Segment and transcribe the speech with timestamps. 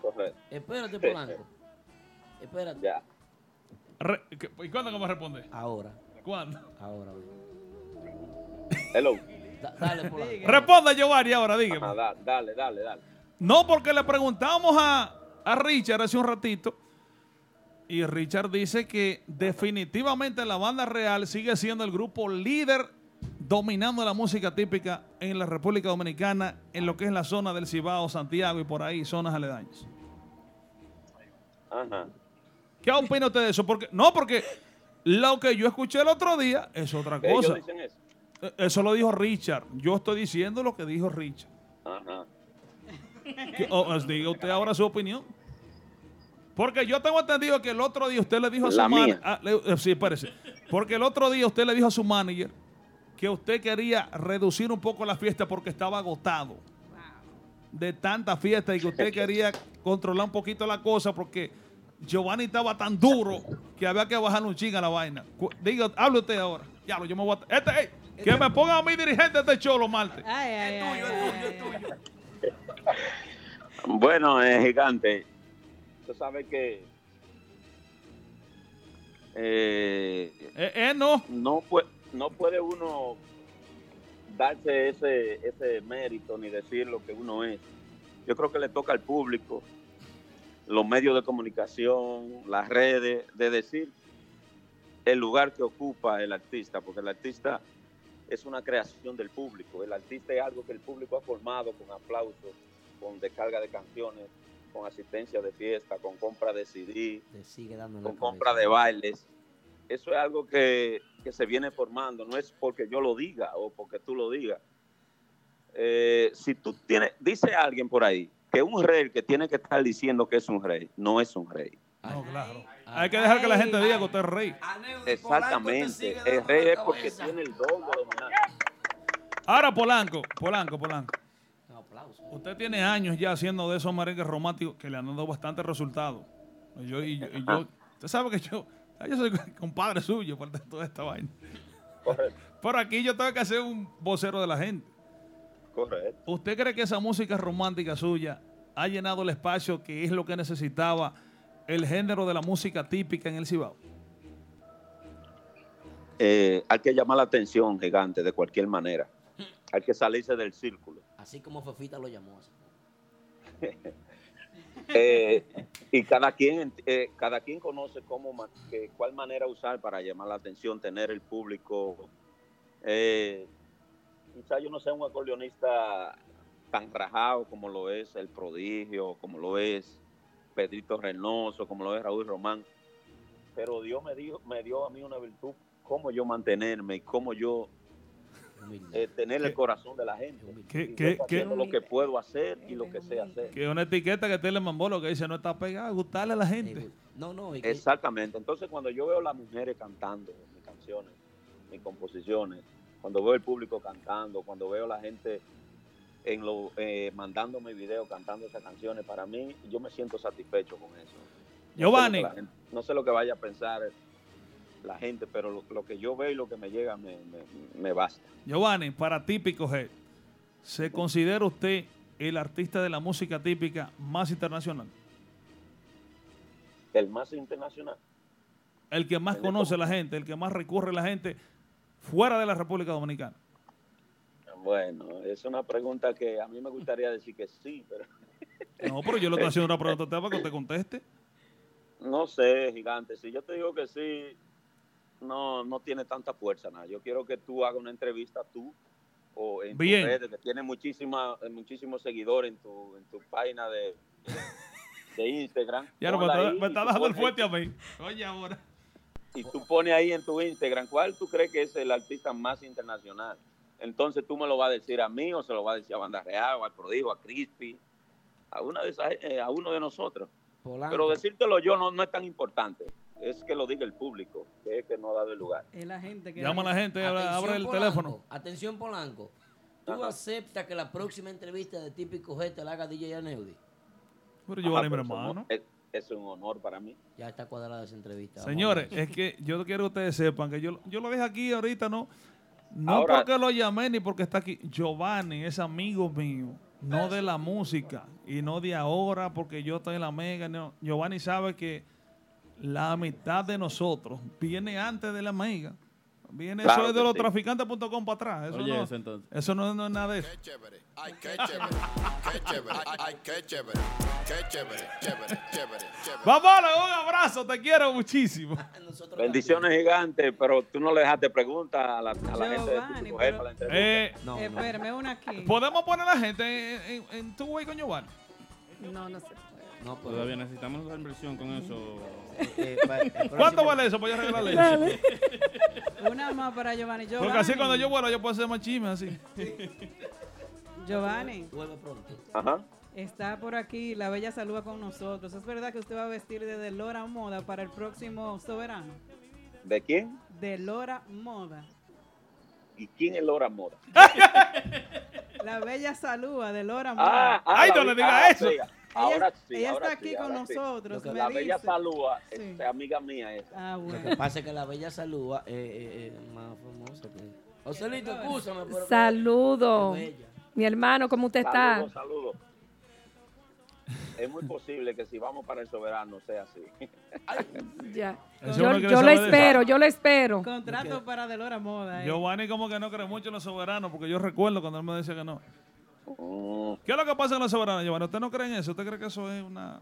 [0.00, 0.38] Correcto.
[0.50, 1.46] Espérate, Polanco.
[2.42, 2.80] Espérate.
[2.80, 3.02] Ya.
[4.00, 5.44] Re- ¿qué- ¿Y cuándo que me responde?
[5.52, 5.92] Ahora.
[6.22, 6.58] ¿Cuándo?
[6.80, 7.12] Ahora.
[8.94, 9.18] Hello.
[9.62, 10.32] Da- dale, Polanco.
[10.46, 11.84] Responda, Giovanni, ahora, dígame.
[11.86, 13.02] Ajá, da- dale, dale, dale.
[13.38, 16.76] No, porque le preguntamos a, a Richard hace un ratito.
[17.88, 22.86] Y Richard dice que definitivamente la banda real sigue siendo el grupo líder
[23.46, 27.66] dominando la música típica en la República Dominicana, en lo que es la zona del
[27.66, 29.86] Cibao, Santiago y por ahí, zonas aledañas.
[31.70, 32.06] Ajá.
[32.82, 33.64] ¿Qué opina usted de eso?
[33.66, 34.44] Porque, no, porque
[35.04, 37.54] lo que yo escuché el otro día es otra cosa.
[37.54, 37.96] dicen eso.
[38.42, 39.64] Eh, Eso lo dijo Richard.
[39.74, 41.50] Yo estoy diciendo lo que dijo Richard.
[41.84, 42.24] Ajá.
[43.56, 45.22] Que- o- os diga usted ahora su opinión.
[46.54, 49.20] Porque yo tengo entendido que el otro día usted le dijo a su La mía.
[49.22, 49.78] manager.
[49.78, 50.32] sí, espérese.
[50.70, 52.50] Porque el otro día usted le dijo a su manager
[53.16, 56.56] que usted quería reducir un poco la fiesta porque estaba agotado
[57.72, 61.50] de tanta fiesta y que usted quería controlar un poquito la cosa porque
[62.00, 63.40] Giovanni estaba tan duro
[63.78, 65.24] que había que bajarle un ching a la vaina.
[65.62, 66.64] Diga, hable usted ahora.
[66.86, 67.56] Ya lo, yo me voy a.
[67.56, 67.90] Este,
[68.22, 70.22] que me ponga a mi dirigente este cholo, Marte.
[70.26, 71.90] Ay, ay, ay, ay, ay.
[73.86, 75.26] Bueno, eh, gigante,
[76.06, 76.82] tú sabes que
[79.34, 81.22] eh, Eh, eh, no.
[81.28, 83.16] no, puede, no puede uno
[84.36, 87.60] darse ese, ese mérito ni decir lo que uno es.
[88.26, 89.62] Yo creo que le toca al público,
[90.66, 93.92] los medios de comunicación, las redes, de decir
[95.04, 97.60] el lugar que ocupa el artista, porque el artista
[98.28, 99.84] es una creación del público.
[99.84, 102.54] El artista es algo que el público ha formado con aplausos,
[103.00, 104.28] con descarga de canciones,
[104.72, 107.22] con asistencia de fiesta, con compra de CD,
[108.02, 109.26] con compra de bailes.
[109.88, 113.70] Eso es algo que, que se viene formando, no es porque yo lo diga o
[113.70, 114.60] porque tú lo digas.
[115.74, 119.82] Eh, si tú tienes, dice alguien por ahí que un rey que tiene que estar
[119.82, 121.76] diciendo que es un rey, no es un rey.
[122.02, 122.64] No, claro.
[122.86, 124.54] Hay que dejar que la gente diga que usted es rey.
[125.06, 126.16] Exactamente.
[126.26, 128.30] El rey es porque tiene el don de dominar.
[129.46, 131.12] Ahora, Polanco, Polanco, Polanco.
[131.70, 132.22] Un aplauso.
[132.30, 136.24] Usted tiene años ya haciendo de esos merengues románticos que le han dado bastante resultado.
[136.78, 138.66] Y yo, y yo, y yo- usted sabe que yo,
[139.08, 141.28] yo soy compadre suyo por toda esta vaina.
[142.02, 142.40] Correcto.
[142.60, 144.86] Por aquí yo tengo que hacer un vocero de la gente.
[145.74, 146.22] Correcto.
[146.26, 148.40] ¿Usted cree que esa música romántica suya
[148.74, 151.14] ha llenado el espacio que es lo que necesitaba
[151.66, 153.76] el género de la música típica en el Cibao?
[156.18, 159.08] Eh, hay que llamar la atención, gigante, de cualquier manera.
[159.72, 161.02] Hay que salirse del círculo.
[161.16, 162.38] Así como Fefita lo llamó.
[164.88, 165.44] Eh,
[165.90, 170.34] y cada quien, eh, cada quien conoce cómo, que, cuál manera usar para llamar la
[170.34, 171.96] atención, tener el público.
[172.82, 173.46] Eh,
[174.34, 176.16] quizá yo no sea un acordeonista
[176.70, 179.98] tan rajado como lo es el prodigio, como lo es
[180.54, 182.64] Pedrito Reynoso, como lo es Raúl Román,
[183.54, 185.52] pero Dios me dio, me dio a mí una virtud,
[185.82, 187.68] cómo yo mantenerme y cómo yo.
[188.92, 190.44] Eh, tener el corazón de la gente.
[190.68, 193.50] ¿Qué, qué, qué- lo que puedo hacer y lo que sé hacer.
[193.50, 196.90] que una etiqueta que Tele Mambolo que dice no está pegada, gustarle a la gente?
[197.16, 197.54] No, no.
[197.54, 198.36] Exactamente.
[198.38, 201.12] Entonces, cuando yo veo a las mujeres cantando mis canciones,
[201.70, 202.60] mis composiciones,
[203.00, 205.40] cuando veo el público cantando, cuando veo a la gente
[206.24, 210.96] en lo, eh, mandándome videos cantando esas canciones, para mí, yo me siento satisfecho con
[210.98, 211.12] eso.
[211.76, 212.22] No Giovanni.
[212.22, 213.82] sé gente- no sé lo que vaya a pensar
[214.84, 217.80] la gente, pero lo, lo que yo veo y lo que me llega me, me-
[217.80, 218.20] me basta.
[218.46, 219.88] Giovanni, para Típico G,
[220.62, 221.84] ¿se considera usted
[222.18, 224.86] el artista de la música típica más internacional?
[226.92, 227.96] El más internacional.
[228.90, 231.36] El que más conoce a la gente, el que más recurre a la gente
[232.00, 233.34] fuera de la República Dominicana.
[234.62, 238.04] Bueno, es una pregunta que a mí me gustaría decir que sí, pero
[238.94, 241.02] No, pero yo le estoy haciendo una pregunta para que usted conteste.
[242.00, 243.16] No sé, gigante.
[243.16, 244.36] Si yo te digo que sí,
[245.24, 246.86] no, no tiene tanta fuerza nada.
[246.86, 248.74] Yo quiero que tú hagas una entrevista tú
[249.34, 250.02] o en Bien.
[250.02, 253.94] tus redes, que tiene muchísima, eh, muchísimos seguidores en tu, en tu página de,
[255.16, 255.88] de Instagram.
[256.00, 257.72] Ya no, me está, me está dejando el fuerte a mí.
[257.98, 258.58] Oye, ahora.
[259.34, 262.62] Y tú pones ahí en tu Instagram, ¿cuál tú crees que es el artista más
[262.62, 263.36] internacional?
[263.80, 265.94] Entonces tú me lo vas a decir a mí o se lo vas a decir
[265.96, 267.76] a Banda Real, o al Prodigo, a Crispy,
[268.50, 270.28] a, una de esas, eh, a uno de nosotros.
[270.62, 270.92] Polanco.
[270.92, 272.86] Pero decírtelo yo no, no es tan importante.
[273.24, 275.64] Es que lo diga el público, que es que no ha dado el lugar.
[275.72, 276.42] Es la gente que.
[276.42, 277.70] Llama a la gente, abre, el Polanco.
[277.72, 278.24] teléfono.
[278.28, 279.30] Atención, Polanco.
[279.86, 280.08] ¿Tú Ajá.
[280.08, 283.54] aceptas que la próxima entrevista de Típico G te la haga DJ Aneudi?
[284.46, 285.34] Pero Ajá, Giovanni, mi hermano.
[285.34, 285.62] no- Es,
[285.92, 286.96] es un honor para mí.
[287.18, 288.42] Ya está cuadrada esa entrevista.
[288.42, 291.88] Señores, es que yo quiero que ustedes sepan que yo, yo lo dije aquí ahorita,
[291.88, 292.08] no,
[292.74, 294.58] no Ahora- porque lo llamé ni porque está aquí.
[294.70, 296.48] Giovanni es amigo mío.
[296.82, 300.48] no de la música y no de ahora porque yo estoy en la mega.
[300.50, 300.74] No.
[300.82, 301.82] Giovanni sabe que
[302.60, 305.72] la amistad de nosotros viene antes de la mega.
[306.36, 307.18] Viene Claro eso es de los sí.
[307.18, 308.48] traficantes.com para atrás.
[308.48, 309.28] Eso, Oye, no, eso entonces.
[309.30, 310.28] eso no, no es nada de eso.
[310.32, 311.76] Qué chévere, ay, qué chévere,
[312.32, 313.80] qué chévere, ay, qué chévere,
[314.26, 316.20] qué chévere, chévere, chévere, chévere.
[316.24, 318.56] Vamos, un abrazo, te quiero muchísimo.
[319.16, 322.94] Bendiciones gigantes, pero tú no le dejaste preguntas a la, a la gente de Giovanni,
[322.98, 323.78] Típico pero- Head para la entrevista.
[323.78, 324.40] Eh, No, no.
[324.42, 325.40] Espérame, una aquí.
[325.42, 328.08] ¿Podemos poner a la gente en, en, en tu way con Giovanni?
[328.92, 329.43] No, no puede.
[329.84, 331.98] No, pues, Todavía necesitamos la inversión con eso.
[332.56, 335.00] eh, pa- el ¿Cuánto vale eso para yo regalarle eso?
[336.10, 337.06] Una más para Giovanni.
[337.06, 337.26] Giovanni.
[337.26, 339.18] Porque así cuando yo vuelo yo puedo hacer más chisme así.
[340.86, 342.02] Giovanni, Vuelve pronto.
[342.32, 342.60] Ajá.
[342.94, 345.32] está por aquí la bella saluda con nosotros.
[345.32, 348.92] ¿Es verdad que usted va a vestir de Delora Moda para el próximo soberano?
[349.62, 350.18] ¿De quién?
[350.40, 351.64] Delora Moda.
[352.76, 353.76] ¿Y quién es Laura Moda?
[355.44, 357.36] La bella saluda de Lora Ah, Moda.
[357.36, 358.48] ah, Ay, no le diga ah, eso.
[358.94, 360.54] Ahora ella sí, ella ahora está sí, aquí con sí.
[360.54, 361.04] nosotros.
[361.06, 361.58] La bella.
[361.58, 362.42] Salúa, Sí.
[362.42, 363.74] es amiga mía esa.
[363.74, 367.44] Ah, Lo que pasa es que la bella salúa eh, eh, eh, más famosa que.
[367.64, 368.64] Joselito, escúchame.
[368.88, 369.96] Saludo.
[369.96, 370.14] Es.
[370.54, 371.74] Mi hermano, ¿cómo usted está?
[371.76, 372.36] Saludos, saludos.
[374.16, 376.62] Es muy posible que si vamos para el soberano sea así.
[377.92, 378.16] Ya.
[378.56, 380.42] Yo, yo lo espero, yo lo espero.
[380.42, 382.02] Contrato para Delora Moda.
[382.02, 382.06] eh.
[382.06, 384.94] Giovanni como que no cree mucho en los soberanos, porque yo recuerdo cuando él me
[384.94, 385.40] decía que no.
[386.06, 388.04] Mm, ¿Qué es lo que pasa en los soberanos, Giovanni?
[388.06, 388.72] ¿Usted no cree en eso?
[388.72, 389.80] ¿Usted cree que eso es una...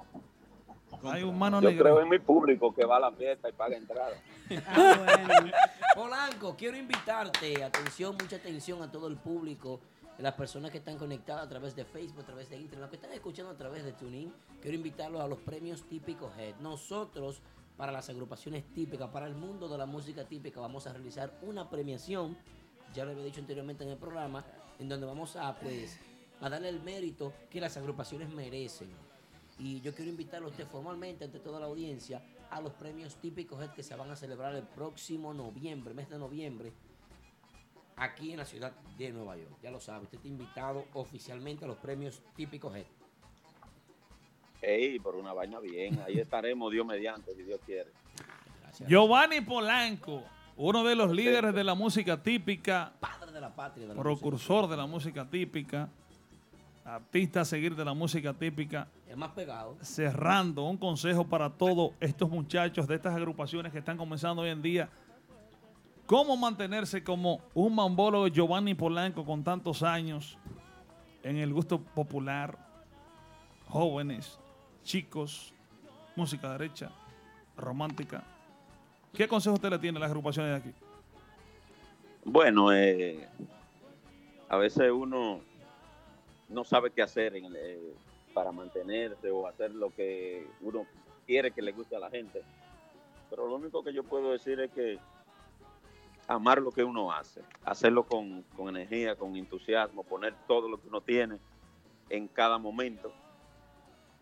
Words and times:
Hay 1.05 1.23
un 1.25 1.37
mano 1.37 1.61
Yo 1.61 1.69
negra? 1.71 1.85
creo 1.85 2.01
en 2.01 2.09
mi 2.09 2.19
público 2.21 2.73
que 2.73 2.85
va 2.85 2.99
a 2.99 3.01
la 3.01 3.13
fiesta 3.13 3.49
y 3.49 3.53
paga 3.53 3.77
entrada. 3.77 4.13
Ah, 4.67 4.99
bueno. 5.27 5.51
Polanco, 5.95 6.55
quiero 6.57 6.77
invitarte, 6.77 7.65
atención, 7.65 8.15
mucha 8.21 8.37
atención 8.37 8.83
a 8.83 8.93
todo 8.93 9.09
el 9.09 9.17
público, 9.17 9.81
a 10.19 10.21
las 10.23 10.35
personas 10.35 10.71
que 10.71 10.79
están 10.79 10.99
conectadas 10.99 11.47
a 11.47 11.49
través 11.49 11.75
de 11.75 11.87
Facebook, 11.87 12.21
a 12.21 12.27
través 12.27 12.51
de 12.51 12.57
Internet, 12.57 12.81
los 12.81 12.91
que 12.91 12.97
están 12.97 13.13
escuchando 13.13 13.51
a 13.51 13.57
través 13.57 13.83
de 13.83 13.93
TuneIn. 13.93 14.31
Quiero 14.61 14.77
invitarlos 14.77 15.23
a 15.23 15.27
los 15.27 15.39
premios 15.39 15.83
típicos 15.89 16.33
Head. 16.39 16.57
Nosotros, 16.61 17.41
para 17.79 17.91
las 17.93 18.11
agrupaciones 18.11 18.65
típicas, 18.75 19.09
para 19.09 19.27
el 19.27 19.35
mundo 19.35 19.69
de 19.69 19.79
la 19.79 19.87
música 19.87 20.25
típica, 20.25 20.61
vamos 20.61 20.87
a 20.87 20.93
realizar 20.93 21.33
una 21.43 21.71
premiación, 21.71 22.37
ya 22.95 23.07
lo 23.07 23.13
había 23.13 23.25
dicho 23.25 23.41
anteriormente 23.41 23.85
en 23.85 23.91
el 23.91 23.97
programa, 23.99 24.45
en 24.79 24.89
donde 24.89 25.07
vamos 25.07 25.35
a, 25.37 25.55
pues, 25.57 25.99
a 26.43 26.51
darle 26.51 26.69
el 26.69 26.81
mérito 26.81 27.33
que 27.49 27.61
las 27.61 27.77
agrupaciones 27.77 28.29
merecen. 28.29 28.91
Y 29.59 29.81
yo 29.81 29.95
quiero 29.95 30.11
invitarlo 30.11 30.49
a 30.49 30.51
usted 30.51 30.67
formalmente 30.67 31.25
ante 31.25 31.39
toda 31.39 31.61
la 31.61 31.67
audiencia 31.67 32.23
a 32.51 32.61
los 32.61 32.73
premios 32.73 33.17
típicos 33.17 33.65
que 33.71 33.83
se 33.83 33.95
van 33.95 34.11
a 34.11 34.17
celebrar 34.17 34.55
el 34.55 34.65
próximo 34.65 35.33
noviembre, 35.33 35.95
mes 35.95 36.11
de 36.11 36.19
noviembre, 36.19 36.73
aquí 37.97 38.33
en 38.33 38.39
la 38.39 38.45
ciudad 38.45 38.73
de 38.99 39.13
Nueva 39.13 39.37
York. 39.37 39.57
Ya 39.63 39.71
lo 39.71 39.81
sabe, 39.81 40.05
usted 40.05 40.19
está 40.19 40.29
invitado 40.29 40.85
oficialmente 40.95 41.65
a 41.65 41.69
los 41.69 41.79
premios 41.79 42.21
típicos 42.35 42.75
Head. 42.75 42.87
Ey, 44.61 44.99
por 44.99 45.17
una 45.17 45.33
vaina 45.33 45.61
bien. 45.61 46.01
Ahí 46.01 46.19
estaremos, 46.19 46.71
Dios 46.73 46.87
mediante, 46.87 47.35
si 47.35 47.43
Dios 47.43 47.61
quiere. 47.65 47.91
Gracias. 48.63 48.89
Giovanni 48.89 49.41
Polanco, 49.41 50.23
uno 50.57 50.85
de 50.85 50.95
los 50.95 51.11
líderes 51.11 51.55
de 51.55 51.65
la 51.65 51.75
música 51.75 52.23
típica, 52.23 52.93
Padre 53.01 53.33
de 53.33 53.41
la 53.41 53.55
patria. 53.55 53.87
De 53.87 53.95
la 53.95 54.03
precursor 54.03 54.69
de 54.69 54.77
la 54.77 54.87
música 54.87 55.29
típica, 55.29 55.89
artista 56.85 57.43
a 57.43 57.45
seguir 57.45 57.75
de 57.77 57.85
la 57.85 57.95
música 57.95 58.33
típica. 58.33 58.89
El 59.09 59.17
más 59.17 59.31
pegado. 59.31 59.77
cerrando 59.83 60.65
un 60.65 60.77
consejo 60.77 61.27
para 61.27 61.51
todos 61.51 61.93
estos 62.01 62.31
muchachos 62.31 62.87
de 62.87 62.95
estas 62.95 63.15
agrupaciones 63.15 63.73
que 63.73 63.79
están 63.79 63.97
comenzando 63.97 64.43
hoy 64.43 64.51
en 64.51 64.63
día. 64.63 64.89
¿Cómo 66.07 66.37
mantenerse 66.37 67.03
como 67.05 67.41
un 67.55 67.75
mambólogo 67.75 68.27
Giovanni 68.29 68.75
Polanco 68.75 69.25
con 69.25 69.45
tantos 69.45 69.83
años 69.83 70.37
en 71.23 71.37
el 71.37 71.53
gusto 71.53 71.81
popular? 71.81 72.59
Jóvenes, 73.69 74.39
chicos, 74.83 75.55
música 76.17 76.51
derecha, 76.53 76.91
romántica. 77.57 78.25
¿Qué 79.15 79.29
consejo 79.29 79.55
usted 79.55 79.71
le 79.71 79.79
tiene 79.79 79.99
a 79.99 80.01
las 80.01 80.11
agrupaciones 80.11 80.51
de 80.53 80.71
aquí? 80.71 80.79
Bueno, 82.25 82.73
eh, 82.73 83.29
a 84.49 84.57
veces 84.57 84.91
uno 84.91 85.41
no 86.53 86.65
sabe 86.65 86.91
qué 86.91 87.03
hacer 87.03 87.35
eh, 87.35 87.95
para 88.33 88.53
mantenerse 88.53 89.31
o 89.31 89.47
hacer 89.47 89.73
lo 89.75 89.91
que 89.91 90.47
uno 90.61 90.87
quiere 91.27 91.51
que 91.51 91.63
le 91.63 91.73
guste 91.73 91.97
a 91.97 92.01
la 92.01 92.11
gente. 92.11 92.43
Pero 93.31 93.47
lo 93.47 93.57
único 93.57 93.83
que 93.83 93.93
yo 93.93 94.05
puedo 94.05 94.33
decir 94.33 94.61
es 94.61 94.71
que 94.73 94.99
amar 96.29 96.61
lo 96.61 96.71
que 96.71 96.85
uno 96.85 97.13
hace, 97.13 97.43
hacerlo 97.65 98.05
con, 98.05 98.43
con 98.57 98.69
energía, 98.69 99.17
con 99.17 99.37
entusiasmo, 99.37 100.05
poner 100.05 100.35
todo 100.47 100.69
lo 100.69 100.81
que 100.81 100.89
uno 100.89 101.01
tiene 101.01 101.39
en 102.09 102.29
cada 102.29 102.59
momento. 102.59 103.13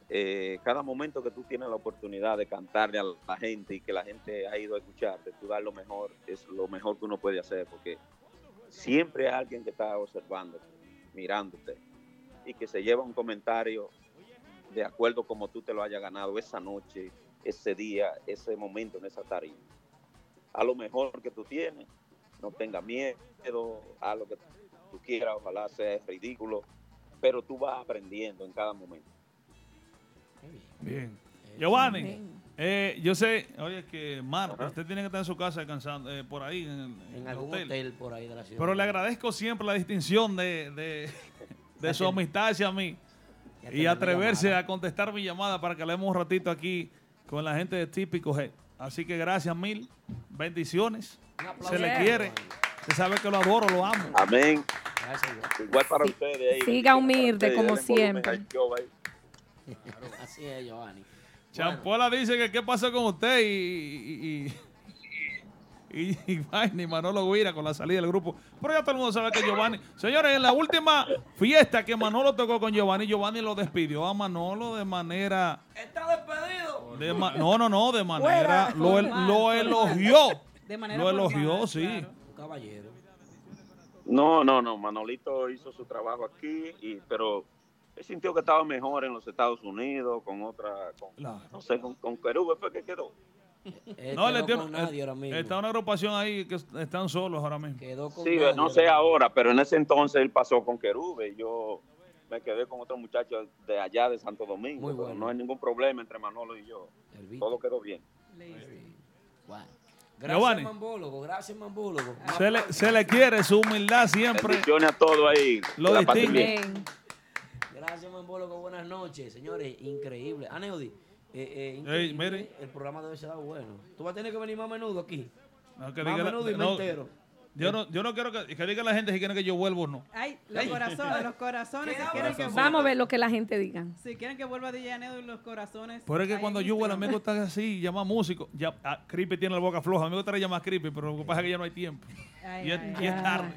Eh, 0.09 0.59
cada 0.65 0.83
momento 0.83 1.23
que 1.23 1.31
tú 1.31 1.45
tienes 1.45 1.69
la 1.69 1.77
oportunidad 1.77 2.37
de 2.37 2.47
cantarle 2.47 2.99
a 2.99 3.05
la 3.05 3.37
gente 3.37 3.77
y 3.77 3.81
que 3.81 3.93
la 3.93 4.05
gente 4.05 4.49
ha 4.49 4.59
ido 4.59 4.75
a 4.75 4.79
escucharte, 4.79 5.33
tú 5.41 5.47
dar 5.47 5.63
lo 5.63 5.71
mejor, 5.71 6.11
es 6.27 6.49
lo 6.49 6.67
mejor 6.67 6.99
que 6.99 7.05
uno 7.05 7.17
puede 7.17 7.39
hacer, 7.39 7.67
porque 7.67 7.97
siempre 8.69 9.29
hay 9.29 9.35
alguien 9.35 9.63
que 9.63 9.71
está 9.71 9.97
observándote, 9.97 10.65
mirándote, 11.15 11.77
y 12.45 12.55
que 12.55 12.67
se 12.67 12.83
lleva 12.83 13.03
un 13.03 13.13
comentario 13.13 13.91
de 14.75 14.85
acuerdo 14.85 15.25
como 15.25 15.49
tú 15.49 15.63
te 15.63 15.75
lo 15.75 15.83
hayas 15.83 16.01
ganado 16.01 16.39
esa 16.39 16.61
noche, 16.61 17.11
ese 17.45 17.75
día, 17.75 18.13
ese 18.27 18.57
momento 18.57 18.99
en 18.99 19.07
esa 19.07 19.23
tarima. 19.23 19.57
A 20.53 20.65
lo 20.65 20.75
mejor 20.75 21.21
que 21.23 21.31
tú 21.31 21.45
tienes, 21.45 21.87
no 22.41 22.51
tengas 22.51 22.83
miedo, 22.85 23.17
a 24.01 24.15
lo 24.15 24.27
que 24.27 24.37
tú 24.91 24.99
quieras, 25.05 25.35
ojalá 25.37 25.69
sea 25.69 25.99
ridículo, 26.07 26.63
pero 27.21 27.43
tú 27.43 27.59
vas 27.59 27.81
aprendiendo 27.81 28.45
en 28.45 28.53
cada 28.53 28.73
momento. 28.73 29.09
Bien. 30.81 31.11
Bien. 31.11 31.19
Giovanni, 31.59 32.19
eh, 32.57 32.99
yo 33.03 33.15
sé, 33.15 33.49
oye, 33.59 33.85
que 33.85 34.23
Mar, 34.23 34.53
Ajá. 34.53 34.67
usted 34.67 34.87
tiene 34.87 35.03
que 35.03 35.07
estar 35.07 35.19
en 35.21 35.25
su 35.25 35.37
casa 35.37 35.61
descansando, 35.61 36.11
eh, 36.11 36.25
por 36.25 36.43
ahí, 36.43 36.63
en, 36.63 36.71
el- 36.71 36.79
en 36.79 37.15
En 37.15 37.23
el 37.23 37.29
algún 37.29 37.49
hotel. 37.49 37.65
hotel. 37.67 37.93
por 37.99 38.15
ahí 38.15 38.27
de 38.29 38.35
la 38.35 38.45
ciudad. 38.45 38.59
Pero 38.61 38.75
le 38.75 38.83
agradezco 38.83 39.33
siempre 39.33 39.67
la 39.67 39.75
distinción 39.75 40.37
de, 40.37 40.71
de, 40.71 41.11
de 41.81 41.95
su 41.95 42.07
amistad 42.07 42.49
hacia 42.49 42.71
mí 42.71 42.97
y 43.73 43.87
atreverse 43.87 44.55
a 44.55 44.65
contestar 44.65 45.13
mi 45.13 45.23
llamada 45.23 45.61
para 45.61 45.75
que 45.75 45.83
hablemos 45.83 46.09
un 46.09 46.15
ratito 46.15 46.51
aquí 46.51 46.91
con 47.27 47.45
la 47.45 47.55
gente 47.57 47.77
de 47.77 47.87
Típico 47.87 48.35
G. 48.35 48.51
Así 48.79 49.05
que 49.05 49.19
gracias 49.19 49.55
mil, 49.55 49.89
bendiciones. 50.31 51.19
Un 51.39 51.47
aplauso 51.47 51.77
Se 51.77 51.79
le 51.79 51.95
quiere. 51.99 52.33
Usted 52.81 52.95
sabe 52.95 53.17
que 53.17 53.31
lo 53.31 53.37
adoro, 53.37 53.69
lo 53.69 53.85
amo. 53.85 54.11
Amén. 54.15 54.65
Gracias. 55.05 55.33
Igual 55.61 55.87
para 55.87 56.05
ustedes. 56.05 56.55
ahí. 56.55 56.61
Siga 56.63 56.97
humilde, 56.97 57.49
ustedes. 57.49 57.57
como 57.57 57.77
siempre. 57.77 58.41
Así 60.23 60.45
es, 60.45 60.65
Giovanni. 60.65 61.05
Champola 61.53 62.09
dice 62.09 62.37
que 62.39 62.51
qué 62.51 62.63
pasó 62.63 62.93
con 62.93 63.05
usted 63.05 63.41
y, 63.41 63.45
y, 63.45 64.47
y, 64.47 64.55
y, 65.93 66.11
y 66.33 66.41
y 66.83 66.87
Manolo 66.87 67.31
Guira 67.33 67.53
con 67.53 67.65
la 67.65 67.75
salida 67.75 68.01
del 68.01 68.09
grupo. 68.11 68.37
Pero 68.61 68.75
ya 68.75 68.81
todo 68.83 68.93
el 68.93 68.97
mundo 68.99 69.13
sabe 69.13 69.31
que 69.33 69.43
Giovanni. 69.43 69.79
Señores, 69.97 70.37
en 70.37 70.43
la 70.43 70.53
última 70.53 71.07
fiesta 71.37 71.85
que 71.85 71.97
Manolo 71.97 72.35
tocó 72.35 72.59
con 72.61 72.73
Giovanni, 72.73 73.07
Giovanni 73.07 73.41
lo 73.41 73.55
despidió 73.55 74.05
a 74.07 74.15
Manolo 74.15 74.77
de 74.77 74.85
manera. 74.85 75.61
¡Está 75.75 76.09
despedido! 76.17 76.97
de 76.99 77.15
ma- 77.15 77.33
no, 77.33 77.57
no, 77.57 77.69
no, 77.69 77.93
de 77.93 78.05
manera. 78.05 78.73
Lo, 78.77 78.99
elogió. 79.53 80.17
De 80.69 80.77
manera 80.77 81.03
Lo 81.03 81.11
elogió, 81.11 81.49
formal, 81.51 81.69
sí. 81.69 81.83
claro. 81.87 82.09
Caballero. 82.37 82.91
No, 84.07 84.45
no, 84.45 84.61
no. 84.63 84.77
Manolito 84.77 85.49
hizo 85.51 85.73
su 85.73 85.85
trabajo 85.85 86.25
aquí, 86.25 86.73
y, 86.81 86.97
pero 87.09 87.45
él 87.97 88.05
sintió 88.05 88.33
que 88.35 88.41
estaba 88.41 88.65
mejor 88.65 89.05
en 89.05 89.13
los 89.15 89.27
Estados 89.27 89.63
Unidos, 89.63 90.23
con 90.25 90.43
otra, 90.43 90.71
con- 90.99 91.15
Claro. 91.15 91.41
no 91.53 91.61
sé, 91.61 91.81
con, 91.81 91.95
con 91.95 92.17
Perú 92.17 92.57
fue 92.59 92.73
que 92.73 92.83
quedó. 92.83 93.13
Él 93.97 94.17
No, 94.17 94.31
le 94.31 94.45
con 94.45 94.73
nadie 94.73 95.03
ahora 95.03 95.15
mismo. 95.15 95.37
Está 95.37 95.59
una 95.59 95.69
agrupación 95.69 96.15
ahí 96.15 96.47
que 96.47 96.55
están 96.55 97.09
solos 97.09 97.43
ahora 97.43 97.59
mismo. 97.59 97.79
Quedó 97.79 98.11
con 98.11 98.25
Sí, 98.25 98.37
nadie 98.37 98.55
no 98.55 98.71
sé 98.71 98.89
ahora 98.89 98.97
ahora, 98.97 99.35
pero 99.35 99.51
en 99.51 99.59
ese 99.59 99.77
entonces 99.77 100.21
él 100.23 100.31
pasó 100.31 100.65
con 100.65 100.79
Querube. 100.79 101.35
Yo 101.37 101.81
me 102.31 102.41
quedé 102.41 102.67
con 102.67 102.81
otro 102.81 102.97
muchacho 102.97 103.47
de 103.67 103.81
allá 103.81 104.09
de 104.09 104.19
Santo 104.19 104.47
Domingo. 104.47 104.83
Muy 104.83 104.93
bueno. 104.95 105.15
No 105.15 105.29
hay 105.29 105.37
ningún 105.37 105.59
problema 105.59 106.01
entre 106.01 106.19
Manolo 106.19 106.57
y 106.57 106.65
yo. 106.65 106.89
Todo 107.39 107.59
quedó 107.59 107.81
bien. 107.81 108.01
Gracias, 109.47 110.39
Giovanni. 110.39 110.63
Mambólogo. 110.63 111.21
Gracias, 111.23 111.57
Mambólogo. 111.57 112.15
Se 112.37 112.51
le, 112.51 112.61
se 112.73 112.93
le 112.93 113.07
quiere 113.07 113.43
su 113.43 113.61
humildad 113.61 114.07
siempre. 114.07 114.49
Bendiciones 114.49 114.91
a 114.91 114.93
todos 114.93 115.29
ahí. 115.31 115.61
Lo 115.79 115.97
distingue. 115.97 116.61
Gracias, 117.75 118.13
Mambólogo. 118.13 118.59
Buenas 118.61 118.87
noches, 118.87 119.33
señores. 119.33 119.81
Increíble. 119.81 120.47
Aneudi, 120.51 120.93
eh, 121.35 121.83
eh, 121.87 122.15
mire. 122.17 122.51
el 122.61 122.69
programa 122.69 123.03
debe 123.03 123.17
ser 123.17 123.31
bueno. 123.37 123.79
Tú 123.97 124.05
vas 124.05 124.13
a 124.13 124.15
tener 124.15 124.33
que 124.33 124.39
venir 124.39 124.57
más 124.57 124.67
a 124.67 124.73
menudo 124.75 125.01
aquí. 125.01 125.31
No, 125.79 125.95
que 125.95 126.03
más 126.05 126.13
diga 126.15 126.15
a 126.15 126.25
la- 126.25 126.31
menudo 126.33 126.51
y 126.51 126.57
no, 126.57 126.73
entero. 126.73 127.09
yo, 127.55 127.73
no, 127.73 127.89
yo 127.91 128.03
no 128.03 128.13
quiero 128.15 128.31
que, 128.33 128.55
que 128.55 128.67
diga 128.67 128.83
la 128.83 128.95
gente 128.95 129.13
si 129.13 129.19
quieren 129.19 129.37
que 129.37 129.43
yo 129.45 129.55
vuelva 129.55 129.81
o 129.83 129.87
no. 129.87 130.05
Ay, 130.13 130.39
los 130.49 130.65
corazones, 130.67 131.23
los 131.25 131.35
corazones. 131.37 131.97
Si 131.97 132.03
quieren 132.13 132.35
que 132.35 132.47
Vamos 132.49 132.81
a 132.81 132.85
ver 132.85 132.97
lo 132.97 133.09
que 133.09 133.17
la 133.19 133.31
gente 133.31 133.59
diga. 133.59 133.87
Si 134.03 134.17
quieren 134.17 134.37
que 134.37 134.45
vuelva 134.45 134.73
DJ 134.73 134.93
Anedo 134.93 135.19
y 135.19 135.23
los 135.23 135.41
corazones. 135.41 136.03
Pero 136.07 136.23
es 136.23 136.29
que 136.29 136.39
cuando 136.39 136.61
yo 136.61 136.75
a 136.77 136.79
me 136.79 136.85
Instagram. 137.07 137.13
gusta 137.13 137.43
así, 137.43 137.81
llama 137.81 138.05
músico. 138.05 138.49
Ya, 138.53 138.75
ah, 138.85 139.03
Creepy 139.07 139.37
tiene 139.39 139.55
la 139.55 139.61
boca 139.61 139.81
floja. 139.81 140.07
A 140.07 140.11
me 140.11 140.17
gustaría 140.17 140.41
llamar 140.41 140.61
Creepy, 140.63 140.91
pero 140.91 141.11
lo 141.13 141.17
que 141.19 141.25
pasa 141.25 141.41
es 141.41 141.45
que 141.45 141.51
ya 141.51 141.59
no 141.59 141.65
hay 141.65 141.71
tiempo. 141.71 142.07
Ay, 142.45 142.69
Y 142.69 142.73
es, 142.73 142.81
ay, 142.81 142.95
y 143.01 143.07
es 143.07 143.23
tarde. 143.23 143.53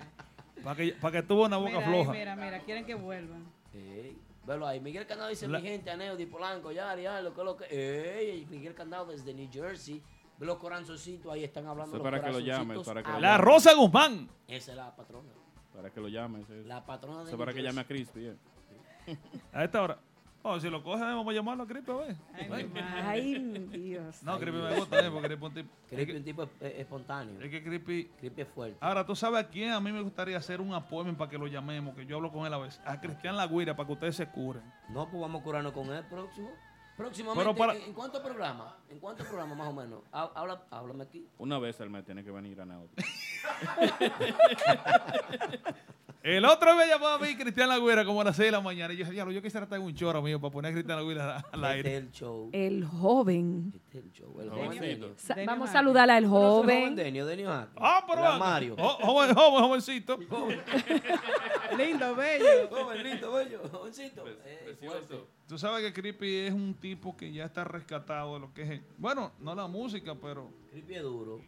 Para 0.63 0.75
que, 0.77 0.93
para 0.93 1.11
que 1.11 1.23
tuvo 1.27 1.45
una 1.45 1.57
boca 1.57 1.71
Mira, 1.71 1.85
ahí, 1.87 1.93
floja. 1.93 2.11
mira, 2.13 2.35
mira, 2.37 2.59
quieren 2.59 2.85
que 2.85 2.95
vuelvan. 2.95 3.43
Ey, 3.73 4.15
velo 4.45 4.67
ahí. 4.67 4.79
Miguel 4.79 5.05
Candado 5.05 5.29
dice, 5.29 5.47
La- 5.47 5.59
mi 5.59 5.67
gente, 5.67 5.89
Aneudi, 5.91 6.25
Polanco, 6.25 6.71
Yari, 6.71 7.03
ya, 7.03 7.21
lo 7.21 7.33
que 7.33 7.43
lo 7.43 7.57
que. 7.57 7.65
Ey, 7.65 8.45
Miguel 8.49 8.73
Candado 8.75 9.05
desde 9.07 9.33
New 9.33 9.49
Jersey. 9.51 10.01
Ve 10.37 10.45
los 10.47 10.57
corazoncitos 10.57 11.31
ahí 11.31 11.43
están 11.43 11.67
hablando. 11.67 11.95
Eso 11.95 11.97
los 11.97 12.03
para 12.03 12.23
que 12.23 12.31
lo 12.31 12.39
llames, 12.39 12.57
corazoncitos 12.77 12.87
para 12.87 13.03
que 13.03 13.11
lo 13.11 13.19
La 13.19 13.37
Rosa 13.37 13.73
Guzmán. 13.75 14.29
Esa 14.47 14.71
es 14.71 14.77
la 14.77 14.95
patrona. 14.95 15.29
Para 15.73 15.89
que 15.91 15.99
lo 16.01 16.07
llames. 16.07 16.49
Eso 16.49 16.67
La 16.67 16.85
patrona 16.85 17.23
de 17.23 17.29
Eso 17.29 17.37
para 17.37 17.51
New 17.51 17.61
que 17.61 17.63
llame 17.67 17.81
a. 17.81 17.87
Crispy. 17.87 18.25
eh. 18.27 19.17
A 19.53 19.63
esta 19.63 19.81
hora. 19.81 19.99
Oh, 20.45 20.59
si 20.59 20.69
lo 20.69 20.83
coge, 20.83 20.99
vamos 21.01 21.25
a 21.27 21.31
llamarlo 21.31 21.63
a 21.63 21.67
Creepy, 21.67 21.89
a 21.89 21.95
ver. 21.95 22.15
Ay. 22.51 22.69
Ay, 23.01 23.67
Dios. 23.71 24.21
No, 24.23 24.37
Creepy 24.37 24.57
me 24.57 24.75
gusta, 24.75 24.99
eh, 24.99 25.09
porque 25.09 25.27
Creepy 25.29 25.45
es 25.45 25.47
un 25.47 25.53
tipo. 25.55 25.71
Es 25.89 25.89
Creepy 25.89 26.11
un 26.17 26.23
tipo 26.25 26.49
espontáneo. 26.59 27.41
es 27.41 27.49
que 27.49 27.63
Creepy. 27.63 28.05
Creepy 28.19 28.41
es 28.41 28.47
fuerte. 28.49 28.77
Ahora, 28.81 29.05
¿tú 29.05 29.15
sabes 29.15 29.45
a 29.45 29.49
quién 29.49 29.71
a 29.71 29.79
mí 29.79 29.91
me 29.93 30.01
gustaría 30.01 30.37
hacer 30.37 30.59
un 30.59 30.73
appointment 30.73 31.17
para 31.17 31.31
que 31.31 31.37
lo 31.37 31.47
llamemos? 31.47 31.95
Que 31.95 32.05
yo 32.05 32.17
hablo 32.17 32.29
con 32.31 32.45
él 32.45 32.53
a 32.53 32.57
veces. 32.57 32.81
A 32.85 32.99
Cristian 32.99 33.37
Lagüira, 33.37 33.73
para 33.75 33.87
que 33.87 33.93
ustedes 33.93 34.17
se 34.17 34.27
curen. 34.27 34.63
No, 34.89 35.07
pues 35.09 35.21
vamos 35.21 35.39
a 35.39 35.43
curarnos 35.45 35.71
con 35.71 35.89
él 35.93 36.03
próximo. 36.09 36.49
Próximamente, 36.97 37.39
Pero 37.43 37.55
para- 37.55 37.75
¿en, 37.75 37.93
cuántos 37.93 38.21
programas? 38.21 38.73
¿En 38.89 38.99
cuántos 38.99 39.25
programas 39.25 39.57
más 39.57 39.67
o 39.69 39.73
menos? 39.73 40.01
Ha- 40.11 40.29
Habla, 40.35 40.61
háblame 40.69 41.05
aquí. 41.05 41.25
Una 41.39 41.57
vez 41.57 41.79
al 41.81 41.89
mes 41.89 42.03
tiene 42.05 42.21
que 42.23 42.29
venir 42.31 42.59
a 42.61 42.65
Neo. 42.65 42.87
El 46.23 46.45
otro 46.45 46.73
me 46.77 46.87
llamó 46.87 47.07
a 47.09 47.19
mí, 47.19 47.35
Cristian 47.35 47.67
Lagüira, 47.67 48.05
como 48.05 48.21
a 48.21 48.23
las 48.23 48.37
6 48.37 48.47
de 48.47 48.51
la 48.53 48.61
mañana. 48.61 48.93
Y 48.93 48.97
yo 48.97 49.01
dije, 49.03 49.11
diablo, 49.11 49.33
yo 49.33 49.41
quisiera 49.41 49.65
estar 49.65 49.77
en 49.77 49.83
un 49.85 49.93
choro 49.93 50.21
mío 50.21 50.39
para 50.39 50.53
poner 50.53 50.69
a 50.71 50.73
Cristian 50.73 50.97
Lagüira 50.97 51.35
al 51.51 51.59
Este 51.59 51.67
aire. 51.67 51.97
es 51.97 52.03
el 52.03 52.11
show. 52.11 52.49
El 52.53 52.85
joven. 52.85 53.73
Este 53.75 53.97
es 53.99 54.05
el 54.05 54.11
show. 54.13 54.39
El 54.39 54.49
joven 54.49 54.79
Denio. 54.79 55.13
Sa- 55.17 55.33
Denio 55.33 55.51
Vamos 55.51 55.65
a 55.67 55.71
Jaque. 55.73 55.79
saludar 55.79 56.09
al 56.09 56.23
¿Conoce 56.23 56.37
el 56.45 56.49
joven 56.51 56.79
joven. 56.81 56.95
Denio, 56.95 57.25
Denio 57.25 57.49
Jaque? 57.49 57.71
Ah, 57.75 58.05
pero 58.07 58.21
La 58.21 58.31
venga. 58.31 58.39
Mario. 58.45 58.75
Jo- 58.79 58.97
Joven, 59.01 59.35
joven, 59.35 59.63
jovencito. 59.65 60.17
Lindo, 61.77 62.15
bello. 62.15 62.45
Joven, 62.69 63.03
lindo, 63.03 63.33
bello, 63.33 63.59
jovencito. 63.69 64.23
Eh, 64.45 64.77
fuerte. 64.79 65.15
Tú 65.47 65.57
sabes 65.57 65.83
que 65.83 65.91
Creepy 65.93 66.35
es 66.37 66.53
un 66.53 66.73
tipo 66.75 67.17
que 67.17 67.31
ya 67.33 67.45
está 67.45 67.63
rescatado 67.65 68.35
de 68.35 68.39
lo 68.39 68.53
que 68.53 68.61
es. 68.75 68.81
Bueno, 68.97 69.33
no 69.39 69.53
la 69.55 69.67
música, 69.67 70.15
pero 70.15 70.49
Creepy 70.71 70.95
es 70.95 71.01
duro. 71.01 71.41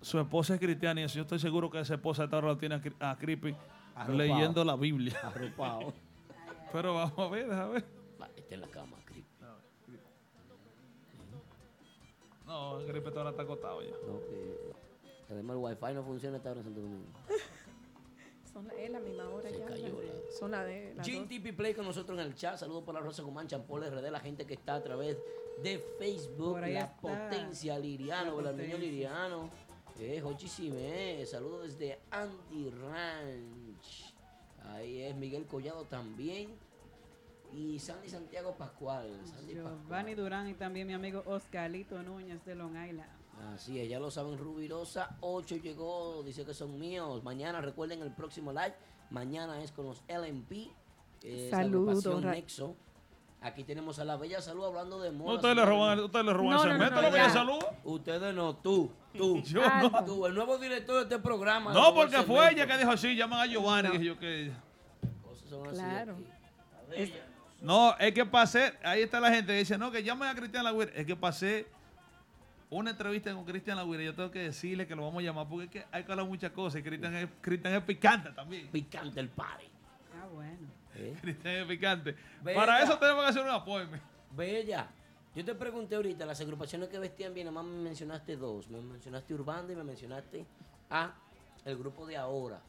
su 0.00 0.18
esposa 0.18 0.54
es 0.54 0.60
cristiana 0.60 1.02
y 1.02 1.04
eso 1.04 1.16
yo 1.16 1.22
estoy 1.22 1.38
seguro 1.38 1.68
que 1.70 1.80
esa 1.80 1.94
esposa 1.94 2.22
de 2.22 2.26
esta 2.26 2.38
hora 2.38 2.48
la 2.48 2.56
tiene 2.58 2.80
a, 3.00 3.10
a 3.10 3.18
Creepy 3.18 3.54
Arropado. 4.02 4.18
leyendo 4.18 4.64
la 4.64 4.76
Biblia. 4.76 5.18
Arropado. 5.22 5.92
Pero 6.72 6.94
vamos 6.94 7.18
a 7.18 7.28
ver, 7.28 7.50
a 7.52 7.66
ver. 7.68 7.84
Va, 8.20 8.28
Está 8.36 8.54
en 8.54 8.60
la 8.60 8.68
cama, 8.68 8.96
Creepy. 9.04 9.26
No, 12.46 12.78
Creepy 12.84 13.08
esta 13.08 13.20
hora 13.20 13.30
está 13.30 13.42
acostado 13.42 13.82
ya. 13.82 13.90
No, 14.06 14.20
que 14.20 15.32
además 15.32 15.56
el 15.56 15.62
wifi 15.62 15.94
no 15.94 16.02
funciona 16.02 16.36
esta 16.38 16.50
hora 16.50 16.60
en 16.60 16.64
Santo 16.64 16.80
Domingo. 16.80 17.06
Son 18.52 18.66
la, 18.66 18.74
es 18.74 18.90
la 18.90 18.98
misma 18.98 19.28
hora 19.28 19.48
Se 19.48 19.58
ya. 19.58 19.66
cayó 19.66 19.86
la- 20.02 20.32
Son 20.36 20.50
las 20.50 20.66
de 20.66 21.52
Play 21.56 21.74
con 21.74 21.84
nosotros 21.86 22.18
en 22.18 22.26
el 22.26 22.34
chat. 22.34 22.56
Saludos 22.56 22.82
por 22.82 22.94
la 22.94 23.00
Rosa 23.00 23.22
Guzmán, 23.22 23.46
Champol 23.46 23.84
RD, 23.88 24.10
la 24.10 24.18
gente 24.18 24.44
que 24.44 24.54
está 24.54 24.74
a 24.74 24.82
través 24.82 25.16
de 25.62 25.78
Facebook. 25.98 26.58
La 26.60 26.68
está. 26.68 26.96
potencia 26.96 27.78
Liriano, 27.78 28.40
La 28.40 28.50
el 28.50 28.56
niño 28.56 28.70
potencia. 28.72 28.78
Liriano. 28.78 29.50
Eh, 30.00 30.20
Jochísime, 30.20 31.24
saludos 31.26 31.78
desde 31.78 32.00
Anti 32.10 32.70
Ranch. 32.70 33.59
Ahí 34.64 35.02
es 35.02 35.14
Miguel 35.16 35.46
Collado 35.46 35.84
también. 35.84 36.50
Y 37.52 37.78
Sandy 37.78 38.08
Santiago 38.08 38.54
Pascual. 38.54 39.08
Sandy 39.24 39.54
Giovanni 39.54 39.78
Pascual. 39.88 40.16
Durán 40.16 40.48
y 40.48 40.54
también 40.54 40.86
mi 40.86 40.92
amigo 40.92 41.22
Oscarito 41.26 42.00
Núñez 42.02 42.44
de 42.44 42.54
Long 42.54 42.76
Island. 42.76 43.10
Así 43.54 43.80
es, 43.80 43.88
ya 43.88 43.98
lo 43.98 44.10
saben, 44.10 44.36
Rubirosa 44.38 45.16
8 45.20 45.56
llegó, 45.56 46.22
dice 46.22 46.44
que 46.44 46.52
son 46.52 46.78
míos. 46.78 47.24
Mañana, 47.24 47.60
recuerden 47.60 48.02
el 48.02 48.12
próximo 48.12 48.52
live. 48.52 48.74
Mañana 49.10 49.62
es 49.62 49.72
con 49.72 49.86
los 49.86 50.02
LMP. 50.08 50.70
eh, 51.22 51.48
Saludos, 51.50 52.04
Nexo. 52.22 52.76
Aquí 53.42 53.64
tenemos 53.64 53.98
a 53.98 54.04
la 54.04 54.16
Bella 54.16 54.42
Salud 54.42 54.66
hablando 54.66 55.00
de 55.00 55.10
moda. 55.12 55.36
Ustedes 55.36 55.56
le 55.56 55.64
roban, 55.64 55.98
ustedes 56.00 56.24
le 56.26 56.32
roban 56.34 56.50
No, 56.56 56.62
el 56.62 56.68
no, 56.68 56.68
no, 56.68 56.72
segmento, 56.72 56.94
no, 56.96 57.02
la 57.02 57.10
bella 57.10 57.30
salud. 57.30 57.58
Ustedes 57.84 58.34
no, 58.34 58.56
tú, 58.56 58.92
tú. 59.16 59.42
Yo 59.44 59.62
Ah, 59.64 59.80
no. 59.90 60.04
Tú, 60.04 60.26
el 60.26 60.34
nuevo 60.34 60.58
director 60.58 60.96
de 60.96 61.02
este 61.02 61.18
programa. 61.18 61.72
No, 61.72 61.94
porque 61.94 62.18
fue 62.22 62.52
ella 62.52 62.66
que 62.66 62.76
dijo 62.76 62.90
así, 62.90 63.16
llaman 63.16 63.40
a 63.40 63.46
Giovanni. 63.46 63.88
No. 63.88 63.92
dije 63.94 64.04
yo 64.04 64.18
que... 64.18 64.52
Cosas 65.24 65.48
son 65.48 65.66
así 65.68 65.76
Claro. 65.76 66.16
Es- 66.94 67.12
No, 67.62 67.96
es 67.98 68.12
que 68.12 68.26
pasé, 68.26 68.74
ahí 68.84 69.02
está 69.02 69.18
la 69.20 69.30
gente 69.30 69.52
que 69.52 69.58
dice, 69.60 69.78
no, 69.78 69.90
que 69.90 70.02
llamen 70.02 70.28
a 70.28 70.34
Cristian 70.34 70.62
Lagüira. 70.64 70.92
Es 70.94 71.06
que 71.06 71.16
pasé 71.16 71.66
una 72.68 72.90
entrevista 72.90 73.32
con 73.32 73.46
Cristian 73.46 73.78
Lagüira. 73.78 74.02
Yo 74.04 74.14
tengo 74.14 74.30
que 74.30 74.40
decirle 74.40 74.86
que 74.86 74.94
lo 74.94 75.02
vamos 75.04 75.22
a 75.22 75.24
llamar 75.24 75.46
porque 75.48 75.64
es 75.64 75.70
que 75.70 75.86
hay 75.92 76.04
que 76.04 76.12
hablar 76.12 76.26
muchas 76.26 76.50
cosas. 76.52 76.80
Y 76.80 76.82
Cristian 76.82 77.14
es, 77.16 77.28
Cristian 77.40 77.72
es 77.74 77.82
picante 77.84 78.32
también. 78.32 78.68
Picante 78.68 79.18
el 79.18 79.30
party. 79.30 79.64
Ah, 80.14 80.26
bueno. 80.30 80.68
¿Eh? 81.00 81.16
Cristian 81.20 81.54
es 81.54 81.66
picante. 81.66 82.16
Para 82.42 82.82
eso 82.82 82.98
tenemos 82.98 83.24
que 83.24 83.30
hacer 83.30 83.42
un 83.42 83.50
apoyo. 83.50 83.86
Bella, 84.36 84.88
yo 85.34 85.44
te 85.44 85.54
pregunté 85.54 85.96
ahorita, 85.96 86.26
las 86.26 86.40
agrupaciones 86.40 86.88
que 86.88 86.98
vestían 86.98 87.34
bien, 87.34 87.46
nada 87.46 87.62
más 87.62 87.72
me 87.72 87.82
mencionaste 87.82 88.36
dos. 88.36 88.68
Me 88.68 88.80
mencionaste 88.80 89.34
Urbanda 89.34 89.72
y 89.72 89.76
me 89.76 89.84
mencionaste 89.84 90.44
a 90.90 91.14
el 91.64 91.76
grupo 91.78 92.06
de 92.06 92.16
ahora. 92.16 92.60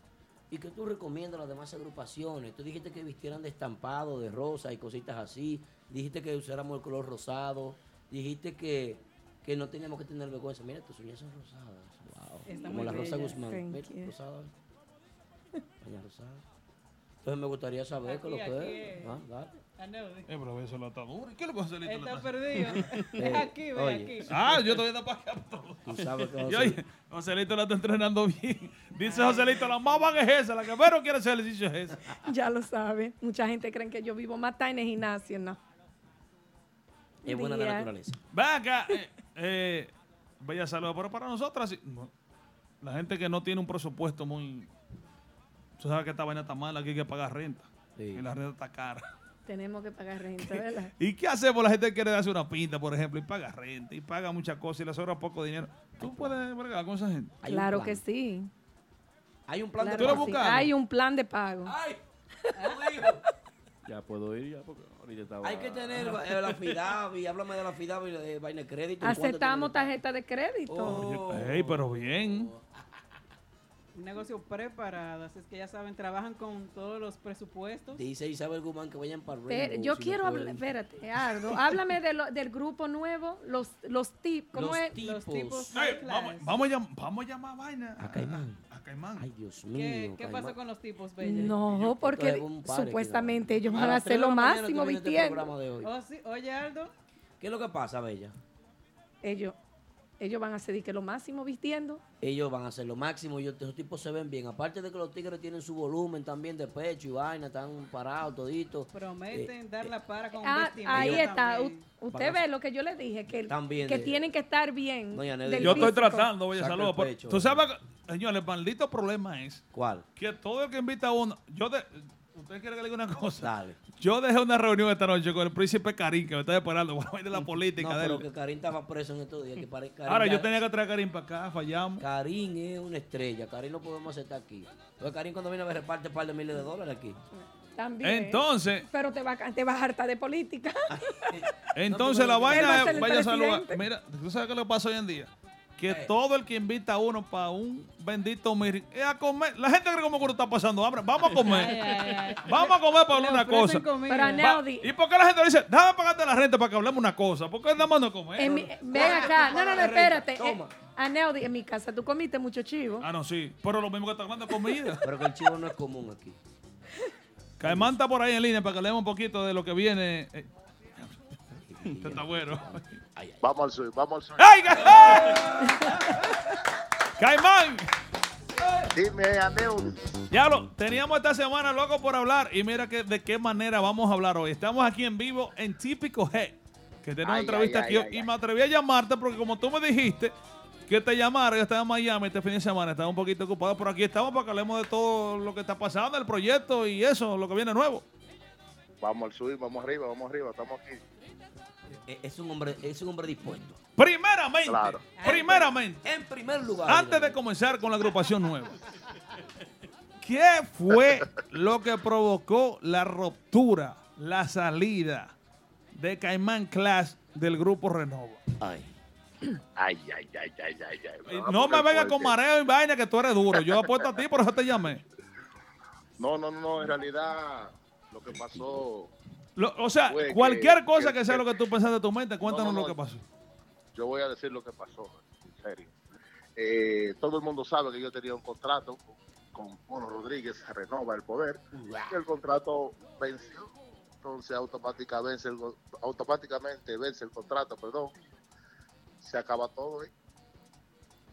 ¿Y 0.51 0.57
qué 0.57 0.69
tú 0.69 0.85
recomiendas 0.85 1.39
a 1.39 1.43
las 1.43 1.50
demás 1.50 1.73
agrupaciones? 1.73 2.53
Tú 2.55 2.61
dijiste 2.61 2.91
que 2.91 3.03
vistieran 3.03 3.41
de 3.41 3.50
estampado, 3.50 4.19
de 4.19 4.29
rosa 4.29 4.73
y 4.73 4.77
cositas 4.77 5.17
así. 5.17 5.61
Dijiste 5.89 6.21
que 6.21 6.35
usáramos 6.35 6.77
el 6.77 6.83
color 6.83 7.05
rosado. 7.05 7.75
Dijiste 8.11 8.55
que, 8.55 8.97
que 9.45 9.55
no 9.55 9.69
teníamos 9.69 9.97
que 9.97 10.05
tener 10.05 10.29
vergüenza. 10.29 10.61
Mira, 10.63 10.81
tus 10.81 11.00
uñas 11.00 11.19
son 11.19 11.31
rosadas. 11.33 12.29
Wow. 12.29 12.41
Está 12.45 12.67
Como 12.67 12.83
la 12.83 12.91
Rosa. 12.91 13.15
Guzmán. 13.15 13.51
Thank 13.51 13.73
Mira, 13.73 13.88
you. 13.88 14.05
rosada. 14.07 14.43
Uñas 15.88 16.03
rosadas. 16.03 16.50
Entonces 17.22 17.40
me 17.40 17.46
gustaría 17.48 17.86
saber 17.86 18.20
qué 18.20 18.28
es 18.28 18.32
lo 18.32 18.38
que 18.38 18.98
es. 18.98 18.98
es. 19.01 19.06
Ah, 19.08 19.20
dale. 19.30 19.48
Aneudi. 19.78 20.22
Eh, 20.22 20.25
pero 20.28 20.62
eso 20.62 20.78
la 20.78 20.88
está 20.88 21.01
dura. 21.01 21.32
¿Y 21.32 21.36
qué 21.36 21.48
le 21.48 21.54
pasa 21.54 21.66
a 21.66 21.80
Celito? 21.80 21.92
Está 22.08 22.20
perdido. 22.22 22.70
Eh, 23.13 23.36
aquí, 23.38 23.72
ve 23.72 23.74
oye. 23.74 24.04
aquí. 24.20 24.28
Ah, 24.32 24.60
yo 24.63 24.75
todavía 24.75 25.00
no 25.00 25.06
para 25.06 25.20
acá. 25.22 25.34
Tú 25.86 25.96
sabes 25.98 26.30
que 26.30 26.38
Y 26.42 26.44
José- 26.46 26.58
oye, 26.58 26.86
Joselito 27.10 27.56
la 27.56 27.63
está 27.63 27.75
entrenando 27.75 28.28
bien. 28.28 28.72
Dice 28.98 29.24
Joselito, 29.24 29.68
la 29.68 29.80
más 29.80 30.00
van 30.00 30.18
es 30.18 30.28
esa, 30.30 30.56
la 30.56 30.63
que 30.63 30.75
menos 30.75 31.01
quiere 31.01 31.18
hacer 31.20 31.34
ejercicio 31.40 31.68
es 31.68 31.92
esa. 31.92 32.00
Ya 32.32 32.50
lo 32.50 32.62
saben. 32.62 33.13
Mucha 33.22 33.48
gente 33.48 33.72
cree 33.72 33.90
que 33.90 34.01
yo 34.04 34.13
vivo 34.16 34.36
más 34.38 34.56
en 34.62 34.80
el 34.80 34.86
gimnasio, 34.86 35.38
¿no? 35.40 35.58
es 37.24 37.38
buena 37.38 37.56
la 37.56 37.63
Día. 37.66 37.74
naturaleza. 37.74 38.12
Ven 38.34 38.46
acá, 38.48 38.86
eh, 38.90 39.10
eh, 39.36 39.88
bella 40.40 40.66
salud, 40.66 40.92
pero 40.96 41.12
para 41.12 41.28
nosotras, 41.28 41.75
la 42.82 42.94
gente 42.94 43.18
que 43.18 43.30
no 43.30 43.44
tiene 43.44 43.62
un 43.62 43.68
presupuesto 43.68 44.25
muy... 44.25 44.68
Tú 45.81 45.88
sabes 45.88 46.03
que 46.03 46.11
esta 46.11 46.23
vaina 46.23 46.41
está 46.41 46.53
mala, 46.53 46.79
aquí 46.79 46.89
hay 46.89 46.95
que 46.95 47.05
pagar 47.05 47.33
renta. 47.33 47.63
Sí. 47.97 48.03
Y 48.03 48.21
la 48.21 48.35
renta 48.35 48.51
está 48.51 48.71
cara. 48.71 49.01
Tenemos 49.47 49.83
que 49.83 49.91
pagar 49.91 50.21
renta, 50.21 50.53
¿verdad? 50.53 50.93
¿Y 51.00 51.13
qué 51.15 51.27
hacemos 51.27 51.63
la 51.63 51.71
gente 51.71 51.88
que 51.88 51.93
quiere 51.93 52.11
darse 52.11 52.29
una 52.29 52.47
pinta, 52.47 52.79
por 52.79 52.93
ejemplo, 52.93 53.19
y 53.19 53.23
paga 53.23 53.51
renta, 53.51 53.95
y 53.95 54.00
paga 54.00 54.31
muchas 54.31 54.57
cosas, 54.57 54.81
y 54.81 54.85
le 54.85 54.93
sobra 54.93 55.17
poco 55.17 55.43
dinero? 55.43 55.67
¿Tú 56.00 56.15
puedes 56.15 56.55
bregar 56.55 56.85
con 56.85 56.95
esa 56.95 57.09
gente? 57.09 57.33
Claro 57.41 57.79
plan. 57.79 57.85
que 57.85 57.95
sí. 57.95 58.47
Hay 59.47 59.63
un 59.63 59.71
plan 59.71 59.88
Claro 59.88 59.97
¿Tú 59.97 60.03
lo 60.03 60.09
que 60.09 60.19
de 60.19 60.25
sí. 60.25 60.31
buscando? 60.31 60.51
Hay 60.51 60.73
un 60.73 60.88
plan 60.88 61.15
de 61.15 61.25
pago. 61.25 61.65
¡Ay! 61.67 61.95
Ya 63.88 64.01
puedo 64.01 64.38
ir, 64.38 64.53
ya, 64.53 64.61
porque 64.61 64.83
ahorita 65.01 65.21
estaba. 65.23 65.47
Hay 65.50 65.57
que 65.57 65.69
tener 65.71 66.07
eh, 66.07 66.41
la 66.41 66.53
FIDAVI, 66.53 67.27
háblame 67.27 67.55
de 67.55 67.63
la 67.63 67.73
FIDAVI 67.73 68.11
de 68.11 68.39
vaina 68.39 68.61
de 68.61 68.67
crédito. 68.67 69.05
¿en 69.05 69.11
cuánto 69.11 69.27
Aceptamos 69.27 69.73
tarjeta 69.73 70.13
de 70.13 70.23
crédito. 70.23 70.73
Oh. 70.73 71.33
Ey, 71.50 71.61
pero 71.63 71.91
bien. 71.91 72.50
Un 73.98 74.05
negocio 74.05 74.39
preparado, 74.41 75.25
así 75.25 75.39
es 75.39 75.45
que 75.45 75.57
ya 75.57 75.67
saben, 75.67 75.95
trabajan 75.95 76.33
con 76.33 76.67
todos 76.69 77.00
los 77.00 77.17
presupuestos. 77.17 77.98
Dice 77.98 78.27
Isabel 78.27 78.62
Guzmán 78.62 78.89
que 78.89 78.98
vayan 78.98 79.21
para 79.21 79.41
Rainbow, 79.41 79.81
yo 79.83 79.95
si 79.95 80.00
no 80.00 80.03
quiero 80.03 80.25
hablar, 80.27 80.48
espérate, 80.48 81.12
Ardo, 81.12 81.55
háblame 81.57 82.00
de 82.01 82.13
lo- 82.13 82.31
del 82.31 82.50
grupo 82.50 82.88
nuevo, 82.88 83.38
los, 83.48 83.69
los 83.83 84.12
tips, 84.21 84.50
¿cómo 84.53 84.67
Los 84.67 84.77
es? 84.77 84.93
tipos. 84.93 85.13
Los 85.13 85.25
tipos 85.25 85.74
vamos, 86.07 86.36
vamos 86.41 86.67
a 86.67 86.71
llam- 86.71 86.95
vamos 86.95 87.25
a 87.25 87.27
llamar 87.27 87.57
vaina. 87.57 87.98
A 88.00 88.12
Caimán. 88.12 88.57
A 88.71 88.79
Caimán. 88.81 89.17
Ay, 89.21 89.33
Dios 89.38 89.65
mío. 89.65 89.77
¿Qué, 89.77 90.15
qué 90.17 90.27
pasó 90.29 90.53
con 90.55 90.67
los 90.67 90.79
tipos, 90.79 91.15
Bella? 91.15 91.43
No, 91.43 91.98
porque 92.00 92.41
supuestamente 92.65 93.55
ellos 93.55 93.74
van 93.74 93.89
a 93.89 93.95
hacer 93.98 94.19
lo 94.19 94.31
máximo 94.31 94.83
este. 94.83 95.29
Oh, 95.86 96.01
sí. 96.01 96.19
Oye, 96.25 96.51
Aldo, 96.51 96.89
¿Qué 97.39 97.48
es 97.48 97.51
lo 97.51 97.60
que 97.60 97.69
pasa, 97.69 98.00
Bella? 98.01 98.29
Ellos, 99.24 99.53
ellos 100.22 100.40
van 100.40 100.54
a 100.54 100.58
hacer 100.58 100.75
di 100.75 100.84
que 100.84 100.94
lo 100.94 101.01
máximo 101.01 101.44
vistiendo. 101.44 102.00
Ellos 102.22 102.51
van 102.51 102.63
a 102.63 102.68
hacer 102.68 102.86
lo 102.86 102.96
máximo 102.96 103.40
y 103.40 103.48
esos 103.48 103.74
tipos 103.74 104.00
se 104.00 104.12
ven 104.12 104.30
bien. 104.30 104.46
Aparte 104.46 104.80
de 104.80 104.92
que 104.92 104.98
los 105.00 105.10
tigres 105.10 105.42
tienen 105.42 105.63
su 105.63 105.74
volumen 105.74 106.24
también 106.24 106.56
de 106.58 106.68
pecho 106.68 107.08
y 107.08 107.12
vaina, 107.12 107.48
están 107.48 107.88
parados 107.92 108.36
toditos. 108.36 108.88
prometen 108.88 109.66
Eh, 109.66 109.68
dar 109.70 109.88
la 109.88 110.06
para 110.06 110.30
con 110.30 110.46
Ah, 110.46 110.66
vestimenta 110.66 110.96
ahí 111.00 111.16
está. 111.16 111.36
también. 111.58 111.84
Usted 112.00 112.34
ve 112.34 112.48
lo 112.48 112.60
que 112.60 112.72
yo 112.72 112.84
le 112.84 112.96
dije, 112.96 113.25
que, 113.25 113.46
También 113.46 113.88
que 113.88 113.98
de- 113.98 114.04
tienen 114.04 114.32
que 114.32 114.40
estar 114.40 114.72
bien. 114.72 115.18
Del 115.18 115.63
Yo 115.63 115.72
estoy 115.72 115.92
tratando, 115.92 116.46
voy 116.46 116.58
a 116.58 116.62
Saca 116.62 116.70
saludar. 116.74 116.90
el 116.90 116.96
por- 116.96 117.08
pecho. 117.08 117.28
Tú 117.28 117.42
sabes, 117.42 117.66
que- 117.68 118.12
señores, 118.13 118.42
el 118.42 118.46
maldito 118.46 118.90
problema 118.92 119.44
es 119.44 119.63
¿Cuál? 119.72 120.04
que 120.13 120.34
todo 120.34 120.63
el 120.66 120.70
que 120.70 120.78
invita 120.78 121.08
a 121.08 121.12
uno. 121.13 121.40
Yo 121.54 121.68
de, 121.70 121.80
¿Usted 122.35 122.61
quiere 122.61 122.75
que 122.77 122.81
le 122.83 122.89
diga 122.89 123.03
una 123.03 123.13
cosa? 123.13 123.45
Dale. 123.57 123.75
Yo 124.00 124.19
dejé 124.21 124.39
una 124.39 124.57
reunión 124.57 124.89
esta 124.89 125.05
noche 125.05 125.33
con 125.33 125.43
el 125.47 125.51
príncipe 125.53 125.93
Karim, 125.93 126.27
que 126.27 126.35
me 126.35 126.39
está 126.41 126.57
esperando. 126.57 126.95
Bueno, 126.95 127.11
de 127.23 127.29
la 127.29 127.41
política 127.41 127.89
No, 127.89 127.97
de 127.97 128.01
pero 128.03 128.15
él. 128.15 128.21
que 128.23 128.31
Karim 128.31 128.55
estaba 128.57 128.88
preso 128.88 129.13
en 129.15 129.21
estos 129.21 129.45
días. 129.45 129.57
Que 129.57 129.67
Karim 129.67 129.91
Ahora, 130.07 130.25
ya- 130.25 130.33
yo 130.33 130.41
tenía 130.41 130.59
que 130.59 130.69
traer 130.69 130.88
a 130.88 130.91
Karim 130.91 131.09
para 131.09 131.25
acá, 131.25 131.51
fallamos. 131.51 132.01
Karim 132.01 132.57
es 132.57 132.79
una 132.79 132.97
estrella. 132.97 133.47
Karim 133.47 133.71
no 133.73 133.79
podemos 133.81 134.15
aceptar 134.17 134.41
aquí. 134.41 134.65
Entonces, 134.93 135.13
Karim 135.13 135.33
cuando 135.33 135.50
viene 135.51 135.65
me 135.65 135.73
reparte 135.73 136.07
un 136.07 136.13
par 136.13 136.25
de 136.25 136.33
miles 136.33 136.55
de 136.55 136.61
dólares 136.63 136.95
aquí. 136.97 137.13
También. 137.75 138.25
Entonces, 138.25 138.83
Pero 138.91 139.11
te 139.11 139.23
va, 139.23 139.31
a- 139.31 139.51
te 139.53 139.63
vas 139.63 139.81
a 139.81 139.85
hartar 139.85 140.07
de 140.07 140.17
política. 140.17 140.73
entonces 141.75 142.27
la 142.27 142.38
va 142.38 142.51
a 142.51 142.55
vaina 142.55 142.91
el 142.91 143.00
vaya 143.00 143.19
a 143.19 143.23
saludar. 143.23 143.63
Mira, 143.77 144.01
¿tú 144.21 144.29
sabes 144.31 144.47
qué 144.47 144.55
le 144.55 144.65
pasa 144.65 144.89
hoy 144.89 144.95
en 144.95 145.07
día? 145.07 145.25
Que 145.81 145.89
Eh. 145.91 146.05
todo 146.07 146.35
el 146.35 146.45
que 146.45 146.53
invita 146.55 146.93
a 146.93 146.97
uno 147.00 147.23
para 147.23 147.50
un 147.50 147.83
bendito 148.00 148.53
mir 148.55 148.83
es 148.93 149.03
a 149.03 149.17
comer. 149.17 149.57
La 149.57 149.67
gente 149.71 149.89
cree 149.91 150.01
como 150.03 150.19
que 150.19 150.23
uno 150.25 150.31
está 150.33 150.47
pasando 150.47 150.85
hambre. 150.85 151.01
Vamos 151.03 151.31
a 151.31 151.33
comer. 151.33 151.65
Ay, 151.67 151.79
ay, 151.79 152.15
ay. 152.19 152.35
Vamos 152.47 152.77
a 152.77 152.79
comer 152.79 153.01
para 153.07 153.15
hablar 153.15 153.33
una 153.33 153.45
cosa. 153.47 153.79
Neudi, 154.31 154.79
¿Y 154.83 154.93
por 154.93 155.09
qué 155.09 155.17
la 155.17 155.25
gente 155.25 155.43
dice, 155.43 155.65
déjame 155.67 155.93
pagarte 155.95 156.23
la 156.23 156.35
renta 156.35 156.57
para 156.59 156.69
que 156.69 156.75
hablemos 156.75 157.00
una 157.00 157.15
cosa? 157.15 157.50
¿Por 157.50 157.63
qué 157.63 157.69
nada 157.73 157.88
más 157.88 158.00
no 158.00 158.13
comer? 158.13 158.39
en 158.41 158.53
mi- 158.53 158.67
ven 158.79 159.11
acá. 159.11 159.50
No, 159.51 159.65
no, 159.65 159.73
no, 159.75 159.81
espérate. 159.81 160.35
Toma. 160.38 160.65
Eh, 160.69 160.75
Aneudi, 160.97 161.43
en 161.45 161.51
mi 161.51 161.63
casa 161.63 161.91
tú 161.93 162.03
comiste 162.03 162.38
mucho 162.38 162.61
chivo. 162.61 163.00
Ah, 163.03 163.11
no, 163.11 163.23
sí. 163.23 163.51
Pero 163.63 163.81
lo 163.81 163.89
mismo 163.89 164.05
que 164.05 164.11
está 164.11 164.21
hablando 164.23 164.45
de 164.45 164.53
comida. 164.53 165.00
Pero 165.03 165.17
que 165.17 165.25
el 165.25 165.33
chivo 165.33 165.57
no 165.57 165.65
es 165.65 165.73
común 165.73 166.15
aquí. 166.15 166.31
Caimán 167.57 167.93
está 167.93 168.07
por 168.07 168.21
ahí 168.21 168.33
en 168.35 168.43
línea 168.43 168.61
para 168.61 168.75
que 168.75 168.81
leamos 168.83 169.00
un 169.00 169.05
poquito 169.05 169.43
de 169.47 169.53
lo 169.55 169.63
que 169.63 169.73
viene. 169.73 170.27
Eh, 170.31 170.45
está 172.05 172.21
bueno. 172.21 172.59
Vamos 173.42 173.63
al 173.66 173.72
sur, 173.72 173.94
vamos 173.94 174.16
al 174.18 174.22
sur. 174.24 174.36
¡Ay, 174.40 174.62
Ca- 174.63 176.00
Caimán! 177.20 177.78
Dime, 178.96 179.24
Aneu. 179.40 179.94
Diablo, 180.30 180.70
teníamos 180.75 181.18
esta 181.18 181.34
semana 181.34 181.72
loco 181.72 182.01
por 182.01 182.16
hablar 182.16 182.50
y 182.51 182.63
mira 182.63 182.88
que, 182.90 183.04
de 183.04 183.22
qué 183.22 183.38
manera 183.38 183.80
vamos 183.80 184.10
a 184.10 184.13
hablar 184.13 184.38
hoy. 184.38 184.51
Estamos 184.51 184.86
aquí 184.86 185.06
en 185.06 185.18
vivo 185.18 185.51
en 185.56 185.78
Típico 185.78 186.28
G, 186.28 186.54
que 187.04 187.16
tenemos 187.16 187.28
una 187.30 187.36
Ay, 187.36 187.42
entrevista 187.42 187.80
ay, 187.80 187.86
aquí 187.86 187.98
ay, 187.98 188.08
y 188.12 188.18
ay, 188.18 188.24
me 188.24 188.34
atreví 188.34 188.62
a 188.62 188.68
llamarte 188.68 189.16
porque 189.18 189.38
como 189.38 189.58
tú 189.58 189.70
me 189.72 189.80
dijiste 189.80 190.32
que 190.90 191.00
te 191.00 191.16
llamara, 191.16 191.56
yo 191.56 191.63
estaba 191.63 191.82
en 191.82 191.88
Miami 191.88 192.28
este 192.28 192.42
fin 192.42 192.51
de 192.54 192.60
semana, 192.62 192.92
estaba 192.92 193.08
un 193.08 193.16
poquito 193.16 193.46
ocupado, 193.46 193.78
pero 193.78 193.90
aquí 193.92 194.04
estamos 194.04 194.34
para 194.34 194.44
que 194.44 194.51
hablemos 194.51 194.82
de 194.82 194.88
todo 194.90 195.38
lo 195.38 195.54
que 195.54 195.62
está 195.62 195.78
pasando, 195.78 196.18
el 196.18 196.25
proyecto 196.25 196.86
y 196.86 197.04
eso, 197.04 197.38
lo 197.38 197.48
que 197.48 197.56
viene 197.56 197.74
nuevo. 197.74 198.04
Vamos 199.00 199.24
al 199.24 199.32
sur, 199.34 199.58
vamos 199.58 199.84
arriba, 199.86 200.06
vamos 200.08 200.30
arriba, 200.30 200.50
estamos 200.51 200.80
aquí. 200.82 200.96
Eh, 202.12 202.20
Es 202.24 202.39
un 202.39 202.51
hombre, 202.51 202.75
es 202.82 203.01
un 203.01 203.10
hombre 203.10 203.27
dispuesto. 203.27 203.74
Primeramente, 203.96 204.70
Claro. 204.70 205.00
primeramente, 205.25 206.13
En 206.13 206.24
primer 206.25 206.63
lugar. 206.63 206.89
antes 206.89 207.22
de 207.22 207.32
comenzar 207.32 207.80
con 207.80 207.91
la 207.91 207.98
agrupación 207.98 208.41
nueva, 208.41 208.68
¿qué 210.25 210.62
fue 210.77 211.22
lo 211.51 211.82
que 211.82 211.98
provocó 211.98 212.80
la 212.82 213.03
ruptura, 213.03 213.96
la 214.18 214.48
salida 214.48 215.30
de 215.94 216.18
Caimán 216.20 216.65
Class 216.65 217.18
del 217.36 217.58
grupo 217.58 217.89
Renova? 217.89 218.34
Ay. 218.60 218.86
Ay, 219.75 219.98
ay, 220.15 220.30
ay, 220.39 220.53
ay, 220.63 220.77
ay, 220.89 221.00
ay. 221.29 221.42
No 221.51 221.68
me 221.68 221.81
vengas 221.81 222.05
con 222.05 222.22
mareo 222.22 222.62
y 222.62 222.66
vaina 222.66 222.96
que 222.96 223.07
tú 223.07 223.20
eres 223.20 223.33
duro. 223.33 223.59
Yo 223.62 223.79
apuesto 223.79 224.09
a 224.09 224.16
ti, 224.16 224.27
por 224.27 224.42
eso 224.42 224.51
te 224.51 224.64
llamé. 224.66 225.03
No, 226.20 226.38
no, 226.38 226.51
no, 226.51 226.83
en 226.83 226.88
realidad 226.88 227.72
lo 228.12 228.24
que 228.24 228.31
pasó, 228.33 229.09
Lo- 229.55 229.74
o 229.77 229.90
sea, 229.90 230.11
Fue 230.11 230.27
que- 230.27 230.33
cualquier 230.33 230.85
cosa 230.85 231.11
que- 231.11 231.20
que 231.20 231.25
sea 231.25 231.37
que- 231.37 231.44
lo 231.44 231.51
que 231.51 231.57
tú 231.57 231.70
pensaste 231.70 231.96
en 231.98 232.01
tu 232.01 232.11
mente, 232.11 232.37
cuéntanos 232.37 232.74
No, 232.74 232.81
no, 232.81 232.87
lo 232.87 232.94
que 232.94 232.96
pasó. 232.98 233.18
yo 233.96 234.05
voy 234.07 234.22
a 234.22 234.29
decir 234.29 234.51
lo 234.51 234.64
que 234.64 234.72
pasó, 234.72 235.09
en 235.46 235.64
serio. 235.64 235.90
Eh, 236.55 237.14
todo 237.20 237.37
el 237.37 237.44
mundo 237.44 237.64
sabe 237.66 237.92
que 237.92 238.00
yo 238.01 238.11
tenía 238.11 238.33
un 238.35 238.42
contrato 238.42 238.98
con, 239.51 239.77
Bono 239.87 240.09
Rodríguez, 240.09 240.57
se 240.66 240.74
renova 240.74 241.16
el 241.16 241.24
poder, 241.24 241.59
y 241.74 242.16
el 242.16 242.25
contrato 242.25 242.94
venció. 243.20 243.70
Entonces 244.16 244.55
automáticamente 244.55 245.29
vence 245.31 245.48
el, 245.50 245.55
go- 245.57 245.75
automáticamente 246.03 246.96
vence 246.98 247.25
el 247.25 247.31
contrato, 247.31 247.75
perdón. 247.75 248.09
Se 249.20 249.37
acaba 249.37 249.68
todo. 249.68 250.03
¿eh? 250.03 250.11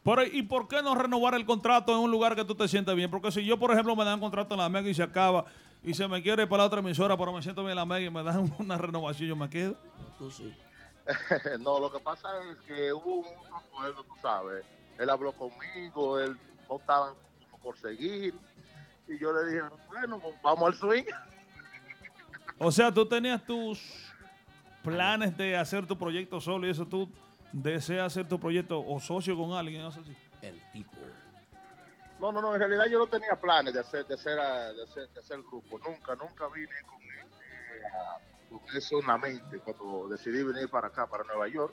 Pero, 0.04 0.24
¿y 0.24 0.42
por 0.42 0.68
qué 0.68 0.82
no 0.82 0.94
renovar 0.94 1.34
el 1.34 1.44
contrato 1.44 1.92
en 1.92 1.98
un 1.98 2.10
lugar 2.10 2.34
que 2.34 2.44
tú 2.44 2.54
te 2.54 2.66
sientes 2.66 2.94
bien? 2.96 3.10
Porque 3.10 3.30
si 3.30 3.44
yo, 3.44 3.58
por 3.58 3.70
ejemplo, 3.72 3.94
me 3.94 4.04
dan 4.04 4.20
contrato 4.20 4.54
en 4.54 4.60
la 4.60 4.68
Mega 4.70 4.88
y 4.88 4.94
se 4.94 5.02
acaba 5.02 5.44
y 5.82 5.94
se 5.94 6.08
me 6.08 6.22
quiere 6.22 6.42
ir 6.42 6.48
para 6.48 6.62
la 6.62 6.66
otra 6.66 6.80
emisora, 6.80 7.16
pero 7.16 7.32
me 7.32 7.42
siento 7.42 7.62
bien 7.62 7.70
en 7.70 7.76
la 7.76 7.86
Mega 7.86 8.06
y 8.06 8.10
me 8.10 8.22
dan 8.22 8.52
una 8.58 8.76
renovación, 8.76 9.28
yo 9.28 9.36
me 9.36 9.48
quedo. 9.48 9.76
Tú 10.18 10.30
sí. 10.30 10.54
no, 11.60 11.78
lo 11.80 11.90
que 11.90 12.00
pasa 12.00 12.28
es 12.50 12.58
que 12.66 12.92
hubo 12.92 13.20
un 13.20 13.54
acuerdo, 13.54 14.04
tú 14.04 14.14
sabes. 14.20 14.64
Él 14.98 15.08
habló 15.08 15.32
conmigo, 15.32 16.18
él 16.18 16.36
no 16.68 16.76
estaba 16.76 17.14
por 17.62 17.78
seguir. 17.78 18.34
Y 19.06 19.18
yo 19.18 19.32
le 19.32 19.50
dije, 19.50 19.62
bueno, 19.88 20.20
vamos 20.42 20.66
al 20.68 20.74
swing. 20.74 21.04
O 22.60 22.72
sea, 22.72 22.92
tú 22.92 23.06
tenías 23.06 23.46
tus 23.46 23.80
planes 24.82 25.36
de 25.36 25.56
hacer 25.56 25.86
tu 25.86 25.96
proyecto 25.96 26.40
solo 26.40 26.66
y 26.66 26.70
eso 26.70 26.84
tú 26.84 27.08
deseas 27.52 28.06
hacer 28.06 28.28
tu 28.28 28.40
proyecto 28.40 28.84
o 28.84 28.98
socio 28.98 29.36
con 29.36 29.52
alguien, 29.52 29.82
no 29.82 29.92
sé 29.92 30.02
si. 30.02 30.16
El 30.42 30.60
tipo. 30.72 30.97
No, 32.20 32.32
no, 32.32 32.40
no, 32.40 32.52
en 32.54 32.60
realidad 32.60 32.86
yo 32.86 32.98
no 32.98 33.06
tenía 33.06 33.36
planes 33.36 33.72
de 33.74 33.80
hacer, 33.80 34.06
de 34.06 34.14
hacer, 34.14 34.38
ah, 34.40 34.72
de 34.72 34.82
hacer, 34.82 35.08
de 35.10 35.20
hacer 35.20 35.40
grupo. 35.42 35.78
Nunca, 35.78 36.14
nunca 36.16 36.48
vine 36.48 36.74
con, 36.86 37.00
eh, 37.02 37.82
con 38.50 38.76
eso 38.76 38.98
en 39.00 39.06
la 39.06 39.18
mente 39.18 39.60
cuando 39.60 40.08
decidí 40.08 40.42
venir 40.42 40.68
para 40.68 40.88
acá, 40.88 41.06
para 41.06 41.22
Nueva 41.24 41.46
York. 41.48 41.72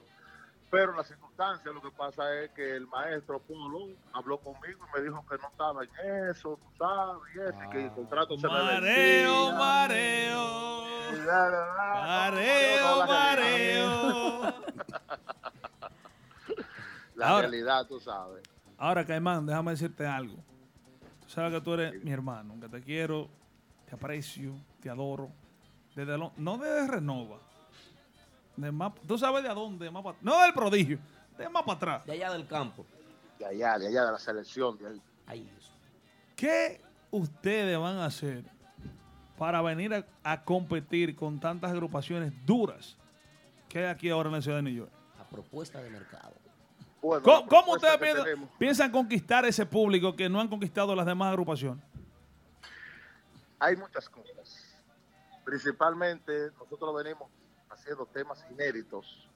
Pero 0.69 0.93
las 0.93 1.07
circunstancias, 1.07 1.73
lo 1.73 1.81
que 1.81 1.91
pasa 1.91 2.33
es 2.41 2.51
que 2.51 2.75
el 2.75 2.85
maestro 2.87 3.39
Polo 3.39 3.87
habló 4.13 4.37
conmigo 4.39 4.85
y 4.87 4.97
me 4.97 5.03
dijo 5.03 5.25
que 5.29 5.37
no 5.37 5.47
estaba 5.47 5.83
en 5.83 6.29
eso, 6.29 6.59
tú 6.61 6.77
sabes, 6.77 7.21
y 7.35 7.39
eso, 7.39 7.63
y 7.65 7.69
que 7.71 7.85
el 7.85 7.91
contrato 7.93 8.35
se 8.37 8.47
me 8.47 8.53
Mareo, 8.53 8.81
vencía. 8.81 9.57
mareo. 9.57 10.85
Mareo, 11.25 13.05
realidad- 13.05 13.07
mareo. 13.07 14.53
La 17.15 17.29
Ahora- 17.29 17.41
realidad, 17.47 17.85
tú 17.87 17.99
sabes. 17.99 18.43
Ahora, 18.77 19.05
Caimán, 19.05 19.45
déjame 19.45 19.71
decirte 19.71 20.05
algo. 20.05 20.35
Tú 21.21 21.29
sabes 21.29 21.53
que 21.53 21.61
tú 21.61 21.73
eres 21.73 22.03
mi 22.03 22.11
hermano, 22.11 22.59
que 22.59 22.67
te 22.69 22.81
quiero, 22.81 23.29
te 23.87 23.95
aprecio, 23.95 24.53
te 24.81 24.89
adoro. 24.89 25.29
Desde 25.95 26.17
lo- 26.17 26.33
no 26.37 26.57
de 26.57 26.87
Renova. 26.87 27.37
De 28.57 28.71
más, 28.71 28.93
tú 29.07 29.17
sabes 29.17 29.43
de 29.43 29.49
a 29.49 29.53
dónde, 29.53 29.89
más 29.91 30.03
pa- 30.03 30.15
no 30.21 30.41
del 30.41 30.53
prodigio, 30.53 30.99
de 31.37 31.49
más 31.49 31.63
para 31.63 31.75
atrás. 31.77 32.05
De 32.05 32.13
allá 32.13 32.31
del 32.31 32.47
campo. 32.47 32.85
De 33.39 33.45
allá, 33.45 33.77
de 33.77 33.87
allá, 33.87 34.05
de 34.05 34.11
la 34.13 34.19
selección, 34.19 34.77
de 34.77 34.99
ahí. 35.27 35.41
Dios. 35.41 35.71
¿Qué 36.35 36.81
ustedes 37.11 37.77
van 37.79 37.97
a 37.97 38.05
hacer 38.05 38.43
para 39.37 39.61
venir 39.61 39.93
a, 39.93 40.05
a 40.23 40.43
competir 40.43 41.15
con 41.15 41.39
tantas 41.39 41.71
agrupaciones 41.71 42.33
duras 42.45 42.97
que 43.69 43.79
hay 43.79 43.85
aquí 43.85 44.09
ahora 44.09 44.29
en 44.29 44.35
la 44.35 44.41
ciudad 44.41 44.57
de 44.57 44.63
New 44.63 44.73
York? 44.73 44.91
A 45.19 45.23
propuesta 45.29 45.81
de 45.81 45.89
mercado. 45.89 46.33
¿Cómo, 47.23 47.73
ustedes 47.73 47.99
piensan 48.57 48.91
conquistar 48.91 49.45
ese 49.45 49.65
público 49.65 50.15
que 50.15 50.29
no 50.29 50.39
han 50.39 50.47
conquistado 50.47 50.95
las 50.95 51.05
demás 51.05 51.29
agrupaciones? 51.29 51.83
hay 53.59 53.75
muchas 53.75 54.09
cosas. 54.09 54.75
Principalmente 55.43 56.51
nosotros 56.59 57.03
venimos 57.03 57.29
haciendo 57.69 58.05
temas 58.05 58.45
inéditos, 58.51 59.27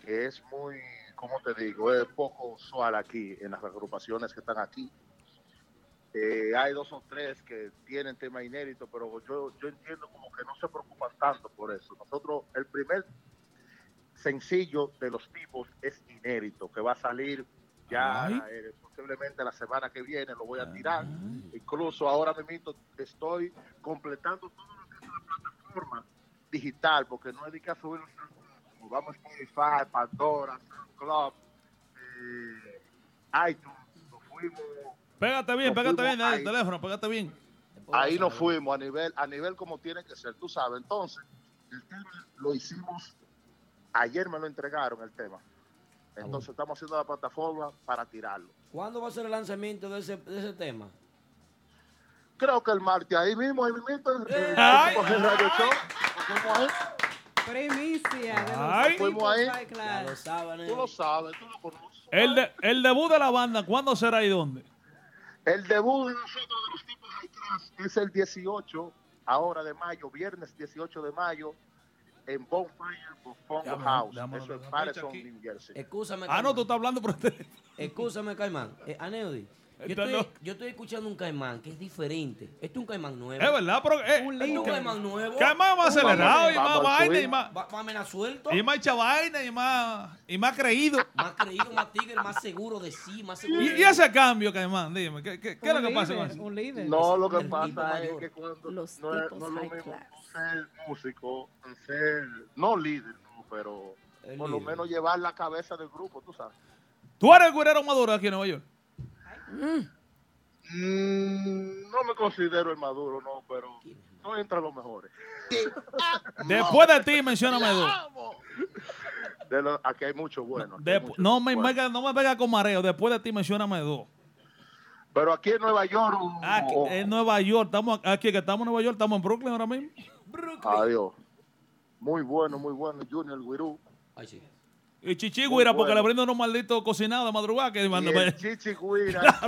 que 0.00 0.26
es 0.26 0.42
muy, 0.50 0.78
como 1.14 1.40
te 1.42 1.54
digo, 1.54 1.94
es 1.94 2.04
poco 2.14 2.48
usual 2.48 2.94
aquí 2.94 3.36
en 3.40 3.52
las 3.52 3.62
agrupaciones 3.62 4.32
que 4.32 4.40
están 4.40 4.58
aquí. 4.58 4.90
Eh, 6.14 6.52
hay 6.54 6.74
dos 6.74 6.92
o 6.92 7.02
tres 7.08 7.40
que 7.42 7.70
tienen 7.86 8.16
tema 8.16 8.42
inédito, 8.42 8.86
pero 8.86 9.22
yo, 9.26 9.56
yo 9.58 9.68
entiendo 9.68 10.08
como 10.08 10.30
que 10.32 10.44
no 10.44 10.54
se 10.56 10.68
preocupan 10.68 11.10
tanto 11.18 11.48
por 11.48 11.74
eso. 11.74 11.94
Nosotros, 11.96 12.44
el 12.54 12.66
primer 12.66 13.06
sencillo 14.22 14.92
de 15.00 15.10
los 15.10 15.28
tipos 15.32 15.68
es 15.82 16.02
inédito, 16.08 16.70
que 16.70 16.80
va 16.80 16.92
a 16.92 16.96
salir 16.96 17.44
Ya 17.90 18.28
eh, 18.50 18.72
posiblemente 18.80 19.44
la 19.44 19.52
semana 19.52 19.90
que 19.90 20.02
viene 20.02 20.32
lo 20.34 20.46
voy 20.46 20.60
a 20.60 20.72
tirar. 20.72 21.04
Incluso 21.52 22.08
ahora 22.08 22.32
mismo 22.48 22.74
estoy 22.96 23.52
completando 23.82 24.48
todo 24.48 24.66
lo 24.66 24.88
que 24.88 25.04
es 25.04 25.10
la 25.10 25.20
plataforma 25.36 26.04
digital, 26.50 27.06
porque 27.06 27.32
no 27.32 27.44
es 27.46 27.52
de 27.52 27.60
que 27.60 27.70
a 27.70 27.74
subir 27.74 28.00
los 28.00 28.90
vamos 28.90 29.14
a 29.14 29.18
Spotify, 29.18 29.90
Pandora, 29.90 30.58
SoundCloud, 30.68 31.32
eh, 31.96 33.50
iTunes, 33.50 34.10
nos 34.10 34.22
fuimos, 34.24 34.60
Pégate 35.18 35.56
bien, 35.56 35.74
pégate 35.74 36.02
bien, 36.02 36.18
dale 36.18 36.36
el 36.36 36.38
ahí. 36.40 36.44
teléfono, 36.44 36.80
pégate 36.80 37.08
bien. 37.08 37.32
ahí 37.92 38.18
nos 38.18 38.34
fuimos 38.34 38.74
a 38.74 38.78
nivel, 38.78 39.12
a 39.16 39.26
nivel 39.26 39.54
como 39.56 39.78
tiene 39.78 40.02
que 40.04 40.16
ser, 40.16 40.34
tú 40.34 40.48
sabes. 40.48 40.80
Entonces, 40.82 41.22
el 41.70 41.82
tema 41.84 42.26
lo 42.38 42.54
hicimos, 42.54 43.14
ayer 43.92 44.28
me 44.28 44.38
lo 44.38 44.46
entregaron 44.46 45.02
el 45.02 45.10
tema. 45.12 45.38
Entonces 46.16 46.50
estamos 46.50 46.76
haciendo 46.78 46.96
la 46.96 47.04
plataforma 47.04 47.70
para 47.86 48.04
tirarlo. 48.04 48.50
¿Cuándo 48.70 49.00
va 49.00 49.08
a 49.08 49.10
ser 49.10 49.24
el 49.24 49.30
lanzamiento 49.32 49.88
de 49.88 50.00
ese, 50.00 50.16
de 50.18 50.38
ese 50.38 50.52
tema? 50.52 50.88
Creo 52.36 52.62
que 52.62 52.70
el 52.72 52.80
martes 52.80 53.16
ahí 53.16 53.36
mismo, 53.36 53.64
ahí 53.64 53.72
mismo, 53.72 53.94
eh, 54.28 54.54
Ay, 54.56 54.94
como 54.96 55.08
en 55.08 55.22
Radio 55.22 55.48
Show, 55.56 55.70
como 56.42 56.54
ahí, 56.56 56.66
Primicia 57.48 58.44
de 58.44 58.50
los 58.52 58.58
Ay. 58.58 58.98
Fuimos 58.98 59.22
ahí. 59.24 59.46
Ya 59.46 59.64
Class. 59.66 60.06
lo 60.10 60.16
saben. 60.16 60.68
tú 60.68 60.76
lo 60.76 60.86
sabes, 60.88 61.32
tú 61.38 61.46
lo 61.48 61.60
conoces. 61.60 62.02
El, 62.10 62.34
de- 62.34 62.52
el 62.62 62.82
debut 62.82 63.10
de 63.10 63.18
la 63.18 63.30
banda, 63.30 63.64
¿cuándo 63.64 63.94
será 63.96 64.22
y 64.22 64.28
dónde? 64.28 64.64
El 65.44 65.66
debut 65.66 66.08
de 66.08 66.14
nosotros 66.14 66.48
de 66.66 66.72
los 66.72 66.86
tipos 66.86 67.08
high 67.10 67.28
class 67.28 67.72
es 67.86 67.96
el 67.96 68.10
18, 68.12 68.92
ahora 69.26 69.62
de 69.64 69.74
mayo, 69.74 70.10
viernes 70.10 70.56
18 70.56 71.02
de 71.02 71.12
mayo, 71.12 71.54
en 72.26 72.46
Bonfire 72.48 72.98
Déjame- 73.64 73.84
House. 73.84 74.16
Eso 74.42 74.54
es 74.54 74.60
Patterson. 74.68 75.12
New 75.12 75.40
Jersey. 75.42 75.74
Escúchame. 75.78 76.26
Ah, 76.28 76.42
no, 76.42 76.50
Caimán. 76.50 76.54
tú 76.54 76.60
estás 76.62 76.74
hablando 76.74 77.00
por 77.02 77.10
el 77.10 77.16
teléfono. 77.16 77.48
Escúchame, 77.76 78.36
Caimán. 78.36 78.76
Eh, 78.86 78.96
Aneudi, 78.98 79.46
yo 79.80 79.86
estoy, 79.88 80.12
loco. 80.12 80.30
yo 80.40 80.52
estoy 80.52 80.68
escuchando 80.68 81.08
un 81.08 81.16
Caimán 81.16 81.60
que 81.60 81.70
es 81.70 81.78
diferente. 81.78 82.44
Este 82.60 82.66
es 82.66 82.76
un 82.76 82.86
Caimán 82.86 83.18
nuevo. 83.18 83.42
Es 83.42 83.52
verdad, 83.52 83.80
pero. 83.82 84.00
Eh, 84.04 84.22
Un 84.24 84.34
Este 84.34 84.52
es 84.52 84.58
un. 84.58 84.64
Caimán 84.64 85.02
nuevo. 85.02 85.34
es 85.34 85.56
más, 85.56 85.76
más 85.76 85.88
acelerado 85.88 86.50
y 86.52 86.54
más 86.54 86.82
vaina 86.82 87.20
y 87.20 87.28
más. 87.28 87.50
Menos 87.84 88.08
suelto. 88.08 88.50
Y 88.54 88.62
más 88.62 88.76
hecha 88.76 88.94
vaina 88.94 89.42
y 89.42 89.50
más, 89.50 90.18
y 90.28 90.38
más 90.38 90.56
creído. 90.56 90.98
Más 91.14 91.32
creído, 91.32 91.72
más 91.74 91.92
tigre, 91.92 92.14
más 92.14 92.40
seguro 92.40 92.78
de 92.78 92.92
sí, 92.92 93.22
más 93.24 93.40
seguro. 93.40 93.60
Y, 93.62 93.82
ese 93.82 94.10
cambio, 94.12 94.52
Caimán, 94.52 94.94
dime, 94.94 95.22
¿qué, 95.22 95.40
qué, 95.40 95.58
qué 95.58 95.68
es 95.68 95.74
lo 95.74 95.82
que 95.88 95.92
pasa 95.94 96.14
con 96.14 96.22
líder, 96.24 96.34
eso? 96.36 96.42
Un 96.44 96.54
líder. 96.54 96.88
No, 96.88 97.16
lo 97.16 97.28
que 97.28 97.44
pasa 97.46 98.02
es 98.04 98.12
que 98.18 98.30
cuando 98.30 98.70
Los 98.70 98.98
no, 99.00 99.10
tipos 99.24 99.38
no 99.52 99.60
high 99.60 99.68
class. 99.82 100.06
Ser 100.32 100.66
músico, 100.88 101.48
ser, 101.86 102.26
no 102.56 102.76
líder, 102.76 103.14
no, 103.24 103.44
pero 103.50 103.94
El 104.24 104.38
por 104.38 104.48
lo 104.50 104.60
menos 104.60 104.88
llevar 104.88 105.18
la 105.18 105.34
cabeza 105.34 105.76
del 105.76 105.88
grupo, 105.88 106.22
tú 106.22 106.32
sabes. 106.32 106.56
Tú 107.18 107.32
eres 107.34 107.48
el 107.48 107.52
güerero 107.54 107.82
maduro 107.82 108.12
aquí 108.12 108.26
en 108.26 108.32
Nueva 108.32 108.46
York. 108.46 108.64
Mm, 110.74 111.90
no 111.90 112.04
me 112.06 112.14
considero 112.16 112.70
el 112.70 112.78
maduro, 112.78 113.20
no, 113.20 113.42
pero 113.48 113.80
no 114.22 114.36
entra 114.36 114.60
los 114.60 114.74
mejores. 114.74 115.10
Después 116.46 116.88
de 116.88 117.00
ti, 117.00 117.22
mencióname 117.22 117.68
dos. 117.68 117.90
De 119.50 119.60
lo- 119.60 119.80
aquí 119.84 120.04
hay 120.06 120.14
mucho 120.14 120.44
bueno. 120.44 120.76
aquí 120.76 120.90
hay 120.90 120.98
Depu- 120.98 121.08
mucho 121.08 121.22
no, 121.22 121.40
me, 121.40 121.54
bueno. 121.54 121.68
venga- 121.68 121.88
no 121.88 122.00
me 122.02 122.12
venga 122.12 122.36
con 122.36 122.50
mareo. 122.50 122.80
Después 122.80 123.12
de 123.12 123.20
ti, 123.20 123.32
mencióname 123.32 123.80
dos. 123.80 124.06
Pero 125.12 125.30
aquí 125.34 125.50
en 125.50 125.60
Nueva 125.60 125.84
York, 125.84 126.16
oh, 126.18 126.40
Aquí, 126.42 126.72
o- 126.74 126.86
en 126.86 127.10
Nueva 127.10 127.38
York, 127.42 127.66
estamos 127.66 128.00
aquí 128.02 128.32
que 128.32 128.38
estamos 128.38 128.60
en 128.60 128.72
Nueva 128.72 128.82
York, 128.82 128.94
estamos 128.94 129.16
en 129.16 129.22
Brooklyn 129.22 129.52
ahora 129.52 129.66
mismo. 129.66 129.90
Adiós. 130.64 131.12
Muy 132.00 132.22
bueno, 132.22 132.58
muy 132.58 132.72
bueno, 132.72 133.00
Junior 133.08 133.40
Guirú. 133.40 133.78
Ay, 134.16 134.26
sí. 134.26 134.42
Y 135.04 135.16
Chichigüira, 135.16 135.72
porque 135.72 135.90
bueno. 135.90 135.94
le 135.96 136.02
brindo 136.02 136.22
unos 136.22 136.36
malditos 136.36 136.80
cocinados 136.84 137.26
de 137.26 137.32
madrugada 137.32 137.72
que 137.72 137.84
Y 137.84 137.88
manda 137.88 138.10
el 138.10 138.36
Chichi 138.36 138.70
Guira, 138.70 139.20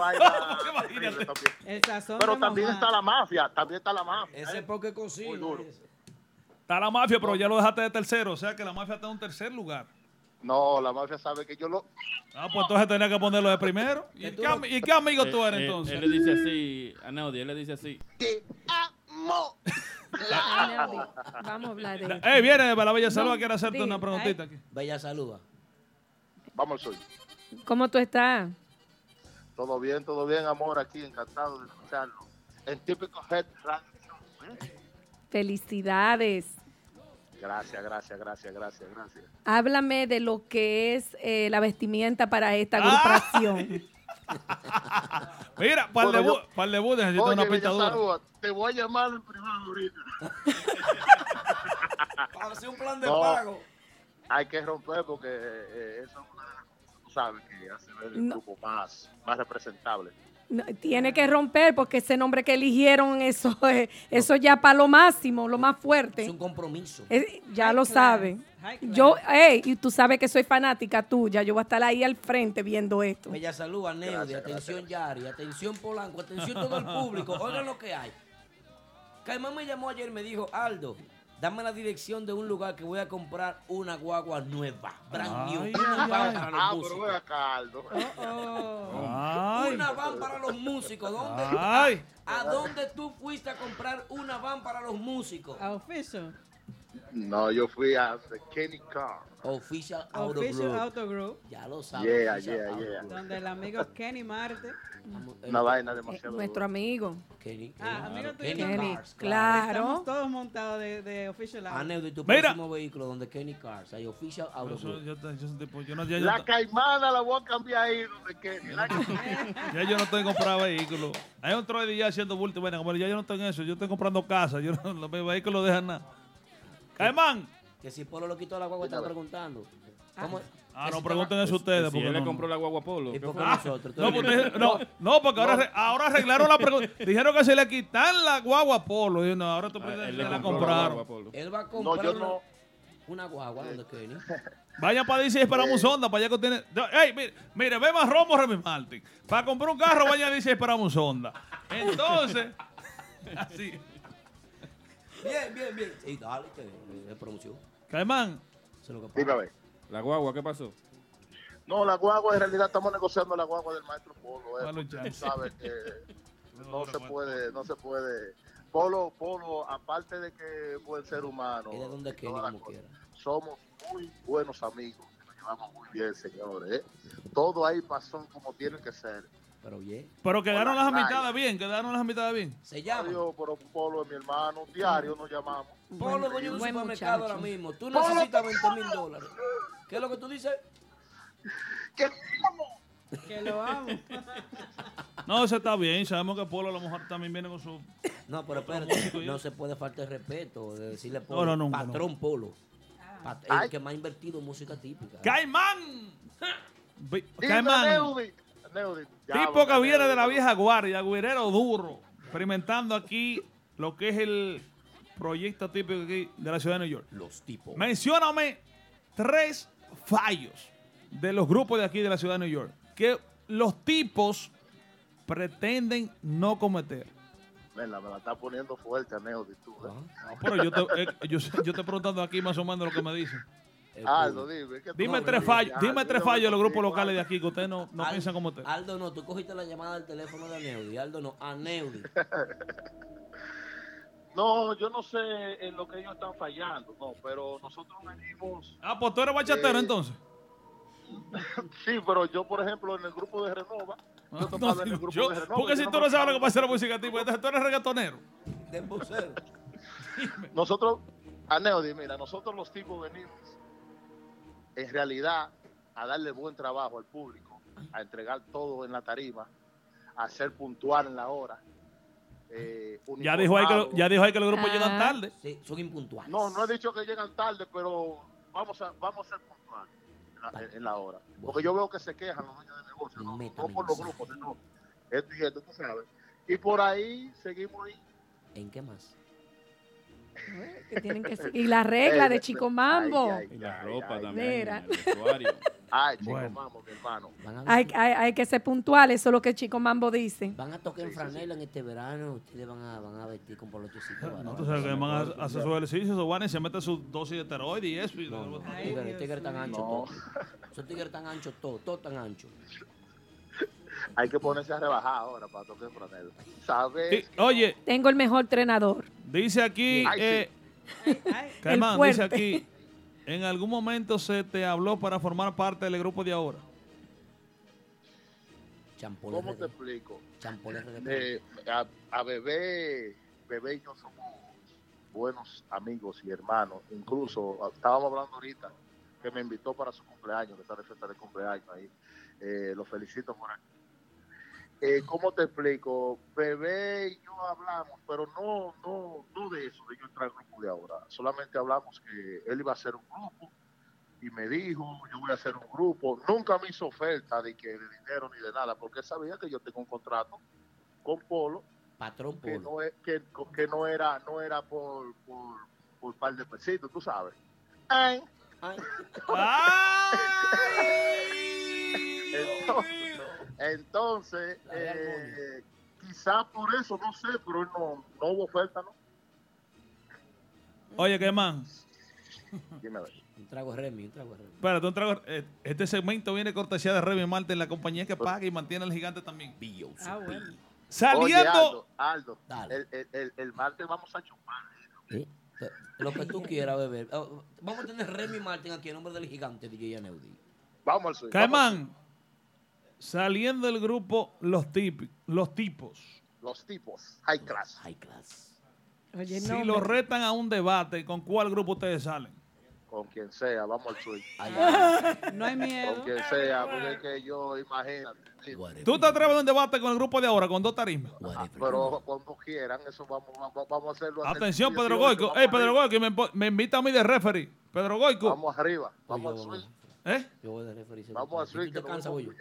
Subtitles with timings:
[0.00, 0.58] vaina
[0.90, 1.54] increíble también.
[1.66, 4.38] El sazón Pero también está la mafia, también está la mafia.
[4.38, 5.28] Ese es porque cocina.
[5.28, 5.62] Muy duro.
[5.62, 5.84] ese.
[6.62, 8.32] Está la mafia, pero ya lo dejaste de tercero.
[8.32, 9.86] O sea que la mafia está en un tercer lugar.
[10.42, 11.84] No, la mafia sabe que yo lo...
[12.34, 14.08] Ah, pues entonces tenía que ponerlo de primero.
[14.14, 15.94] ¿Y, qué, y amigo tú eres Él- entonces?
[15.94, 18.00] Él, le dice así, a él le dice así.
[18.18, 19.58] Te amo.
[21.44, 22.20] Vamos a hablar de.
[22.22, 24.56] Eh, viene la Bella Salva, No, quiere hacerte una preguntita aquí.
[24.70, 25.40] Bella saluda.
[26.54, 26.96] Vamos al sol.
[27.64, 28.50] ¿Cómo tú estás?
[29.56, 32.14] Todo bien, todo bien, amor, aquí, encantado de escucharlo.
[32.66, 33.84] En típico Head Radio.
[35.30, 36.46] Felicidades.
[37.40, 39.24] Gracias, gracias, gracias, gracias, gracias.
[39.44, 43.16] Háblame de lo que es eh, la vestimenta para esta Ah.
[43.40, 43.82] agrupación.
[45.58, 48.20] Mira, para el debut, yo- para el debut necesito Oye, una pintadura.
[48.40, 50.00] Te voy a llamar en privado ahorita.
[52.32, 53.20] Para hacer un plan de No.
[53.20, 53.62] pago.
[54.28, 57.92] Hay que romper porque eh, eso es una de las cosas, tú sabes, que hace
[57.94, 58.36] ver el No.
[58.36, 60.12] grupo más, más representable.
[60.52, 64.86] No, Tiene que romper porque ese nombre que eligieron, eso, es- eso ya para lo
[64.88, 66.22] máximo, lo más fuerte.
[66.24, 67.04] Es un compromiso.
[67.08, 68.78] Eh, ya High lo class, class.
[68.82, 71.42] Yo, hey, y tú sabes que soy fanática tuya.
[71.42, 73.30] Yo voy a estar ahí al frente viendo esto.
[73.30, 74.12] Bella saluda, Neudi.
[74.14, 75.26] Gracias, Atención, Yari.
[75.26, 76.20] Atención, Polanco.
[76.20, 77.32] Atención, todo el público.
[77.40, 78.12] Oigan lo que hay.
[79.24, 80.96] Caimán me llamó ayer y me dijo, Aldo,
[81.42, 84.92] dame la dirección de un lugar que voy a comprar una guagua nueva.
[85.10, 85.62] Brand new.
[85.62, 86.34] Ay, Una ay, van ay.
[86.34, 87.22] para los Ah, pero músicos.
[88.16, 89.68] Oh, oh.
[89.74, 91.10] Una van para los músicos.
[91.10, 91.42] ¿Dónde?
[91.58, 92.04] ay.
[92.26, 95.60] ¿A dónde tú fuiste a comprar una van para los músicos?
[95.60, 96.32] A Official.
[97.12, 99.20] No, yo fui a The Kenny Carr.
[99.44, 100.80] Official Auto Official Group.
[100.80, 101.40] Auto Group.
[101.50, 102.06] Ya lo sabes.
[102.24, 102.98] Yeah, Official yeah, Auto yeah.
[103.00, 103.12] Group.
[103.12, 104.68] Donde el amigo Kenny Marte.
[105.48, 107.16] Una vaina demasiado nuestro amigo.
[107.40, 108.54] Kenny, Ah, Kenny, amigo tuyo.
[108.56, 109.68] Kenny, Cars, claro.
[109.80, 111.78] Estamos todos montados de, de Official Auto.
[111.80, 112.40] Aneudi, tu Mira.
[112.40, 113.92] próximo vehículo donde Kenny Cars.
[113.94, 115.02] Hay Official Auto Group.
[115.02, 117.82] yo, yo soy un tipo- yo no, ya, yo La caimana la voy a cambiar
[117.82, 118.74] ahí donde Kenny.
[118.76, 118.86] La
[119.74, 121.10] ya yo no estoy comprando vehículos.
[121.40, 122.60] Hay un troide ya haciendo bulto.
[122.60, 123.64] Bueno, como ya yo no estoy en eso.
[123.64, 124.60] Yo estoy comprando casa.
[124.60, 126.06] Yo no, los vehículos dejan nada.
[127.04, 127.46] Caimán.
[127.80, 129.64] Que si Polo lo quitó la guagua, están preguntando.
[130.20, 130.40] ¿Cómo?
[130.74, 131.86] Ah, Que no, si pregunten eso ustedes.
[131.86, 133.10] Si porque él le compró la guagua Polo.
[133.10, 133.70] ¿Y ¿qué por qué fue?
[133.70, 133.96] nosotros?
[133.96, 136.88] No, porque, no, no, porque ahora, ahora arreglaron la pregunta.
[137.04, 139.26] Dijeron que se le quitan la guagua a Polo.
[139.26, 141.06] Y no, ahora tú Ah, piensas él le la compró la guagua compraron.
[141.06, 141.30] Polo.
[141.32, 142.40] Él va a No, comprar yo una, no.
[143.08, 144.14] una guagua donde Kenny.
[144.80, 146.62] Vayan para DC y esperamos Honda, para allá que tiene.
[147.04, 149.02] Ey, mire, mire, ve más Romo Remy Martin.
[149.28, 151.32] Para comprar un carro, vayan a DC y esperamos Honda.
[151.68, 152.46] Entonces,
[153.36, 153.72] así.
[155.22, 155.92] Bien, bien, bien.
[156.04, 156.62] Sí, dale, que
[157.10, 157.54] es promoción.
[157.88, 158.40] Caimán,
[158.82, 159.18] Eso es lo que pasa.
[159.20, 159.52] Dime a ver.
[159.90, 160.72] La guagua, ¿qué pasó?
[161.66, 164.58] No, la guagua, en realidad estamos negociando la guagua del maestro Polo.
[164.60, 165.70] eh, Malo porque sabes que
[166.70, 168.34] no se puede, no se puede.
[168.72, 172.20] Polo, Polo, aparte de que es buen ser humano, Y de donde las
[172.52, 172.82] como quiera.
[173.14, 173.58] somos
[173.92, 175.06] muy buenos amigos.
[175.36, 176.72] llevamos muy bien, señores.
[176.80, 176.84] ¿eh?
[177.34, 179.24] Todo ahí pasó como tiene que ser.
[179.62, 180.10] Pero bien.
[180.22, 182.56] Pero quedaron las Hola, amistades bien, quedaron las amistades bien.
[182.62, 183.08] Se llama.
[183.08, 184.62] Adiós, pero Polo es mi hermano.
[184.74, 185.66] Diario nos llamamos.
[185.98, 187.72] Polo, dueño de un supermercado ahora mismo.
[187.72, 189.28] Tú Polo, necesitas 20 mil dólares.
[189.88, 190.52] ¿Qué es lo que tú dices?
[191.96, 192.08] ¿Qué?
[193.28, 193.88] Que lo amo.
[195.26, 196.04] No, eso está bien.
[196.04, 197.80] Sabemos que Polo a lo mejor también viene con su.
[198.26, 201.44] No, pero espérate, no se puede faltar de respeto de decirle Polo.
[201.44, 202.54] No, no, nunca, patrón Polo.
[203.22, 203.64] Pat- Ay.
[203.66, 205.20] el que más ha invertido en música típica.
[205.20, 206.10] ¡Caimán!
[207.40, 208.32] Caimán.
[209.32, 213.40] Tipo que viene de la vieja guardia, guerrero duro, experimentando aquí
[213.76, 214.62] lo que es el
[215.18, 217.06] proyecto típico aquí de la ciudad de New York.
[217.10, 217.76] Los tipos.
[217.76, 218.58] Mencióname
[219.14, 219.68] tres
[220.06, 220.70] fallos
[221.10, 224.50] de los grupos de aquí de la ciudad de New York que los tipos
[225.26, 227.06] pretenden no cometer.
[227.74, 229.72] Mira, me la está poniendo fuerte, Neudi, tú.
[229.72, 229.88] ¿eh?
[229.88, 230.06] No,
[230.42, 233.14] pero yo te, eh, yo, yo estoy preguntando aquí más o menos lo que me
[233.14, 233.42] dicen.
[233.94, 234.66] El Aldo, público.
[234.68, 234.82] dime.
[234.82, 237.38] ¿qué tú Dime tres fallos, Aldo, dime tres fallos de los grupos locales de aquí
[237.40, 238.64] que ustedes no, no piensan cometer.
[238.66, 240.96] Aldo no, tú cogiste la llamada del teléfono de Neudi.
[240.96, 242.02] Aldo no, a Neudi.
[244.34, 245.18] No, yo no sé
[245.60, 248.78] en lo que ellos están fallando, no, pero nosotros venimos.
[248.80, 250.14] Ah, pues tú eres bachatero Eh, entonces.
[251.84, 253.96] Sí, pero yo, por ejemplo, en el grupo de Renova,
[254.32, 255.54] yo No, tocaba en el digo grupo yo, de Renova.
[255.56, 257.62] porque si no tú no sabes lo que pasa en la música tipo, tú eres
[257.62, 258.18] reggaetonero.
[258.70, 258.80] De.
[260.54, 261.00] Nosotros,
[261.48, 263.32] a Neody, mira, nosotros los tipos venimos
[264.76, 265.50] en realidad
[265.94, 267.60] a darle buen trabajo al público,
[267.92, 269.46] a entregar todo en la tarima,
[270.16, 271.58] a ser puntual en la hora.
[272.54, 274.72] eh, Ya dijo ahí que, lo- ya dijo ahí que los grupos Ah.
[274.74, 275.32] llegan tarde.
[275.40, 276.30] Sí, son impuntuales.
[276.30, 278.18] No, no he dicho que llegan tarde, pero
[278.52, 279.94] vamos a, vamos a ser puntuales
[280.36, 281.18] en la, en la hora.
[281.42, 284.56] Porque yo veo que se quejan los dueños de negocio, no, por los grupos, sino
[285.10, 286.04] esto y esto, tú sabes.
[286.46, 287.94] Y por ahí seguimos ahí.
[288.54, 289.16] ¿En qué más?
[290.90, 293.32] Que tienen que Y la regla de Chico Mambo.
[293.32, 294.58] ay, Y la ay, ropa ay, también.
[294.58, 294.84] Mira.
[295.94, 296.50] Ay, chico, Bueno.
[296.54, 297.30] vamos, mi hermano.
[297.66, 300.50] Hay, hay, hay que ser puntuales, eso es lo que Chico Mambo dice.
[300.56, 301.30] van a tocar en Sí, sí, sí.
[301.32, 302.32] franela en este verano.
[302.32, 304.42] Ustedes van a, van a vestir con polochecitos.
[304.42, 305.02] No, tú sabes que van
[305.38, 308.18] a hacer su ejercicio, su van y se meten su dosis de esteroide y eso.
[308.18, 309.76] y- No, no, Ay, tigres, Dios tigres tan No.
[309.76, 310.10] todos.
[310.72, 312.50] Esos tigres tan anchos todos, todos tan anchos.
[314.16, 316.30] Hay que ponerse a rebajar ahora para tocar franela.
[316.66, 317.28] ¿Sabes?
[317.36, 319.04] Y, oye, Tengo el mejor entrenador.
[319.26, 320.24] dice aquí, Ay, sí.
[321.10, 322.66] eh, Ay, Caimán, El dice aquí,
[323.26, 326.58] en algún momento se te habló para formar parte del grupo de ahora.
[328.98, 330.20] Champol ¿Cómo te explico?
[331.08, 333.14] Eh, a, a Bebé,
[333.48, 334.14] Bebé y yo somos
[335.12, 336.78] buenos amigos y hermanos.
[336.90, 338.70] Incluso estábamos hablando ahorita
[339.22, 341.88] que me invitó para su cumpleaños, que está de fiesta de cumpleaños ahí.
[342.40, 343.62] Eh, lo felicito por aquí.
[344.84, 346.18] Eh, ¿Cómo te explico?
[346.34, 350.60] Bebé y yo hablamos, pero no, no, no de eso, de yo entrar al grupo
[350.60, 350.96] de ahora.
[351.06, 353.52] Solamente hablamos que él iba a hacer un grupo
[354.20, 356.18] y me dijo, yo voy a hacer un grupo.
[356.26, 359.60] Nunca me hizo oferta de que de dinero ni de nada, porque sabía que yo
[359.60, 360.40] tengo un contrato
[361.04, 361.62] con Polo
[361.96, 362.70] Patrón que Polo.
[362.72, 363.22] no, es, que,
[363.54, 365.58] que no era no era por por,
[366.00, 367.34] por par de pesitos, tú sabes.
[367.88, 368.20] Ay,
[368.60, 368.76] Ay,
[372.34, 373.01] Entonces,
[373.72, 375.62] entonces eh,
[376.00, 378.90] quizás por eso, no sé, pero no, no hubo oferta, ¿no?
[380.96, 381.18] Oye,
[382.98, 383.12] a ver.
[383.38, 384.50] un trago de Remy, un trago de Remy.
[384.54, 388.44] espérate, un trago- eh, este segmento viene cortesía de Remy Martin, la compañía que paga
[388.44, 389.54] y mantiene al gigante también.
[390.06, 390.44] ah, bueno.
[390.46, 390.56] Oye,
[390.88, 392.74] Saliendo, Aldo, Aldo, Dale.
[392.76, 394.62] el, el, el, el martes vamos a chupar.
[395.08, 395.26] ¿Sí?
[395.98, 397.08] Lo que tú quieras, bebé.
[397.12, 400.36] Oh, Vamos a tener Remy Martin aquí en nombre del gigante DJ Aneudi.
[400.84, 401.90] Vamos al al Caimán,
[403.02, 405.98] saliendo del grupo Los, Tipi- los Tipos.
[406.40, 407.76] Los tipos, high class.
[407.82, 408.52] High class.
[409.16, 412.32] Oye, Si no, lo me- retan a un debate, ¿con cuál grupo ustedes salen?
[412.88, 413.96] Con quien sea, vamos al
[414.38, 414.52] ay,
[415.34, 415.94] No hay miedo.
[415.94, 418.20] Con quien sea, porque es que yo, imagínate.
[418.84, 421.12] ¿Tú te atreves a un debate con el grupo de ahora, con dos tarimas?
[421.20, 421.50] Whatever.
[421.58, 424.26] Pero cuando quieran, eso vamos, vamos, vamos a hacerlo.
[424.26, 425.26] Atención, Pedro 18, Goico.
[425.28, 425.86] vamos Ey, Pedro arriba.
[425.86, 427.50] Goico, me, me invita a mí de referee.
[427.72, 428.28] Pedro Goico.
[428.30, 429.70] Vamos arriba, Oye, vamos al swing.
[430.04, 430.26] ¿Eh?
[430.42, 431.06] Yo voy de referir.
[431.12, 432.32] Vamos al te que cansas, nos voy yo.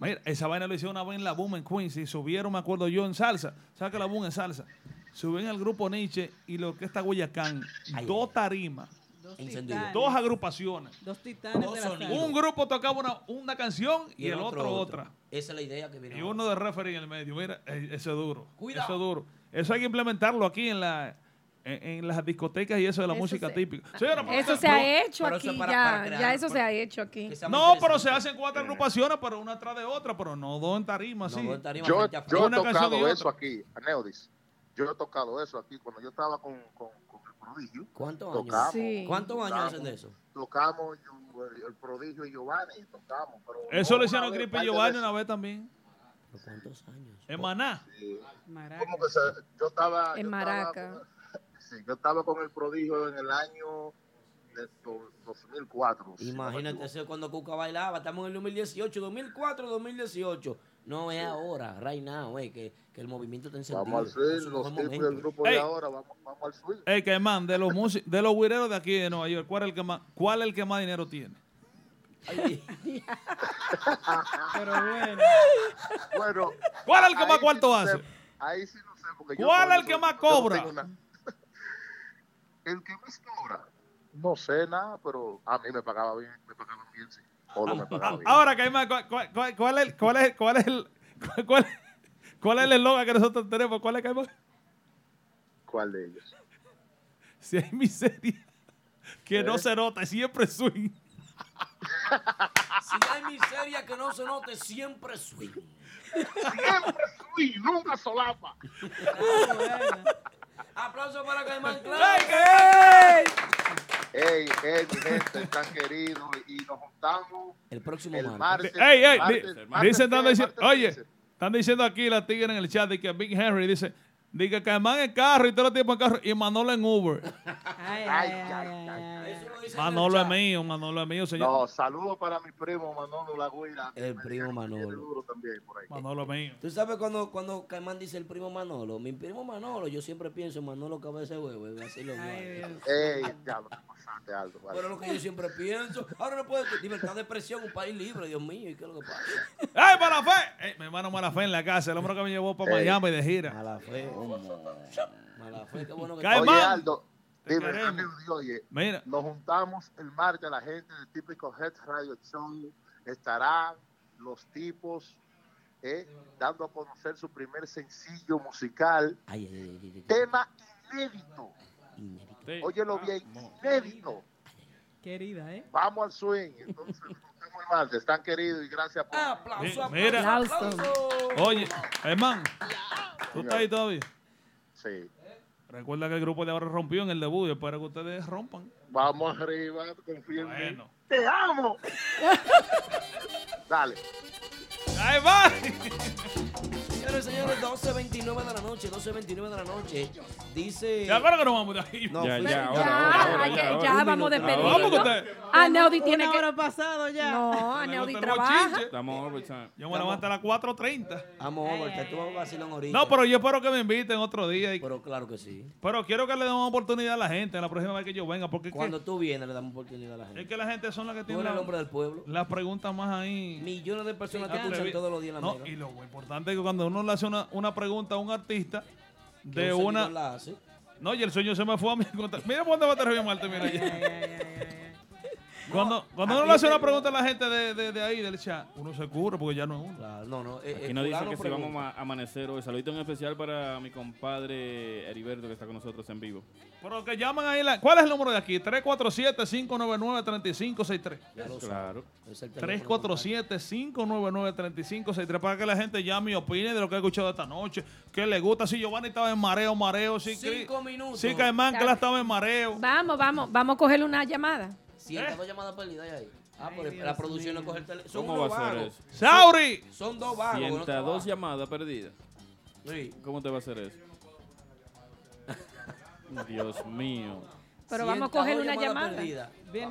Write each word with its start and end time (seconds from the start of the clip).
Mira, 0.00 0.20
esa 0.24 0.46
vaina 0.46 0.66
lo 0.66 0.74
hicieron 0.74 0.96
una 0.96 1.04
vez 1.04 1.18
en 1.18 1.24
la 1.24 1.32
Boom 1.32 1.56
en 1.56 1.64
Queens 1.64 1.96
y 1.96 2.06
subieron, 2.06 2.52
me 2.52 2.58
acuerdo 2.58 2.86
yo, 2.88 3.04
en 3.04 3.14
salsa. 3.14 3.54
¿Sabes 3.74 3.92
que 3.92 3.98
la 3.98 4.06
Boom 4.06 4.26
es 4.26 4.34
salsa? 4.34 4.64
Suben 5.12 5.46
al 5.46 5.58
grupo 5.58 5.90
Nietzsche 5.90 6.30
y 6.46 6.58
lo 6.58 6.76
que 6.76 6.84
está 6.84 7.00
Guayacán, 7.00 7.62
Ay, 7.94 8.06
dos 8.06 8.32
tarimas, 8.32 8.88
Dos 9.22 9.36
titanes. 9.36 9.92
dos 9.92 10.14
agrupaciones. 10.14 11.04
Dos 11.04 11.18
titanes 11.18 11.64
Dos 11.64 11.74
de 11.98 12.06
la. 12.06 12.10
Un 12.10 12.32
grupo 12.32 12.68
tocaba 12.68 12.98
una, 12.98 13.18
una 13.26 13.56
canción 13.56 14.02
y, 14.16 14.28
el 14.28 14.38
otro, 14.38 14.70
otra. 14.70 15.10
Esa 15.30 15.52
es 15.52 15.56
la 15.56 15.62
idea 15.62 15.90
que 15.90 15.98
viene. 15.98 16.18
Y 16.18 16.22
uno 16.22 16.46
de 16.46 16.54
referee 16.54 16.96
en 16.96 17.02
el 17.02 17.08
medio. 17.08 17.34
Mira, 17.34 17.60
eh, 17.66 17.88
eso 17.92 18.12
es 18.12 18.16
duro. 18.16 18.46
Cuidado. 18.56 18.84
Eso 18.84 18.94
es 18.94 19.00
duro. 19.00 19.26
Eso 19.50 19.74
hay 19.74 19.80
que 19.80 19.86
implementarlo 19.86 20.46
aquí 20.46 20.68
en 20.68 20.80
la 20.80 21.16
en, 21.68 21.82
en 21.98 22.08
las 22.08 22.24
discotecas 22.24 22.78
y 22.78 22.86
eso 22.86 23.02
de 23.02 23.08
la 23.08 23.14
Eso 23.14 23.22
música 23.22 23.48
se- 23.48 23.54
típica. 23.54 23.98
Señora, 23.98 24.22
pero 24.26 24.38
Eso 24.38 24.56
se 24.56 24.68
ha 24.68 25.02
hecho 25.04 25.24
pero 25.24 25.36
aquí, 25.36 25.58
para- 25.58 25.72
ya, 25.72 25.84
para 25.84 26.04
crear- 26.06 26.20
ya 26.20 26.34
eso 26.34 26.48
se 26.48 26.60
ha 26.60 26.70
hecho 26.70 27.02
aquí. 27.02 27.30
No, 27.50 27.74
pero 27.80 27.98
se 27.98 28.10
hacen 28.10 28.36
cuatro 28.36 28.62
agrupaciones, 28.62 29.18
pero 29.20 29.38
una 29.40 29.58
tras 29.58 29.76
de 29.76 29.84
otra, 29.84 30.16
pero 30.16 30.34
no 30.36 30.58
dos 30.58 30.76
en 30.78 30.86
tarima, 30.86 31.26
No, 31.26 31.28
sí. 31.30 31.46
dos 31.46 31.60
Yo, 31.86 31.94
he 32.04 32.08
Una 32.08 32.08
canción 32.10 32.52
y 32.52 32.56
tocado 32.56 32.96
otra. 32.98 33.12
eso 33.12 33.28
aquí, 33.28 33.62
Aneudis. 33.74 34.30
Yo 34.76 34.84
he 34.90 34.94
tocado 34.94 35.42
eso 35.42 35.58
aquí 35.58 35.76
cuando 35.78 36.00
yo 36.00 36.08
estaba 36.10 36.40
con, 36.40 36.54
con, 36.74 36.88
con 37.08 37.20
el 37.26 37.34
prodigio. 37.40 37.86
¿Cuántos 37.92 38.34
años? 38.36 38.54
Sí. 38.72 39.04
¿Cuántos 39.08 39.36
años 39.38 39.48
Tocamos. 39.50 39.72
hacen 39.72 39.84
de 39.84 39.94
eso? 39.94 40.12
Tocamos 40.32 40.98
yo, 41.04 41.44
el, 41.46 41.62
el 41.68 41.74
prodigio 41.74 42.24
y 42.24 42.30
Giovanni, 42.30 42.84
tocamos. 42.90 43.40
Pero 43.46 43.58
Eso 43.72 43.94
no 43.94 43.98
lo 43.98 44.04
hicieron 44.04 44.30
par 44.50 44.62
y 44.62 44.66
Giovanni 44.66 44.98
una 44.98 45.10
vez 45.12 45.26
también. 45.26 45.68
¿Pero 46.30 46.44
¿Cuántos 46.44 46.84
años? 46.88 47.18
En 47.26 47.40
Maná. 47.40 47.82
Sí. 47.98 48.20
Maraca. 48.46 48.84
¿Cómo 48.84 48.96
que 48.98 49.10
se- 49.10 49.58
yo 49.58 49.66
estaba. 49.66 50.14
En 50.16 50.24
yo 50.24 50.30
Maraca. 50.30 50.68
Estaba, 50.84 51.02
sí, 51.68 51.76
yo 51.86 51.94
estaba 51.94 52.22
con 52.24 52.42
el 52.42 52.50
prodigio 52.50 53.08
en 53.08 53.14
el 53.18 53.30
año 53.30 53.92
de 54.54 54.66
do- 54.82 55.10
2004. 55.26 56.14
si 56.18 56.24
no 56.24 56.30
me 56.30 56.50
Imagínate 56.50 56.84
eso 56.84 57.06
cuando 57.06 57.30
Cuca 57.30 57.54
bailaba. 57.54 57.98
Estamos 57.98 58.22
en 58.24 58.28
el 58.28 58.34
2018, 58.34 59.00
2004, 59.00 59.68
2018. 59.68 60.56
No 60.86 61.12
es 61.12 61.22
ahora, 61.24 61.78
right 61.80 62.02
now, 62.02 62.38
eh, 62.38 62.50
que, 62.50 62.72
que 62.94 63.00
el 63.02 63.08
movimiento 63.08 63.48
está 63.48 63.58
encendido. 63.58 63.84
Vamos 63.84 64.06
al 64.06 64.40
swing, 64.40 64.50
los 64.50 64.74
tipos 64.74 64.90
del 64.90 65.16
grupo 65.18 65.46
Ey. 65.46 65.52
de 65.54 65.60
ahora, 65.60 65.88
vamos, 65.88 66.16
vamos 66.24 66.42
al 66.42 66.54
swing. 66.54 66.78
Ey, 66.86 67.02
Caimán, 67.02 67.46
de 67.46 67.58
los 67.58 67.72
de 68.06 68.22
los 68.22 68.34
guireros 68.34 68.70
de 68.70 68.76
aquí 68.76 68.92
de 68.98 69.10
Nueva 69.10 69.28
York, 69.28 69.46
¿cuál 69.46 69.64
es 69.64 69.68
el 69.68 69.74
que 69.74 69.82
más, 69.82 70.00
cuál 70.14 70.40
es 70.40 70.48
el 70.48 70.54
que 70.54 70.64
más 70.64 70.80
dinero 70.80 71.06
tiene? 71.06 71.34
Pero 74.54 74.72
bueno. 74.72 75.22
Bueno. 76.16 76.50
¿Cuál 76.84 77.04
es 77.04 77.10
el 77.10 77.16
que 77.18 77.26
más 77.26 77.38
cuarto 77.38 77.74
hace? 77.74 77.98
sé, 77.98 78.02
ahí 78.38 78.66
sí 78.66 78.78
no 78.84 78.96
sé. 78.96 79.02
Porque 79.16 79.36
yo 79.38 79.46
¿Cuál 79.46 79.70
es 79.72 79.78
el 79.78 79.86
que 79.86 79.98
más 79.98 80.14
cobra? 80.14 80.64
El 82.68 82.82
que 82.82 82.96
más 82.98 83.18
cobra. 83.20 83.64
No 84.12 84.36
sé 84.36 84.66
nada, 84.66 84.98
pero 85.02 85.40
a 85.44 85.58
mí 85.58 85.70
me 85.72 85.82
pagaba 85.82 86.16
bien, 86.16 86.32
me 86.46 86.54
pagaban 86.54 86.86
bien, 86.92 87.10
sí. 87.10 87.20
Todo 87.54 87.74
me 87.74 87.86
pagaba 87.86 88.16
bien. 88.16 88.28
Ahora, 88.28 88.56
Caimán, 88.56 88.88
¿cuál, 88.88 89.08
cuál, 89.08 89.32
cuál- 89.32 89.56
cuál 89.56 89.78
es, 89.78 89.94
cuál, 89.94 90.16
es, 90.16 90.34
cuál, 90.36 90.56
es 90.56 90.66
el, 90.66 90.90
cuál, 91.24 91.46
cuál- 91.46 91.66
cuál 92.40 92.58
es 92.58 92.64
el 92.64 92.72
eslogan 92.72 93.06
que 93.06 93.14
nosotros 93.14 93.48
tenemos? 93.50 93.80
¿Cuál 93.80 93.96
es, 93.96 94.02
Caimán? 94.02 94.28
¿Cuál 95.66 95.92
de 95.92 96.06
ellos? 96.06 96.36
Si 97.40 97.56
hay 97.56 97.70
miseria, 97.72 98.44
que 99.24 99.42
no 99.42 99.54
¿Eh? 99.56 99.58
se 99.58 99.76
nota, 99.76 100.04
siempre 100.04 100.46
swing. 100.46 100.90
si 102.82 102.96
hay 103.10 103.24
miseria 103.24 103.86
que 103.86 103.96
no 103.96 104.12
se 104.12 104.24
note, 104.24 104.56
siempre 104.56 105.16
swing. 105.16 105.52
Siempre 106.12 107.04
swing, 107.34 107.60
nunca 107.62 107.96
solapa. 107.96 108.56
Aplauso 110.74 111.24
para 111.24 111.44
Caimán 111.44 111.76
¡Ey, 111.76 111.82
Claro. 111.82 112.24
Caimán! 112.28 113.24
Ey, 114.12 114.48
ey, 114.64 114.86
mi 114.90 115.00
gente, 115.00 115.46
tan 115.46 115.64
querido. 115.72 116.30
Y 116.46 116.56
nos 116.58 116.78
juntamos 116.80 117.56
El 117.70 117.80
próximo 117.80 118.16
el 118.18 118.26
martes. 118.32 118.72
Ey, 118.74 119.04
ey, 119.04 119.18
martes- 119.18 119.68
martes 119.68 119.98
dicen, 119.98 120.10
martes 120.10 120.40
oye, 120.62 120.86
15. 120.88 121.06
están 121.32 121.52
diciendo 121.52 121.84
aquí 121.84 122.08
la 122.08 122.26
tigre 122.26 122.44
en 122.44 122.58
el 122.58 122.68
chat 122.68 122.88
de 122.88 123.00
que 123.00 123.12
Big 123.12 123.32
Henry 123.38 123.66
dice, 123.66 123.92
dice 124.32 124.50
que 124.50 124.62
Caimán 124.62 125.00
en 125.00 125.12
carro 125.12 125.48
y 125.48 125.52
todo 125.52 125.68
el 125.68 125.72
tiempo 125.72 125.92
en 125.92 125.98
carro 125.98 126.20
y 126.22 126.34
Manolo 126.34 126.72
en 126.72 126.84
Uber. 126.84 127.22
Ay, 127.78 128.04
ay, 128.06 128.32
Ay, 128.88 129.36
Manolo 129.76 130.20
es 130.20 130.28
mío, 130.28 130.64
Manolo 130.64 131.02
es 131.02 131.08
mío, 131.08 131.26
señor. 131.26 131.48
No, 131.50 131.66
saludos 131.66 132.16
para 132.18 132.40
mi 132.40 132.52
primo 132.52 132.94
Manolo 132.94 133.36
Lagüira. 133.36 133.92
El 133.94 134.14
primo 134.14 134.52
Manolo. 134.52 134.90
duro 134.90 135.22
también 135.22 135.62
por 135.64 135.78
ahí. 135.78 135.86
Manolo 135.88 136.22
es 136.22 136.28
mío. 136.28 136.52
Tú 136.60 136.70
sabes 136.70 136.96
cuando, 136.96 137.30
cuando 137.30 137.66
Caimán 137.66 137.98
dice 137.98 138.16
el 138.16 138.24
primo 138.26 138.50
Manolo, 138.50 138.98
mi 138.98 139.12
primo 139.12 139.44
Manolo, 139.44 139.88
yo 139.88 140.00
siempre 140.00 140.30
pienso 140.30 140.58
en 140.58 140.64
Manolo 140.66 141.00
cabeza 141.00 141.34
de 141.34 141.40
huevo, 141.40 141.68
y 141.68 141.82
así 141.82 142.02
lo. 142.02 142.14
Ey, 142.14 142.62
ya 143.44 143.60
lo 143.60 143.68
pasaste, 143.68 144.32
vale. 144.32 144.52
Pero 144.72 144.82
es 144.82 144.88
lo 144.88 145.00
que 145.00 145.14
yo 145.14 145.20
siempre 145.20 145.48
pienso. 145.56 146.06
Ahora 146.18 146.36
no 146.36 146.46
puedo. 146.46 146.64
Libertad 146.82 147.14
de 147.14 147.22
expresión, 147.22 147.62
un 147.62 147.72
país 147.72 147.94
libre, 147.94 148.26
Dios 148.26 148.40
mío. 148.40 148.70
¿Y 148.70 148.74
qué 148.74 148.84
es 148.84 148.90
lo 148.90 149.00
que 149.00 149.06
pasa? 149.06 149.92
¡Ey, 149.92 149.98
Malafé! 150.00 150.30
Ey, 150.60 150.74
mi 150.78 150.84
hermano 150.86 151.10
Malafé 151.10 151.44
en 151.44 151.52
la 151.52 151.64
casa, 151.64 151.92
el 151.92 151.98
hombre 151.98 152.14
que 152.14 152.22
me 152.22 152.30
llevó 152.30 152.56
para. 152.56 152.72
Miami 152.72 153.10
de 153.10 153.22
gira. 153.22 153.52
Mala 153.52 153.80
fe. 154.18 155.00
Mala 155.38 155.66
fe, 155.66 155.86
qué 155.86 155.92
bueno 155.92 156.16
que 156.16 156.22
Cae 156.22 156.40
Oye. 156.40 156.50
Aldo, 156.50 157.04
dime, 157.46 158.62
Mira, 158.70 159.02
nos 159.06 159.22
juntamos 159.22 159.90
el 159.98 160.10
martes, 160.12 160.50
la 160.50 160.60
gente 160.60 160.92
del 160.94 161.08
típico 161.08 161.54
Head 161.58 161.74
Radio 161.86 162.16
Show 162.22 162.72
estarán 163.04 163.76
los 164.18 164.44
tipos 164.46 165.16
eh, 165.82 166.08
dando 166.38 166.64
a 166.64 166.72
conocer 166.72 167.16
su 167.16 167.28
primer 167.30 167.66
sencillo 167.66 168.38
musical, 168.40 169.16
Ay, 169.26 169.46
ay, 169.46 169.78
ay, 169.94 170.04
tema 170.08 170.48
inédito. 170.92 171.52
inédito. 171.96 172.36
Sí. 172.46 172.60
Óyelo 172.64 172.98
bien, 172.98 173.22
Vamos. 173.34 173.52
inédito. 173.62 174.22
Querida, 175.02 175.54
¿eh? 175.54 175.64
Vamos 175.70 176.04
al 176.06 176.12
swing. 176.12 176.50
Entonces, 176.58 177.00
el 177.60 177.68
martes. 177.70 177.98
Están 177.98 178.22
queridos 178.22 178.64
y 178.64 178.68
gracias 178.68 179.04
por. 179.04 179.18
Aplauso, 179.18 179.84
aplauso, 179.84 179.90
mira. 179.90 180.36
aplauso. 180.36 180.70
oye, 181.38 181.68
hermano, 182.04 182.42
¿tú 183.32 183.40
estás 183.40 183.54
ahí 183.54 183.68
todavía? 183.68 184.00
Sí. 184.74 185.10
Recuerda 185.68 186.08
que 186.08 186.14
el 186.14 186.20
grupo 186.22 186.46
de 186.46 186.52
ahora 186.52 186.66
rompió 186.66 187.02
en 187.02 187.10
el 187.10 187.20
debut 187.20 187.48
y 187.48 187.52
espero 187.52 187.78
que 187.78 187.84
ustedes 187.86 188.26
rompan. 188.26 188.70
Vamos 188.88 189.38
arriba, 189.38 189.84
confía 190.06 190.40
en 190.40 190.48
mí. 190.48 190.54
Bueno. 190.54 190.90
¡Te 191.08 191.26
amo! 191.26 191.76
Dale. 193.68 193.94
¡Ahí 194.98 195.22
va! 195.22 196.44
Señores, 197.22 197.58
señores, 197.58 197.60
12.29 197.62 198.44
de 198.44 198.54
la 198.54 198.60
noche, 198.60 198.90
12.29 198.90 199.48
de 199.48 199.56
la 199.56 199.64
noche. 199.64 200.10
Dice. 200.54 201.04
¿Te 201.06 201.12
acuerdas 201.12 201.38
que 201.40 201.44
nos 201.44 201.54
vamos 201.54 201.74
de 201.74 201.80
aquí? 201.80 202.08
No, 202.08 202.24
Ya, 202.24 202.38
ya, 202.38 202.48
Ya, 202.50 202.66
ahora, 202.66 202.80
ahora, 202.82 203.22
ahora, 203.32 203.44
hay 203.44 203.50
ya, 203.50 203.56
que- 203.56 203.66
ahora. 203.68 203.82
ya 203.82 203.92
vamos 204.04 204.06
minuto. 204.16 204.30
despidiendo. 204.30 204.64
Vamos 204.64 204.90
con 204.90 204.98
usted. 204.98 205.24
Ah, 205.52 205.68
Neudi 205.68 206.00
tiene 206.02 206.30
que... 206.30 206.36
hora 206.38 206.54
pasado 206.54 207.08
ya. 207.08 207.30
No, 207.32 207.80
Le 207.80 207.86
Neudi 207.88 208.12
gusta 208.12 208.18
el 208.18 208.34
trabaja. 208.34 208.80
Estamos 208.82 209.26
overtime. 209.32 209.68
Yo 209.76 209.90
me 209.90 209.98
levanto 209.98 210.26
a 210.26 210.28
las 210.28 210.40
4.30. 210.42 211.24
Vamos, 211.38 211.68
Ay, 211.70 211.80
Over, 211.80 211.92
ay, 211.92 212.06
tú 212.10 212.16
vas 212.34 212.52
a 212.52 212.62
ahorita. 212.62 212.98
No, 212.98 213.08
pero 213.08 213.24
yo 213.24 213.36
espero 213.38 213.60
que 213.60 213.70
me 213.70 213.80
inviten 213.80 214.18
otro 214.18 214.48
día. 214.48 214.74
y- 214.74 214.80
Pero 214.80 215.02
claro 215.02 215.26
que 215.26 215.38
sí. 215.38 215.64
Pero 215.80 216.04
quiero 216.06 216.26
que 216.26 216.36
le 216.36 216.44
demos 216.44 216.68
oportunidad 216.68 217.14
a 217.14 217.16
la 217.16 217.28
gente 217.28 217.60
la 217.60 217.68
próxima 217.68 217.94
vez 217.94 218.04
que 218.04 218.12
yo 218.12 218.26
venga. 218.26 218.48
Porque 218.48 218.68
es 218.68 218.72
que, 218.72 218.76
Cuando 218.78 219.00
tú 219.00 219.18
vienes, 219.18 219.48
le 219.48 219.54
damos 219.54 219.72
oportunidad 219.72 220.14
a 220.14 220.16
la 220.18 220.24
es 220.24 220.28
gente. 220.30 220.46
que 220.46 220.56
la 220.56 220.66
gente 220.70 220.92
son 220.92 221.06
las 221.06 221.16
que 221.16 221.22
Tú 221.22 221.26
tienen 221.28 221.40
eres 221.46 221.50
el 221.50 221.54
la- 221.56 221.60
hombre 221.62 221.76
del 221.78 221.86
pueblo. 221.88 222.22
las 222.26 222.46
preguntas 222.46 222.94
más 222.94 223.12
ahí. 223.14 223.60
Millones 223.62 224.04
de 224.06 224.14
personas 224.14 224.50
te 224.52 224.58
Ah, 224.58 224.62
escuchan 224.62 224.92
todos 224.92 225.10
los 225.10 225.20
días 225.22 225.34
en 225.36 225.42
la 225.42 225.52
No, 225.52 225.66
y 225.66 225.70
lo 225.76 225.88
importante 226.02 226.50
es 226.52 226.56
que 226.56 226.62
cuando 226.62 226.86
uno 226.86 227.02
le 227.08 227.14
hace 227.14 227.26
una, 227.26 227.48
una 227.50 227.74
pregunta 227.74 228.14
a 228.14 228.18
un 228.18 228.30
artista 228.30 228.84
de 229.42 229.72
un 229.72 229.86
una. 229.86 230.04
seguidor 230.04 230.12
la 230.22 230.34
hace. 230.34 230.54
No, 231.00 231.14
y 231.14 231.22
el 231.22 231.30
sueño 231.30 231.54
se 231.54 231.64
me 231.64 231.76
fue 231.78 231.92
a 231.92 231.96
mí. 231.96 232.04
Mira 232.44 232.64
por 232.64 232.78
dónde 232.78 232.86
va 232.86 232.92
a 232.92 232.94
estar 232.94 233.24
Marte, 233.24 233.48
mira 233.48 233.64
Ay, 233.64 234.87
Cuando, 235.72 236.04
cuando 236.14 236.36
uno 236.36 236.46
le 236.46 236.52
hace 236.52 236.66
una 236.66 236.80
pregunta 236.80 237.08
a 237.10 237.12
la 237.12 237.24
gente 237.24 237.44
de, 237.48 237.74
de, 237.74 237.92
de 237.92 238.02
ahí, 238.02 238.20
del 238.22 238.38
chat, 238.38 238.66
uno 238.76 238.92
se 238.94 239.06
cubre 239.08 239.36
porque 239.38 239.54
ya 239.54 239.66
no 239.66 239.80
es 239.82 239.88
uno. 239.88 239.98
Claro, 239.98 240.26
no, 240.26 240.42
no. 240.44 240.60
eh, 240.62 240.74
Aquí 240.76 240.86
eh, 240.86 240.94
nos 240.94 241.04
dice 241.04 241.18
que 241.28 241.36
si 241.36 241.48
vamos 241.48 241.74
a 241.76 241.90
amanecer 242.00 242.48
hoy. 242.50 242.62
Saludito 242.62 242.90
en 242.90 242.98
especial 242.98 243.36
para 243.36 243.78
mi 243.80 243.90
compadre 243.90 245.08
Heriberto 245.10 245.46
que 245.46 245.52
está 245.52 245.66
con 245.66 245.74
nosotros 245.74 246.08
en 246.10 246.20
vivo. 246.20 246.42
Pero 246.82 247.04
que 247.04 247.16
llaman 247.16 247.46
ahí. 247.46 247.62
La, 247.62 247.80
¿Cuál 247.80 247.98
es 247.98 248.04
el 248.04 248.10
número 248.10 248.30
de 248.30 248.36
aquí? 248.38 248.58
347-599-3563. 248.60 251.18
Ya 251.36 251.46
lo 251.46 251.60
sabe. 251.60 251.68
Claro. 251.68 252.04
Es 252.30 252.42
el 252.42 252.50
teléfono 252.52 252.88
contacto. 253.00 253.16
347-599-3563 253.16 255.40
para 255.40 255.56
que 255.56 255.66
la 255.66 255.76
gente 255.76 256.02
llame 256.02 256.32
y 256.32 256.34
opine 256.34 256.74
de 256.74 256.80
lo 256.80 256.88
que 256.88 256.94
ha 256.94 256.98
escuchado 256.98 257.30
esta 257.30 257.46
noche. 257.46 257.84
¿Qué 258.12 258.26
le 258.26 258.40
gusta? 258.40 258.66
Si 258.66 258.78
Giovanni 258.78 259.08
estaba 259.08 259.30
en 259.30 259.38
mareo, 259.38 259.74
mareo. 259.74 260.18
Si, 260.20 260.34
Cinco 260.36 260.82
minutos. 260.82 261.20
Si 261.20 261.34
Caimán 261.34 261.76
que 261.76 261.84
la 261.84 261.92
estaba 261.92 262.20
en 262.20 262.26
mareo. 262.26 262.76
Vamos, 262.78 263.18
vamos, 263.18 263.50
vamos 263.52 263.74
a 263.74 263.78
cogerle 263.78 264.04
una 264.04 264.24
llamada. 264.24 264.76
102 265.08 265.46
llamadas 265.46 265.74
perdidas 265.74 266.10
ahí. 266.12 266.28
Ah, 266.60 266.68
Ay, 266.70 266.74
pero 266.76 266.90
Dios 266.90 267.04
la 267.06 267.16
producción 267.16 267.54
no 267.54 267.60
mío. 267.60 267.66
coge 267.68 267.78
el 267.80 267.86
teléfono. 267.86 268.12
Son 268.12 268.26
¿Cómo 268.26 268.48
va 268.48 268.56
a 268.68 268.70
ser 268.74 268.78
eso? 268.88 269.02
¡Sauri! 269.10 269.84
Son 269.92 270.18
dos 270.18 270.36
vagos. 270.36 270.54
no 270.60 270.66
102 270.68 270.84
trabajan. 270.86 271.26
llamadas 271.26 271.68
perdidas. 271.68 272.12
Sí. 272.84 273.14
¿Cómo 273.22 273.40
te 273.42 273.48
va 273.48 273.56
a 273.56 273.58
hacer 273.58 273.78
eso? 273.78 273.96
Dios 276.46 276.84
mío. 276.86 277.40
Pero 277.88 278.04
vamos 278.06 278.28
a 278.28 278.30
102 278.30 278.30
cogerle 278.32 278.62
una 278.62 278.74
llamada. 278.74 279.22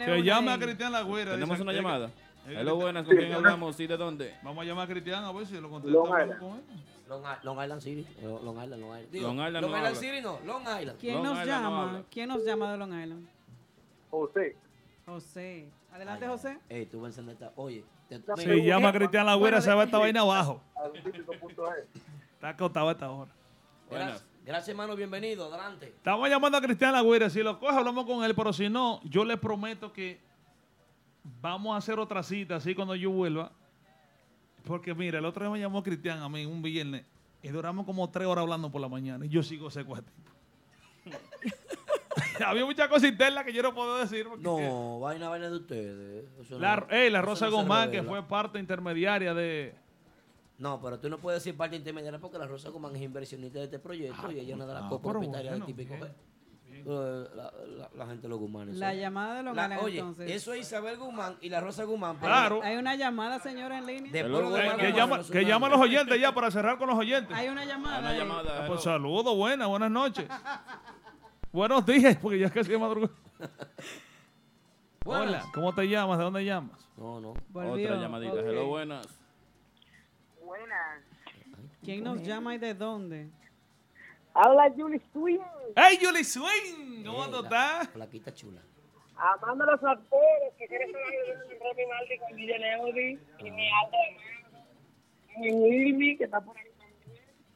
una 0.06 0.18
llame 0.20 0.52
a. 0.52 0.60
Cristian 0.60 0.92
Lagüera. 0.92 1.32
¿Tenemos 1.32 1.58
dice- 1.58 1.64
una 1.64 1.74
llamada? 1.74 2.12
Hello, 2.48 2.76
buenas. 2.76 3.06
¿Con 3.06 3.16
quién 3.18 3.32
hablamos? 3.34 3.80
¿Y 3.80 3.88
de 3.88 3.98
dónde? 3.98 4.36
Vamos 4.44 4.62
a 4.62 4.66
llamar 4.66 4.86
a 4.86 4.88
Cristian 4.92 5.24
a 5.26 5.32
ver 5.32 5.46
si 5.48 5.60
lo 5.60 5.70
contesta. 5.70 5.98
Long 5.98 6.12
hablamos 6.14 6.36
Island. 6.36 6.40
con 6.40 6.58
él. 6.60 6.64
Long, 7.10 7.24
Long 7.44 7.64
Island 7.64 7.82
City. 7.82 8.06
Eh, 8.20 8.24
Long 8.44 8.64
Island, 8.64 8.82
Long 8.82 8.90
Island. 8.98 9.12
Digo, 9.12 9.28
Long 9.28 9.38
Island 9.38 9.54
Long 9.54 9.72
no 9.72 9.78
Island 9.78 9.86
habla. 9.96 10.00
City 10.00 10.22
no. 10.22 10.40
Long 10.46 10.62
Island. 10.82 11.00
¿Quién 11.00 11.14
Long 11.16 11.24
nos 11.24 11.32
Island 11.42 11.48
no 11.64 11.70
llama? 11.70 11.84
habla. 11.90 12.04
¿Quién 12.12 12.28
nos 12.30 12.46
llama 12.46 12.72
de 12.72 12.78
Long 12.78 12.94
Island? 13.04 13.28
José. 14.12 14.56
José. 15.08 15.70
Adelante, 15.92 16.26
Ay, 16.26 16.32
José. 16.32 16.60
Ey, 16.70 16.86
tú 16.86 17.00
vas 17.00 17.06
a 17.06 17.22
encender 17.22 17.34
esta. 17.36 17.54
Oye. 17.56 17.84
te- 18.10 18.20
Si 18.38 18.48
mira, 18.50 18.64
llama 18.76 18.90
a 18.90 18.94
Cristian 18.94 19.26
Lagüera, 19.26 19.58
bueno, 19.58 19.62
se 19.62 19.74
va 19.74 19.84
esta 19.86 19.98
vaina 19.98 20.20
abajo. 20.22 20.62
Está 22.34 22.50
acostado 22.50 22.90
a 22.90 22.92
esta 22.92 23.10
hora. 23.10 23.32
Buenas. 23.90 24.26
Gracias, 24.46 24.70
hermano. 24.70 24.96
Bienvenido. 24.98 25.46
Adelante. 25.48 25.88
Estamos 25.88 26.30
llamando 26.30 26.58
a 26.58 26.62
Cristian 26.62 26.92
Lagüera. 26.92 27.30
Si 27.30 27.42
lo 27.42 27.58
coge, 27.58 27.76
hablamos 27.78 28.06
con 28.06 28.24
él. 28.26 28.36
Pero 28.36 28.52
si 28.52 28.70
no, 28.70 29.00
yo 29.06 29.24
le 29.24 29.38
prometo 29.38 29.94
que 29.94 30.20
vamos 31.42 31.74
a 31.74 31.78
hacer 31.78 32.00
otra 32.00 32.22
cita 32.22 32.58
así 32.58 32.76
cuando 32.76 32.94
yo 32.96 33.10
vuelva. 33.10 33.52
Porque 34.66 34.94
mira, 34.94 35.20
el 35.20 35.26
otro 35.26 35.44
día 35.46 35.52
me 35.54 35.60
llamó 35.60 35.82
Cristian 35.84 36.20
a 36.22 36.28
mí 36.28 36.46
un 36.46 36.62
viernes 36.62 37.06
y 37.42 37.48
duramos 37.48 37.86
como 37.86 38.10
tres 38.10 38.28
horas 38.28 38.42
hablando 38.42 38.70
por 38.70 38.82
la 38.82 38.90
mañana 38.90 39.26
y 39.26 39.30
yo 39.30 39.42
sigo 39.42 39.70
tipo. 39.70 39.96
Había 42.46 42.66
muchas 42.66 42.88
cosas 42.88 43.10
internas 43.10 43.44
que 43.46 43.54
yo 43.54 43.62
no 43.64 43.74
puedo 43.74 43.98
decir. 43.98 44.28
porque- 44.28 44.44
No, 44.44 45.00
vaina, 45.00 45.30
vaina 45.30 45.50
de 45.50 45.56
ustedes. 45.58 46.26
Eso 46.42 46.60
La, 46.60 46.78
no- 46.78 46.88
ey, 46.90 47.10
la 47.10 47.20
eso 47.20 47.26
Rosa 47.28 47.46
no 47.50 47.58
Guzmán, 47.58 47.92
que 47.92 48.04
fue 48.04 48.24
parte 48.24 48.60
intermediaria 48.60 49.34
de. 49.34 49.76
No, 50.58 50.82
pero 50.82 51.00
tú 51.00 51.10
no 51.10 51.20
puedes 51.20 51.44
decir 51.44 51.56
parte 51.56 51.76
intermediaria 51.76 52.20
porque 52.20 52.38
la 52.40 52.48
Rosa 52.48 52.70
Guzmán 52.70 52.96
es 52.96 53.02
inversionista 53.04 53.60
de 53.60 53.66
este 53.66 53.80
proyecto 53.80 54.28
Ah, 54.28 54.32
y 54.34 54.40
ella 54.40 54.50
es 54.50 54.56
una 54.56 54.66
de 54.66 54.74
las 54.74 54.84
ah, 54.84 54.90
copropietarias 54.90 55.54
del 55.54 55.66
típico. 55.66 55.94
bien. 55.96 56.14
Eh, 56.90 57.26
La, 57.36 57.52
la- 57.78 57.90
la 57.96 58.06
gente 58.06 58.24
de 58.24 58.30
los 58.30 58.40
Gumanes. 58.40 58.76
La 58.78 58.94
llamada 58.94 59.36
de 59.36 59.44
los 59.44 59.56
Gales, 59.56 59.80
Oye, 59.82 60.00
entonces. 60.00 60.32
eso 60.32 60.54
es 60.54 60.62
Isabel 60.62 60.98
Guzmán 60.98 61.38
y 61.42 61.50
la 61.50 61.60
Rosa 61.60 61.84
Guzmán. 61.84 62.18
Claro. 62.18 62.62
Hay 62.64 62.78
una 62.78 62.96
llamada, 62.96 63.40
señora, 63.40 63.78
en 63.80 63.86
línea. 63.88 64.12
De 64.12 64.20
Hello. 64.20 64.38
puro 64.42 64.58
Eh, 64.58 64.62
Guzmán, 64.62 64.78
que 64.80 64.92
llama, 64.94 65.20
que 65.32 65.46
llama 65.46 65.68
a 65.68 65.70
los 65.72 65.80
oyentes 65.82 66.20
ya 66.22 66.34
para 66.34 66.50
cerrar 66.52 66.78
con 66.78 66.88
los 66.88 66.98
oyentes. 66.98 67.36
Hay 67.36 67.50
una 67.50 67.66
llamada. 67.66 68.00
Una 68.00 68.10
ahí. 68.10 68.18
llamada. 68.20 68.64
Ah. 68.64 68.68
Pues 68.68 68.82
saludos, 68.84 69.36
buenas, 69.36 69.68
buenas 69.68 69.92
noches. 69.92 70.26
Buenos 71.58 71.84
días, 71.88 72.16
porque 72.22 72.38
ya 72.38 72.46
es 72.46 72.52
casi 72.52 72.70
de 72.70 72.78
madrugada. 72.78 73.16
Hola, 75.06 75.44
¿cómo 75.56 75.74
te 75.74 75.88
llamas? 75.90 76.20
¿De 76.20 76.24
dónde 76.24 76.46
llamas? 76.46 76.88
No, 76.96 77.20
no. 77.20 77.34
Volvió. 77.50 77.88
Otra 77.88 78.00
llamadita. 78.00 78.34
Ok. 78.34 78.40
Hello, 78.46 78.68
buenas. 78.68 79.08
Buenas. 80.46 81.02
¿Quién 81.84 82.04
nos 82.04 82.22
llama 82.22 82.54
y 82.54 82.60
de 82.60 82.76
dónde? 82.76 83.32
Habla 84.36 84.72
Julie 84.78 85.02
Swing, 85.12 85.40
¡Hey, 85.76 85.98
Julie 86.00 86.24
Swing! 86.24 87.04
¿Cómo 87.04 87.24
Eh, 87.26 87.28
tú 87.32 87.32
la 87.32 87.48
estás? 87.48 87.90
Flaquita 87.90 88.32
chula. 88.36 88.62
amando 89.16 89.66
los 89.66 89.84
actores 89.84 90.54
que 90.60 90.68
quieren 90.68 90.90
estar 90.90 91.02
en 91.02 91.60
Remy 91.60 91.90
Maldi 91.90 92.18
con 92.20 92.38
Guille 92.38 92.60
Neudi 92.60 93.20
y 93.40 93.50
mi 93.50 93.68
alta 93.68 93.98
y 95.38 95.40
mi 95.40 95.52
Wilmy 95.54 96.18
que 96.18 96.26
está 96.26 96.40
por 96.40 96.56
ahí. 96.56 96.67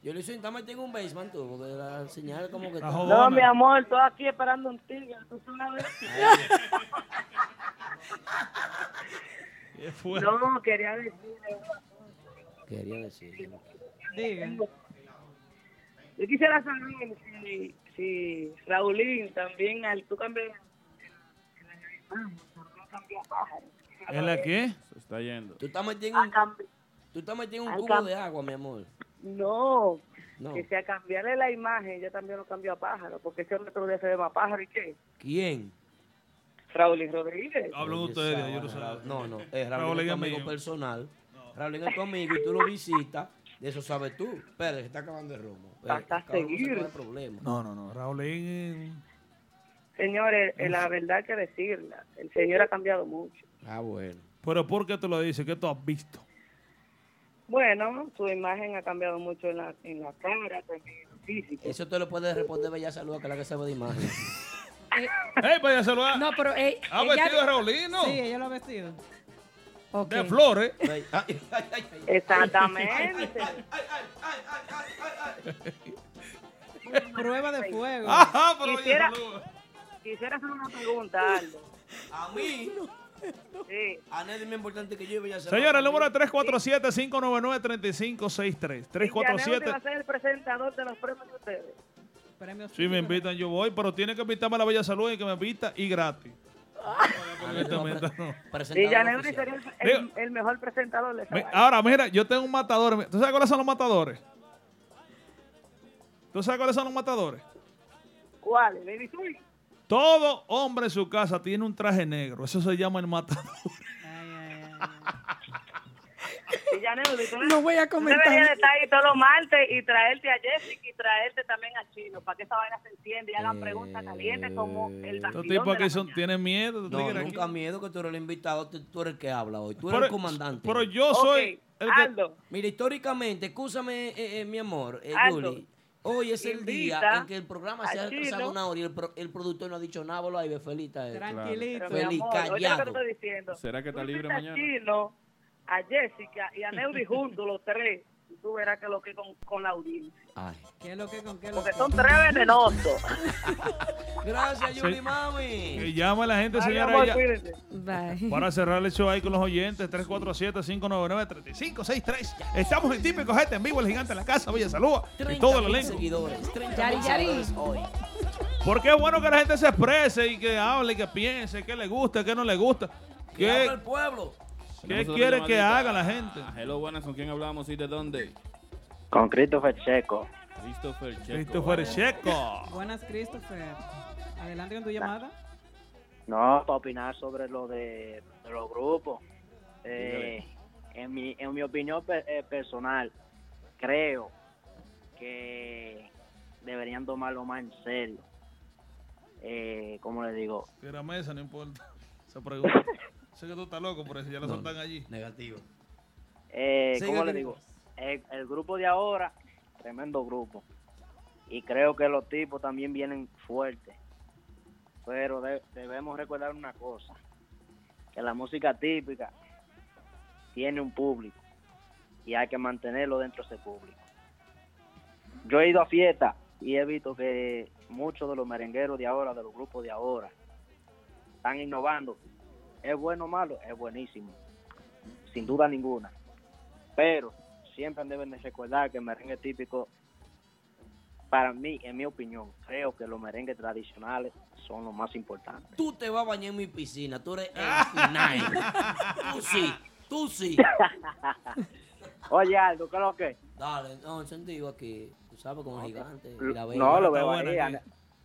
Yo 0.02 0.12
le 0.12 0.18
hice 0.18 0.36
un 0.36 0.52
metido 0.52 0.80
en 0.80 0.86
un 0.86 0.92
basement, 0.92 1.32
tú, 1.32 1.48
porque 1.48 1.72
la 1.72 2.08
señal 2.08 2.50
como 2.50 2.70
que 2.72 2.78
Está. 2.78 2.90
No, 2.90 3.30
mi 3.30 3.40
amor, 3.40 3.82
estoy 3.82 4.00
aquí 4.02 4.26
esperando 4.26 4.70
un 4.70 4.78
tigre, 4.80 5.14
tú 5.28 5.40
sabes. 5.44 5.86
¿Qué 9.76 9.92
fue? 9.92 10.20
No, 10.20 10.60
quería 10.60 10.96
decirle 10.96 11.36
una 11.56 12.66
Quería 12.66 12.96
decir. 12.96 13.50
Diga. 14.16 14.46
Yo 16.18 16.26
quisiera 16.26 16.62
saber 16.62 17.16
si, 17.40 17.74
si 17.96 18.54
Raulín 18.66 19.32
también 19.32 19.84
al 19.84 20.02
tú 20.04 20.16
cambias. 20.16 20.52
¿En 24.08 24.26
la 24.26 24.42
qué? 24.42 24.74
Se 24.92 24.98
está 24.98 25.20
yendo. 25.20 25.54
Tú 25.54 25.66
estás 25.66 25.86
metido 25.86 26.08
en 26.08 26.16
A 26.34 26.42
un, 26.44 26.56
tú 27.12 27.18
estás 27.20 27.36
metido 27.36 27.64
en 27.64 27.70
un 27.70 27.76
cubo 27.76 28.02
de 28.02 28.14
agua, 28.14 28.42
mi 28.42 28.52
amor. 28.52 28.84
No, 29.22 30.00
No. 30.38 30.54
que 30.54 30.64
si 30.64 30.74
a 30.74 30.84
cambiarle 30.84 31.36
la 31.36 31.50
imagen, 31.50 32.00
yo 32.00 32.10
también 32.10 32.38
lo 32.38 32.44
cambio 32.44 32.72
a 32.72 32.76
pájaro, 32.76 33.18
porque 33.22 33.42
ese 33.42 33.54
otro 33.54 33.86
día 33.86 33.98
se 33.98 34.06
ve 34.08 34.16
más 34.16 34.32
pájaro 34.32 34.62
y 34.62 34.66
qué. 34.66 34.94
¿Quién? 35.18 35.70
Raulín 36.74 37.12
Rodríguez. 37.12 37.70
Hablan 37.74 37.98
Oye, 37.98 38.04
ustedes, 38.08 38.38
yo 38.54 38.62
no 38.62 38.68
sé. 38.68 38.78
No, 39.06 39.26
no. 39.28 39.40
Es 39.52 39.68
Raúl 39.68 39.82
Raúl 39.84 40.00
es 40.00 40.06
tu 40.06 40.12
amigo 40.12 40.36
mío. 40.38 40.46
personal. 40.46 41.08
Raúl 41.54 41.74
es 41.76 41.94
tu 41.94 42.00
amigo 42.00 42.34
y 42.34 42.44
tú 42.44 42.52
lo 42.52 42.64
visitas. 42.64 43.28
De 43.60 43.68
eso 43.68 43.80
sabes 43.82 44.16
tú. 44.16 44.24
Espera, 44.24 44.78
se 44.80 44.86
está 44.86 45.00
acabando 45.00 45.34
el 45.34 45.42
romo. 45.42 45.68
Eh, 45.84 45.90
Hasta 45.90 46.20
no 46.20 46.26
seguir. 46.32 46.86
No, 47.42 47.62
no, 47.62 47.74
no. 47.74 47.92
Raulín. 47.92 48.94
Señores, 49.96 50.54
eh, 50.58 50.68
la 50.70 50.88
verdad 50.88 51.18
hay 51.18 51.24
que 51.24 51.36
decirla, 51.36 52.04
el 52.16 52.32
señor 52.32 52.62
ha 52.62 52.68
cambiado 52.68 53.04
mucho. 53.04 53.44
Ah, 53.66 53.80
bueno. 53.80 54.18
Pero 54.44 54.66
¿por 54.66 54.86
qué 54.86 54.96
tú 54.98 55.06
lo 55.08 55.20
dices? 55.20 55.44
¿Qué 55.44 55.54
tú 55.54 55.68
has 55.68 55.84
visto? 55.84 56.18
Bueno, 57.52 58.08
su 58.16 58.26
imagen 58.28 58.76
ha 58.76 58.82
cambiado 58.82 59.18
mucho 59.18 59.48
en 59.50 59.58
la, 59.58 59.74
en 59.84 60.02
la 60.02 60.10
cara, 60.14 60.62
también 60.62 60.96
en 61.02 61.08
el 61.12 61.18
físico. 61.26 61.62
Eso 61.68 61.86
te 61.86 61.98
lo 61.98 62.08
puede 62.08 62.32
responder 62.32 62.70
Bella 62.70 62.90
Salud, 62.90 63.18
que 63.18 63.24
es 63.24 63.28
la 63.28 63.36
que 63.36 63.44
sabe 63.44 63.66
de 63.66 63.72
imagen. 63.72 64.08
¡Ey, 64.96 65.06
vaya 65.62 65.84
saludar! 65.84 66.18
No, 66.18 66.30
pero 66.34 66.56
eh, 66.56 66.80
¿Ha 66.90 67.02
ella- 67.02 67.14
vestido 67.14 67.40
de 67.42 67.46
Raulino? 67.46 68.04
Sí, 68.04 68.20
ella 68.20 68.38
lo 68.38 68.46
ha 68.46 68.48
vestido. 68.48 68.92
Ok. 69.92 70.08
De 70.08 70.24
flores. 70.24 70.72
Ay, 70.80 71.04
ay, 71.12 71.14
ay, 71.28 71.40
ay, 71.50 71.64
ay. 71.92 72.02
Exactamente. 72.06 73.18
Prueba 77.12 77.52
de 77.52 77.70
fuego. 77.70 78.10
Ajá, 78.10 78.56
pero 78.58 78.76
Quisiera-. 78.78 79.12
Quisiera 80.02 80.36
hacer 80.36 80.50
una 80.50 80.68
pregunta, 80.70 81.36
Aldo. 81.36 81.60
A 82.12 82.28
mí. 82.34 82.72
Sí. 83.68 83.98
A 84.10 84.24
nadie 84.24 84.44
me 84.46 84.56
importante 84.56 84.96
que 84.96 85.06
yo 85.06 85.16
y 85.16 85.18
Bella 85.20 85.40
Salud. 85.40 85.56
Señora, 85.56 85.78
el 85.78 85.84
número 85.84 86.06
es 86.06 86.12
347-599-3563. 86.12 88.12
Yaneudi 88.20 88.80
va 88.80 88.86
347. 88.92 89.70
a 89.70 89.80
ser 89.80 89.92
el 89.96 90.04
presentador 90.04 90.74
de 90.76 90.84
los 90.84 90.96
premios 90.98 91.26
de 91.28 91.34
ustedes. 91.36 91.74
Premios 92.38 92.72
Si 92.72 92.88
me 92.88 92.98
invitan, 92.98 93.34
yo 93.36 93.48
voy, 93.48 93.70
pero 93.70 93.94
tiene 93.94 94.14
que 94.16 94.22
invitarme 94.22 94.56
a 94.56 94.58
la 94.58 94.64
Bella 94.64 94.82
Salud 94.84 95.10
y 95.10 95.16
que 95.16 95.24
me 95.24 95.32
invita 95.32 95.72
y 95.76 95.88
gratis. 95.88 96.32
No. 98.18 98.34
Y 98.74 98.86
oficial. 99.20 99.34
sería 99.34 99.54
el, 99.80 99.90
el- 99.90 100.12
el 100.16 100.30
mejor 100.32 100.58
presentador 100.58 101.14
de 101.14 101.22
esa 101.22 101.32
vaina. 101.34 101.50
Ahora, 101.52 101.80
mira, 101.82 102.08
yo 102.08 102.26
tengo 102.26 102.42
un 102.42 102.50
matador. 102.50 103.06
¿Tú 103.06 103.18
sabes 103.18 103.30
cuáles 103.30 103.48
son 103.48 103.58
los 103.58 103.66
matadores? 103.66 104.20
¿Tú 106.32 106.42
sabes 106.42 106.58
cuáles 106.58 106.74
son 106.74 106.84
los 106.86 106.92
matadores? 106.92 107.40
¿Cuál? 108.40 108.78
¿Baby 108.84 109.06
Swing? 109.08 109.34
Todo 109.92 110.44
hombre 110.46 110.86
en 110.86 110.90
su 110.90 111.06
casa 111.06 111.42
tiene 111.42 111.66
un 111.66 111.74
traje 111.76 112.06
negro. 112.06 112.46
Eso 112.46 112.62
se 112.62 112.74
llama 112.78 112.98
el 112.98 113.06
matador. 113.06 113.44
Ay, 114.02 114.30
ay, 114.38 114.62
ay. 114.80 116.78
Y 116.78 116.80
Yaneudi, 116.80 117.26
tú 117.28 117.36
No 117.42 117.60
voy 117.60 117.74
a 117.74 117.86
tú 117.86 118.00
deberías 118.00 118.16
de 118.24 118.24
comentar. 118.30 118.52
estar 118.54 118.70
ahí 118.70 118.88
todos 118.88 119.04
los 119.04 119.16
martes 119.16 119.60
y 119.70 119.82
traerte 119.82 120.30
a 120.30 120.38
Jessica 120.38 120.88
y 120.88 120.94
traerte 120.94 121.44
también 121.44 121.76
a 121.76 121.90
Chino 121.90 122.22
para 122.22 122.36
que 122.38 122.44
esa 122.44 122.56
vaina 122.56 122.80
se 122.82 122.88
entienda 122.88 123.32
y 123.32 123.34
hagan 123.34 123.60
preguntas 123.60 124.02
calientes 124.02 124.52
como 124.54 124.88
el 124.88 125.22
Estos 125.22 125.42
tipos 125.42 125.66
de 125.66 125.72
aquí 125.72 125.82
la 125.82 125.90
son, 125.90 126.12
tienen 126.14 126.42
miedo. 126.42 126.88
No, 126.88 126.98
tigres 126.98 127.16
aquí. 127.16 127.24
nunca 127.26 127.46
miedo 127.48 127.78
que 127.78 127.90
tú 127.90 127.98
eres 127.98 128.08
el 128.10 128.16
invitado, 128.16 128.70
tú, 128.70 129.02
eres 129.02 129.12
el 129.12 129.18
que 129.18 129.30
habla 129.30 129.60
hoy. 129.60 129.74
Tú 129.74 129.90
eres 129.90 129.96
Pero, 129.98 130.06
el 130.06 130.10
comandante. 130.10 130.62
pero 130.66 130.82
yo 130.84 131.12
soy 131.12 131.60
el 131.78 131.88
que... 131.94 132.00
Aldo, 132.02 132.36
Mira, 132.48 132.66
históricamente, 132.66 133.44
escúchame, 133.44 134.08
eh, 134.08 134.40
eh, 134.40 134.44
mi 134.46 134.56
amor, 134.56 135.02
eh, 135.04 135.12
Aldo, 135.14 135.52
Yuli. 135.52 135.68
Hoy 136.04 136.32
es 136.32 136.44
el 136.46 136.64
día 136.64 137.00
en 137.18 137.26
que 137.26 137.36
el 137.36 137.46
programa 137.46 137.86
se 137.86 137.98
ha 137.98 138.08
retrasado 138.10 138.38
Chino. 138.40 138.50
una 138.50 138.66
hora 138.66 138.80
y 138.80 138.82
el, 138.82 138.90
pro- 138.92 139.12
el 139.14 139.30
productor 139.30 139.70
no 139.70 139.76
ha 139.76 139.78
dicho 139.78 140.02
nada, 140.04 140.28
lo 140.28 140.36
hay 140.38 140.58
felita. 140.58 141.12
Tranquilito. 141.12 141.88
Feliz, 141.90 142.22
que 142.32 142.38
callado. 142.38 142.92
¿Será 143.56 143.82
que 143.82 143.88
está 143.90 144.02
libre 144.04 144.28
mañana? 144.28 144.54
Chino, 144.56 145.14
a 145.66 145.82
Jessica 145.84 146.50
y 146.56 146.64
a 146.64 146.72
Neudi 146.72 147.04
juntos, 147.04 147.46
los 147.46 147.64
tres. 147.64 148.02
Tú 148.40 148.54
verás 148.54 148.78
que 148.80 148.88
lo 148.88 149.02
que 149.02 149.14
con, 149.14 149.34
con 149.44 149.62
la 149.62 149.68
audiencia. 149.70 150.12
Ay. 150.34 150.56
¿Qué 150.80 150.92
es 150.92 150.96
lo 150.98 151.08
que 151.10 151.22
con 151.22 151.38
qué 151.38 151.46
es 151.48 151.52
lo 151.52 151.58
Porque 151.58 151.72
que? 151.72 151.78
son 151.78 151.92
tres 151.92 152.12
venenosos. 152.32 153.02
Gracias, 154.24 154.74
Yuli, 154.76 155.00
mami. 155.00 155.76
Que 155.78 155.92
llame 155.92 156.22
a 156.24 156.26
la 156.26 156.36
gente, 156.38 156.58
Ay, 156.60 156.64
señora. 156.64 156.84
amor. 156.84 157.06
Bye. 157.70 158.28
Para 158.30 158.50
cerrar 158.52 158.84
el 158.84 158.92
show 158.92 159.08
ahí 159.08 159.20
con 159.20 159.32
los 159.32 159.40
oyentes, 159.40 159.88
347-599-3563. 159.90 162.34
Estamos 162.56 162.94
en 162.96 163.02
Típico 163.02 163.34
Gente 163.34 163.56
en 163.56 163.62
vivo, 163.62 163.80
el 163.80 163.86
gigante 163.88 164.12
en 164.12 164.18
la 164.18 164.24
casa, 164.24 164.50
Bella 164.52 164.68
Saluda 164.68 165.02
y 165.18 165.24
30 165.24 165.40
todo 165.40 165.58
el 165.60 165.66
elenco. 165.66 165.88
seguidores. 165.92 166.52
30 166.52 166.76
Yari, 166.76 166.96
Yari. 167.02 167.24
seguidores 167.24 167.52
hoy. 167.56 167.78
Porque 168.64 168.90
es 168.90 168.96
bueno 169.00 169.20
que 169.20 169.28
la 169.30 169.38
gente 169.38 169.58
se 169.58 169.66
exprese 169.68 170.26
y 170.28 170.38
que 170.38 170.56
hable 170.58 170.92
y 170.92 170.96
que 170.96 171.06
piense, 171.08 171.62
qué 171.64 171.74
le 171.74 171.88
gusta, 171.88 172.22
qué 172.24 172.34
no 172.34 172.44
le 172.44 172.54
gusta. 172.56 172.88
Que 173.36 173.50
habla 173.50 173.64
¿Qué, 173.64 173.70
el 173.74 173.80
pueblo. 173.80 174.32
Qué 174.86 175.06
quiere 175.06 175.42
que 175.44 175.60
haga 175.60 175.92
la 175.92 176.04
gente? 176.04 176.40
Ah, 176.42 176.54
Hello, 176.56 176.78
buenas. 176.78 177.04
¿Con 177.04 177.14
quién 177.14 177.28
hablamos 177.30 177.68
y 177.68 177.76
de 177.76 177.86
dónde? 177.88 178.32
Con 179.10 179.28
Christopher 179.28 179.74
Checo. 179.84 180.26
Christopher 180.62 181.14
Checo. 181.22 181.32
Christopher 181.34 181.84
Checo. 181.84 182.62
Buenas, 182.72 183.04
Christopher. 183.04 183.74
Adelante 184.40 184.74
con 184.76 184.84
tu 184.84 184.90
llamada. 184.90 185.30
No, 186.26 186.62
para 186.66 186.76
opinar 186.76 187.14
sobre 187.16 187.48
lo 187.48 187.66
de, 187.66 188.22
de 188.44 188.50
los 188.50 188.70
grupos. 188.70 189.20
Eh, 189.84 190.44
en, 190.94 191.12
mi, 191.12 191.34
en 191.38 191.52
mi 191.52 191.62
opinión 191.62 192.04
pe- 192.04 192.24
eh, 192.28 192.42
personal, 192.44 193.10
creo 193.78 194.30
que 195.18 196.10
deberían 196.62 197.04
tomarlo 197.04 197.44
más 197.44 197.60
en 197.60 197.72
serio. 197.82 198.20
Eh, 199.42 199.98
¿Cómo 200.00 200.22
le 200.22 200.32
digo? 200.32 200.64
Tira 200.80 201.02
mesa, 201.02 201.34
no 201.34 201.40
importa. 201.40 201.84
Se 202.28 202.40
pregunta. 202.40 202.84
sé 203.42 203.48
que 203.48 203.54
tú 203.54 203.62
estás 203.64 203.82
loco 203.82 204.04
por 204.04 204.18
eso, 204.18 204.30
ya 204.30 204.40
lo 204.40 204.46
No, 204.46 204.54
soltan 204.54 204.76
allí. 204.76 205.04
Negativo. 205.08 205.58
Eh, 206.50 206.98
¿Cómo 207.04 207.24
le 207.24 207.32
digo? 207.32 207.56
El, 207.96 208.22
el 208.30 208.46
grupo 208.46 208.76
de 208.76 208.86
ahora, 208.86 209.32
tremendo 209.78 210.24
grupo. 210.24 210.62
Y 211.48 211.62
creo 211.62 211.96
que 211.96 212.08
los 212.08 212.28
tipos 212.28 212.60
también 212.62 212.92
vienen 212.92 213.28
fuertes. 213.46 213.94
Pero 215.04 215.40
de- 215.40 215.62
debemos 215.74 216.16
recordar 216.16 216.52
una 216.54 216.72
cosa, 216.72 217.12
que 218.12 218.22
la 218.22 218.32
música 218.34 218.74
típica 218.74 219.30
tiene 220.54 220.80
un 220.80 220.92
público 220.92 221.36
y 222.24 222.34
hay 222.34 222.46
que 222.46 222.58
mantenerlo 222.58 223.18
dentro 223.18 223.42
de 223.44 223.54
ese 223.56 223.64
público. 223.64 223.98
Yo 225.46 225.60
he 225.60 225.68
ido 225.70 225.80
a 225.80 225.86
fiestas 225.86 226.36
y 226.60 226.76
he 226.76 226.84
visto 226.84 227.16
que 227.16 227.72
muchos 227.88 228.30
de 228.30 228.36
los 228.36 228.46
merengueros 228.46 228.96
de 228.98 229.06
ahora, 229.08 229.34
de 229.34 229.42
los 229.42 229.52
grupos 229.52 229.82
de 229.82 229.90
ahora, 229.90 230.30
están 231.34 231.58
innovando. 231.58 232.16
¿Es 232.82 232.96
bueno 232.96 233.24
o 233.26 233.28
malo? 233.28 233.58
Es 233.68 233.76
buenísimo, 233.76 234.32
sin 235.32 235.46
duda 235.46 235.68
ninguna. 235.68 236.10
Pero 236.96 237.32
siempre 237.74 238.04
deben 238.04 238.30
de 238.30 238.38
recordar 238.38 238.90
que 238.90 238.98
el 238.98 239.04
merengue 239.04 239.36
típico, 239.36 239.88
para 241.30 241.52
mí, 241.52 241.78
en 241.82 241.96
mi 241.96 242.04
opinión, 242.04 242.52
creo 242.66 242.94
que 242.94 243.06
los 243.06 243.18
merengues 243.20 243.56
tradicionales 243.56 244.32
son 244.66 244.84
los 244.84 244.92
más 244.92 245.14
importantes. 245.14 245.76
Tú 245.76 245.92
te 245.94 246.10
vas 246.10 246.22
a 246.24 246.28
bañar 246.28 246.50
en 246.50 246.56
mi 246.56 246.66
piscina, 246.66 247.22
tú 247.22 247.34
eres 247.34 247.50
el 247.54 247.62
final. 248.02 248.38
tú 249.32 249.40
sí, 249.40 249.74
tú 250.08 250.28
sí. 250.28 250.56
Oye, 252.30 252.56
Aldo, 252.56 252.88
¿qué 252.88 252.96
es 252.96 253.02
lo 253.02 253.16
que? 253.16 253.36
Dale, 253.56 253.96
no, 253.98 254.20
encendido 254.20 254.68
aquí. 254.68 255.10
Tú 255.30 255.36
sabes, 255.36 255.64
con 255.64 255.80
el 255.80 255.86
gigante. 255.86 256.30
y 256.40 256.52
la 256.52 256.66
No, 256.66 257.00
lo 257.00 257.10
veo 257.10 257.30
ahí. 257.30 257.56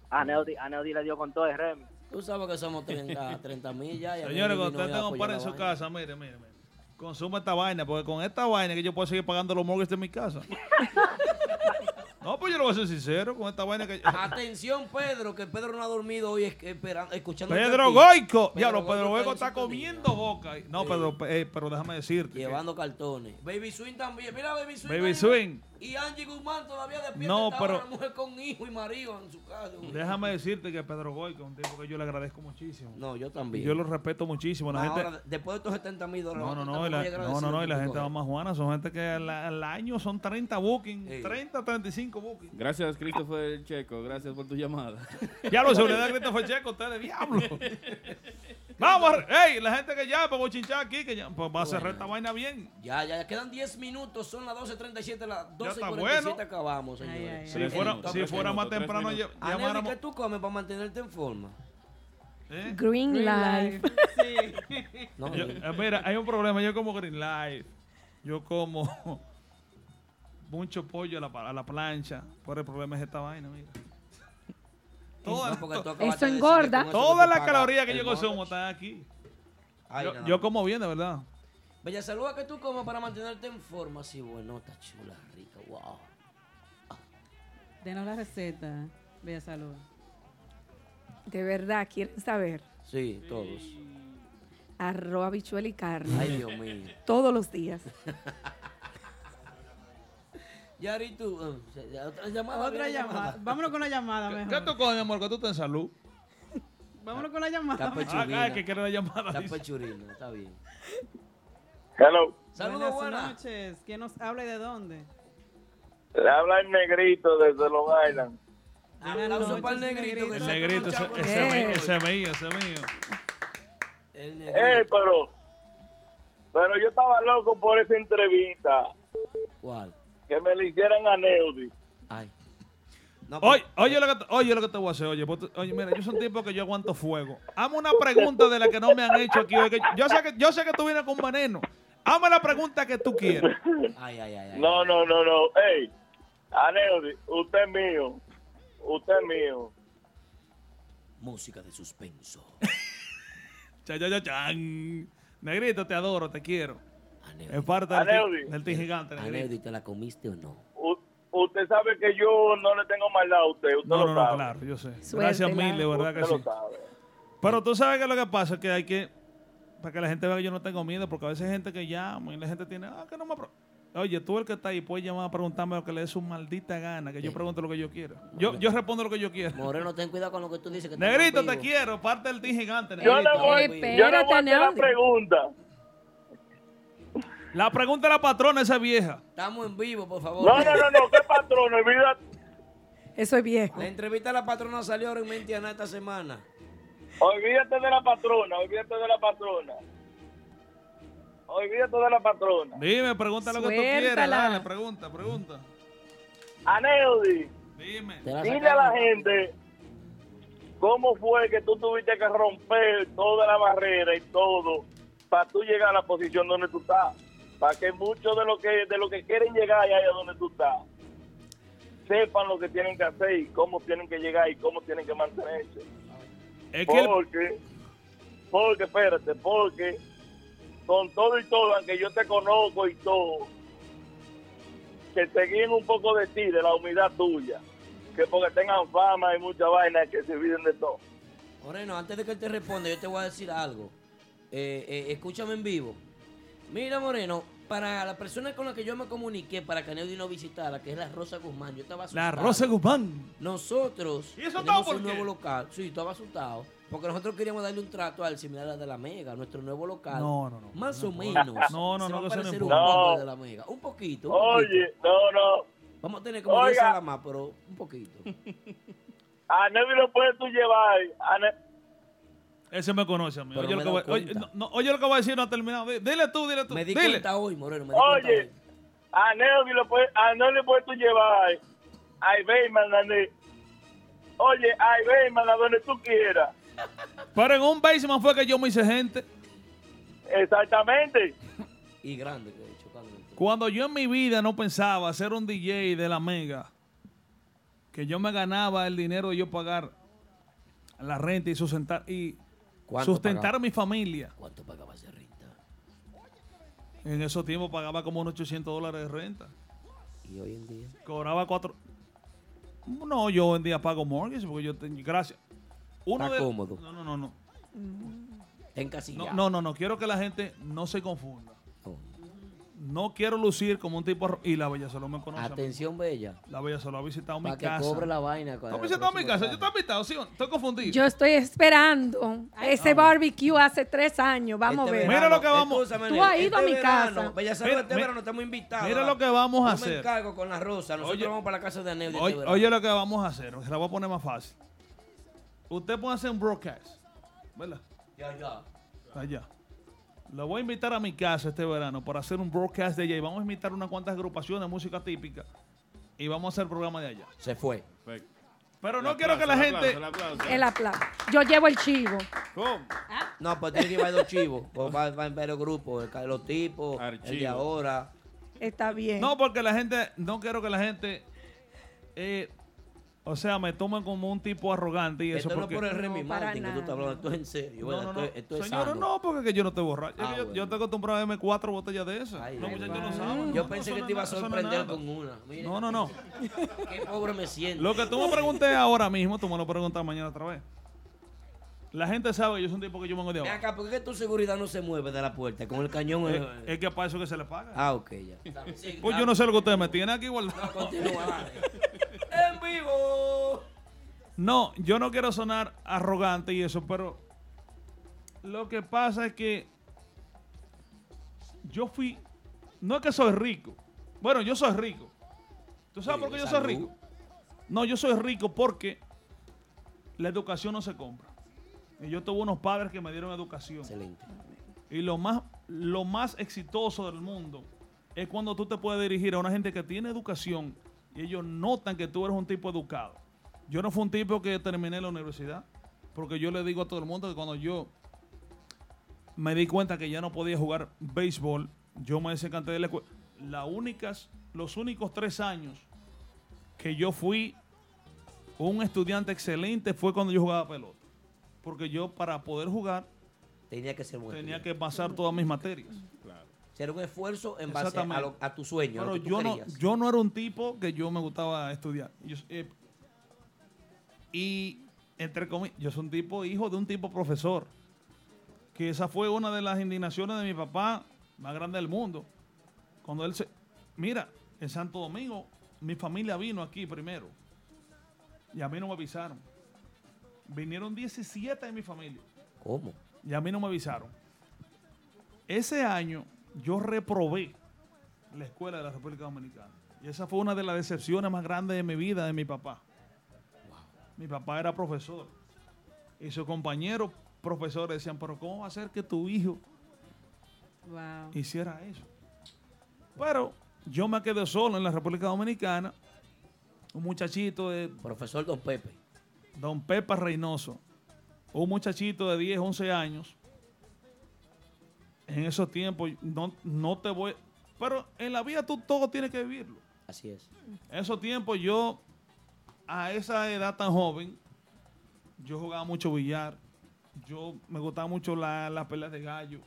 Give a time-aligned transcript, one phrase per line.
[0.09, 1.85] A Neudi, a Neudi le dio con todo el Remy.
[2.11, 4.17] Tú sabes que somos 30 30 mil ya.
[4.17, 6.15] y a Señores, cuando no usted voy a tenga un par en su casa, mire,
[6.15, 6.47] mire, mire.
[6.95, 9.97] Consuma esta vaina, porque con esta vaina que yo puedo seguir pagando los mortgages de
[9.97, 10.41] mi casa.
[12.23, 14.01] no, pues yo lo voy a ser sincero, con esta vaina que...
[14.03, 17.53] Atención, Pedro, que Pedro no ha dormido hoy es- esperando, escuchando.
[17.53, 18.51] Pedro Goico.
[18.55, 20.55] Diablo, Pedro Goico está comiendo boca.
[20.69, 22.39] No, Pedro, eh, pero déjame decirte.
[22.39, 23.35] Llevando cartones.
[23.43, 24.33] Baby Swing también.
[24.33, 24.89] Mira, Baby Swing.
[24.89, 25.13] Baby.
[25.13, 25.59] Swing.
[25.79, 27.27] Y Angie Guzmán todavía despierta.
[27.27, 29.71] No, pero- Una mujer con hijo y marido en su casa.
[29.93, 32.93] Déjame decirte que Pedro Goico es un tipo que yo le agradezco muchísimo.
[32.97, 33.63] No, yo también.
[33.65, 34.71] Yo lo respeto muchísimo.
[34.71, 35.01] La gente...
[35.01, 36.47] Ahora, después de estos 70 mil dólares.
[36.47, 38.71] No, no, no, y la, no, no, no, y la gente va más juana, son
[38.71, 41.21] gente que al, al año son 30 bookings, Sí.
[41.21, 42.57] 30, 35 bookings.
[42.57, 44.03] Gracias, Christopher Checo.
[44.03, 44.97] Gracias por tu llamada.
[45.51, 47.41] Ya lo seguridad de fue checo, ustedes, diablo.
[48.79, 51.65] Vamos, ey, la gente que llama, vamos a chinchar aquí, que ya, pues va a
[51.65, 52.69] cerrar esta vaina bien.
[52.81, 55.55] Ya, ya, ya quedan 10 minutos, son las 12.37, las está
[55.89, 56.35] 12.47 bueno.
[56.39, 57.39] acabamos, Ay, señores.
[57.41, 57.69] ay, Si ay.
[57.71, 59.89] fuera, minutos, si fuera más temprano, llamáramos.
[59.91, 61.49] ¿qué tú comes para mantenerte en forma?
[62.51, 62.73] ¿eh?
[62.75, 63.81] Green, Green Life.
[63.81, 63.95] Life.
[64.67, 65.09] Sí.
[65.17, 67.65] No, Yo- eh, mira, hay un problema, yo como Green Life,
[68.23, 68.87] yo como
[70.49, 73.71] mucho pollo a la, pa- a la plancha, por el problema es esta vaina, mira.
[75.27, 76.89] Toda, no, porque tú to- acabaste Eso de decir engorda.
[76.91, 79.03] todas las calorías que yo consumo están aquí.
[79.89, 81.19] Ay, Yo, como bien, de verdad.
[81.83, 84.03] Bella saluda que tú comes para mantenerte en forma.
[84.03, 85.97] Sí, bueno, está chula, rica, wow.
[87.83, 88.87] Denos la receta.
[89.21, 89.73] Bella salud.
[91.25, 92.61] De verdad, ¿quieren saber?
[92.85, 93.61] Sí, todos.
[94.77, 96.15] Arroz, habichuela y carne.
[96.19, 96.85] Ay, Dios mío.
[97.05, 97.81] Todos los días.
[100.79, 101.61] Yari, tú.
[101.75, 102.67] eh, ya, Otra llamada.
[102.67, 103.37] Otra llamada.
[103.39, 104.53] Vámonos con la llamada ¿Qué, mejor.
[104.53, 105.19] qué tú comes, mi amor?
[105.19, 105.89] Que tú estás en salud.
[107.03, 107.93] Vámonos con la llamada.
[107.99, 108.19] Está.
[108.21, 109.27] Ah, ah, que quiere la llamada.
[109.29, 109.57] Está dice.
[109.57, 110.53] pechurina, está bien.
[111.97, 112.35] Hello.
[112.51, 113.43] Saludos, Buenas buenas.
[113.43, 113.81] noches.
[113.85, 115.03] ¿Quién nos habla y de dónde?
[116.13, 118.39] Le habla el negrito desde Long Island.
[119.01, 120.33] Aplauso noches, para el negrito.
[120.33, 121.17] El negrito, ese, chavos.
[121.17, 122.81] mío, ese es mío, ese es mío.
[124.13, 125.29] El Eh, pero,
[126.51, 128.87] pero yo estaba loco por esa entrevista
[129.61, 129.93] ¿Cuál?
[130.27, 131.69] Que me le hicieran a Neudi.
[132.09, 132.29] Ay.
[133.29, 135.25] No, Oye, oye, lo que te, oye lo que te voy a hacer, oye,
[135.55, 137.39] oye, mira, yo soy un tipo que yo aguanto fuego.
[137.55, 139.69] Hazme una pregunta de la que no me han hecho aquí hoy.
[139.69, 141.59] que yo, sé que, yo sé que tú vienes con veneno.
[142.05, 143.57] Hazme la pregunta que tú quieras.
[143.97, 144.51] Ay, ay, ay.
[144.53, 144.59] ay.
[144.61, 145.47] No, no, no, no.
[145.61, 145.91] Ey,
[146.51, 148.21] a Neudi, usted es mío.
[148.79, 149.71] Usted es mío.
[151.19, 152.45] Música de suspenso.
[153.83, 155.09] Cha, cha, cha, chan.
[155.41, 156.77] Negrito, te adoro, te quiero.
[157.45, 159.35] Es parte A del, del ti gigante, negrito.
[159.37, 160.57] Aneudi, ¿te la comiste o no?
[160.75, 160.97] U-
[161.31, 163.75] usted sabe que yo no le tengo maldad a usted.
[163.77, 164.35] Usted No, lo no, no, sabe.
[164.35, 164.89] claro, yo sé.
[165.03, 165.23] Suéltela.
[165.23, 166.35] Gracias mil, de verdad que sí.
[167.41, 169.09] Pero tú sabes que lo que pasa es que hay que,
[169.81, 171.71] para que la gente vea que yo no tengo miedo, porque a veces hay gente
[171.71, 173.35] que llama y la gente tiene, ah, que no me...
[173.35, 173.51] pro-".
[173.95, 176.21] Oye, tú el que está ahí puedes llamar a preguntarme lo que le dé su
[176.21, 178.15] maldita gana, que yo pregunto lo que yo quiero.
[178.37, 179.55] Yo, yo respondo lo que yo quiero.
[179.55, 180.89] Moreno, ten cuidado con lo que tú dices.
[180.89, 182.95] Que Negrito, te quiero, parte del team gigante.
[183.03, 183.67] Yo le voy,
[183.97, 185.49] yo le voy a hacer la pregunta.
[187.53, 189.21] La pregunta de la patrona, esa vieja.
[189.29, 190.45] Estamos en vivo, por favor.
[190.45, 191.09] No, no, no, no.
[191.09, 191.73] ¿Qué patrón?
[191.73, 192.23] Olvídate.
[193.15, 193.79] Eso es viejo.
[193.79, 196.39] La entrevista a la patrona salió ahora en Mentiana esta semana.
[197.19, 198.57] Olvídate de la patrona.
[198.57, 199.73] Olvídate de la patrona.
[201.47, 202.77] Olvídate de la patrona.
[202.79, 204.29] Dime, pregunta lo que tú quieras.
[204.29, 205.59] Dale, pregunta, pregunta.
[206.65, 207.49] A Neudi.
[207.77, 208.21] Dime.
[208.43, 209.53] Dile a la gente
[210.79, 214.85] cómo fue que tú tuviste que romper toda la barrera y todo
[215.29, 217.15] para tú llegar a la posición donde tú estás.
[217.59, 220.75] Para que muchos de los que de lo que quieren llegar allá donde tú estás
[222.07, 225.13] sepan lo que tienen que hacer y cómo tienen que llegar y cómo tienen que
[225.13, 225.81] mantenerse.
[226.71, 227.57] Es que el- Porque,
[228.51, 229.97] porque, espérate, porque
[230.85, 233.47] con todo y todo, aunque yo te conozco y todo,
[235.13, 237.59] que te guíen un poco de ti, de la humildad tuya,
[238.15, 240.97] que porque tengan fama y mucha vaina, que se olviden de todo.
[241.63, 243.89] Moreno, antes de que él te responda, yo te voy a decir algo.
[244.51, 245.93] Eh, eh, escúchame en vivo.
[246.71, 250.27] Mira, Moreno, para la persona con la que yo me comuniqué para que Neudi no
[250.27, 252.41] visitara, que es la Rosa Guzmán, yo estaba La asustado.
[252.43, 253.25] Rosa Guzmán.
[253.39, 255.03] Nosotros ¿Y eso tenemos un qué?
[255.03, 255.67] nuevo local.
[255.71, 256.65] Sí, estaba asustado.
[256.89, 260.19] Porque nosotros queríamos darle un trato al similar al de la Mega, nuestro nuevo local.
[260.21, 260.71] No, no, no.
[260.73, 261.45] Más o no, menos.
[261.71, 263.65] No, no, se no, va a parecer no un poco de la Mega.
[263.67, 264.29] Un poquito.
[264.29, 265.07] un Oye, poquito.
[265.07, 265.65] no, no,
[266.01, 266.67] Vamos a tener como Oiga.
[266.69, 268.19] 10 salas más, pero un poquito.
[269.49, 270.99] a Nevi lo puedes tú llevar.
[271.19, 271.39] A
[272.71, 273.55] Ese me conoce a mí.
[273.55, 274.39] Oye, me lo voy, oye, cuenta.
[274.39, 275.85] no, no, oye lo que voy a decir, no ha terminado.
[275.89, 276.73] Di- Dile tú, dile tú.
[276.73, 277.09] Me di dile.
[277.11, 277.85] cuenta hoy, Moreno.
[277.85, 278.49] Me di cuenta Oye, hoy.
[279.13, 280.33] a Nevi lo puedes, a
[280.85, 281.59] tú llevar.
[282.19, 283.03] A Iberman, a
[284.37, 286.49] Oye, a Iberman, a donde tú quieras.
[287.33, 289.23] Pero en un basement fue que yo me hice gente.
[290.29, 291.33] Exactamente.
[292.03, 292.87] Y grande, que he hecho.
[293.35, 296.69] Cuando yo en mi vida no pensaba ser un DJ de la Mega,
[297.91, 299.91] que yo me ganaba el dinero de yo pagar
[300.99, 302.46] la renta y sustentar, y ¿Cuánto
[303.05, 303.57] sustentar pagaba?
[303.57, 304.31] a mi familia.
[304.37, 305.45] ¿Cuánto pagabas de renta?
[307.03, 309.47] En esos tiempos pagaba como unos 800 dólares de renta.
[310.29, 310.87] Y hoy en día.
[311.05, 311.75] Cobraba cuatro.
[312.85, 314.97] No, yo hoy en día pago mortgage porque yo tengo.
[315.03, 315.39] Gracias.
[316.05, 316.77] Uno Está de- cómodo.
[316.81, 317.31] No, no, no, no.
[318.69, 319.27] Está encasillado.
[319.29, 319.73] No, no, no, no.
[319.73, 321.53] Quiero que la gente no se confunda.
[322.79, 324.39] No quiero lucir como un tipo.
[324.43, 325.41] Y la Bella Salud me conoce.
[325.41, 325.47] a.
[325.47, 326.35] Atención, bella.
[326.47, 327.81] La Bella Salud ha visitado mi Para que casa.
[327.83, 328.59] cobre la vaina.
[328.59, 329.47] ¿Tú has visitado mi casa?
[329.47, 330.15] Yo estoy invitado, ¿sí?
[330.31, 330.91] Estoy confundido.
[330.91, 334.59] Yo estoy esperando ese barbecue hace tres años.
[334.59, 335.07] Vamos Este a ver.
[335.07, 337.29] Mira lo que vamos- Tú has ido a mi casa.
[337.31, 338.87] Bella Salud, Mira, este verano estamos invitados.
[338.87, 339.97] mira lo que vamos a Yo me hacer.
[339.97, 340.97] encargo con la rosa.
[340.97, 342.15] Nosotros Oye- vamos para la casa de Anel.
[342.15, 343.55] Oye, oye lo que vamos a hacer.
[343.63, 344.55] Se la voy a poner más fácil.
[345.69, 346.85] Usted puede hacer un broadcast.
[347.55, 347.81] ¿Verdad?
[348.19, 348.61] Ya, ya.
[349.19, 349.41] Allá.
[350.33, 353.15] Lo voy a invitar a mi casa este verano para hacer un broadcast de allá.
[353.15, 355.43] Y vamos a invitar unas cuantas agrupaciones de música típica.
[356.17, 357.25] Y vamos a hacer el programa de allá.
[357.37, 357.83] Se fue.
[358.05, 358.37] Perfecto.
[358.81, 359.91] Pero no quiero que la gente.
[359.91, 361.33] el aplauso, el.
[361.33, 362.17] Yo llevo el chivo.
[362.53, 362.79] ¿Cómo?
[363.39, 364.63] No, pues tiene que llevar dos chivos.
[364.73, 366.07] Pues va, va en varios grupos.
[366.25, 368.11] Los tipos, el de ahora.
[368.59, 369.19] Está bien.
[369.19, 370.11] No, porque la gente.
[370.17, 371.23] No quiero que la gente.
[372.15, 372.49] eh,
[373.29, 375.47] o sea, me tomen como un tipo arrogante y eso.
[375.49, 377.13] Esto no porque, por el Remy No, Martin que tú estás hablando.
[377.13, 377.81] Esto es en serio.
[377.81, 378.03] No, ¿verdad?
[378.03, 378.19] no, no.
[378.23, 380.15] Esto, es- esto es Señora, no, porque que yo no estoy borracho.
[380.19, 380.53] Ah, yo, bueno.
[380.53, 382.41] yo estoy acostumbrado a darme cuatro botellas de esas.
[382.41, 383.53] Ay, ay, muchachos no saben.
[383.53, 385.31] Yo no, pensé que no te iba a no sorprender con una.
[385.47, 386.09] Mira, No, no, no.
[386.89, 387.83] Qué pobre me siento.
[387.83, 390.61] Lo que tú me preguntes ahora mismo, tú me lo preguntas mañana otra vez.
[391.93, 393.55] La gente sabe que yo soy un tipo que yo vengo de abajo.
[393.55, 395.67] acá, ¿por qué tu seguridad no se mueve de la puerta?
[395.67, 396.27] Con el cañón.
[396.31, 397.71] Es, es que para eso que se le paga.
[397.75, 398.37] Ah, ok, ya.
[398.75, 400.73] Sí, Pues yo no sé lo que ustedes me tienen aquí No, guardado.
[400.73, 401.51] continúa, dale.
[402.37, 403.63] En vivo.
[404.35, 407.17] No, yo no quiero sonar arrogante y eso, pero
[408.43, 409.67] lo que pasa es que
[411.63, 412.17] yo fui,
[412.81, 413.75] no es que soy rico.
[414.21, 415.11] Bueno, yo soy rico.
[415.93, 416.91] ¿Tú sabes Sí, por qué yo soy rico?
[417.69, 418.99] No, yo soy rico porque
[420.17, 421.27] la educación no se compra.
[421.99, 423.79] Y yo tuve unos padres que me dieron educación.
[423.79, 424.23] Excelente.
[424.89, 427.63] Y lo más, lo más exitoso del mundo
[428.15, 430.75] es cuando tú te puedes dirigir a una gente que tiene educación
[431.17, 433.15] y ellos notan que tú eres un tipo educado.
[433.67, 435.65] Yo no fui un tipo que terminé la universidad,
[436.13, 437.87] porque yo le digo a todo el mundo que cuando yo
[439.35, 443.65] me di cuenta que ya no podía jugar béisbol, yo me desencanté de la escuela.
[443.65, 445.79] Únicas, los únicos tres años
[446.77, 447.55] que yo fui
[448.59, 450.99] un estudiante excelente fue cuando yo jugaba pelota.
[451.63, 453.07] Porque yo para poder jugar
[453.69, 455.93] Tenía que ser tenía que pasar todas mis materias.
[456.77, 458.21] Hacer un esfuerzo en base a, Exactamente.
[458.21, 459.01] lo- a tu sueño.
[459.01, 459.79] a lo Pero que tú yo no, querías.
[459.79, 462.11] yo no era un tipo que yo me gustaba estudiar.
[462.23, 462.69] Yo- eh,
[464.31, 464.81] y
[465.17, 467.65] entre comillas, yo soy un tipo, hijo de un tipo profesor.
[468.75, 471.03] Que esa fue una de las indignaciones de mi papá
[471.39, 472.23] más grande del mundo.
[473.01, 473.47] Cuando él se.
[473.95, 474.29] Mira,
[474.61, 475.47] en Santo Domingo,
[475.81, 477.27] mi familia vino aquí primero.
[478.53, 479.39] Y a mí no me avisaron.
[480.47, 482.21] Vinieron 17 de mi familia.
[482.63, 482.93] ¿Cómo?
[483.23, 484.09] Y a mí no me avisaron.
[485.47, 486.23] Ese año
[486.63, 487.53] yo reprobé
[488.35, 489.71] la escuela de la República Dominicana.
[490.03, 492.81] Y esa fue una de las decepciones más grandes de mi vida de mi papá.
[494.15, 495.27] Mi papá era profesor.
[496.19, 499.59] Y sus compañeros profesores decían, pero ¿cómo va a ser que tu hijo
[500.87, 501.31] Wow.
[501.33, 502.01] hiciera eso?
[503.17, 503.53] Pero
[503.85, 505.93] yo me quedé solo en la República Dominicana.
[506.93, 508.89] Un muchachito de Profesor Don Pepe.
[509.55, 510.79] Don Pepa Reynoso,
[511.51, 513.35] un muchachito de 10, 11 años,
[515.27, 517.35] en esos tiempos, no, no te voy...
[517.79, 519.75] Pero en la vida tú todo tienes que vivirlo.
[520.07, 520.49] Así es.
[520.89, 522.01] En esos tiempos yo,
[522.87, 524.39] a esa edad tan joven,
[525.43, 526.57] yo jugaba mucho billar,
[527.27, 529.59] yo me gustaba mucho la- las peleas de gallo.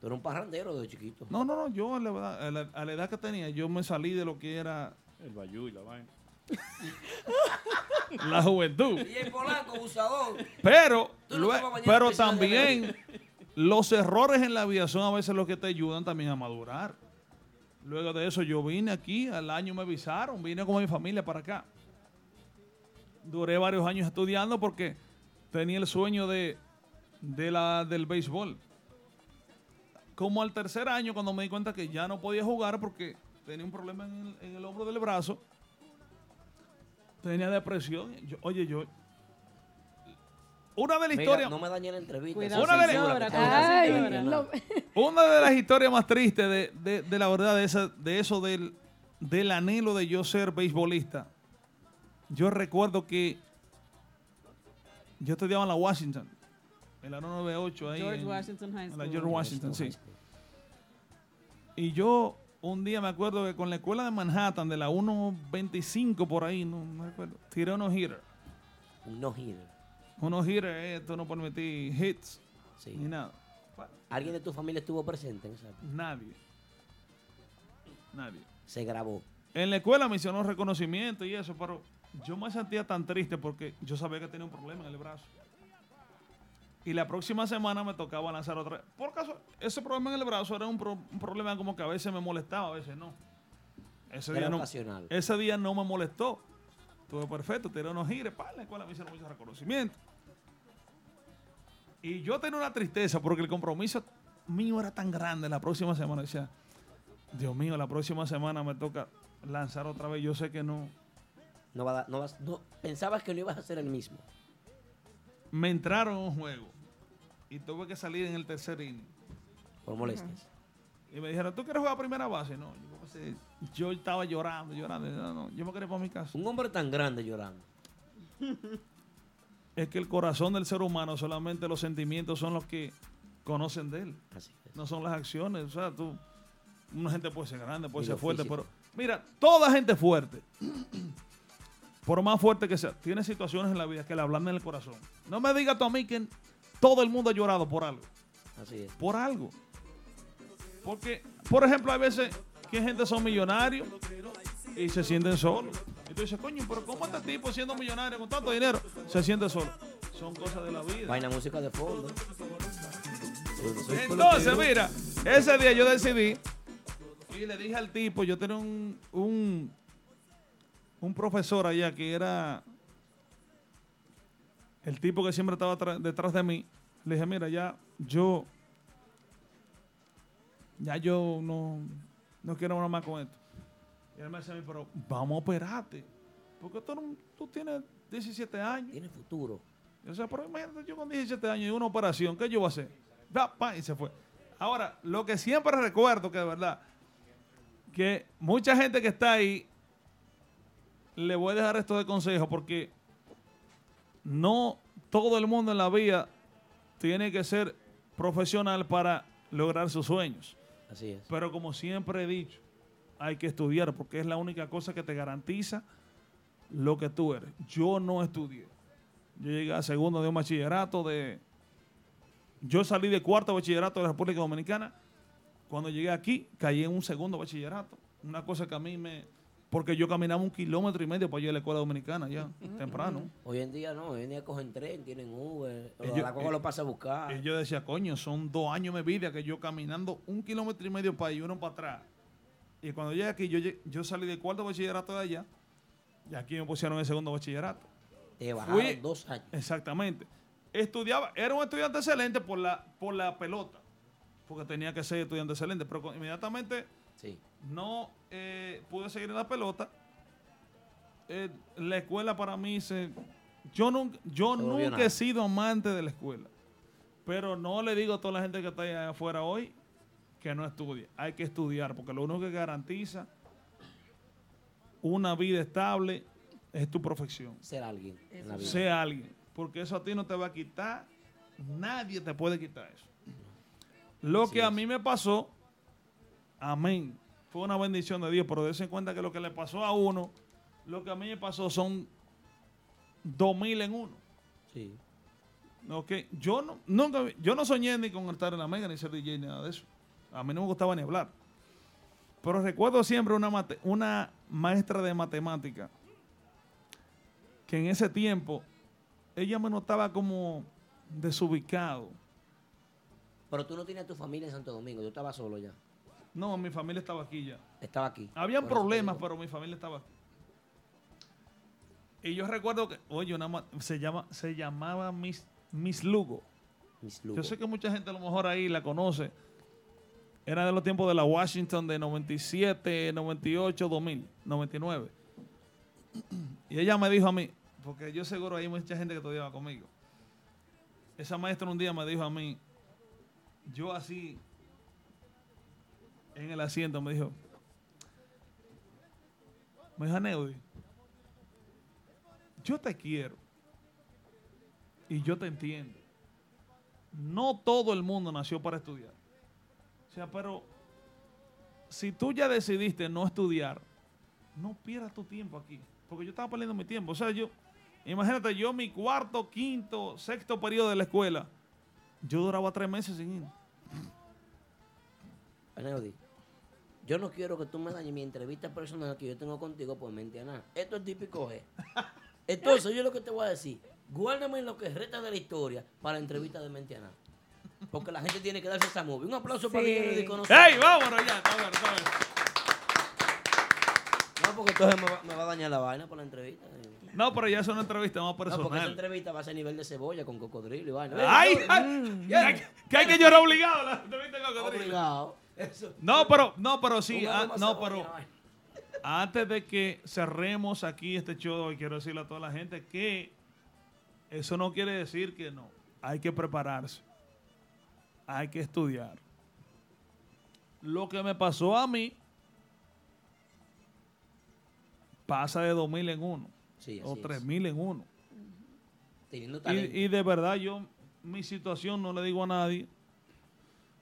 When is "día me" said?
62.84-63.08, 341.78-342.04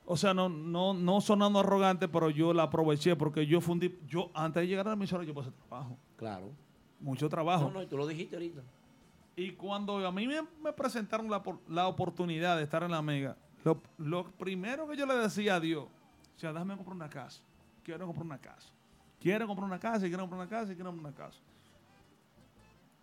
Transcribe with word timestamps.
O 0.05 0.16
sea, 0.16 0.35
no, 0.35 0.49
no, 0.49 0.93
no 0.93 1.20
sonando 1.20 1.61
arrogante, 1.61 2.09
pero 2.09 2.29
yo 2.29 2.53
la 2.53 2.64
aproveché 2.64 3.14
porque 3.14 3.47
yo 3.47 3.61
fundí, 3.61 3.97
yo 4.09 4.31
antes 4.35 4.62
de 4.62 4.66
llegar 4.66 4.87
a 4.89 4.91
la 4.91 4.95
emisora 4.97 5.23
yo 5.23 5.33
pasé 5.33 5.53
trabajo, 5.53 5.97
Claro. 6.16 6.51
mucho 6.99 7.29
trabajo. 7.29 7.66
No, 7.66 7.70
no, 7.75 7.83
y 7.83 7.87
tú 7.87 7.97
lo 7.97 8.07
dijiste 8.09 8.35
ahorita. 8.35 8.62
Y 9.37 9.53
cuando 9.53 10.05
a 10.05 10.11
mí 10.11 10.27
me, 10.27 10.43
me 10.61 10.73
presentaron 10.73 11.31
la, 11.31 11.41
la 11.68 11.87
oportunidad 11.87 12.57
de 12.57 12.64
estar 12.64 12.83
en 12.83 12.91
la 12.91 13.01
Mega, 13.01 13.37
lo, 13.65 13.81
lo 13.99 14.31
primero 14.33 14.89
que 14.89 14.97
yo 14.97 15.07
le 15.07 15.15
decía 15.15 15.57
a 15.57 15.61
Dios, 15.61 15.85
o 16.37 16.39
sea, 16.39 16.53
déjame 16.53 16.77
comprar 16.77 16.97
una 16.97 17.09
casa. 17.09 17.41
Quiero 17.83 18.07
comprar 18.07 18.27
una 18.27 18.39
casa. 18.39 18.69
Quiero 19.21 19.47
comprar 19.47 19.67
una 19.67 19.79
casa 19.79 20.07
y 20.07 20.09
quiero 20.09 20.23
comprar 20.23 20.41
una 20.41 20.49
casa 20.49 20.73
y 20.73 20.75
quiero 20.75 20.91
comprar 20.91 21.13
una 21.13 21.17
casa. 21.17 21.39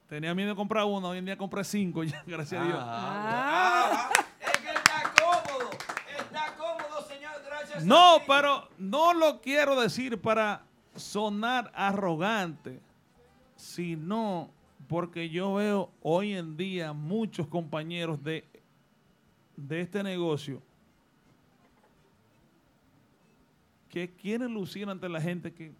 Tenía 0.09 0.33
miedo 0.33 0.49
de 0.49 0.55
comprar 0.55 0.85
una, 0.85 1.07
hoy 1.07 1.19
en 1.19 1.25
día 1.25 1.37
compré 1.37 1.63
cinco 1.63 2.03
ya, 2.05 2.23
gracias 2.25 2.61
a 2.61 2.65
Dios. 2.65 2.77
Ah, 2.81 4.09
es 4.39 4.57
que 4.57 4.69
está 4.69 5.13
cómodo. 5.21 5.69
Está 6.17 6.55
cómodo, 6.57 7.07
señor. 7.07 7.31
Gracias. 7.45 7.85
No, 7.85 8.15
a 8.15 8.25
pero 8.25 8.67
no 8.79 9.13
lo 9.13 9.39
quiero 9.39 9.79
decir 9.79 10.19
para 10.19 10.63
sonar 10.95 11.71
arrogante, 11.75 12.81
sino 13.55 14.49
porque 14.87 15.29
yo 15.29 15.53
veo 15.53 15.91
hoy 16.01 16.33
en 16.33 16.57
día 16.57 16.91
muchos 16.91 17.47
compañeros 17.47 18.23
de, 18.23 18.48
de 19.67 19.81
este 19.81 20.01
negocio 20.03 20.61
que 23.89 24.09
quieren 24.15 24.53
lucir 24.53 24.87
ante 24.89 25.09
la 25.09 25.19
gente 25.21 25.53
que 25.53 25.73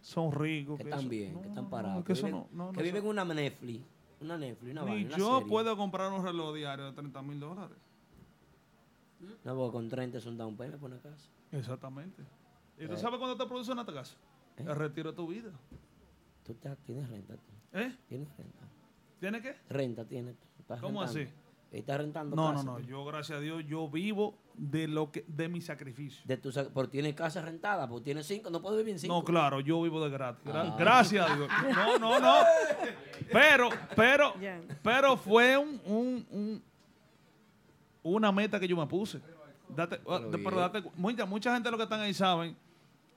son 0.00 0.32
ricos. 0.32 0.76
Que 0.78 0.84
que 0.84 0.90
están 0.90 1.00
eso- 1.00 1.08
bien, 1.08 1.34
no, 1.34 1.42
que 1.42 1.48
están 1.48 1.64
no, 1.64 1.70
parados. 1.70 2.04
que 2.04 2.12
viven, 2.14 2.44
no- 2.52 2.72
que 2.72 2.82
viven 2.82 3.06
una 3.06 3.24
Netflix. 3.24 3.84
Una 4.20 4.36
Netflix, 4.36 4.72
una 4.72 4.84
Ni 4.84 4.90
vaina, 4.90 5.16
yo 5.16 5.46
puedo 5.48 5.76
comprar 5.76 6.12
un 6.12 6.22
reloj 6.24 6.54
diario 6.54 6.84
de 6.86 6.92
30 6.92 7.22
mil 7.22 7.40
dólares. 7.40 7.76
No, 9.44 9.54
porque 9.56 9.72
con 9.72 9.88
30 9.88 10.18
es 10.18 10.26
un 10.26 10.36
down 10.36 10.56
payment 10.56 10.80
por 10.80 10.90
una 10.90 11.00
casa. 11.00 11.28
Exactamente. 11.52 12.22
¿Y 12.78 12.86
tú 12.86 12.94
Eh. 12.94 12.96
sabes 12.98 13.18
cuándo 13.18 13.36
te 13.36 13.46
produce 13.48 13.72
una 13.72 13.84
casa? 13.86 14.16
¿Eh? 14.56 14.64
El 14.66 14.76
retiro 14.76 15.10
de 15.12 15.16
tu 15.16 15.26
vida. 15.26 15.50
Tú 16.44 16.54
te- 16.54 16.74
tienes 16.76 17.08
renta. 17.08 17.34
tú. 17.34 17.78
¿Eh? 17.78 17.96
Tienes 18.08 18.28
renta. 18.36 18.64
¿Tiene 19.20 19.40
qué? 19.42 19.56
Renta 19.68 20.04
tienes. 20.04 20.36
¿Cómo 20.66 21.02
rentando. 21.02 21.02
así? 21.02 21.26
Estás 21.72 21.98
rentando 21.98 22.34
No, 22.34 22.48
no, 22.48 22.52
casa, 22.54 22.64
no. 22.64 22.76
tú. 22.78 22.82
Yo, 22.82 23.04
gracias 23.04 23.38
a 23.38 23.40
Dios, 23.40 23.64
yo 23.64 23.88
vivo 23.88 24.34
de 24.54 24.88
lo 24.88 25.12
que 25.12 25.24
de 25.28 25.48
mi 25.48 25.60
sacrificio. 25.60 26.20
De 26.24 26.36
tu, 26.36 26.50
por 26.72 26.88
tienes 26.88 27.14
casa 27.14 27.40
rentada, 27.42 27.88
porque 27.88 28.06
tienes 28.06 28.26
cinco, 28.26 28.50
no 28.50 28.60
puedes 28.60 28.78
vivir 28.78 28.94
en 28.94 28.98
cinco. 28.98 29.14
No, 29.14 29.24
claro, 29.24 29.60
yo 29.60 29.80
vivo 29.82 30.02
de 30.02 30.10
gratis. 30.10 30.44
Gra- 30.44 30.72
Ah. 30.72 30.76
Gracias 30.76 31.30
a 31.30 31.36
Dios. 31.36 31.48
No, 31.76 31.98
no, 31.98 32.18
no. 32.18 32.34
Pero, 33.32 33.68
pero, 33.94 34.34
pero 34.82 35.16
fue 35.16 35.56
un, 35.56 35.80
un- 35.86 36.26
un- 36.30 36.62
una 38.02 38.32
meta 38.32 38.58
que 38.58 38.66
yo 38.66 38.76
me 38.76 38.86
puse. 38.86 39.20
Date, 39.68 39.96
ah, 40.08 40.18
Pero 40.18 40.30
de- 40.30 40.38
pero 40.38 40.56
bien. 40.56 40.72
date 40.72 40.90
mucha, 40.96 41.26
mucha 41.26 41.54
gente 41.54 41.70
lo 41.70 41.76
que 41.76 41.84
están 41.84 42.00
ahí 42.00 42.12
saben. 42.14 42.56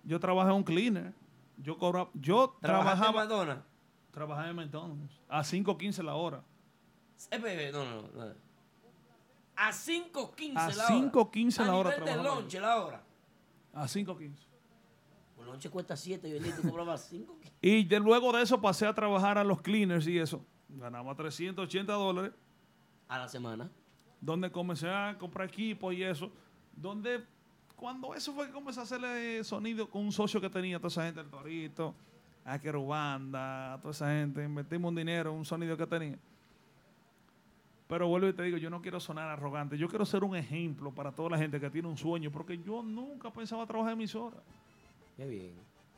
Yo 0.04 0.20
trabajé 0.20 0.51
en 0.51 0.58
un 0.58 0.64
cleaner. 0.64 1.12
Yo 1.58 1.78
cobraba, 1.78 2.10
yo 2.14 2.56
¿Trabajaste 2.62 2.97
en 3.08 3.12
trabajaba, 3.14 3.26
Madonna? 3.26 3.64
trabajaba 4.12 4.49
en 4.49 4.56
McDonald's 4.56 5.20
a 5.28 5.41
5.15 5.43 6.04
la 6.04 6.14
hora. 6.14 6.43
Eh, 7.32 7.69
no, 7.71 7.86
no, 7.86 8.01
no. 8.01 8.34
A 9.55 9.71
5.15 9.71 10.53
A 10.55 10.69
la 10.69 10.86
hora. 10.86 11.11
5.15 11.11 11.57
la 11.65 11.71
A 11.71 11.76
hora 11.76 11.97
nivel 11.97 12.17
de 12.17 12.24
lonche 12.24 12.59
la 12.59 12.84
hora. 12.84 13.03
A 13.74 13.84
5.15. 13.86 14.32
Un 15.38 15.45
lonche 15.45 15.69
cuesta 15.69 15.95
7 15.95 16.28
y 16.28 16.32
el 16.32 16.55
tú 16.55 16.69
cobrabas 16.69 17.07
5. 17.09 17.38
Y 17.61 17.84
de, 17.84 17.99
luego 17.99 18.32
de 18.32 18.41
eso 18.41 18.59
pasé 18.59 18.86
a 18.86 18.93
trabajar 18.93 19.38
a 19.38 19.43
los 19.43 19.61
cleaners 19.61 20.07
y 20.07 20.17
eso. 20.17 20.43
Ganaba 20.69 21.15
380 21.15 21.93
dólares. 21.93 22.32
A 23.07 23.19
la 23.19 23.28
semana. 23.28 23.69
Donde 24.21 24.51
comencé 24.51 24.89
a 24.89 25.17
comprar 25.19 25.47
equipo 25.47 25.91
y 25.91 26.03
eso. 26.03 26.32
Donde 26.76 27.24
cuando 27.76 28.15
eso 28.15 28.34
fue 28.34 28.47
que 28.47 28.53
comencé 28.53 28.80
a 28.80 28.84
hacerle 28.84 29.43
sonido 29.43 29.89
con 29.89 30.03
un 30.03 30.11
socio 30.11 30.39
que 30.39 30.49
tenía, 30.49 30.78
toda 30.78 30.88
esa 30.88 31.03
gente, 31.03 31.19
el 31.19 31.30
Torito, 31.30 31.93
a 32.45 32.57
Querubanda, 32.57 33.74
a 33.74 33.78
toda 33.80 33.91
esa 33.91 34.07
gente. 34.07 34.43
Invertimos 34.43 34.89
un 34.89 34.95
dinero, 34.95 35.34
un 35.34 35.45
sonido 35.45 35.76
que 35.76 35.86
tenía. 35.86 36.17
Pero 37.88 38.07
vuelvo 38.07 38.27
y 38.29 38.34
te 38.34 38.43
digo, 38.43 38.57
yo 38.57 38.69
no 38.69 38.81
quiero 38.81 38.99
sonar 38.99 39.29
arrogante. 39.29 39.77
Yo 39.77 39.88
quiero 39.88 40.05
ser 40.05 40.23
un 40.23 40.36
ejemplo 40.36 40.91
para 40.91 41.11
toda 41.11 41.31
la 41.31 41.38
gente 41.38 41.59
que 41.59 41.69
tiene 41.69 41.88
un 41.88 41.97
sueño. 41.97 42.31
Porque 42.31 42.57
yo 42.57 42.81
nunca 42.81 43.31
pensaba 43.31 43.65
trabajar 43.65 43.93
en 43.93 43.99
emisora. 43.99 44.38
Qué 45.17 45.27
bien. 45.27 45.53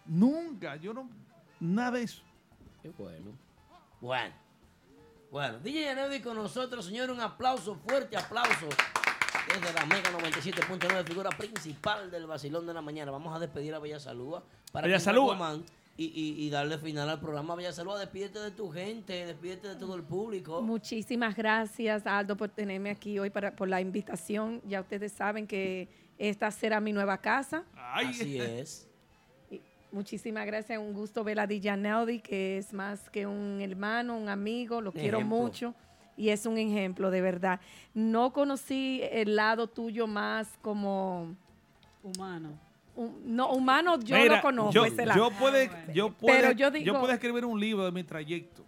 Nunca. 0.06 0.76
Yo 0.78 0.94
no... 0.94 1.10
Nada 1.60 1.92
de 1.92 2.04
eso. 2.04 2.22
Qué 2.82 2.90
bueno. 2.90 3.32
Bueno. 4.02 4.34
Bueno, 5.32 5.60
DJ 5.60 5.90
Aneudi 5.90 6.22
con 6.22 6.36
nosotros, 6.36 6.86
señor. 6.86 7.12
Un 7.12 7.20
aplauso, 7.20 7.76
fuerte 7.76 8.18
aplauso. 8.18 8.68
Desde 9.48 9.74
la 9.74 9.86
Mega 9.86 10.12
97.9, 10.12 11.06
figura 11.06 11.30
principal 11.30 12.10
del 12.10 12.26
Basilón 12.26 12.66
de 12.66 12.74
la 12.74 12.82
Mañana. 12.82 13.12
Vamos 13.12 13.36
a 13.36 13.40
despedir 13.40 13.74
a 13.76 13.80
Bella 13.80 14.00
Salúa. 14.00 14.44
Para 14.72 14.88
Bella 14.88 15.00
Salúa. 15.00 15.60
Y, 15.98 16.06
y, 16.08 16.46
y 16.46 16.50
darle 16.50 16.78
final 16.78 17.10
al 17.10 17.20
programa. 17.22 17.56
Bella 17.56 17.72
Salúa, 17.72 17.98
despídete 17.98 18.40
de 18.40 18.52
tu 18.52 18.70
gente, 18.70 19.26
despídete 19.26 19.70
de 19.70 19.76
todo 19.76 19.96
el 19.96 20.04
público. 20.04 20.62
Muchísimas 20.62 21.36
gracias, 21.36 22.06
Aldo, 22.06 22.36
por 22.36 22.50
tenerme 22.50 22.90
aquí 22.90 23.18
hoy 23.18 23.30
para, 23.30 23.56
por 23.56 23.70
la 23.70 23.80
invitación. 23.80 24.62
Ya 24.68 24.82
ustedes 24.82 25.14
saben 25.14 25.48
que 25.48 25.88
esta 26.18 26.52
será 26.52 26.82
mi 26.82 26.92
nueva 26.92 27.18
casa. 27.20 27.64
Así 27.94 28.38
es. 28.40 28.90
Y 29.50 29.62
Muchísimas 29.92 30.46
gracias, 30.46 30.78
un 30.78 30.92
gusto 30.92 31.24
ver 31.24 31.40
a 31.40 31.48
DJ 31.48 31.78
Neldy, 31.78 32.20
que 32.20 32.58
es 32.58 32.74
más 32.74 33.10
que 33.10 33.26
un 33.26 33.62
hermano, 33.62 34.18
un 34.18 34.28
amigo, 34.28 34.82
lo 34.82 34.92
quiero 34.92 35.20
Ejemplo. 35.20 35.38
mucho 35.38 35.74
y 36.18 36.30
es 36.30 36.46
un 36.46 36.58
ejemplo, 36.58 37.12
de 37.12 37.22
verdad. 37.22 37.60
No 37.94 38.34
conocí 38.34 39.02
el 39.12 39.36
lado 39.36 39.68
tuyo 39.68 40.08
más 40.08 40.48
como... 40.62 41.36
Humano. 42.04 42.60
No, 43.26 43.50
humano 43.52 44.00
yo 44.00 44.16
Mira, 44.16 44.38
lo 44.38 44.42
conozco, 44.42 44.72
Yo, 44.72 44.86
ese 44.86 45.06
lado. 45.06 45.30
yo 45.30 45.38
puede, 45.38 45.70
yo 45.94 46.12
puede, 46.14 46.38
Pero 46.40 46.52
yo, 46.52 46.58
yo 46.68 46.72
digo- 46.72 47.00
puedo 47.00 47.14
escribir 47.14 47.46
un 47.46 47.60
libro 47.60 47.86
de 47.86 47.92
mi 47.92 48.04
trayecto. 48.04 48.64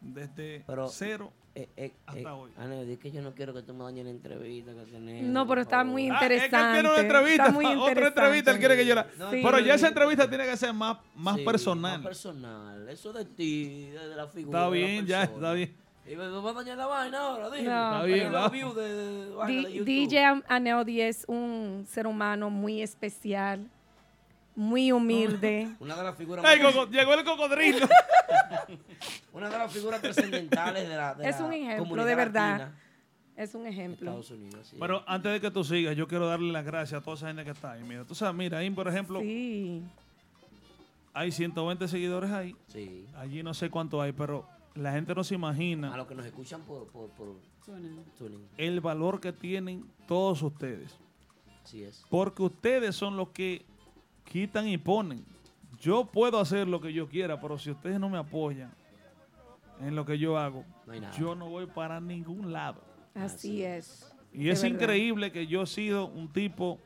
Desde 0.00 0.62
Pero, 0.66 0.88
cero 0.88 1.32
eh, 1.54 1.68
eh, 1.76 1.92
hasta 2.04 2.20
eh, 2.20 2.26
hoy. 2.26 2.50
Aneudi, 2.58 2.92
es 2.92 2.98
que 2.98 3.10
yo 3.10 3.22
no 3.22 3.34
quiero 3.34 3.54
que 3.54 3.62
tú 3.62 3.72
me 3.72 3.82
dañes 3.84 4.04
la 4.04 4.10
entrevista 4.10 4.72
que 4.74 4.92
tenemos. 4.92 5.30
No, 5.32 5.46
pero 5.46 5.62
está 5.62 5.84
muy 5.84 6.08
Ah, 6.10 6.14
es 6.14 6.18
que 6.20 6.26
él 6.26 6.32
interesante. 6.34 6.72
quiere 6.74 6.88
una 6.90 7.00
entrevista, 7.00 7.42
Está 7.46 7.54
muy 7.54 7.64
otra 7.78 8.06
entrevista, 8.08 8.50
él 8.50 8.58
quiere 8.58 8.76
que 8.76 8.86
yo 8.86 8.94
la... 8.94 9.04
Sí. 9.04 9.40
Pero 9.42 9.58
ya 9.60 9.74
esa 9.74 9.88
entrevista 9.88 10.28
tiene 10.28 10.44
que 10.44 10.56
ser 10.56 10.74
más, 10.74 10.98
más 11.14 11.36
Sí, 11.36 11.44
personal. 11.44 11.98
Más 11.98 12.06
personal. 12.06 12.88
Eso 12.90 13.12
de 13.12 13.24
ti, 13.24 13.88
de, 13.88 14.16
la 14.16 14.26
figura. 14.28 14.58
Está 14.58 14.70
de 14.70 14.80
la 14.80 14.86
bien, 14.86 15.06
ya, 15.06 15.22
está 15.24 15.52
bien. 15.54 15.74
Y 16.08 16.14
me 16.14 16.28
va 16.28 16.50
a 16.50 16.52
dañar 16.52 16.76
la 16.78 16.86
vaina 16.86 17.18
ahora, 17.20 17.50
dime. 17.50 17.68
No, 17.68 17.92
Está 17.94 18.02
bien, 18.04 18.24
Los 18.24 18.32
vamos. 18.32 18.52
views 18.52 18.76
de, 18.76 18.94
de- 18.94 19.26
de 19.26 19.34
vaina 19.34 19.62
de 19.62 19.68
D- 19.68 19.74
YouTube. 19.74 19.86
DJ 19.86 20.42
Aneudi 20.48 21.00
es 21.00 21.24
un 21.26 21.84
ser 21.88 22.06
humano 22.06 22.48
muy 22.48 22.80
especial, 22.80 23.68
muy 24.54 24.92
humilde. 24.92 25.68
Una 25.80 25.96
de 25.96 26.02
las 26.04 26.16
figuras 26.16 26.44
Ay, 26.44 26.60
más- 26.60 26.72
coco- 26.74 26.90
llegó 26.92 27.14
el 27.14 27.24
cocodrilo. 27.24 27.86
Una 29.32 29.48
de 29.50 29.58
las 29.58 29.72
figuras 29.72 30.00
trascendentales 30.00 30.88
de 30.88 30.96
la, 30.96 31.14
de 31.14 31.28
Es 31.28 31.40
la 31.40 31.44
un 31.46 31.52
ejemplo, 31.52 31.78
comunidad 31.84 32.06
de 32.06 32.14
verdad. 32.14 32.50
latina. 32.58 32.78
Es 33.36 33.54
un 33.54 33.66
ejemplo. 33.66 34.10
Estados 34.12 34.30
Unidos, 34.30 34.66
sí. 34.70 34.76
Pero 34.80 35.04
antes 35.06 35.30
de 35.32 35.40
que 35.42 35.50
tú 35.50 35.62
sigas, 35.62 35.94
yo 35.94 36.08
quiero 36.08 36.26
darle 36.26 36.50
las 36.52 36.64
gracias 36.64 37.00
a 37.00 37.04
toda 37.04 37.16
esa 37.16 37.26
gente 37.26 37.44
que 37.44 37.50
está 37.50 37.72
ahí. 37.72 37.82
Mira, 37.82 38.04
tú 38.04 38.14
sabes, 38.14 38.34
mira, 38.34 38.58
ahí 38.58 38.70
por 38.70 38.88
ejemplo, 38.88 39.20
Sí. 39.20 39.82
hay 41.12 41.30
120 41.32 41.86
seguidores 41.88 42.30
ahí. 42.30 42.56
Sí. 42.68 43.06
Allí 43.16 43.42
no 43.42 43.52
sé 43.52 43.68
cuánto 43.68 44.00
hay, 44.00 44.12
pero 44.12 44.48
la 44.76 44.92
gente 44.92 45.14
no 45.14 45.24
se 45.24 45.34
A 45.34 45.36
imagina 45.38 45.96
los 45.96 46.06
que 46.06 46.14
nos 46.14 46.26
escuchan 46.26 46.62
por, 46.62 46.86
por, 46.88 47.08
por 47.10 47.36
tuning. 47.64 48.46
el 48.56 48.80
valor 48.80 49.20
que 49.20 49.32
tienen 49.32 49.84
todos 50.06 50.42
ustedes. 50.42 50.96
Así 51.64 51.82
es. 51.82 52.04
Porque 52.10 52.42
ustedes 52.42 52.94
son 52.94 53.16
los 53.16 53.30
que 53.30 53.64
quitan 54.24 54.68
y 54.68 54.78
ponen. 54.78 55.24
Yo 55.80 56.04
puedo 56.06 56.38
hacer 56.40 56.68
lo 56.68 56.80
que 56.80 56.92
yo 56.92 57.08
quiera, 57.08 57.40
pero 57.40 57.58
si 57.58 57.70
ustedes 57.70 57.98
no 58.00 58.08
me 58.08 58.18
apoyan 58.18 58.72
en 59.80 59.94
lo 59.96 60.04
que 60.06 60.18
yo 60.18 60.38
hago, 60.38 60.64
No 60.86 60.92
hay 60.92 61.00
nada. 61.00 61.16
yo 61.18 61.34
no 61.34 61.48
voy 61.50 61.66
para 61.66 62.00
ningún 62.00 62.52
lado. 62.52 62.80
Así 63.14 63.62
es. 63.62 64.10
Y 64.32 64.44
De 64.44 64.50
es 64.52 64.62
verdad. 64.62 64.74
increíble 64.76 65.32
que 65.32 65.46
yo 65.46 65.62
he 65.62 65.66
sido 65.66 66.06
un 66.06 66.28
tipo 66.32 66.78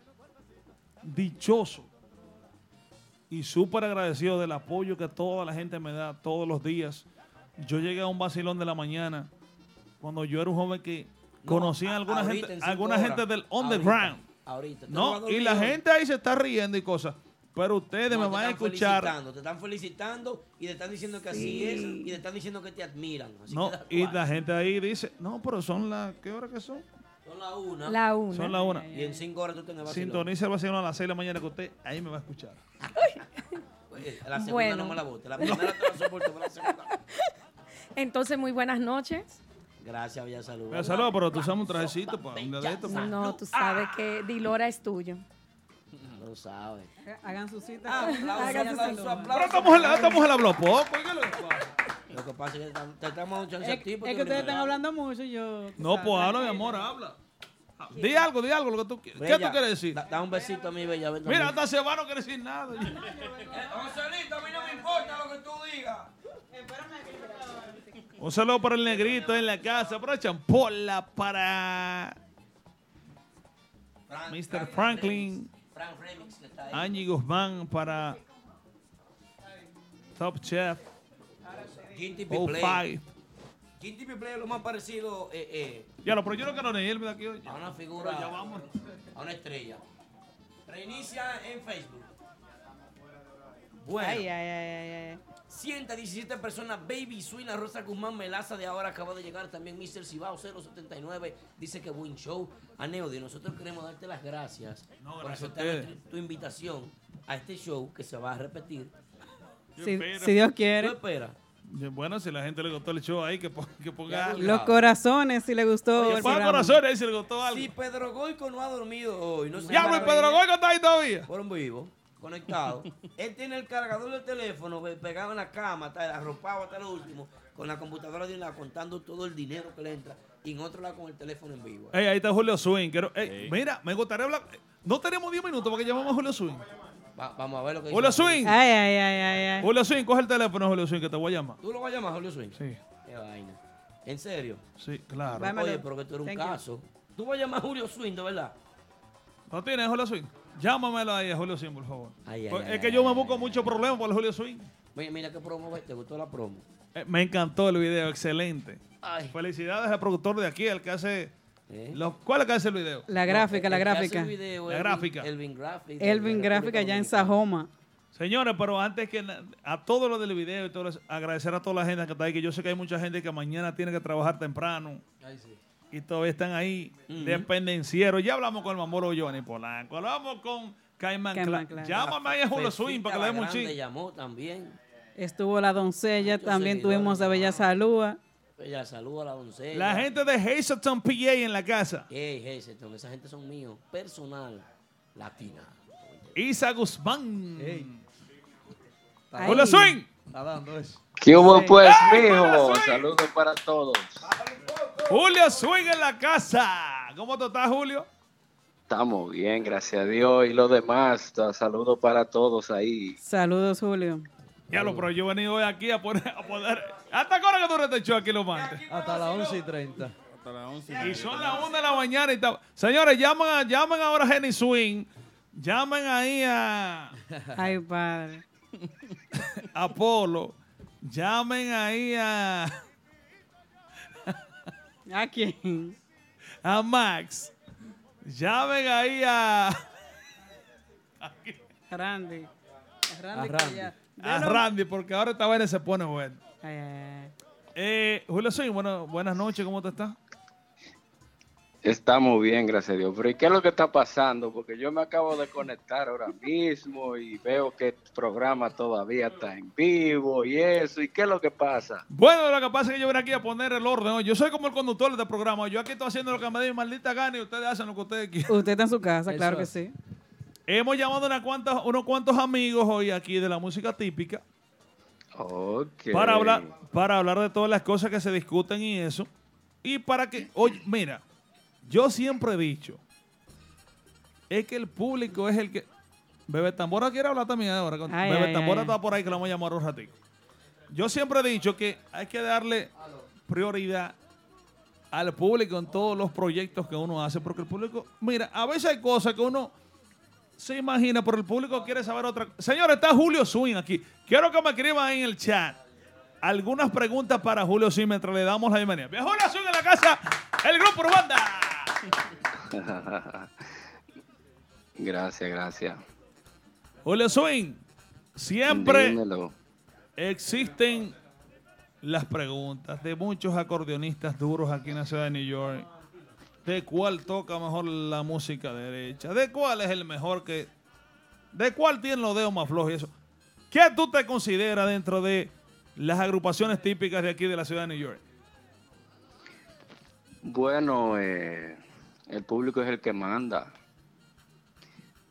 dichoso 1.02 1.84
y 3.28 3.42
súper 3.42 3.84
agradecido 3.84 4.38
del 4.40 4.52
apoyo 4.52 4.96
que 4.96 5.08
toda 5.08 5.44
la 5.44 5.52
gente 5.54 5.78
me 5.78 5.92
da 5.92 6.20
todos 6.20 6.46
los 6.48 6.62
días. 6.62 7.06
Yo 7.66 7.78
llegué 7.78 8.00
a 8.00 8.06
un 8.06 8.18
vacilón 8.18 8.58
de 8.58 8.64
la 8.64 8.74
mañana 8.74 9.28
cuando 10.00 10.24
yo 10.24 10.40
era 10.40 10.50
un 10.50 10.56
joven 10.56 10.80
que 10.82 11.06
conocía 11.44 11.92
a 11.92 11.96
alguna 11.96 12.20
ahorita, 12.20 12.46
gente, 12.48 12.64
alguna 12.64 12.94
horas. 12.96 13.06
gente 13.06 13.26
del 13.26 13.44
Ahorita, 13.50 13.56
underground. 13.76 14.22
Ahorita. 14.44 14.86
Tú 14.86 14.92
No, 14.92 15.28
y 15.28 15.40
la 15.40 15.56
gente 15.56 15.90
ahí 15.90 16.06
se 16.06 16.14
está 16.14 16.34
riendo 16.34 16.76
y 16.78 16.82
cosas. 16.82 17.14
Pero 17.54 17.76
ustedes 17.78 18.12
No, 18.12 18.20
me 18.20 18.26
van 18.28 18.44
a 18.46 18.50
están 18.50 18.66
escuchar. 18.66 19.02
felicitando, 19.02 19.32
Te 19.32 19.38
están 19.40 19.60
felicitando 19.60 20.44
y 20.58 20.66
te 20.66 20.72
están 20.72 20.90
diciendo 20.90 21.20
que 21.20 21.28
así 21.30 21.40
Sí. 21.42 21.64
es 21.66 21.80
y 21.82 22.04
te 22.04 22.14
están 22.14 22.32
diciendo 22.34 22.62
que 22.62 22.72
te 22.72 22.82
admiran. 22.82 23.32
Así 23.44 23.54
No, 23.54 23.70
que 23.88 23.96
y 23.96 24.06
la 24.06 24.26
gente 24.26 24.52
ahí 24.52 24.78
dice, 24.80 25.12
no, 25.18 25.40
pero 25.42 25.60
son 25.60 25.90
las, 25.90 26.14
¿qué 26.22 26.30
hora 26.32 26.48
que 26.48 26.60
son? 26.60 26.80
Son 27.26 27.38
la 27.38 27.56
una. 27.56 27.90
La 27.90 28.16
una. 28.16 28.36
Son 28.36 28.52
las 28.52 28.62
una. 28.62 28.86
Y 28.86 29.04
en 29.04 29.14
cinco 29.14 29.40
horas 29.42 29.56
tú 29.56 29.62
tenés 29.64 29.84
vacilón. 29.84 30.06
Sintoniza 30.08 30.44
el 30.46 30.50
vacilón 30.52 30.76
a 30.76 30.82
las 30.82 30.96
6 30.96 31.04
de 31.04 31.08
la 31.08 31.14
mañana 31.14 31.40
que 31.40 31.46
usted 31.46 31.70
ahí 31.84 32.00
me 32.00 32.10
va 32.10 32.16
a 32.16 32.20
escuchar. 32.20 32.54
Oye, 34.00 34.18
La 34.28 34.36
segunda 34.40 34.52
Bueno. 34.52 34.76
no 34.76 34.84
me 34.88 34.94
la 34.94 35.02
bote. 35.02 35.28
La 35.28 35.36
primera 35.38 35.72
te 35.72 35.88
la 35.88 35.98
soporto, 35.98 36.26
pero 36.32 36.38
la 36.40 36.50
segunda. 36.50 36.84
Entonces, 37.96 38.38
muy 38.38 38.52
buenas 38.52 38.80
noches. 38.80 39.40
Gracias, 39.84 40.24
Bella 40.24 40.42
Salud. 40.42 40.66
Mira, 40.66 40.84
saludos, 40.84 41.10
pero 41.12 41.32
tú 41.32 41.40
usas 41.40 41.56
un 41.56 41.66
trajecito 41.66 42.20
para 42.20 42.40
un 42.40 42.50
día 42.50 42.60
de 42.60 42.68
esto. 42.72 42.88
pues. 42.88 43.06
No, 43.08 43.34
tú 43.34 43.46
sabes 43.46 43.88
que 43.96 44.22
Dilora 44.24 44.68
es 44.68 44.82
tuyo. 44.82 45.16
Lo 46.24 46.36
sabes. 46.36 46.84
Hagan 47.24 47.48
su 47.48 47.60
cita. 47.60 48.06
Pero 48.08 49.44
estamos 49.44 49.74
en 49.74 49.82
la, 49.82 49.94
estamos 49.94 50.22
en 50.22 50.28
la 50.28 50.36
blog 50.36 50.56
poco. 50.56 50.84
¿qué 50.92 51.14
le 51.14 51.20
pasa? 51.22 51.58
Lo 52.10 52.24
que 52.24 52.34
pasa 52.34 52.56
es 52.58 52.66
que 52.66 52.72
te 53.00 53.06
estamos 53.06 53.38
dando 53.38 53.50
chance 53.50 53.72
Es, 53.72 53.80
a 53.80 53.82
ti. 53.82 53.92
es 53.94 53.98
porque 53.98 54.14
que 54.16 54.22
ustedes 54.22 54.40
están 54.40 54.56
hablando 54.58 54.92
mucho 54.92 55.22
y 55.24 55.30
yo. 55.32 55.70
No, 55.78 55.94
sabes, 55.96 56.08
pues 56.08 56.22
habla, 56.22 56.40
mi 56.40 56.48
amor, 56.48 56.76
habla. 56.76 57.16
Di 57.94 58.14
algo, 58.14 58.42
di 58.42 58.50
algo, 58.50 58.70
lo 58.70 58.78
que 58.78 58.84
tú 58.88 59.00
quieres. 59.02 59.22
¿Qué 59.22 59.38
tú 59.44 59.50
quieres 59.50 59.70
decir? 59.70 59.94
Da, 59.94 60.04
da 60.04 60.20
un 60.22 60.30
besito 60.30 60.68
a 60.68 60.70
mi 60.70 60.86
Bella. 60.86 61.10
Mira, 61.10 61.22
también. 61.22 61.42
hasta 61.42 61.66
Seba 61.66 61.96
no 61.96 62.04
quiere 62.04 62.20
decir 62.22 62.38
nada. 62.42 62.66
Joselito, 62.66 64.34
a 64.34 64.40
mí 64.40 64.50
no 64.52 64.64
me 64.66 64.72
importa 64.74 65.18
lo 65.24 65.30
que 65.32 65.38
tú 65.38 65.50
digas. 65.74 65.98
Un 68.18 68.30
saludo 68.30 68.60
para 68.60 68.74
el 68.74 68.84
negrito 68.84 69.34
en 69.34 69.46
la 69.46 69.58
casa, 69.60 69.98
para 69.98 70.18
Champola, 70.18 71.06
para 71.14 72.14
Frank- 74.06 74.30
Mr. 74.32 74.66
Franklin, 74.66 75.50
Frank 75.72 75.98
Remix, 76.00 76.34
que 76.38 76.46
está 76.46 76.64
ahí. 76.66 76.70
Angie 76.74 77.06
Guzmán, 77.06 77.66
para 77.66 78.16
Top 80.18 80.38
Chef, 80.40 80.78
Ginty 81.96 82.26
Oh 82.30 82.46
Play. 82.46 83.00
Five. 83.80 83.96
Ginty 83.96 84.04
Play 84.14 84.32
es 84.34 84.38
lo 84.38 84.46
más 84.46 84.62
parecido 84.62 85.30
eh, 85.32 85.48
eh, 85.52 85.86
Ya 86.04 86.14
lo, 86.14 86.22
pero 86.22 86.34
yo 86.36 86.46
no 86.46 86.52
quiero 86.52 86.72
ni 86.72 86.80
irme 86.80 87.06
de 87.06 87.12
aquí 87.12 87.26
hoy. 87.26 87.42
a 87.46 87.54
una 87.54 87.72
figura, 87.72 88.18
Ya 88.18 88.28
vamos. 88.28 88.62
a 89.14 89.22
una 89.22 89.32
estrella. 89.32 89.78
Reinicia 90.66 91.40
en 91.50 91.60
Facebook. 91.62 92.04
Bueno. 93.86 94.08
Ay, 94.08 94.28
ay, 94.28 94.48
ay, 94.48 94.90
ay, 94.92 95.10
ay. 95.12 95.18
117 95.48 96.36
personas, 96.36 96.78
Baby 96.86 97.20
Suina, 97.20 97.56
Rosa 97.56 97.82
Guzmán, 97.82 98.16
Melaza 98.16 98.56
de 98.56 98.66
ahora 98.66 98.90
acaba 98.90 99.14
de 99.14 99.22
llegar 99.22 99.50
también 99.50 99.76
Mr. 99.76 100.04
Cibao 100.04 100.38
079, 100.38 101.34
dice 101.58 101.80
que 101.80 101.90
buen 101.90 102.14
show. 102.14 102.48
A 102.78 102.86
Neody, 102.86 103.18
nosotros 103.18 103.56
queremos 103.58 103.82
darte 103.84 104.06
las 104.06 104.22
gracias 104.22 104.88
No, 105.02 105.14
por 105.14 105.24
gracias 105.24 105.50
aceptar 105.52 105.86
tu 106.08 106.16
invitación 106.16 106.92
a 107.26 107.34
este 107.36 107.56
show 107.56 107.92
que 107.92 108.04
se 108.04 108.16
va 108.16 108.32
a 108.32 108.38
repetir. 108.38 108.90
Si, 109.84 109.92
espero. 109.92 110.20
si 110.24 110.32
Dios 110.34 110.48
¿Tú 110.50 110.54
quiere. 110.54 110.88
Bueno, 111.72 112.18
si 112.20 112.30
la 112.30 112.42
gente 112.42 112.62
le 112.62 112.70
gustó 112.72 112.90
el 112.90 113.00
show 113.00 113.22
ahí, 113.24 113.38
que, 113.38 113.48
pon- 113.48 113.66
que 113.82 113.92
ponga 113.92 114.26
algo. 114.26 114.42
Los 114.42 114.60
corazones, 114.62 115.44
si 115.44 115.54
le 115.54 115.64
gustó. 115.64 116.16
El 116.16 116.22
Ponga 116.22 116.44
corazones 116.46 116.84
ahí 116.90 116.96
si 116.96 117.06
le 117.06 117.16
gustó 117.16 117.42
algo. 117.42 117.56
Si 117.60 117.68
Pedro 117.68 118.12
Goico 118.12 118.50
no 118.50 118.60
ha 118.60 118.68
dormido 118.68 119.18
hoy, 119.20 119.50
no 119.50 119.60
sé 119.60 119.72
Ya, 119.72 119.88
Pedro 120.04 120.30
Goico 120.32 120.52
está 120.54 120.68
ahí 120.70 120.78
todavía. 120.80 121.24
Fueron 121.26 121.48
vivos, 121.48 121.88
conectados. 122.20 122.84
Él 123.16 123.34
tiene 123.36 123.56
el 123.56 123.66
cargador 123.66 124.10
del 124.10 124.24
teléfono 124.24 124.82
pe- 124.82 124.96
pegado 124.96 125.30
en 125.30 125.36
la 125.36 125.50
cama, 125.50 125.86
está 125.88 126.16
arropado 126.16 126.64
hasta 126.64 126.78
lo 126.78 126.90
último, 126.92 127.28
con 127.56 127.68
la 127.68 127.78
computadora 127.78 128.26
de 128.26 128.34
un 128.34 128.40
lado 128.40 128.54
contando 128.56 129.00
todo 129.00 129.24
el 129.26 129.34
dinero 129.36 129.72
que 129.76 129.82
le 129.82 129.92
entra 129.94 130.16
y 130.42 130.52
en 130.52 130.60
otro 130.60 130.80
lado 130.80 130.96
con 130.96 131.06
el 131.08 131.14
teléfono 131.16 131.54
en 131.54 131.62
vivo. 131.62 131.90
Ey, 131.92 132.06
ahí 132.06 132.16
está 132.16 132.32
Julio 132.32 132.56
Swing. 132.58 132.90
Quiero- 132.90 133.12
ey, 133.14 133.48
Mira, 133.50 133.80
me 133.84 133.94
gustaría 133.94 134.24
hablar. 134.24 134.42
No 134.84 134.98
tenemos 134.98 135.30
10 135.30 135.44
minutos 135.44 135.68
porque 135.70 135.84
llamamos 135.84 136.10
a 136.12 136.14
Julio 136.14 136.32
Swing. 136.32 136.54
Va- 137.20 137.34
vamos 137.36 137.60
a 137.60 137.62
ver 137.64 137.74
lo 137.74 137.80
que 137.82 137.88
dice. 137.88 137.94
Julio 137.96 138.12
Swing. 138.12 138.46
Ay, 138.46 138.70
ay, 138.70 138.96
ay, 138.96 139.20
ay, 139.20 139.46
ay. 139.56 139.62
Julio 139.62 139.84
Swing, 139.84 140.04
coge 140.04 140.20
el 140.22 140.26
teléfono, 140.26 140.68
Julio 140.68 140.86
Swing, 140.86 141.00
que 141.00 141.10
te 141.10 141.16
voy 141.16 141.34
a 141.34 141.38
llamar. 141.38 141.56
¿Tú 141.60 141.72
lo 141.72 141.80
vas 141.80 141.92
a 141.92 141.96
llamar, 141.96 142.14
Julio 142.14 142.30
Swing? 142.30 142.48
Sí, 142.56 142.76
Qué 143.06 143.16
vaina. 143.16 143.52
¿En 144.06 144.18
serio? 144.18 144.56
sí, 144.76 144.98
claro. 145.06 145.38
Vámonos. 145.38 145.64
Oye, 145.68 145.78
pero 145.78 145.96
que 145.96 146.04
tú 146.06 146.14
eres 146.14 146.20
un 146.26 146.34
Thank 146.34 146.38
you. 146.46 146.52
caso. 146.52 146.80
¿Tú 147.16 147.26
vas 147.26 147.36
a 147.38 147.40
llamar 147.42 147.58
a 147.58 147.62
Julio 147.62 147.86
Swing, 147.86 148.14
de 148.14 148.22
verdad? 148.22 148.52
¿No 149.52 149.62
tienes 149.62 149.86
Julio 149.88 150.06
Swing? 150.06 150.22
Llámamelo 150.60 151.12
ahí 151.14 151.30
a 151.30 151.36
Julio 151.36 151.56
Swing, 151.56 151.72
por 151.72 151.84
favor. 151.86 152.10
Ay, 152.26 152.44
ay, 152.44 152.50
Pues 152.50 152.64
ay, 152.66 152.74
es 152.74 152.80
que 152.80 152.86
ay, 152.86 152.92
yo 152.92 153.02
me 153.02 153.08
ay, 153.10 153.14
busco 153.14 153.34
ay, 153.34 153.38
muchos 153.38 153.64
problemas 153.64 153.98
por 153.98 154.08
el 154.08 154.14
Julio 154.14 154.32
Swing. 154.32 154.56
Mira, 154.94 155.10
mira 155.10 155.30
qué 155.32 155.40
promo, 155.40 155.70
¿te 155.78 155.94
gustó 155.94 156.16
la 156.18 156.26
promo? 156.26 156.56
Eh, 156.94 157.04
me 157.06 157.22
encantó 157.22 157.68
el 157.68 157.78
video, 157.78 158.08
excelente. 158.08 158.78
Ay. 159.02 159.28
Felicidades 159.28 159.90
al 159.90 160.00
productor 160.00 160.38
de 160.40 160.46
aquí, 160.46 160.66
el 160.66 160.80
que 160.82 160.90
hace. 160.90 161.30
¿Eh? 161.72 161.92
los- 161.94 162.14
¿Cuál 162.24 162.40
es 162.40 162.42
el 162.42 162.46
que 162.48 162.52
hace 162.54 162.68
el 162.68 162.74
video? 162.74 163.04
La 163.06 163.24
gráfica, 163.26 163.68
la 163.70 163.78
gráfica. 163.78 164.20
el 164.20 164.26
video, 164.26 164.68
La 164.70 164.76
Elvin- 164.76 164.80
gráfica. 164.82 165.22
Elvin 165.22 165.54
Graphic. 165.54 166.02
Elvin 166.02 166.42
Gráfica 166.42 166.82
ya 166.82 166.96
en. 166.96 167.04
Sajoma. 167.04 167.68
Señores, 168.10 168.54
pero 168.58 168.78
antes 168.80 169.08
que 169.08 169.24
a 169.62 169.84
todo 169.84 170.08
lo 170.08 170.18
del 170.18 170.34
video 170.34 170.66
y 170.66 170.70
todo 170.70 170.88
eso, 170.88 171.00
agradecer 171.08 171.54
a 171.54 171.62
toda 171.62 171.82
la 171.82 171.86
gente 171.86 172.04
que 172.06 172.12
está 172.12 172.24
ahí, 172.24 172.32
que 172.32 172.42
yo 172.42 172.50
sé 172.52 172.62
que 172.62 172.70
hay 172.70 172.74
mucha 172.74 172.98
gente 172.98 173.22
que 173.22 173.30
mañana 173.32 173.74
tiene 173.74 173.92
que 173.92 174.00
trabajar 174.00 174.38
temprano 174.38 175.00
Ay, 175.24 175.38
sí. 175.38 175.56
y 175.92 176.00
todavía 176.00 176.30
están 176.30 176.52
ahí 176.52 176.92
Ujú. 177.08 177.24
dependencieros. 177.24 178.22
Ya 178.22 178.34
hablamos 178.34 178.62
con 178.62 178.72
el 178.72 178.78
mamoro 178.78 179.12
Giovanni 179.14 179.42
Polanco, 179.42 179.96
hablamos 179.96 180.40
con 180.40 180.74
Caimán 180.98 181.34
Clan. 181.44 181.68
Llámame 181.86 182.28
ahí 182.30 182.40
a 182.42 182.48
Julio 182.48 182.70
Swing 182.70 183.00
para 183.00 183.14
que 183.16 183.20
le 183.22 183.26
demos 183.28 183.46
un 183.46 183.52
ching. 183.52 183.68
llamó 183.76 184.12
también. 184.12 184.70
Estuvo 185.16 185.60
la 185.60 185.72
doncella, 185.72 186.34
Muchos 186.34 186.46
también 186.46 186.82
tuvimos 186.82 187.20
a 187.22 187.28
Bella 187.28 187.52
Salúa. 187.52 188.18
Ella 188.62 188.84
saluda 188.84 189.22
a 189.22 189.24
la 189.26 189.32
doncella. 189.32 189.78
La 189.78 190.00
gente 190.00 190.24
de 190.24 190.34
Hazelton, 190.34 191.00
PA 191.00 191.12
en 191.12 191.52
la 191.52 191.64
casa. 191.64 192.06
Ey, 192.10 192.46
Hazelton, 192.46 192.94
esa 192.94 193.08
gente 193.08 193.28
son 193.28 193.48
míos. 193.48 193.78
Personal. 193.90 194.62
Latina. 195.14 195.62
Isa 196.34 196.70
Guzmán. 196.72 197.58
Ay. 199.32 199.46
Julio 199.46 199.66
Swing. 199.66 200.04
¿Qué 201.16 201.36
hubo 201.36 201.64
pues, 201.66 201.94
¡Ay, 202.00 202.22
mijo? 202.22 202.74
Saludos 202.86 203.28
para 203.34 203.54
todos. 203.54 203.98
Julio 205.08 205.50
Swing 205.50 205.86
en 205.92 206.00
la 206.00 206.18
casa. 206.18 207.08
¿Cómo 207.16 207.36
tú 207.36 207.46
estás, 207.46 207.68
Julio? 207.68 208.06
Estamos 208.82 209.30
bien, 209.30 209.64
gracias 209.64 210.02
a 210.02 210.04
Dios. 210.04 210.46
Y 210.46 210.52
lo 210.52 210.68
demás, 210.68 211.32
saludos 211.52 211.98
para 211.98 212.24
todos 212.24 212.70
ahí. 212.70 213.16
Saludos, 213.18 213.80
Julio. 213.80 214.20
Ya 214.70 214.84
lo, 214.84 214.94
pero 214.94 215.10
yo 215.10 215.24
he 215.24 215.34
venido 215.34 215.54
hoy 215.54 215.64
aquí 215.64 215.90
a 215.90 216.00
poner, 216.00 216.28
a 216.28 216.46
poner. 216.46 216.99
¿Hasta 217.12 217.40
qué 217.40 217.46
hora 217.46 217.58
que 217.60 217.68
tú 217.68 217.74
eres 217.74 217.90
de 217.90 218.02
show 218.02 218.16
aquí, 218.16 218.32
lo 218.32 218.44
mantes? 218.44 218.80
Hasta 218.90 219.18
las 219.18 219.28
11 219.28 219.58
y 219.58 219.62
30. 219.62 220.04
Hasta 220.36 220.52
las 220.52 220.66
11 220.68 221.08
Y 221.08 221.14
son 221.14 221.40
las 221.40 221.58
1 221.58 221.76
de 221.76 221.82
la 221.82 221.92
mañana 221.92 222.32
y 222.32 222.36
está- 222.36 222.60
Señores, 222.74 223.18
llaman, 223.18 223.48
a- 223.48 223.62
llamen 223.68 224.00
ahora 224.00 224.24
a 224.24 224.28
Jenny 224.28 224.52
Swing. 224.52 225.04
Llamen 225.52 226.06
ahí 226.06 226.42
a, 226.44 227.10
Ay, 227.56 227.78
padre. 227.80 228.44
a 229.74 229.88
Polo. 229.92 230.54
Llamen 231.02 231.72
ahí 231.72 232.14
a, 232.14 232.66
¿A 235.12 235.26
quién? 235.26 235.98
a 236.62 236.82
Max. 236.82 237.52
Llamen 238.24 238.86
ahí 238.86 239.22
a, 239.26 239.70
Randy. 241.90 242.46
Randy. 243.20 243.48
A 243.48 243.58
Randy. 243.58 243.80
a 243.80 243.92
Delo- 244.40 244.52
Randy, 244.52 244.84
porque 244.84 245.14
ahora 245.14 245.32
esta 245.32 245.46
vaina 245.46 245.66
se 245.66 245.80
pone 245.80 246.04
bueno. 246.04 246.36
Ay, 246.62 246.74
ay, 246.76 247.22
ay. 247.24 247.30
Eh, 247.74 248.24
Julio 248.28 248.50
Swing, 248.50 248.72
bueno, 248.72 249.06
buenas 249.06 249.36
noches, 249.36 249.64
¿cómo 249.64 249.80
te 249.80 249.88
estás? 249.88 250.14
Estamos 251.82 252.42
bien, 252.42 252.66
gracias 252.66 252.94
a 252.94 252.98
Dios. 252.98 253.14
Pero 253.16 253.30
¿y 253.30 253.34
qué 253.36 253.46
es 253.46 253.52
lo 253.52 253.62
que 253.62 253.68
está 253.68 253.90
pasando? 253.90 254.52
Porque 254.52 254.76
yo 254.76 254.92
me 254.92 255.00
acabo 255.00 255.34
de 255.34 255.46
conectar 255.46 256.10
ahora 256.10 256.26
mismo 256.42 257.16
y 257.16 257.38
veo 257.38 257.70
que 257.74 257.88
el 257.88 257.94
programa 258.14 258.68
todavía 258.68 259.28
está 259.28 259.56
en 259.56 259.72
vivo 259.74 260.44
y 260.44 260.58
eso. 260.60 261.00
¿Y 261.00 261.08
qué 261.08 261.22
es 261.22 261.28
lo 261.28 261.40
que 261.40 261.50
pasa? 261.50 262.04
Bueno, 262.10 262.50
lo 262.50 262.60
que 262.60 262.70
pasa 262.70 262.90
es 262.90 262.96
que 262.96 263.00
yo 263.00 263.06
vine 263.06 263.20
aquí 263.20 263.32
a 263.32 263.40
poner 263.40 263.72
el 263.72 263.86
orden. 263.86 264.08
¿no? 264.12 264.20
Yo 264.20 264.34
soy 264.34 264.50
como 264.50 264.66
el 264.66 264.74
conductor 264.74 265.08
de 265.10 265.16
este 265.22 265.26
programa. 265.26 265.68
Yo 265.68 265.80
aquí 265.80 265.92
estoy 265.92 266.08
haciendo 266.08 266.32
lo 266.32 266.38
que 266.38 266.50
me 266.50 266.58
dé 266.60 266.68
mi 266.68 266.74
maldita 266.76 267.14
gana 267.14 267.38
y 267.38 267.40
ustedes 267.40 267.64
hacen 267.64 267.86
lo 267.86 267.94
que 267.94 268.00
ustedes 268.02 268.28
quieran. 268.28 268.52
Usted 268.52 268.72
está 268.72 268.82
en 268.82 268.88
su 268.90 269.00
casa, 269.00 269.30
Eso 269.30 269.38
claro 269.38 269.56
que 269.56 269.64
sí. 269.64 269.90
Hemos 270.66 270.98
llamado 270.98 271.26
cuantas- 271.42 271.80
unos 271.86 272.04
cuantos 272.04 272.36
amigos 272.36 272.86
hoy 272.86 273.10
aquí 273.10 273.38
de 273.38 273.48
la 273.48 273.58
música 273.58 273.96
típica 273.96 274.42
Para 276.12 276.34
hablar, 276.34 276.62
para 276.92 277.18
hablar 277.18 277.38
de 277.38 277.50
todas 277.50 277.70
las 277.70 277.82
cosas 277.82 278.10
que 278.10 278.20
se 278.20 278.30
discuten 278.32 278.80
y 278.82 278.98
eso. 278.98 279.26
Y 279.82 279.98
para 279.98 280.28
que, 280.28 280.50
oye, 280.54 280.80
mira, 280.86 281.20
yo 281.88 282.10
siempre 282.10 282.52
he 282.54 282.56
dicho, 282.56 282.96
es 284.48 284.66
que 284.66 284.76
el 284.76 284.86
público 284.86 285.48
es 285.48 285.56
el 285.56 285.70
que... 285.70 285.84
Bebé 286.46 286.72
Tambora 286.72 287.10
quiere 287.10 287.28
hablar 287.28 287.46
también 287.46 287.70
ahora. 287.70 287.96
Ay, 288.10 288.30
Bebé 288.30 288.46
ay, 288.46 288.52
Tambora 288.52 288.80
ay. 288.80 288.84
está 288.84 289.00
por 289.00 289.14
ahí 289.14 289.22
que 289.22 289.30
lo 289.30 289.36
vamos 289.36 289.46
a 289.46 289.50
llamar 289.50 289.72
un 289.72 289.84
ratito. 289.84 290.12
Yo 290.92 291.08
siempre 291.08 291.38
he 291.38 291.42
dicho 291.44 291.76
que 291.76 291.96
hay 292.10 292.26
que 292.26 292.42
darle 292.42 292.88
prioridad 293.46 294.14
al 295.10 295.32
público 295.32 295.78
en 295.78 295.86
todos 295.86 296.18
los 296.18 296.30
proyectos 296.32 296.88
que 296.88 296.96
uno 296.96 297.22
hace, 297.22 297.40
porque 297.40 297.62
el 297.62 297.68
público, 297.68 298.06
mira, 298.20 298.50
a 298.52 298.66
veces 298.66 298.86
hay 298.86 299.00
cosas 299.00 299.34
que 299.34 299.40
uno 299.40 299.70
se 300.60 300.76
imagina, 300.76 301.22
pero 301.24 301.38
el 301.38 301.44
público 301.44 301.82
quiere 301.82 302.04
saber 302.04 302.26
otra 302.26 302.44
cosa. 302.44 302.60
Señor, 302.60 302.90
está 302.90 303.14
Julio 303.14 303.46
Swing 303.46 303.76
aquí. 303.76 304.04
Quiero 304.26 304.50
que 304.52 304.60
me 304.60 304.68
escriban 304.68 305.08
ahí 305.08 305.20
en 305.20 305.24
el 305.24 305.36
chat 305.36 305.74
algunas 306.38 306.90
preguntas 306.90 307.40
para 307.40 307.64
Julio 307.64 307.90
Swing 307.90 308.08
mientras 308.08 308.34
le 308.34 308.44
damos 308.44 308.70
la 308.70 308.76
bienvenida. 308.76 309.08
Bien, 309.08 309.24
Julio 309.24 309.40
Swing 309.50 309.66
en 309.66 309.72
la 309.72 309.82
casa, 309.82 310.20
el 310.68 310.78
grupo 310.78 311.00
Urbanda. 311.00 311.36
gracias, 314.98 315.50
gracias. 315.50 315.98
Julio 317.04 317.28
Swing, 317.30 317.72
siempre 318.34 319.08
Dímelo. 319.08 319.54
existen 320.14 321.14
las 322.02 322.26
preguntas 322.26 323.02
de 323.02 323.14
muchos 323.14 323.56
acordeonistas 323.56 324.38
duros 324.38 324.70
aquí 324.70 324.90
en 324.90 324.96
la 324.96 325.06
ciudad 325.06 325.24
de 325.24 325.30
New 325.30 325.44
York. 325.44 325.86
¿De 326.70 326.84
cuál 326.84 327.24
toca 327.24 327.58
mejor 327.58 327.84
la 327.84 328.22
música 328.22 328.72
derecha? 328.72 329.34
¿De 329.34 329.50
cuál 329.50 329.80
es 329.80 329.90
el 329.90 330.04
mejor 330.04 330.44
que... 330.44 330.68
¿De 331.50 331.72
cuál 331.72 332.00
tiene 332.00 332.22
los 332.22 332.36
dedos 332.36 332.52
más 332.52 332.68
flojos 332.68 332.92
y 332.92 332.94
eso? 332.94 333.08
¿Qué 333.72 333.80
tú 333.96 334.08
te 334.08 334.24
consideras 334.24 334.88
dentro 334.88 335.20
de 335.20 335.50
las 335.96 336.20
agrupaciones 336.20 336.80
típicas 336.80 337.24
de 337.24 337.30
aquí 337.30 337.46
de 337.46 337.56
la 337.56 337.64
ciudad 337.64 337.82
de 337.82 337.86
New 337.88 337.98
York? 337.98 338.20
Bueno, 340.42 341.18
eh, 341.18 341.76
el 342.28 342.44
público 342.44 342.82
es 342.82 342.88
el 342.88 343.00
que 343.00 343.12
manda. 343.12 343.72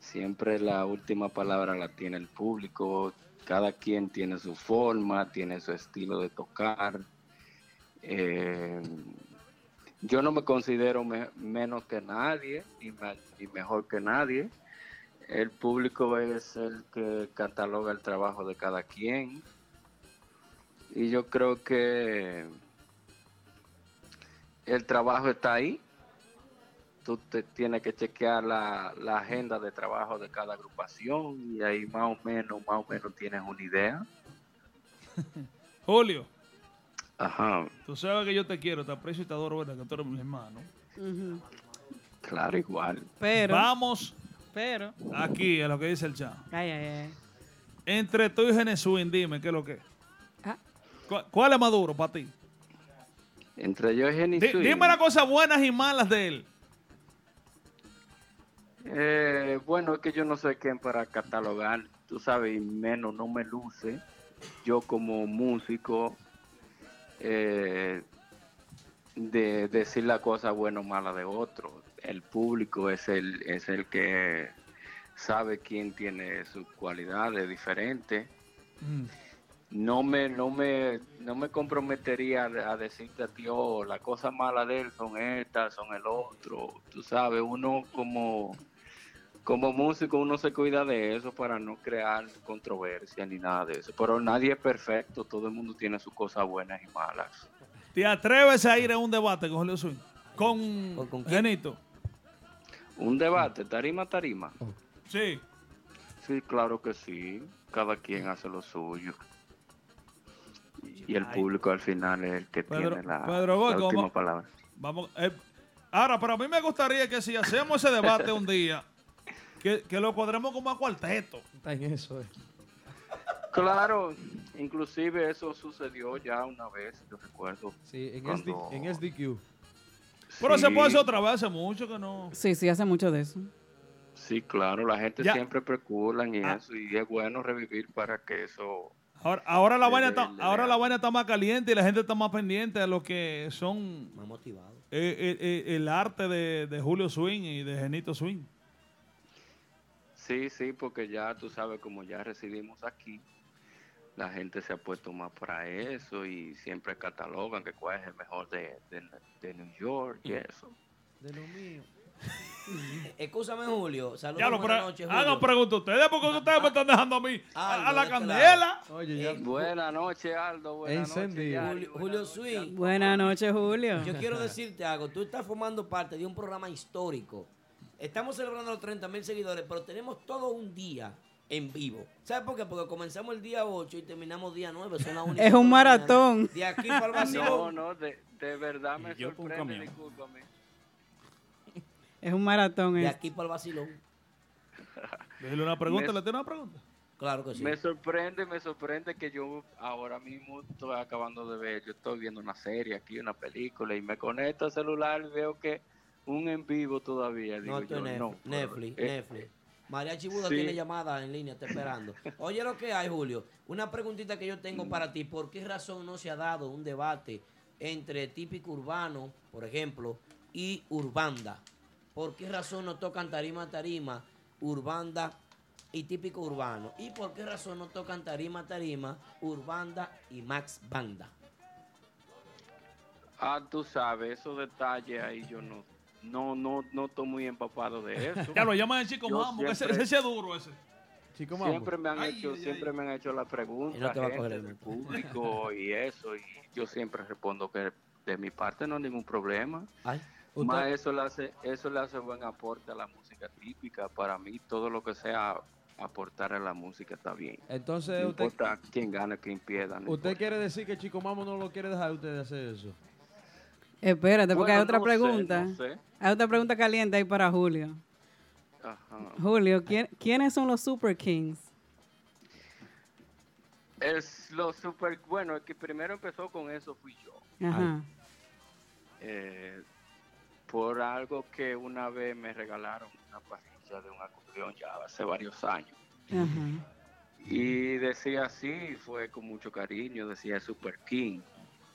Siempre 0.01 0.59
la 0.59 0.85
última 0.85 1.29
palabra 1.29 1.73
la 1.73 1.87
tiene 1.87 2.17
el 2.17 2.27
público. 2.27 3.13
Cada 3.45 3.71
quien 3.71 4.09
tiene 4.09 4.37
su 4.39 4.55
forma, 4.55 5.31
tiene 5.31 5.61
su 5.61 5.71
estilo 5.71 6.19
de 6.19 6.27
tocar. 6.27 6.99
Eh, 8.01 8.81
yo 10.01 10.21
no 10.21 10.31
me 10.31 10.43
considero 10.43 11.03
me- 11.03 11.29
menos 11.35 11.83
que 11.83 12.01
nadie, 12.01 12.63
ni, 12.81 13.47
mejor 13.47 13.87
que 13.87 13.99
nadie. 13.99 14.49
El 15.27 15.51
público 15.51 16.17
es 16.17 16.55
el 16.55 16.83
que 16.93 17.29
cataloga 17.33 17.91
el 17.91 17.99
trabajo 17.99 18.45
de 18.45 18.55
cada 18.55 18.83
quien. 18.83 19.43
Y 20.95 21.09
yo 21.09 21.29
creo 21.29 21.63
que 21.63 22.47
el 24.65 24.85
trabajo 24.85 25.29
está 25.29 25.53
ahí. 25.53 25.79
Tú 27.03 27.17
te 27.17 27.43
tienes 27.43 27.81
que 27.81 27.93
chequear 27.93 28.43
la, 28.43 28.93
la 28.99 29.19
agenda 29.19 29.59
de 29.59 29.71
trabajo 29.71 30.17
de 30.17 30.29
cada 30.29 30.53
agrupación 30.53 31.37
y 31.55 31.61
ahí 31.61 31.85
más 31.87 32.17
o 32.17 32.17
menos, 32.23 32.59
más 32.67 32.77
o 32.77 32.85
menos 32.89 33.15
tienes 33.15 33.41
una 33.45 33.61
idea. 33.63 34.05
Julio, 35.85 36.25
Ajá, 37.19 37.67
tú 37.85 37.95
sabes 37.97 38.25
que 38.25 38.33
yo 38.33 38.45
te 38.47 38.57
quiero, 38.59 38.85
te 38.85 38.91
aprecio 38.93 39.23
y 39.23 39.27
te 39.27 39.33
adoro, 39.33 39.57
¿verdad? 39.59 39.75
Que 39.77 39.85
tú 39.85 39.93
eres 39.95 40.05
mi 40.07 40.17
hermano. 40.19 40.61
Claro, 42.21 42.57
igual. 42.57 43.03
Pero, 43.19 43.55
Vamos 43.55 44.13
pero, 44.53 44.93
aquí 45.13 45.61
a 45.61 45.67
lo 45.67 45.77
que 45.77 45.87
dice 45.87 46.05
el 46.05 46.13
chat. 46.13 46.33
ay, 46.51 46.71
ay, 46.71 46.85
ay. 46.85 47.13
Entre 47.85 48.29
tú 48.29 48.43
y 48.43 48.53
Genesuin, 48.53 49.09
dime, 49.11 49.41
¿qué 49.41 49.47
es 49.47 49.53
lo 49.53 49.63
que 49.65 49.73
es? 49.73 49.81
Ah. 50.43 50.57
¿Cuál, 51.07 51.25
cuál 51.29 51.53
es 51.53 51.59
más 51.59 51.71
duro 51.71 51.93
para 51.93 52.13
ti? 52.13 52.27
Entre 53.57 53.95
yo 53.97 54.09
y 54.09 54.13
Swing, 54.39 54.63
dime 54.63 54.87
las 54.87 54.97
cosas 54.97 55.27
buenas 55.27 55.61
y 55.61 55.71
malas 55.71 56.07
de 56.07 56.27
él. 56.27 56.45
eh, 58.85 59.59
bueno, 59.65 59.93
es 59.95 59.99
que 59.99 60.13
yo 60.13 60.23
no 60.23 60.37
sé 60.37 60.55
quién 60.57 60.79
para 60.79 61.05
catalogar, 61.05 61.81
tú 62.07 62.19
sabes, 62.19 62.55
y 62.55 62.59
menos 62.61 63.13
no 63.13 63.27
me 63.27 63.43
luce. 63.43 63.99
Yo 64.65 64.79
como 64.79 65.27
músico, 65.27 66.15
eh, 67.19 68.01
de 69.15 69.67
decir 69.67 70.05
la 70.05 70.21
cosa 70.21 70.51
buena 70.51 70.79
o 70.79 70.83
mala 70.83 71.13
de 71.13 71.23
otro. 71.23 71.83
El 72.01 72.21
público 72.21 72.89
es 72.89 73.09
el, 73.09 73.41
es 73.45 73.67
el 73.69 73.85
que 73.87 74.49
sabe 75.15 75.59
quién 75.59 75.91
tiene 75.93 76.45
sus 76.45 76.65
cualidades 76.73 77.47
diferentes. 77.49 78.27
No 79.71 80.01
me, 80.01 80.29
no 80.29 80.49
me, 80.49 80.99
no 81.19 81.35
me 81.35 81.49
comprometería 81.49 82.45
a, 82.45 82.71
a 82.71 82.77
decirte 82.77 83.23
a 83.23 83.27
ti, 83.27 83.45
oh, 83.49 83.83
la 83.83 83.99
cosa 83.99 84.31
mala 84.31 84.65
de 84.65 84.81
él 84.81 84.91
son 84.93 85.17
estas, 85.17 85.75
son 85.75 85.93
el 85.93 86.07
otro. 86.07 86.73
Tú 86.89 87.03
sabes, 87.03 87.41
uno 87.41 87.83
como, 87.93 88.55
como 89.49 89.73
músico, 89.73 90.19
uno 90.19 90.37
se 90.37 90.53
cuida 90.53 90.85
de 90.85 91.15
eso 91.15 91.31
para 91.31 91.57
no 91.57 91.75
crear 91.77 92.23
controversia 92.45 93.25
ni 93.25 93.39
nada 93.39 93.65
de 93.65 93.79
eso. 93.79 93.91
Pero 93.97 94.19
nadie 94.19 94.51
es 94.51 94.59
perfecto, 94.59 95.23
todo 95.23 95.47
el 95.47 95.53
mundo 95.55 95.73
tiene 95.73 95.97
sus 95.97 96.13
cosas 96.13 96.45
buenas 96.45 96.79
y 96.83 96.87
malas. 96.93 97.49
¿Te 97.95 98.05
atreves 98.05 98.63
a 98.67 98.77
ir 98.77 98.91
a 98.91 98.99
un 98.99 99.09
debate 99.09 99.49
con 99.49 99.57
Julio 99.57 99.75
Swing? 99.75 99.95
Con, 100.35 101.25
Genito. 101.27 101.75
Un 102.97 103.17
debate, 103.17 103.65
tarima, 103.65 104.05
tarima. 104.05 104.51
Sí. 105.07 105.39
Sí, 106.27 106.41
claro 106.43 106.79
que 106.79 106.93
sí. 106.93 107.41
Cada 107.71 107.95
quien 107.95 108.27
hace 108.27 108.47
lo 108.47 108.61
suyo. 108.61 109.13
Y 111.07 111.15
el 111.15 111.25
público 111.25 111.71
al 111.71 111.79
final 111.79 112.23
es 112.23 112.33
el 112.33 112.47
que 112.49 112.63
Pedro- 112.63 112.89
tiene 112.91 113.03
la, 113.07 113.25
Pedro 113.25 113.57
Goy, 113.57 113.71
la 113.71 113.75
¿cómo? 113.77 113.87
última 113.87 114.09
palabra. 114.13 114.47
Vamos. 114.75 115.09
eh, 115.17 115.31
ahora, 115.89 116.19
pero 116.19 116.33
a 116.33 116.37
mí 116.37 116.47
me 116.47 116.61
gustaría 116.61 117.09
que 117.09 117.19
si 117.19 117.35
hacemos 117.35 117.83
ese 117.83 117.91
debate 117.91 118.31
un 118.31 118.45
día, 118.45 118.83
que, 119.61 119.81
que 119.83 119.99
lo 119.99 120.13
cuadremos 120.13 120.51
como 120.51 120.69
a 120.69 120.77
cuarteto. 120.77 121.41
Está 121.55 121.73
en 121.73 121.83
eso, 121.83 122.21
eh. 122.21 122.25
Claro, 123.51 124.13
inclusive 124.57 125.29
eso 125.29 125.53
sucedió 125.53 126.17
ya 126.17 126.45
una 126.45 126.69
vez, 126.69 127.03
yo 127.09 127.17
recuerdo. 127.17 127.73
Sí, 127.83 128.11
en, 128.13 128.23
cuando- 128.23 128.67
SD, 128.69 128.75
en 128.77 128.93
SDQ. 128.95 129.37
Pero 130.39 130.57
se 130.59 130.69
puede 130.69 130.87
hacer 130.87 130.99
otra 130.99 131.19
vez, 131.19 131.31
hace 131.31 131.49
mucho 131.49 131.87
que 131.87 131.97
no. 131.97 132.29
Sí, 132.31 132.53
sí, 132.53 132.69
hace 132.69 132.85
mucho 132.85 133.11
de 133.11 133.21
eso. 133.21 133.39
Sí, 134.13 134.41
claro, 134.41 134.85
la 134.85 134.99
gente 134.99 135.23
Ya. 135.23 135.33
siempre 135.33 135.61
preculan 135.61 136.33
y 136.35 136.39
Ah. 136.43 136.55
eso, 136.55 136.75
y 136.75 136.95
es 136.95 137.07
bueno 137.07 137.41
revivir 137.41 137.87
para 137.91 138.19
que 138.19 138.43
eso... 138.43 138.91
Ahora, 139.21 139.43
ahora 139.45 139.77
la 139.77 139.89
vaina 139.89 140.09
está, 140.09 140.31
ahora 140.39 140.65
la 140.67 140.77
vaina 140.77 140.95
está 140.95 141.09
más 141.11 141.25
caliente 141.25 141.71
y 141.71 141.75
la 141.75 141.83
gente 141.83 142.01
está 142.01 142.15
más 142.15 142.29
pendiente 142.29 142.79
de 142.79 142.87
lo 142.87 143.01
que 143.03 143.47
son 143.51 144.15
Más 144.15 144.27
motivado. 144.27 144.71
eh, 144.91 145.15
eh, 145.17 145.37
eh, 145.67 145.75
el 145.75 145.87
arte 145.89 146.27
de, 146.29 146.67
de 146.67 146.79
Julio 146.79 147.09
Swing 147.09 147.41
y 147.41 147.63
de 147.63 147.77
Genito 147.77 148.13
Swing. 148.13 148.43
Sí, 150.29 150.47
sí, 150.51 150.73
porque 150.73 151.07
ya 151.07 151.35
tú 151.35 151.49
sabes, 151.49 151.79
como 151.79 152.03
ya 152.03 152.23
residimos 152.23 152.83
aquí, 152.83 153.19
la 154.15 154.29
gente 154.29 154.61
se 154.61 154.73
ha 154.73 154.77
puesto 154.77 155.11
más 155.11 155.31
para 155.31 155.67
eso 155.67 156.23
y 156.23 156.53
siempre 156.57 156.95
catalogan 156.95 157.63
que 157.63 157.73
cuál 157.73 157.99
es 157.99 158.05
el 158.05 158.13
mejor 158.13 158.47
de, 158.51 158.79
de, 158.91 159.01
de 159.41 159.53
New 159.55 159.73
York 159.79 160.19
y 160.21 160.33
eso. 160.33 160.71
De 161.19 161.33
lo 161.33 161.41
mío. 161.47 161.81
Escúchame, 163.17 163.65
Julio. 163.65 164.15
Saludos. 164.17 164.39
Ya 164.39 164.49
lo 164.51 164.59
buenas 164.59 164.83
noches, 164.83 165.07
hagan 165.09 165.23
Julio. 165.23 165.39
preguntas 165.39 165.79
ustedes 165.79 166.09
porque 166.09 166.27
ustedes 166.27 166.61
me 166.61 166.67
están 166.67 166.85
dejando 166.85 167.15
a 167.15 167.21
mí 167.21 167.41
a, 167.55 167.73
a 167.73 167.89
Aldo, 167.89 167.91
la 167.95 168.05
de 168.05 168.11
candela. 168.11 168.81
Oye, 168.91 169.17
ya. 169.17 169.33
Buenas 169.33 169.91
noches, 169.91 170.35
Aldo. 170.35 170.75
Buenas 170.75 171.17
noches, 171.17 171.59
Julio, 171.67 171.91
Julio 171.93 172.25
Swing. 172.27 172.75
Buenas 172.75 173.17
noches, 173.17 173.51
Julio. 173.51 174.03
Yo 174.03 174.13
quiero 174.19 174.39
decirte 174.39 174.85
algo. 174.85 175.09
Tú 175.09 175.23
estás 175.23 175.43
formando 175.43 175.89
parte 175.89 176.19
de 176.19 176.25
un 176.27 176.35
programa 176.35 176.69
histórico. 176.69 177.47
Estamos 177.99 178.35
celebrando 178.37 178.71
los 178.71 178.79
30 178.79 179.07
mil 179.07 179.23
seguidores, 179.23 179.65
pero 179.67 179.81
tenemos 179.81 180.25
todo 180.25 180.49
un 180.49 180.73
día 180.73 181.13
en 181.49 181.71
vivo. 181.73 182.05
¿Sabes 182.23 182.43
por 182.45 182.55
qué? 182.55 182.65
Porque 182.65 182.87
comenzamos 182.87 183.35
el 183.35 183.41
día 183.41 183.65
8 183.65 183.97
y 183.97 184.01
terminamos 184.03 184.53
día 184.55 184.71
9. 184.71 184.99
Son 184.99 185.15
las 185.15 185.37
Es 185.45 185.53
un 185.53 185.69
maratón. 185.69 186.49
De 186.53 186.63
aquí 186.65 186.87
para 186.87 187.05
el 187.07 187.11
No, 187.11 187.17
vacilón. 187.17 187.75
no, 187.75 187.95
de, 187.95 188.19
de 188.39 188.55
verdad 188.57 188.97
me 188.99 189.15
yo 189.15 189.29
sorprende, 189.35 189.79
discúlpame. 189.81 190.39
Es 192.21 192.33
un 192.33 192.43
maratón. 192.43 192.93
De 192.95 193.05
este. 193.05 193.15
aquí 193.15 193.29
para 193.31 193.43
el 193.43 193.49
vacilón. 193.49 193.89
Déjale 195.39 195.63
una 195.63 195.77
pregunta, 195.79 196.07
Me- 196.07 196.13
¿le 196.13 196.21
tiene 196.21 196.37
una 196.37 196.45
pregunta? 196.45 196.79
Claro 197.17 197.43
que 197.45 197.55
sí. 197.55 197.63
Me 197.63 197.75
sorprende, 197.77 198.45
me 198.45 198.59
sorprende 198.59 199.15
que 199.15 199.31
yo 199.31 199.63
ahora 199.79 200.19
mismo 200.19 200.61
estoy 200.61 200.97
acabando 200.99 201.49
de 201.51 201.57
ver, 201.57 201.83
yo 201.85 201.91
estoy 201.91 202.19
viendo 202.19 202.39
una 202.41 202.55
serie 202.55 202.95
aquí, 202.95 203.19
una 203.19 203.33
película, 203.33 203.95
y 203.95 204.01
me 204.01 204.17
conecto 204.17 204.65
al 204.65 204.71
celular 204.71 205.21
y 205.25 205.29
veo 205.33 205.57
que 205.59 205.81
un 206.25 206.47
en 206.49 206.65
vivo 206.65 206.99
todavía. 207.01 207.59
Digo 207.59 207.79
No, 207.79 207.85
yo, 207.85 208.05
es 208.05 208.19
no. 208.19 208.29
Netflix. 208.43 208.45
Netflix, 208.45 208.99
eh, 208.99 209.05
Netflix. 209.05 209.49
María 209.89 210.17
Chibuda 210.17 210.49
sí. 210.49 210.55
tiene 210.55 210.73
llamada 210.75 211.23
en 211.23 211.31
línea, 211.31 211.53
está 211.53 211.65
esperando. 211.65 212.13
Oye 212.37 212.63
lo 212.63 212.77
que 212.77 212.93
hay, 212.93 213.09
Julio. 213.09 213.45
Una 213.67 213.89
preguntita 213.89 214.37
que 214.37 214.45
yo 214.45 214.59
tengo 214.59 214.87
para 214.87 215.11
ti. 215.11 215.23
¿Por 215.23 215.49
qué 215.49 215.65
razón 215.65 216.05
no 216.05 216.17
se 216.17 216.29
ha 216.29 216.35
dado 216.35 216.69
un 216.69 216.83
debate 216.83 217.41
entre 217.79 218.27
típico 218.27 218.71
urbano, 218.71 219.33
por 219.51 219.65
ejemplo, 219.65 220.19
y 220.53 220.83
urbanda? 220.89 221.59
¿Por 222.13 222.35
qué 222.35 222.47
razón 222.49 222.85
no 222.85 222.97
tocan 222.97 223.31
tarima 223.31 223.63
a 223.63 223.71
tarima, 223.71 224.23
urbanda 224.61 225.39
y 225.91 226.03
típico 226.03 226.41
urbano? 226.41 226.93
¿Y 226.99 227.09
por 227.11 227.33
qué 227.33 227.43
razón 227.45 227.79
no 227.79 227.87
tocan 227.87 228.23
tarima 228.23 228.59
a 228.59 228.67
tarima, 228.67 229.17
urbanda 229.41 230.11
y 230.29 230.41
max 230.43 230.81
banda? 230.87 231.29
Ah, 233.39 233.61
tú 233.69 233.83
sabes, 233.83 234.39
esos 234.39 234.57
detalles 234.57 235.23
ahí 235.23 235.45
yo 235.47 235.61
no, 235.61 235.83
no, 236.21 236.55
no, 236.55 236.83
no 236.93 237.05
estoy 237.05 237.27
muy 237.27 237.47
empapado 237.47 238.01
de 238.01 238.15
eso. 238.31 238.53
Ya 238.53 238.63
lo 238.65 238.73
llaman 238.73 239.01
el 239.01 239.07
chico 239.07 239.27
Yo 239.29 239.39
mambo, 239.39 239.63
que 239.63 239.71
ese, 239.71 239.85
siempre- 239.85 240.03
ese 240.03 240.17
es 240.17 240.23
duro 240.23 240.55
ese. 240.55 240.71
Chico 241.37 241.57
mambo. 241.57 241.71
Siempre 241.71 241.97
me 241.97 242.09
han 242.09 242.19
Ay, 242.19 242.37
hecho, 242.37 242.51
ay, 242.53 242.57
siempre 242.61 242.89
ay. 242.89 242.95
me 242.95 243.03
han 243.03 243.11
hecho 243.11 243.31
la 243.33 243.45
pregunta, 243.45 244.13
no 244.13 244.43
del 244.49 244.75
público 244.75 245.71
y 245.71 245.93
eso, 245.93 246.35
y 246.35 246.41
yo 246.73 246.85
siempre 246.85 247.23
respondo 247.23 247.71
que 247.71 247.91
de 248.25 248.37
mi 248.37 248.49
parte 248.51 248.85
no 248.85 248.97
hay 248.97 249.03
ningún 249.03 249.23
problema. 249.23 249.85
Más 250.55 250.87
eso 250.87 251.11
le 251.13 251.21
hace, 251.21 251.53
eso 251.63 251.89
le 251.89 251.99
hace 252.01 252.19
buen 252.19 252.43
aporte 252.43 252.91
a 252.91 252.95
la 252.95 253.07
música 253.07 253.47
típica. 253.59 254.09
Para 254.09 254.37
mí, 254.37 254.59
todo 254.67 254.89
lo 254.89 255.01
que 255.01 255.13
sea 255.15 255.55
aportar 255.97 256.51
a 256.53 256.59
la 256.59 256.73
música 256.73 257.15
está 257.15 257.33
bien. 257.33 257.57
Entonces, 257.69 258.21
no 258.23 258.29
usted, 258.29 258.43
importa 258.45 258.79
quién 258.91 259.09
gana, 259.11 259.37
quién 259.37 259.59
pierda. 259.59 259.95
no 259.99 260.11
usted 260.11 260.29
importa. 260.31 260.37
quiere 260.37 260.57
decir 260.57 260.85
que 260.85 260.97
Chico 260.97 261.21
Mambo 261.21 261.45
no 261.45 261.57
lo 261.57 261.71
quiere 261.71 261.89
dejar 261.89 262.09
a 262.09 262.13
usted 262.13 262.33
de 262.35 262.41
hacer 262.41 262.69
eso. 262.73 262.93
Espérate, 264.01 264.55
porque 264.55 264.71
hay 264.71 264.79
otra 264.81 264.97
no 264.99 265.03
sé, 265.03 265.09
pregunta. 265.09 265.63
no 265.63 265.75
sé. 265.75 265.97
Hay 266.19 266.31
otra 266.31 266.47
pregunta 266.47 266.75
caliente 266.75 267.17
ahí 267.17 267.23
para 267.23 267.49
Julio. 267.51 267.95
Ajá. 268.81 268.97
Julio, 269.41 269.83
¿quién- 269.83 270.07
¿quiénes 270.19 270.53
son 270.53 270.67
los 270.67 270.81
Super 270.81 271.15
Kings? 271.17 271.59
Es 273.99 274.49
lo 274.51 274.71
super 274.71 275.19
bueno, 275.27 275.55
el 275.57 275.61
que 275.61 275.75
primero 275.75 276.13
empezó 276.13 276.49
con 276.49 276.71
eso 276.71 276.95
fui 276.95 277.13
yo. 277.25 277.67
Ajá. 277.67 278.01
Eh, 279.19 279.81
por 280.71 281.01
algo 281.01 281.45
que 281.53 281.75
una 281.75 282.09
vez 282.09 282.33
me 282.35 282.53
regalaron 282.53 283.09
una 283.27 283.41
parrilla 283.41 284.01
de 284.01 284.09
un 284.09 284.21
acordeón 284.21 284.73
ya 284.75 284.87
hace 285.05 285.23
varios 285.25 285.61
años. 285.65 285.97
Ajá. 286.31 286.85
Y 287.45 287.97
decía 287.97 288.43
así, 288.45 288.95
fue 288.95 289.29
con 289.29 289.45
mucho 289.45 289.69
cariño, 289.71 290.27
decía 290.27 290.59
Super 290.61 290.97
King. 290.99 291.41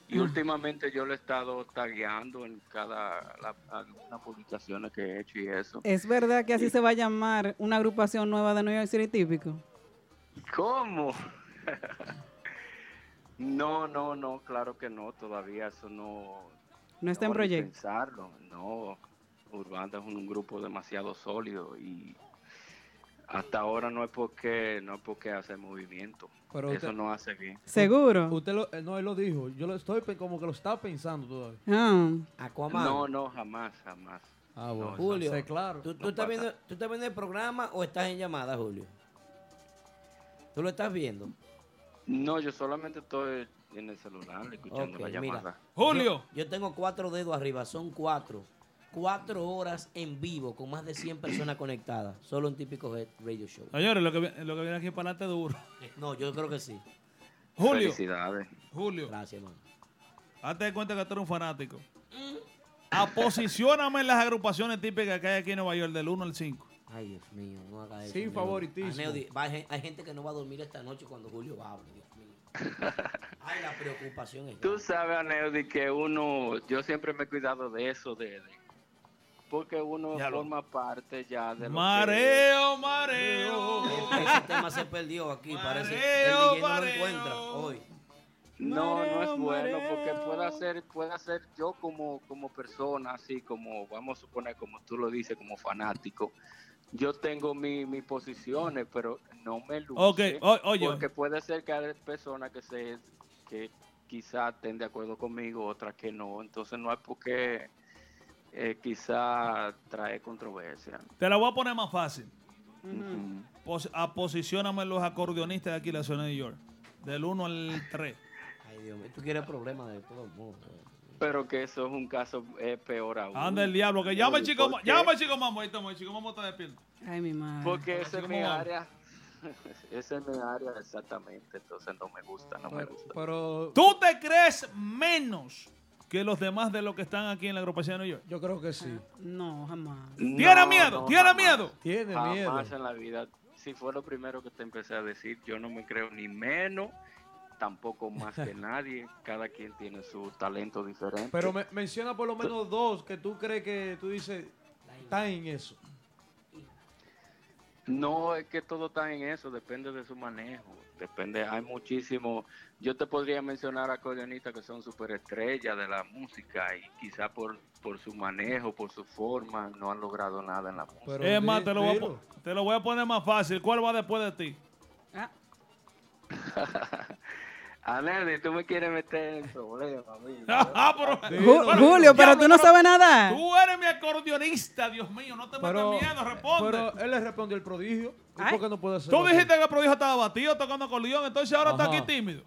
Y 0.08 0.18
Ah. 0.18 0.22
últimamente 0.22 0.90
yo 0.92 1.04
lo 1.06 1.12
he 1.12 1.16
estado 1.16 1.64
tagueando 1.66 2.44
en 2.44 2.60
cada 2.68 3.36
la, 3.40 3.54
algunas 3.70 4.20
publicaciones 4.20 4.92
que 4.92 5.00
he 5.02 5.20
hecho 5.20 5.38
y 5.38 5.48
eso. 5.48 5.80
¿Es 5.82 6.06
verdad 6.06 6.44
que 6.44 6.54
así 6.54 6.68
se 6.70 6.80
va 6.80 6.90
a 6.90 6.92
llamar 6.94 7.54
una 7.58 7.76
agrupación 7.76 8.28
nueva 8.30 8.52
de 8.54 8.62
New 8.62 8.74
York 8.74 8.86
City 8.88 9.08
típico? 9.08 9.56
¿Cómo? 10.54 11.12
no, 13.38 13.88
no, 13.88 14.14
no, 14.14 14.40
claro 14.44 14.76
que 14.78 14.88
no, 14.90 15.12
todavía 15.12 15.68
eso 15.68 15.88
no. 15.88 16.42
No 17.00 17.10
está 17.10 17.26
en 17.26 17.32
hora 17.32 17.42
de 17.42 17.48
proyecto. 17.48 17.72
Pensarlo, 17.72 18.30
no. 18.50 18.98
Urbanda 19.52 19.98
es 19.98 20.04
un 20.04 20.26
grupo 20.26 20.60
demasiado 20.60 21.14
sólido 21.14 21.76
y 21.76 22.16
hasta 23.28 23.58
ahora 23.60 23.90
no 23.90 24.04
es 24.04 24.10
porque 24.10 24.80
no 24.82 24.94
es 24.96 25.00
porque 25.02 25.30
hace 25.32 25.56
movimiento. 25.56 26.28
Pero 26.52 26.68
eso 26.68 26.86
usted- 26.86 26.92
no 26.96 27.12
hace 27.12 27.34
bien. 27.34 27.58
¿Seguro? 27.64 28.28
Usted 28.32 28.52
lo, 28.54 28.72
eh, 28.72 28.80
no, 28.82 28.96
él 28.98 29.04
lo 29.04 29.14
dijo. 29.14 29.48
Yo 29.50 29.66
lo 29.66 29.74
estoy 29.74 30.00
como 30.16 30.38
que 30.38 30.46
lo 30.46 30.52
está 30.52 30.80
pensando 30.80 31.26
todavía. 31.26 31.58
Ah. 31.68 32.10
Aquaman. 32.38 32.84
No, 32.84 33.08
no, 33.08 33.28
jamás, 33.30 33.72
jamás. 33.84 34.22
Ah, 34.54 34.70
bueno. 34.70 34.94
Julio, 34.96 35.30
Sé 35.32 35.42
claro. 35.44 35.80
¿tú, 35.80 35.94
tú 35.94 36.04
No 36.04 36.08
estás 36.10 36.26
pasa. 36.26 36.40
viendo, 36.40 36.58
¿tú 36.68 36.74
estás 36.74 36.88
viendo 36.88 37.06
el 37.06 37.12
programa 37.12 37.70
o 37.72 37.82
estás 37.82 38.06
en 38.08 38.18
llamada, 38.18 38.56
Julio? 38.56 38.84
¿Tú 40.54 40.62
lo 40.62 40.68
estás 40.68 40.92
viendo? 40.92 41.28
No, 42.06 42.38
yo 42.38 42.52
solamente 42.52 43.00
estoy 43.00 43.48
en 43.74 43.90
el 43.90 43.98
celular 43.98 44.46
escuchando 44.54 44.98
la 44.98 45.08
mira. 45.20 45.20
llamada. 45.38 45.58
Julio. 45.74 46.22
Yo, 46.32 46.44
yo 46.44 46.48
tengo 46.48 46.72
cuatro 46.74 47.10
dedos 47.10 47.34
arriba, 47.34 47.64
son 47.64 47.90
cuatro. 47.90 48.44
Cuatro 48.94 49.44
horas 49.46 49.90
en 49.94 50.20
vivo 50.20 50.54
con 50.54 50.70
más 50.70 50.84
de 50.84 50.94
100 50.94 51.18
personas 51.18 51.56
conectadas. 51.56 52.16
Solo 52.22 52.48
un 52.48 52.56
típico 52.56 52.96
Head 52.96 53.08
radio 53.24 53.46
show. 53.48 53.66
Señores, 53.72 54.02
lo 54.02 54.12
que, 54.12 54.20
lo 54.20 54.54
que 54.54 54.60
viene 54.62 54.76
aquí 54.76 54.90
para 54.90 55.10
adelante 55.10 55.24
es 55.24 55.30
duro. 55.30 55.56
No, 55.96 56.14
yo 56.14 56.32
creo 56.32 56.48
que 56.48 56.58
sí. 56.60 56.80
Julio. 57.56 57.92
Felicidades. 57.92 58.46
Julio. 58.72 59.08
Gracias, 59.08 59.40
hermano. 59.42 59.56
Hazte 60.42 60.64
de 60.64 60.72
cuenta 60.72 60.94
que 60.94 61.04
tú 61.04 61.14
eres 61.14 61.22
un 61.22 61.26
fanático. 61.26 61.80
Aposicióname 62.90 64.00
en 64.00 64.06
las 64.06 64.22
agrupaciones 64.22 64.80
típicas 64.80 65.20
que 65.20 65.26
hay 65.28 65.40
aquí 65.42 65.50
en 65.52 65.56
Nueva 65.58 65.74
York, 65.74 65.92
del 65.92 66.08
1 66.08 66.24
al 66.24 66.34
5. 66.34 66.66
Ay, 66.86 67.08
Dios 67.08 67.32
mío, 67.32 67.58
no 67.70 67.80
haga 67.82 68.04
eso. 68.04 68.12
Sin 68.12 68.32
favoritismo. 68.32 69.02
Ah, 69.04 69.12
va- 69.36 69.42
hay, 69.42 69.50
gen- 69.50 69.66
hay 69.68 69.80
gente 69.80 70.04
que 70.04 70.14
no 70.14 70.22
va 70.22 70.30
a 70.30 70.34
dormir 70.34 70.60
esta 70.60 70.82
noche 70.82 71.06
cuando 71.06 71.28
Julio 71.28 71.60
hable, 71.64 71.92
Dios 71.92 72.06
mío. 72.16 72.28
Ay, 73.40 73.62
la 73.62 73.76
preocupación 73.76 74.48
es 74.48 74.60
Tú 74.60 74.68
grande. 74.68 74.84
sabes, 74.84 75.16
Aneudi, 75.18 75.66
que 75.66 75.90
uno, 75.90 76.64
yo 76.68 76.82
siempre 76.84 77.12
me 77.12 77.24
he 77.24 77.26
cuidado 77.26 77.68
de 77.70 77.90
eso, 77.90 78.14
de, 78.14 78.30
de- 78.40 78.42
porque 79.54 79.80
uno 79.80 80.18
Ya 80.18 80.30
lo- 80.30 80.38
forma 80.38 80.62
parte 80.62 81.24
ya 81.26 81.54
de 81.54 81.68
lo 81.68 81.74
Mareo, 81.76 82.76
mareo. 82.76 83.84
Ese 83.86 84.40
tema 84.48 84.68
se 84.68 84.84
perdió 84.84 85.30
aquí, 85.30 85.54
parece. 85.54 85.94
El 85.94 86.32
Mareo, 86.32 86.54
DJ 86.54 86.60
no 86.60 86.66
lo 86.66 86.68
mareo. 86.68 86.94
encuentra 86.94 87.40
hoy. 87.40 87.78
que 88.56 88.64
no, 88.64 88.74
no 88.74 88.96
Mareo, 88.96 89.22
es 89.22 89.38
bueno, 89.38 89.78
porque 89.90 90.12
mareo. 90.12 90.24
puede 90.26 90.52
ser, 90.52 90.82
puede 90.84 91.18
ser 91.20 91.42
yo 91.56 91.72
como, 91.74 92.20
como 92.26 92.48
persona, 92.48 93.12
así 93.12 93.42
como, 93.42 93.86
vamos 93.86 94.18
a 94.18 94.20
suponer, 94.22 94.56
como 94.56 94.80
tú 94.80 94.96
lo 94.98 95.08
dices, 95.08 95.36
como 95.36 95.56
fanático. 95.56 96.32
Yo 96.90 97.12
tengo 97.12 97.54
mi- 97.54 97.86
mis 97.86 98.02
posiciones, 98.04 98.86
pero 98.92 99.20
no 99.44 99.60
me 99.60 99.80
luce. 99.82 100.38
O- 100.40 100.58
oye. 100.64 100.86
Porque 100.86 101.08
puede 101.10 101.40
ser 101.40 101.62
que 101.62 101.72
hay 101.72 101.94
personas 101.94 102.50
que 102.50 102.60
se 102.60 102.98
que 103.48 103.70
quizás 104.08 104.52
estén 104.54 104.78
de 104.78 104.84
acuerdo 104.86 105.16
conmigo, 105.16 105.64
otras 105.64 105.94
que 105.94 106.10
no. 106.10 106.40
Entonces 106.42 106.76
no 106.76 106.92
es 106.92 106.98
porque 106.98 107.70
eh, 108.54 108.78
quizá 108.82 109.74
trae 109.88 110.20
controversia. 110.20 110.98
Te 111.18 111.28
la 111.28 111.36
voy 111.36 111.50
a 111.50 111.54
poner 111.54 111.74
más 111.74 111.90
fácil. 111.90 112.26
Ujú. 112.82 113.42
Pos- 113.64 113.90
aposicióname 113.92 114.84
los 114.84 115.02
acordeonistas 115.02 115.72
de 115.72 115.78
aquí 115.78 115.90
de 115.90 115.98
la 115.98 116.04
ciudad 116.04 116.22
de 116.22 116.28
New 116.28 116.36
York. 116.38 116.56
Del 117.04 117.24
1 117.24 117.44
al 117.46 117.82
3. 117.90 118.16
Ay, 118.68 118.82
Dios 118.82 118.98
mío, 118.98 119.10
tú 119.14 119.20
quieres 119.22 119.44
problemas 119.44 119.88
de 119.92 120.00
todo 120.00 120.24
el 120.24 120.30
mundo. 120.30 120.66
Pero 121.18 121.46
que 121.46 121.62
eso 121.62 121.86
es 121.86 121.92
un 121.92 122.06
caso 122.08 122.44
eh, 122.58 122.76
peor 122.76 123.18
aún. 123.18 123.36
Anda 123.36 123.64
el 123.64 123.72
diablo, 123.72 124.02
que 124.02 124.14
llama 124.16 124.38
el 124.38 124.44
chico, 124.44 124.70
llama 124.84 125.12
el 125.12 125.18
chico 125.18 125.36
mambo, 125.36 125.60
ahí 125.60 125.66
estamos, 125.66 125.92
el 125.92 125.98
chico 125.98 126.12
mambo 126.12 126.30
está 126.30 126.44
despierto. 126.46 126.80
Ay, 127.06 127.20
mi 127.20 127.32
madre. 127.32 127.64
Porque 127.64 128.00
esa 128.00 128.18
es 128.18 128.28
mi 128.28 128.38
área. 128.42 128.86
Esa 129.90 130.16
es 130.16 130.26
mi 130.26 130.38
área 130.38 130.70
exactamente. 130.80 131.58
Entonces 131.58 131.94
no 132.00 132.08
me 132.08 132.22
gusta, 132.22 132.56
no 132.56 132.70
me 132.70 132.86
gusta. 132.86 133.12
pero 133.14 133.72
¿Tú 133.74 133.98
te 134.00 134.18
crees 134.18 134.66
menos 134.74 135.68
que 136.08 136.22
los 136.24 136.38
demás 136.38 136.70
de 136.72 136.82
los 136.82 136.94
que 136.94 137.02
están 137.02 137.26
aquí 137.28 137.48
en 137.48 137.54
la 137.54 137.60
agrupación 137.60 137.98
de 137.98 138.04
New 138.06 138.12
York? 138.16 138.24
yo 138.28 138.40
creo 138.40 138.60
que 138.60 138.72
sí. 138.72 138.98
No, 139.18 139.66
jamás. 139.66 139.98
¿Tiene 140.16 140.54
No, 140.54 140.66
miedo? 140.66 141.00
no, 141.02 141.06
¿Tiene 141.06 141.22
jamás. 141.22 141.36
miedo? 141.36 141.72
Tiene 141.82 142.14
Jamás 142.14 142.34
miedo. 142.34 142.60
en 142.76 142.82
la 142.82 142.92
vida. 142.92 143.28
Si 143.56 143.72
fue 143.74 143.92
lo 143.92 144.02
primero 144.02 144.42
que 144.42 144.50
te 144.50 144.62
empecé 144.62 144.94
a 144.94 145.02
decir, 145.02 145.40
yo 145.46 145.58
no 145.58 145.68
me 145.70 145.84
creo 145.86 146.10
ni 146.10 146.28
menos, 146.28 146.90
tampoco 147.58 148.10
más 148.10 148.34
que 148.34 148.54
nadie. 148.54 149.08
Cada 149.22 149.48
quien 149.48 149.72
tiene 149.78 150.02
su 150.02 150.30
talento 150.38 150.84
diferente. 150.84 151.30
Pero 151.32 151.52
me- 151.52 151.66
menciona 151.72 152.16
por 152.16 152.26
lo 152.28 152.36
menos 152.36 152.68
dos 152.68 153.02
que 153.04 153.16
tú 153.16 153.38
crees 153.38 153.62
que 153.64 153.96
tú 154.00 154.08
dices, 154.10 154.44
está 155.02 155.26
en 155.28 155.46
eso. 155.46 155.74
No, 157.86 158.34
es 158.34 158.46
que 158.46 158.62
todo 158.62 158.86
está 158.86 159.12
en 159.12 159.22
eso, 159.28 159.50
depende 159.50 159.92
de 159.92 160.04
su 160.04 160.16
manejo. 160.16 160.74
Depende, 160.98 161.44
hay 161.44 161.60
muchísimo. 161.60 162.46
Yo 162.78 162.96
te 162.96 163.06
podría 163.06 163.42
mencionar 163.42 163.90
acordeonistas 163.90 164.52
que 164.52 164.62
son 164.62 164.82
superestrellas 164.82 165.76
de 165.76 165.88
la 165.88 166.04
música 166.04 166.76
y 166.76 166.82
quizá 167.00 167.28
por, 167.28 167.58
por 167.82 167.98
su 167.98 168.14
manejo, 168.14 168.72
por 168.72 168.92
su 168.92 169.04
forma, 169.04 169.70
no 169.70 169.90
han 169.90 170.00
logrado 170.00 170.40
nada 170.42 170.70
en 170.70 170.76
la 170.76 170.84
música. 170.84 171.04
Pero 171.06 171.24
Es 171.24 171.42
más, 171.42 171.64
te 171.64 171.74
lo, 171.74 171.82
voy 171.82 171.96
a, 171.96 172.42
te 172.42 172.54
lo 172.54 172.62
voy 172.62 172.76
a 172.76 172.82
poner 172.82 173.04
más 173.06 173.24
fácil. 173.24 173.60
¿Cuál 173.60 173.82
va 173.82 173.92
después 173.92 174.22
de 174.22 174.32
ti? 174.32 174.56
Ah, 175.12 175.30
Anelli, 177.86 178.40
tú 178.40 178.50
me 178.50 178.64
quieres 178.64 178.90
meter 178.90 179.44
en 179.44 179.52
problemas, 179.52 180.06
amigo. 180.08 180.40
Ah, 180.48 180.94
pero- 180.96 181.40
Ju-. 181.42 181.78
Julio, 181.78 182.14
pero 182.16 182.36
tú 182.38 182.48
no 182.48 182.56
sabes 182.56 182.82
nada. 182.82 183.28
Tú 183.30 183.54
eres 183.56 183.78
mi 183.78 183.84
acordeonista, 183.86 184.88
Dios 184.88 185.10
mío, 185.10 185.36
no 185.36 185.50
te 185.50 185.58
Pero, 185.60 185.92
metas 185.92 186.08
miedo, 186.14 186.24
responde. 186.24 186.70
pero 186.70 186.98
él 186.98 187.10
le 187.10 187.20
respondió 187.20 187.56
el 187.56 187.62
prodigio. 187.62 188.14
¿Y 188.38 188.42
Ay. 188.42 188.52
por 188.52 188.60
qué 188.60 188.68
no 188.70 188.80
puede 188.80 188.96
hacer? 188.96 189.10
Tú 189.10 189.24
dijiste 189.26 189.54
que 189.54 189.62
el 189.62 189.68
prodigio 189.68 189.92
estaba 189.92 190.16
batido 190.16 190.56
tocando 190.56 190.86
acordeón, 190.86 191.26
entonces 191.26 191.56
ahora 191.56 191.72
está 191.72 191.84
aquí 191.84 192.00
tímido. 192.02 192.42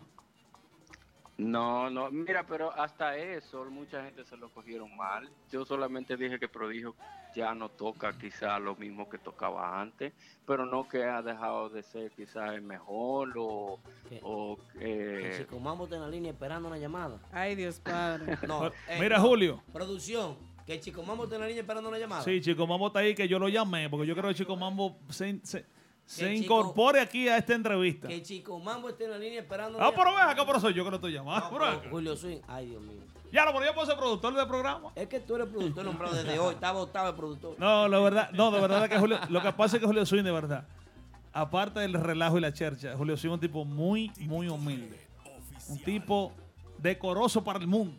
No, 1.38 1.88
no, 1.92 2.10
mira, 2.10 2.44
pero 2.48 2.74
hasta 2.74 3.16
eso 3.16 3.64
mucha 3.66 4.04
gente 4.04 4.26
se 4.26 4.36
lo 4.38 4.50
cogieron 4.50 4.96
mal. 4.98 5.30
Yo 5.52 5.64
solamente 5.66 6.18
dije 6.18 6.40
que 6.40 6.48
Prodigio 6.50 6.96
ya 7.38 7.54
no 7.54 7.70
toca 7.70 8.18
quizá 8.18 8.58
lo 8.58 8.76
mismo 8.76 9.08
que 9.08 9.20
tocaba 9.20 9.80
antes, 9.80 10.12
pero 10.46 10.66
no 10.66 10.88
que 10.90 11.04
ha 11.04 11.22
dejado 11.22 11.70
de 11.70 11.84
ser 11.84 12.10
quizá 12.12 12.54
el 12.56 12.64
mejor 12.64 13.32
o, 13.38 13.80
¿Qué? 14.10 14.20
o 14.24 14.58
El 14.80 15.38
chico 15.38 15.60
mambo 15.60 15.84
está 15.84 15.98
en 15.98 16.02
la 16.02 16.10
línea 16.10 16.32
esperando 16.32 16.68
una 16.68 16.80
llamada. 16.80 17.20
Ay, 17.32 17.56
Dios 17.56 17.80
padre. 17.80 18.38
No, 18.48 18.68
eh, 18.68 18.72
Mira. 19.00 19.20
Julio. 19.20 19.62
Producción, 19.72 20.36
Que 20.66 20.80
Chico 20.80 21.02
Mambo 21.04 21.24
está 21.26 21.36
en 21.36 21.42
la 21.42 21.48
línea 21.48 21.62
esperando 21.62 21.88
una 21.90 21.98
llamada. 22.00 22.24
Sí, 22.24 22.42
Chico 22.42 22.66
Mambo 22.68 22.88
está 22.88 23.00
ahí 23.00 23.14
que 23.16 23.28
yo 23.28 23.38
lo 23.40 23.48
llamé, 23.50 23.88
porque 23.90 24.06
yo 24.08 24.16
creo 24.16 24.30
que 24.30 24.36
Chico 24.36 24.56
Mambo 24.58 24.98
se, 25.10 25.40
se- 25.44 25.66
se 26.06 26.26
Que 26.30 26.36
Chico- 26.40 26.60
incorpore 26.60 27.00
aquí 27.02 27.28
a 27.30 27.38
esta 27.38 27.54
entrevista. 27.54 28.08
Que 28.08 28.22
Chico 28.24 28.58
Mambo 28.60 28.90
esté 28.90 29.06
en 29.06 29.12
la 29.12 29.18
línea 29.20 29.42
esperando. 29.42 29.78
Ah, 29.82 29.92
pero 29.96 30.14
ven 30.16 30.24
acá, 30.28 30.46
pero 30.46 30.60
soy 30.60 30.74
yo 30.74 30.84
que 30.84 30.90
lo 30.90 30.96
estoy 30.98 31.14
llamando. 31.14 31.58
No. 31.60 31.90
Julio 31.90 32.16
Swing, 32.18 32.40
ay 32.48 32.66
Dios 32.68 32.82
mío. 32.82 33.02
Ya, 33.32 33.46
lo, 33.46 33.52
yo 33.64 33.74
puedo 33.74 33.86
ser 33.86 33.98
productor 33.98 34.34
del 34.34 34.48
programa. 34.48 34.92
Es 34.96 35.08
que 35.08 35.20
tú 35.20 35.36
eres 35.36 35.48
productor 35.48 35.84
nombrado 35.86 36.16
desde 36.16 36.40
hoy, 36.40 36.54
está 36.54 36.72
votado 36.72 37.10
el 37.10 37.16
productor. 37.16 37.56
No, 37.60 37.88
la 37.88 38.00
verdad, 38.00 38.30
no, 38.32 38.52
de 38.52 38.62
verdad 38.62 38.88
que 38.90 38.98
Julio, 38.98 39.20
lo 39.30 39.42
que 39.42 39.52
pasa 39.54 39.78
es 39.78 39.82
que 39.82 39.88
Julio 39.88 40.06
Swing, 40.06 40.24
de 40.24 40.32
verdad, 40.32 40.66
aparte 41.34 41.80
del 41.82 41.94
relajo 41.94 42.38
y 42.38 42.42
la 42.42 42.54
chercha, 42.54 42.96
Julio 42.96 43.18
Swing 43.18 43.32
es 43.32 43.34
un 43.36 43.40
tipo 43.40 43.66
muy, 43.66 44.12
muy 44.22 44.48
humilde. 44.48 45.00
Un 45.70 45.80
tipo 45.80 46.32
decoroso 46.78 47.44
para 47.44 47.60
el 47.60 47.68
mundo. 47.68 47.98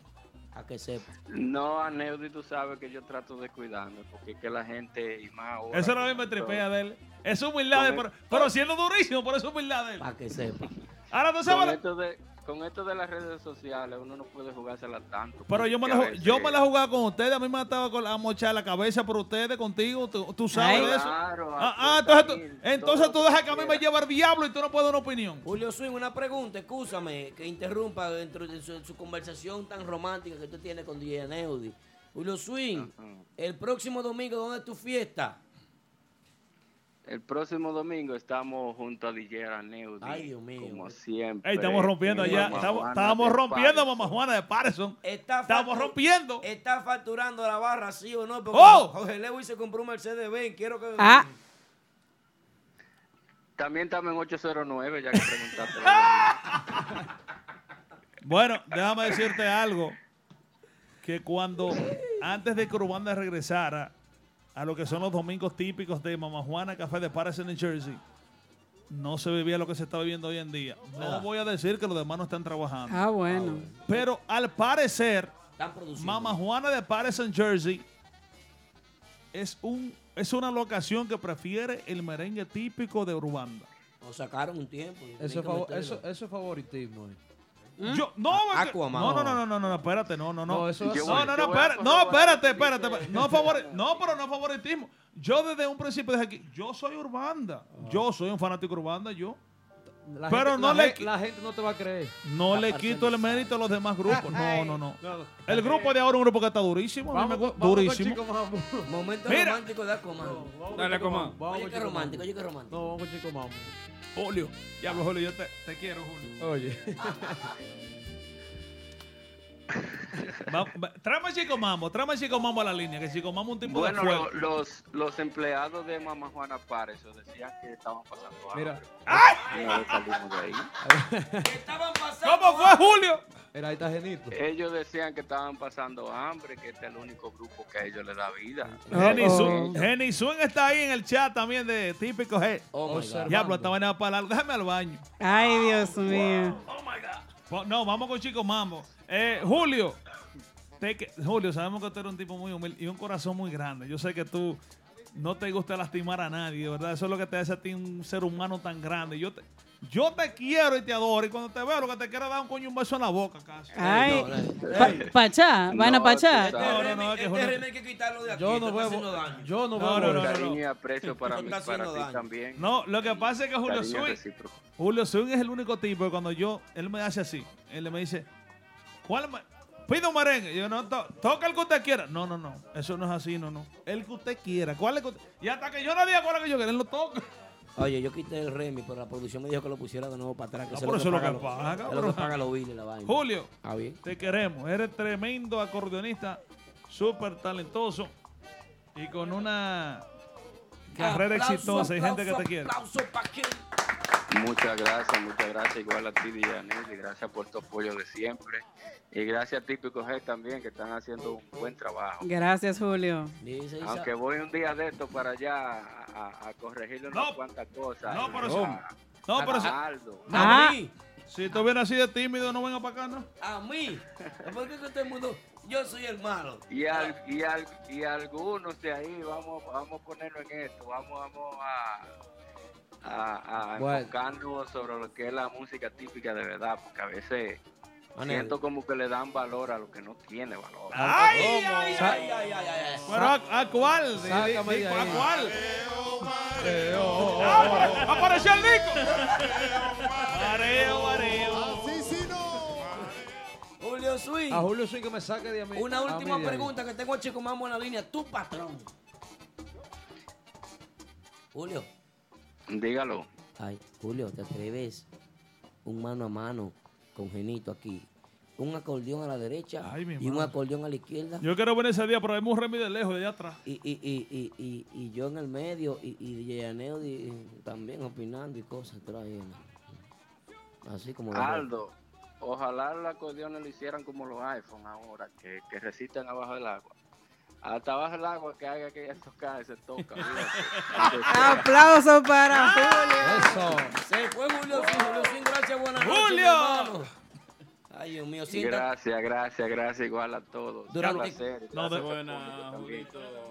A 0.53 0.65
que 0.65 0.77
sepa. 0.79 1.13
No, 1.27 1.79
Aneudi, 1.79 2.29
tú 2.29 2.43
sabes 2.43 2.79
que 2.79 2.89
yo 2.89 3.03
trato 3.03 3.37
de 3.37 3.49
cuidarme, 3.49 4.01
porque 4.11 4.31
es 4.31 4.37
que 4.39 4.49
la 4.49 4.65
gente 4.65 5.21
y 5.21 5.29
más 5.29 5.57
ahora. 5.57 5.79
Eso 5.79 5.95
no 5.95 6.15
me 6.15 6.27
tripea 6.27 6.69
de 6.69 6.81
él. 6.81 6.97
Es 7.23 7.41
humildad, 7.41 7.85
de- 7.85 7.93
pero, 7.93 8.11
pero 8.29 8.49
siendo 8.49 8.75
durísimo, 8.75 9.23
por 9.23 9.35
eso 9.35 9.51
humildad 9.51 9.85
de 9.87 9.93
él. 9.93 9.99
Para 9.99 10.17
que 10.17 10.29
sepa. 10.29 10.67
Ahora 11.11 11.29
tú 11.29 11.35
Con 11.35 11.43
sabes. 11.45 11.79
Con 12.49 12.63
esto 12.65 12.83
de 12.83 12.95
las 12.95 13.09
redes 13.09 13.41
sociales, 13.41 13.99
uno 14.01 14.17
no 14.17 14.23
puede 14.25 14.51
jugársela 14.51 14.99
tanto. 15.01 15.45
Pero 15.47 15.67
yo 15.67 15.77
me, 15.77 15.87
la, 15.87 15.95
ju- 15.95 16.13
yo 16.21 16.33
veces- 16.35 16.43
me 16.43 16.51
la 16.51 16.59
he 16.59 16.67
jugado 16.67 16.89
con 16.89 17.03
ustedes, 17.03 17.31
a 17.33 17.39
mí 17.39 17.47
me 17.47 17.61
estaba 17.61 17.91
con 17.91 18.03
la 18.03 18.13
a 18.13 18.17
mochar 18.17 18.53
la 18.55 18.63
cabeza 18.63 19.03
por 19.05 19.17
ustedes, 19.17 19.55
contigo, 19.57 20.07
tú, 20.09 20.33
tú 20.33 20.49
sabes 20.49 20.79
Ay. 20.81 20.85
de 20.87 20.95
eso. 20.95 21.03
Claro, 21.03 21.51
ah, 21.55 21.75
ah, 21.77 21.97
entonces, 21.99 22.25
tú, 22.27 22.57
entonces 22.63 23.11
tú 23.11 23.19
dejas 23.23 23.43
que 23.43 23.49
a 23.51 23.55
mí 23.55 23.63
me 23.67 23.77
lleve 23.77 23.99
el 23.99 24.07
diablo 24.07 24.45
y 24.45 24.49
tú 24.49 24.59
no 24.59 24.71
puedes 24.71 24.85
dar 24.87 24.95
una 24.95 25.05
opinión. 25.05 25.39
Julio 25.43 25.71
Swing, 25.71 25.91
una 25.91 26.13
pregunta, 26.13 26.57
escúchame, 26.59 27.33
que 27.37 27.45
interrumpa 27.45 28.09
dentro 28.09 28.47
de 28.47 28.61
su, 28.61 28.83
su 28.83 28.95
conversación 28.95 29.67
tan 29.67 29.85
romántica 29.85 30.37
que 30.39 30.47
tú 30.47 30.57
tienes 30.57 30.85
con 30.85 30.99
DJ 30.99 31.27
Neudi. 31.27 31.71
Julio 32.13 32.35
Swing, 32.37 32.87
el 33.37 33.55
próximo 33.55 34.01
domingo, 34.01 34.35
¿dónde 34.37 34.57
es 34.57 34.65
tu 34.65 34.73
fiesta? 34.73 35.37
El 37.09 37.21
próximo 37.21 37.73
domingo 37.73 38.13
estamos 38.13 38.75
junto 38.75 39.07
a 39.07 39.11
DJ 39.11 39.47
Aneudi. 39.47 39.99
Ay, 40.03 40.27
Dios 40.27 40.39
mío. 40.43 40.61
Como 40.61 40.91
siempre. 40.91 41.49
Ey, 41.49 41.57
estamos 41.57 41.83
rompiendo 41.83 42.23
en 42.23 42.29
allá, 42.29 42.51
estamos, 42.53 42.87
estábamos 42.87 43.31
rompiendo 43.31 43.67
Patterson. 43.67 43.97
mamá 43.97 44.07
Juana 44.07 44.33
de 44.33 44.43
Patterson. 44.43 44.97
Está 45.01 45.41
Estamos 45.41 45.75
rompiendo. 45.75 46.39
¿Está 46.43 46.83
facturando 46.83 47.41
la 47.47 47.57
barra, 47.57 47.91
sí 47.91 48.13
o 48.13 48.27
no? 48.27 48.43
Porque 48.43 48.59
¡Oh! 48.61 48.89
Jorge 48.89 49.17
Lewis 49.17 49.47
se 49.47 49.55
compró 49.55 49.81
un 49.81 49.87
Mercedes 49.87 50.29
Benz. 50.29 50.55
Quiero 50.55 50.79
que. 50.79 50.85
Ah. 50.99 51.25
También 53.55 53.85
estamos 53.85 54.11
en 54.11 54.17
809, 54.19 55.01
ya 55.01 55.11
que 55.11 55.19
preguntaste. 55.19 55.79
Bueno, 58.21 58.61
déjame 58.67 59.05
decirte 59.05 59.47
algo. 59.47 59.91
Que 61.01 61.23
cuando, 61.23 61.71
antes 62.21 62.55
de 62.55 62.67
que 62.67 62.75
Urbanda 62.75 63.15
regresara 63.15 63.93
a 64.59 64.65
lo 64.65 64.75
que 64.75 64.85
son 64.85 65.01
los 65.01 65.09
domingos 65.09 65.55
típicos 65.55 66.03
de 66.03 66.17
Mamá 66.17 66.43
Juana 66.43 66.75
Café 66.75 66.99
de 66.99 67.09
Patterson 67.09 67.49
en 67.49 67.57
Jersey, 67.57 67.97
no 68.89 69.17
se 69.17 69.31
vivía 69.31 69.57
lo 69.57 69.65
que 69.65 69.73
se 69.73 69.83
está 69.83 69.97
viviendo 69.99 70.27
hoy 70.27 70.37
en 70.37 70.51
día. 70.51 70.75
No 70.99 71.21
voy 71.21 71.37
a 71.37 71.45
decir 71.45 71.79
que 71.79 71.87
los 71.87 71.95
demás 71.97 72.17
no 72.17 72.25
están 72.25 72.43
trabajando. 72.43 72.93
Ah, 72.93 73.09
bueno. 73.09 73.59
Pero 73.87 74.19
al 74.27 74.49
parecer. 74.49 75.29
Mamá 76.03 76.33
Juana 76.33 76.69
de 76.71 76.81
Patterson, 76.81 77.31
Jersey, 77.33 77.81
es, 79.31 79.57
un, 79.61 79.93
es 80.13 80.33
una 80.33 80.51
locación 80.51 81.07
que 81.07 81.17
prefiere 81.17 81.81
el 81.87 82.03
merengue 82.03 82.43
típico 82.43 83.05
de 83.05 83.15
Urbanda. 83.15 83.65
Nos 84.01 84.17
sacaron 84.17 84.57
un 84.57 84.67
tiempo. 84.67 84.99
es 85.21 85.33
eso 85.35 86.01
es 86.03 86.19
favoritismo. 86.29 87.07
eh. 87.07 87.28
Yo, 87.95 88.11
no, 88.17 88.31
Aquaman. 88.55 89.01
no, 89.01 89.13
no, 89.13 89.23
no, 89.23 89.45
no, 89.45 89.45
no, 89.45 89.59
no, 89.69 89.75
espérate, 89.75 90.17
no, 90.17 90.33
no, 90.33 90.45
no. 90.45 90.53
No, 90.53 90.69
eso 90.69 90.91
es 90.91 91.07
no, 91.07 91.25
no, 91.25 91.37
no, 91.37 91.43
espérate, 91.45 91.83
no, 91.83 92.01
espérate, 92.01 92.47
espérate, 92.49 92.85
espérate. 92.87 93.09
No, 93.09 93.29
favori- 93.29 93.71
no, 93.71 93.97
pero 93.97 94.15
no 94.17 94.27
favoritismo. 94.27 94.89
Yo 95.15 95.43
desde 95.43 95.65
un 95.65 95.77
principio 95.77 96.13
dije 96.13 96.25
aquí, 96.25 96.45
yo 96.53 96.73
soy 96.73 96.95
Urbanda. 96.97 97.63
Yo 97.89 98.11
soy 98.11 98.29
un 98.29 98.37
fanático 98.37 98.75
de 98.75 98.81
Urbanda, 98.81 99.11
yo. 99.13 99.35
La 100.17 100.29
Pero 100.29 100.51
gente, 100.51 100.61
no 100.61 100.73
la, 100.73 100.85
le 100.85 100.95
la 100.99 101.19
gente 101.19 101.41
no 101.41 101.53
te 101.53 101.61
va 101.61 101.69
a 101.71 101.73
creer. 101.75 102.07
No 102.25 102.55
le 102.57 102.73
quito 102.73 103.07
el 103.07 103.17
mérito 103.19 103.55
a 103.55 103.57
los 103.57 103.69
demás 103.69 103.97
grupos. 103.97 104.31
No, 104.31 104.65
no, 104.65 104.77
no. 104.77 104.95
El 105.47 105.61
grupo 105.61 105.93
de 105.93 105.99
ahora 105.99 106.17
es 106.17 106.19
un 106.19 106.23
grupo 106.23 106.39
que 106.39 106.47
está 106.47 106.59
durísimo. 106.59 107.17
a 107.17 107.23
mí 107.23 107.29
me 107.29 107.35
Vamos, 107.35 107.53
vamos 107.57 107.75
durísimo. 107.75 108.15
Momento 108.89 109.29
Mira. 109.29 109.45
romántico 109.45 109.85
de 109.85 109.93
Aquaman. 109.93 110.27
Dale, 110.77 110.95
Aquaman. 110.95 111.33
Vamos 111.37 111.57
Oye, 111.57 111.69
qué 111.69 111.79
romántico, 111.79 112.23
oye, 112.23 112.33
qué 112.33 112.43
romántico. 112.43 112.75
No, 112.75 112.85
vamos 112.87 113.01
con 113.01 113.11
Chico 113.11 113.31
Mambo. 113.31 113.49
Julio. 114.15 114.49
Diablo, 114.81 115.03
Julio, 115.03 115.29
yo 115.29 115.33
te, 115.37 115.47
te 115.65 115.75
quiero, 115.77 116.01
Julio. 116.03 116.49
Oye. 116.51 116.77
Va- 120.53 120.65
va- 120.81 120.93
Tráeme 121.01 121.29
a 121.29 121.33
Chico 121.33 121.57
Mambo, 121.57 121.89
tráeme 121.91 122.13
a 122.13 122.17
Chico 122.17 122.39
Mambo 122.39 122.61
a 122.61 122.65
la 122.65 122.73
línea, 122.73 122.99
que 122.99 123.11
Chico 123.11 123.31
Mambo 123.31 123.53
un 123.53 123.59
tipo 123.59 123.79
Bueno, 123.79 124.01
de 124.01 124.07
fuego. 124.07 124.29
lo- 124.33 124.57
los, 124.57 124.83
los 124.91 125.19
empleados 125.19 125.85
de 125.85 125.99
Mamá 125.99 126.29
Juana 126.33 126.57
Párez 126.57 126.99
decían 127.25 127.51
que 127.61 127.73
estaban 127.73 128.03
pasando 128.03 128.35
hambre. 128.51 128.63
Mira. 128.65 128.81
Una 129.63 129.77
vez 129.79 129.87
salimos 129.87 130.29
de 130.31 130.37
ahí. 130.37 130.51
Estaban 131.53 131.93
pasando. 131.99 132.37
¿Cómo 132.39 132.57
fue, 132.57 132.77
Julio? 132.77 133.19
Era 133.51 133.75
Genito. 133.89 134.31
Ellos 134.31 134.71
decían 134.71 135.13
que 135.15 135.21
estaban 135.21 135.57
pasando 135.57 136.11
hambre, 136.11 136.55
que 136.55 136.69
este 136.69 136.85
es 136.85 136.91
el 136.91 136.97
único 136.97 137.31
grupo 137.31 137.65
que 137.71 137.79
a 137.79 137.83
ellos 137.85 138.05
les 138.05 138.15
da 138.15 138.29
vida. 138.31 138.67
Jenny 138.91 139.23
Oh. 139.25 140.11
Swing 140.11 140.37
está 140.39 140.67
ahí 140.67 140.83
en 140.83 140.91
el 140.91 141.03
chat 141.03 141.33
también 141.33 141.65
de 141.65 141.95
Típico 141.99 142.37
G. 142.39 142.61
Oh 142.71 142.95
my 142.99 143.07
God. 143.07 143.25
Diablo, 143.27 143.55
esta 143.55 143.69
vaina 143.69 143.91
va 143.91 143.97
para 143.97 144.11
largo. 144.11 144.29
Déjame 144.29 144.53
al 144.53 144.63
baño. 144.63 144.99
Ay, 145.19 145.57
Dios 145.65 145.97
mío. 145.97 146.55
Po- 146.65 146.77
No, 147.51 147.85
vamos 147.85 148.07
con 148.07 148.19
Chico 148.19 148.43
Mambo. 148.43 148.83
Eh, 149.07 149.41
Julio. 149.43 149.95
Julio, 151.23 151.51
sabemos 151.51 151.83
que 151.83 151.91
tú 151.91 151.99
eres 151.99 152.11
un 152.11 152.17
tipo 152.17 152.37
muy 152.37 152.51
humilde 152.53 152.77
y 152.81 152.87
un 152.87 152.95
corazón 152.95 153.35
muy 153.35 153.51
grande. 153.51 153.87
Yo 153.87 153.97
sé 153.97 154.13
que 154.13 154.23
tú 154.23 154.57
no 155.15 155.35
te 155.35 155.51
gusta 155.51 155.75
lastimar 155.75 156.21
a 156.21 156.29
nadie, 156.29 156.69
¿verdad? 156.69 156.93
Eso 156.93 157.05
es 157.05 157.09
lo 157.11 157.17
que 157.17 157.25
te 157.25 157.37
hace 157.37 157.53
a 157.53 157.59
ti 157.59 157.73
un 157.73 158.03
ser 158.03 158.23
humano 158.23 158.59
tan 158.59 158.81
grande. 158.81 159.19
Yo 159.19 159.33
te, 159.33 159.41
yo 159.91 160.11
te 160.13 160.33
quiero 160.33 160.75
y 160.77 160.81
te 160.81 160.93
adoro. 160.93 161.25
Y 161.25 161.29
cuando 161.29 161.49
te 161.49 161.63
veo, 161.63 161.79
lo 161.81 161.87
que 161.87 161.95
te 161.97 162.09
quiero 162.09 162.25
es 162.25 162.31
dar 162.31 162.41
un 162.41 162.47
coño 162.47 162.67
un 162.69 162.75
beso 162.75 162.95
en 162.95 163.01
la 163.01 163.09
boca, 163.09 163.39
casi. 163.45 163.71
Ay, 163.77 164.23
pa- 164.77 165.11
Pachá, 165.11 165.71
vaina 165.73 165.97
No, 165.99 166.03
Pachá. 166.03 166.47
Este 166.47 166.59
No, 166.59 166.65
no, 166.73 166.81
remake- 166.83 166.95
no, 166.97 167.13
es 167.13 167.15
que 167.19 167.23
este 167.25 167.29
Julio- 167.29 167.47
remake 167.47 167.65
hay 167.65 167.71
que 167.71 167.83
quitarlo 167.87 168.23
de 168.23 168.31
aquí. 168.33 168.41
Yo 168.41 168.59
no 168.59 168.67
está 168.67 168.77
veo. 168.77 168.87
haciendo 168.87 169.11
daño. 169.11 169.45
Yo 169.45 169.67
no 169.67 169.79
No, 169.79 169.79
veo. 169.79 169.99
no, 169.99 170.07
no, 170.07 170.13
no. 170.13 170.23
Cariño 170.23 170.59
y 170.59 170.63
aprecio 170.63 171.17
para, 171.17 171.37
mí, 171.37 171.43
está 171.45 171.61
para 171.61 171.83
haciendo 171.83 171.93
ti 171.93 171.99
daño. 171.99 172.11
también. 172.11 172.55
No, 172.59 172.83
lo 172.87 173.01
que 173.01 173.15
pasa 173.15 173.45
es 173.45 173.49
que 173.49 173.55
Julio 173.55 173.75
Cariño 173.77 173.91
Swing, 173.99 174.05
recíproco. 174.07 174.55
Julio 174.77 175.05
Swing 175.05 175.27
es 175.29 175.39
el 175.41 175.49
único 175.49 175.77
tipo 175.77 176.03
que 176.05 176.11
cuando 176.11 176.31
yo, 176.31 176.61
él 176.75 176.89
me 176.89 177.01
hace 177.01 177.21
así, 177.21 177.43
él 177.71 177.89
me 177.91 177.99
dice, 177.99 178.25
¿cuál 179.07 179.29
me- 179.29 179.39
Pide 179.87 180.05
un 180.05 180.13
merengue. 180.13 180.53
Yo 180.55 180.69
no, 180.69 180.87
to- 180.87 181.07
toca 181.19 181.47
el 181.47 181.55
que 181.55 181.61
usted 181.61 181.81
quiera. 181.83 182.05
No, 182.05 182.27
no, 182.27 182.37
no. 182.37 182.53
Eso 182.75 182.95
no 182.95 183.05
es 183.05 183.11
así, 183.11 183.39
no, 183.39 183.49
no. 183.49 183.65
El 183.87 184.05
que 184.05 184.11
usted 184.11 184.37
quiera. 184.37 184.75
¿Cuál 184.75 184.97
es 184.97 185.01
que 185.01 185.09
usted- 185.09 185.21
Y 185.41 185.47
hasta 185.47 185.71
que 185.71 185.83
yo 185.83 185.95
no 185.95 186.05
diga 186.05 186.21
cuál 186.21 186.35
es 186.35 186.43
que 186.43 186.49
yo 186.51 186.57
quiera, 186.57 186.69
él 186.69 186.77
lo 186.77 186.85
toca. 186.85 187.19
Oye, 187.79 188.01
yo 188.01 188.11
quité 188.11 188.39
el 188.39 188.53
Remy, 188.53 188.81
pero 188.83 188.95
la 188.99 189.05
producción 189.07 189.43
me 189.43 189.49
dijo 189.49 189.61
que 189.61 189.69
lo 189.69 189.77
pusiera 189.77 190.07
de 190.09 190.17
nuevo 190.17 190.35
para 190.35 190.47
atrás. 190.49 190.67
Que 190.69 190.75
Ah, 190.75 190.79
por 190.85 190.97
eso 190.97 191.07
es 191.07 191.13
lo 191.13 191.21
que 191.21 191.39
paga 191.39 191.83
lo 191.83 191.89
pero- 191.89 192.07
que 192.07 192.13
paga 192.13 192.37
los 192.37 192.49
la 192.75 192.83
vaina. 192.83 193.07
Julio, 193.07 193.47
Ah, 193.63 193.75
bien. 193.75 193.93
te 194.03 194.17
queremos. 194.17 194.69
Eres 194.69 194.91
tremendo 194.95 195.61
acordeonista, 195.61 196.39
súper 196.89 197.35
talentoso 197.37 198.07
y 198.95 199.07
con 199.07 199.31
una 199.31 200.01
carrera 200.97 201.35
Aplauso, 201.35 201.53
exitosa. 201.53 201.93
Hay 201.93 202.01
gente 202.01 202.25
que 202.25 202.33
te 202.33 202.43
quiere. 202.43 202.65
Aplauso 202.69 202.99
para. 203.13 203.29
Muchas 204.45 204.77
gracias, 204.81 205.21
muchas 205.21 205.49
gracias. 205.49 205.77
Igual 205.77 206.07
a 206.07 206.11
ti, 206.11 206.31
Dianel, 206.31 206.85
y 206.91 206.95
gracias 206.95 207.29
por 207.31 207.45
tu 207.47 207.59
apoyo 207.59 207.95
de 207.95 208.05
siempre. 208.05 208.59
Y 209.11 209.25
gracias 209.25 209.61
a 209.63 209.65
Típico 209.65 210.03
G 210.03 210.21
también, 210.23 210.61
que 210.61 210.67
están 210.67 210.91
haciendo 210.91 211.33
un 211.33 211.49
buen 211.59 211.75
trabajo. 211.75 212.19
Gracias, 212.27 212.77
Julio. 212.79 213.25
Aunque 213.87 214.13
voy 214.13 214.37
un 214.37 214.51
día 214.51 214.75
de 214.75 214.89
esto 214.89 215.07
para 215.07 215.31
allá 215.31 215.79
a, 215.79 216.05
a- 216.13 216.49
a 216.49 216.53
corregirle 216.53 217.07
unas 217.09 217.29
No. 217.29 217.35
cuantas 217.35 217.67
cosas. 217.75 218.15
No, 218.15 218.31
pero 218.31 218.47
eso- 218.47 218.67
No, 219.27 219.39
pero 219.45 219.61
si, 219.61 219.67
a 219.67 219.85
Aldo. 219.85 220.23
Ah. 220.31 220.67
A 220.67 220.71
mí. 220.71 220.91
si 221.27 221.49
tú 221.49 221.63
vienes 221.63 221.83
así 221.83 221.95
de 221.95 222.07
tímido, 222.07 222.51
no 222.53 222.61
venga 222.63 222.79
para 222.79 223.05
acá, 223.05 223.07
¿no? 223.07 223.23
A 223.41 223.59
mí. 223.61 223.99
¿Por 224.53 224.67
qué 224.67 224.77
que 224.79 224.89
todo 224.89 225.03
el 225.03 225.09
mundo.? 225.09 225.35
Yo 225.67 225.85
soy 225.85 226.05
el 226.05 226.17
malo. 226.19 226.59
Y, 226.71 226.85
al, 226.87 227.15
y, 227.27 227.43
al, 227.43 227.63
y 227.89 228.03
algunos 228.03 228.81
de 228.81 228.91
ahí 228.91 229.21
vamos, 229.21 229.63
vamos 229.71 230.01
a 230.01 230.03
ponerlo 230.05 230.39
en 230.41 230.61
esto, 230.61 230.83
vamos, 230.85 231.11
vamos 231.11 231.57
a, 231.61 232.01
a, 233.03 233.75
a 233.75 233.79
Bueno. 233.79 233.97
enfocarnos 233.99 234.69
sobre 234.71 234.99
lo 234.99 235.13
que 235.13 235.27
es 235.27 235.33
la 235.33 235.49
música 235.49 235.89
típica 235.89 236.33
de 236.33 236.43
verdad, 236.45 236.79
porque 236.83 237.01
a 237.01 237.05
veces 237.05 237.59
Manel. 238.15 238.37
siento 238.37 238.59
como 238.59 238.85
que 238.85 238.95
le 238.95 239.07
dan 239.07 239.31
valor 239.33 239.71
a 239.71 239.77
lo 239.77 239.89
que 239.89 240.01
no 240.01 240.15
tiene 240.27 240.55
valor. 240.57 240.91
¡Ay, 240.93 241.41
¿Cómo? 241.43 241.77
ay, 241.77 241.95
ay! 241.99 241.99
Ay, 241.99 242.29
ay, 242.31 242.51
ay, 242.51 242.67
ay. 242.67 243.01
Pero 243.09 243.23
¿a, 243.25 243.33
a 243.61 243.69
cuál? 243.69 244.19
¿A 244.31 245.05
cuál? 245.15 245.51
Oh, 247.01 247.39
¡Ah, 247.41 247.63
apare- 247.65 248.17
¡Apareció 248.17 248.53
el 248.53 248.61
disco! 248.61 248.91
Mareo, 250.41 251.03
mareo. 251.03 251.79
Julio 253.81 254.17
Swing. 254.17 254.53
A 254.53 254.59
Julio 254.61 254.85
Swing 254.87 255.01
que 255.01 255.09
me 255.09 255.21
saque 255.21 255.51
de 255.51 255.61
a 255.61 255.65
mí. 255.65 255.77
Una 255.81 255.97
a 255.99 256.01
última 256.01 256.37
mí 256.37 256.45
pregunta 256.45 256.83
que 256.85 256.93
tengo 256.93 257.13
a 257.13 257.19
Chico 257.19 257.39
Mambo 257.41 257.65
en 257.67 257.73
la 257.73 257.79
línea. 257.79 258.09
Tu 258.11 258.25
patrón. 258.25 258.77
Julio. 261.53 261.83
Dígalo. 262.69 263.25
Ay, 263.57 263.77
Julio, 264.01 264.29
¿te 264.31 264.41
atreves 264.41 265.05
un 265.85 266.01
mano 266.01 266.25
a 266.25 266.29
mano 266.29 266.71
con 267.15 267.29
Genito 267.29 267.71
aquí? 267.71 268.01
un 268.59 268.75
acordeón 268.75 269.23
a 269.23 269.27
la 269.27 269.37
derecha 269.37 269.89
Ay, 269.91 270.17
y 270.19 270.29
un 270.29 270.39
acordeón 270.41 270.83
a 270.85 270.89
la 270.89 270.95
izquierda. 270.95 271.39
Yo 271.41 271.55
quiero 271.55 271.75
venir 271.75 271.91
ese 271.91 272.05
día, 272.05 272.19
pero 272.19 272.33
hay 272.33 272.41
un 272.43 272.57
Remy 272.57 272.77
de 272.77 272.89
lejos, 272.89 273.13
de 273.13 273.19
allá 273.21 273.29
atrás. 273.29 273.57
Y, 273.65 273.79
y, 273.83 273.99
y, 274.01 274.27
y, 274.29 274.53
y, 274.57 274.87
y 274.93 275.11
yo 275.11 275.27
en 275.27 275.37
el 275.37 275.47
medio 275.47 275.97
y, 276.03 276.17
y 276.19 276.61
Aneudi 276.63 277.31
también 277.63 278.03
opinando 278.03 278.59
y 278.59 278.63
cosas 278.63 278.99
trayendo. 279.05 279.55
Así 280.89 281.13
como... 281.13 281.33
Aldo, 281.33 281.91
ojalá 282.41 282.93
los 282.93 283.05
acordeones 283.05 283.61
lo 283.61 283.67
hicieran 283.67 284.03
como 284.03 284.25
los 284.25 284.41
iPhone 284.41 284.85
ahora, 284.85 285.29
que, 285.41 285.59
que 285.69 285.79
resisten 285.79 286.27
abajo 286.27 286.55
del 286.55 286.67
agua. 286.67 286.91
Hasta 287.61 287.91
abajo 287.91 288.11
del 288.13 288.25
agua 288.25 288.57
que 288.57 288.67
haga 288.67 288.91
que 288.91 289.07
esto 289.07 289.33
cae, 289.37 289.63
se 289.65 289.75
toca. 289.77 290.15
Aplausos 291.51 292.23
para 292.25 292.71
Julio. 292.71 293.17
Eso. 293.37 293.77
Se 294.07 294.29
fue 294.29 294.47
Julio 294.49 294.81
Sin. 294.87 294.99
Julio 295.05 295.23
Sin, 295.31 295.43
gracias, 295.43 295.79
buenas 295.79 296.05
noches. 296.05 296.21
¡Julio! 296.21 296.45
hermano. 296.45 297.05
Ay, 297.99 298.11
Dios 298.11 298.25
mío, 298.27 298.45
sienta. 298.45 298.77
Gracias, 298.77 299.21
gracias, 299.21 299.69
gracias, 299.69 300.07
igual 300.07 300.33
a 300.33 300.39
todos. 300.41 300.91
Durante- 300.93 301.17
Un 301.17 301.23
placer, 301.35 301.61
No, 301.73 301.89
gracias 301.89 302.01
de- 302.01 302.07
Buena. 302.07 302.71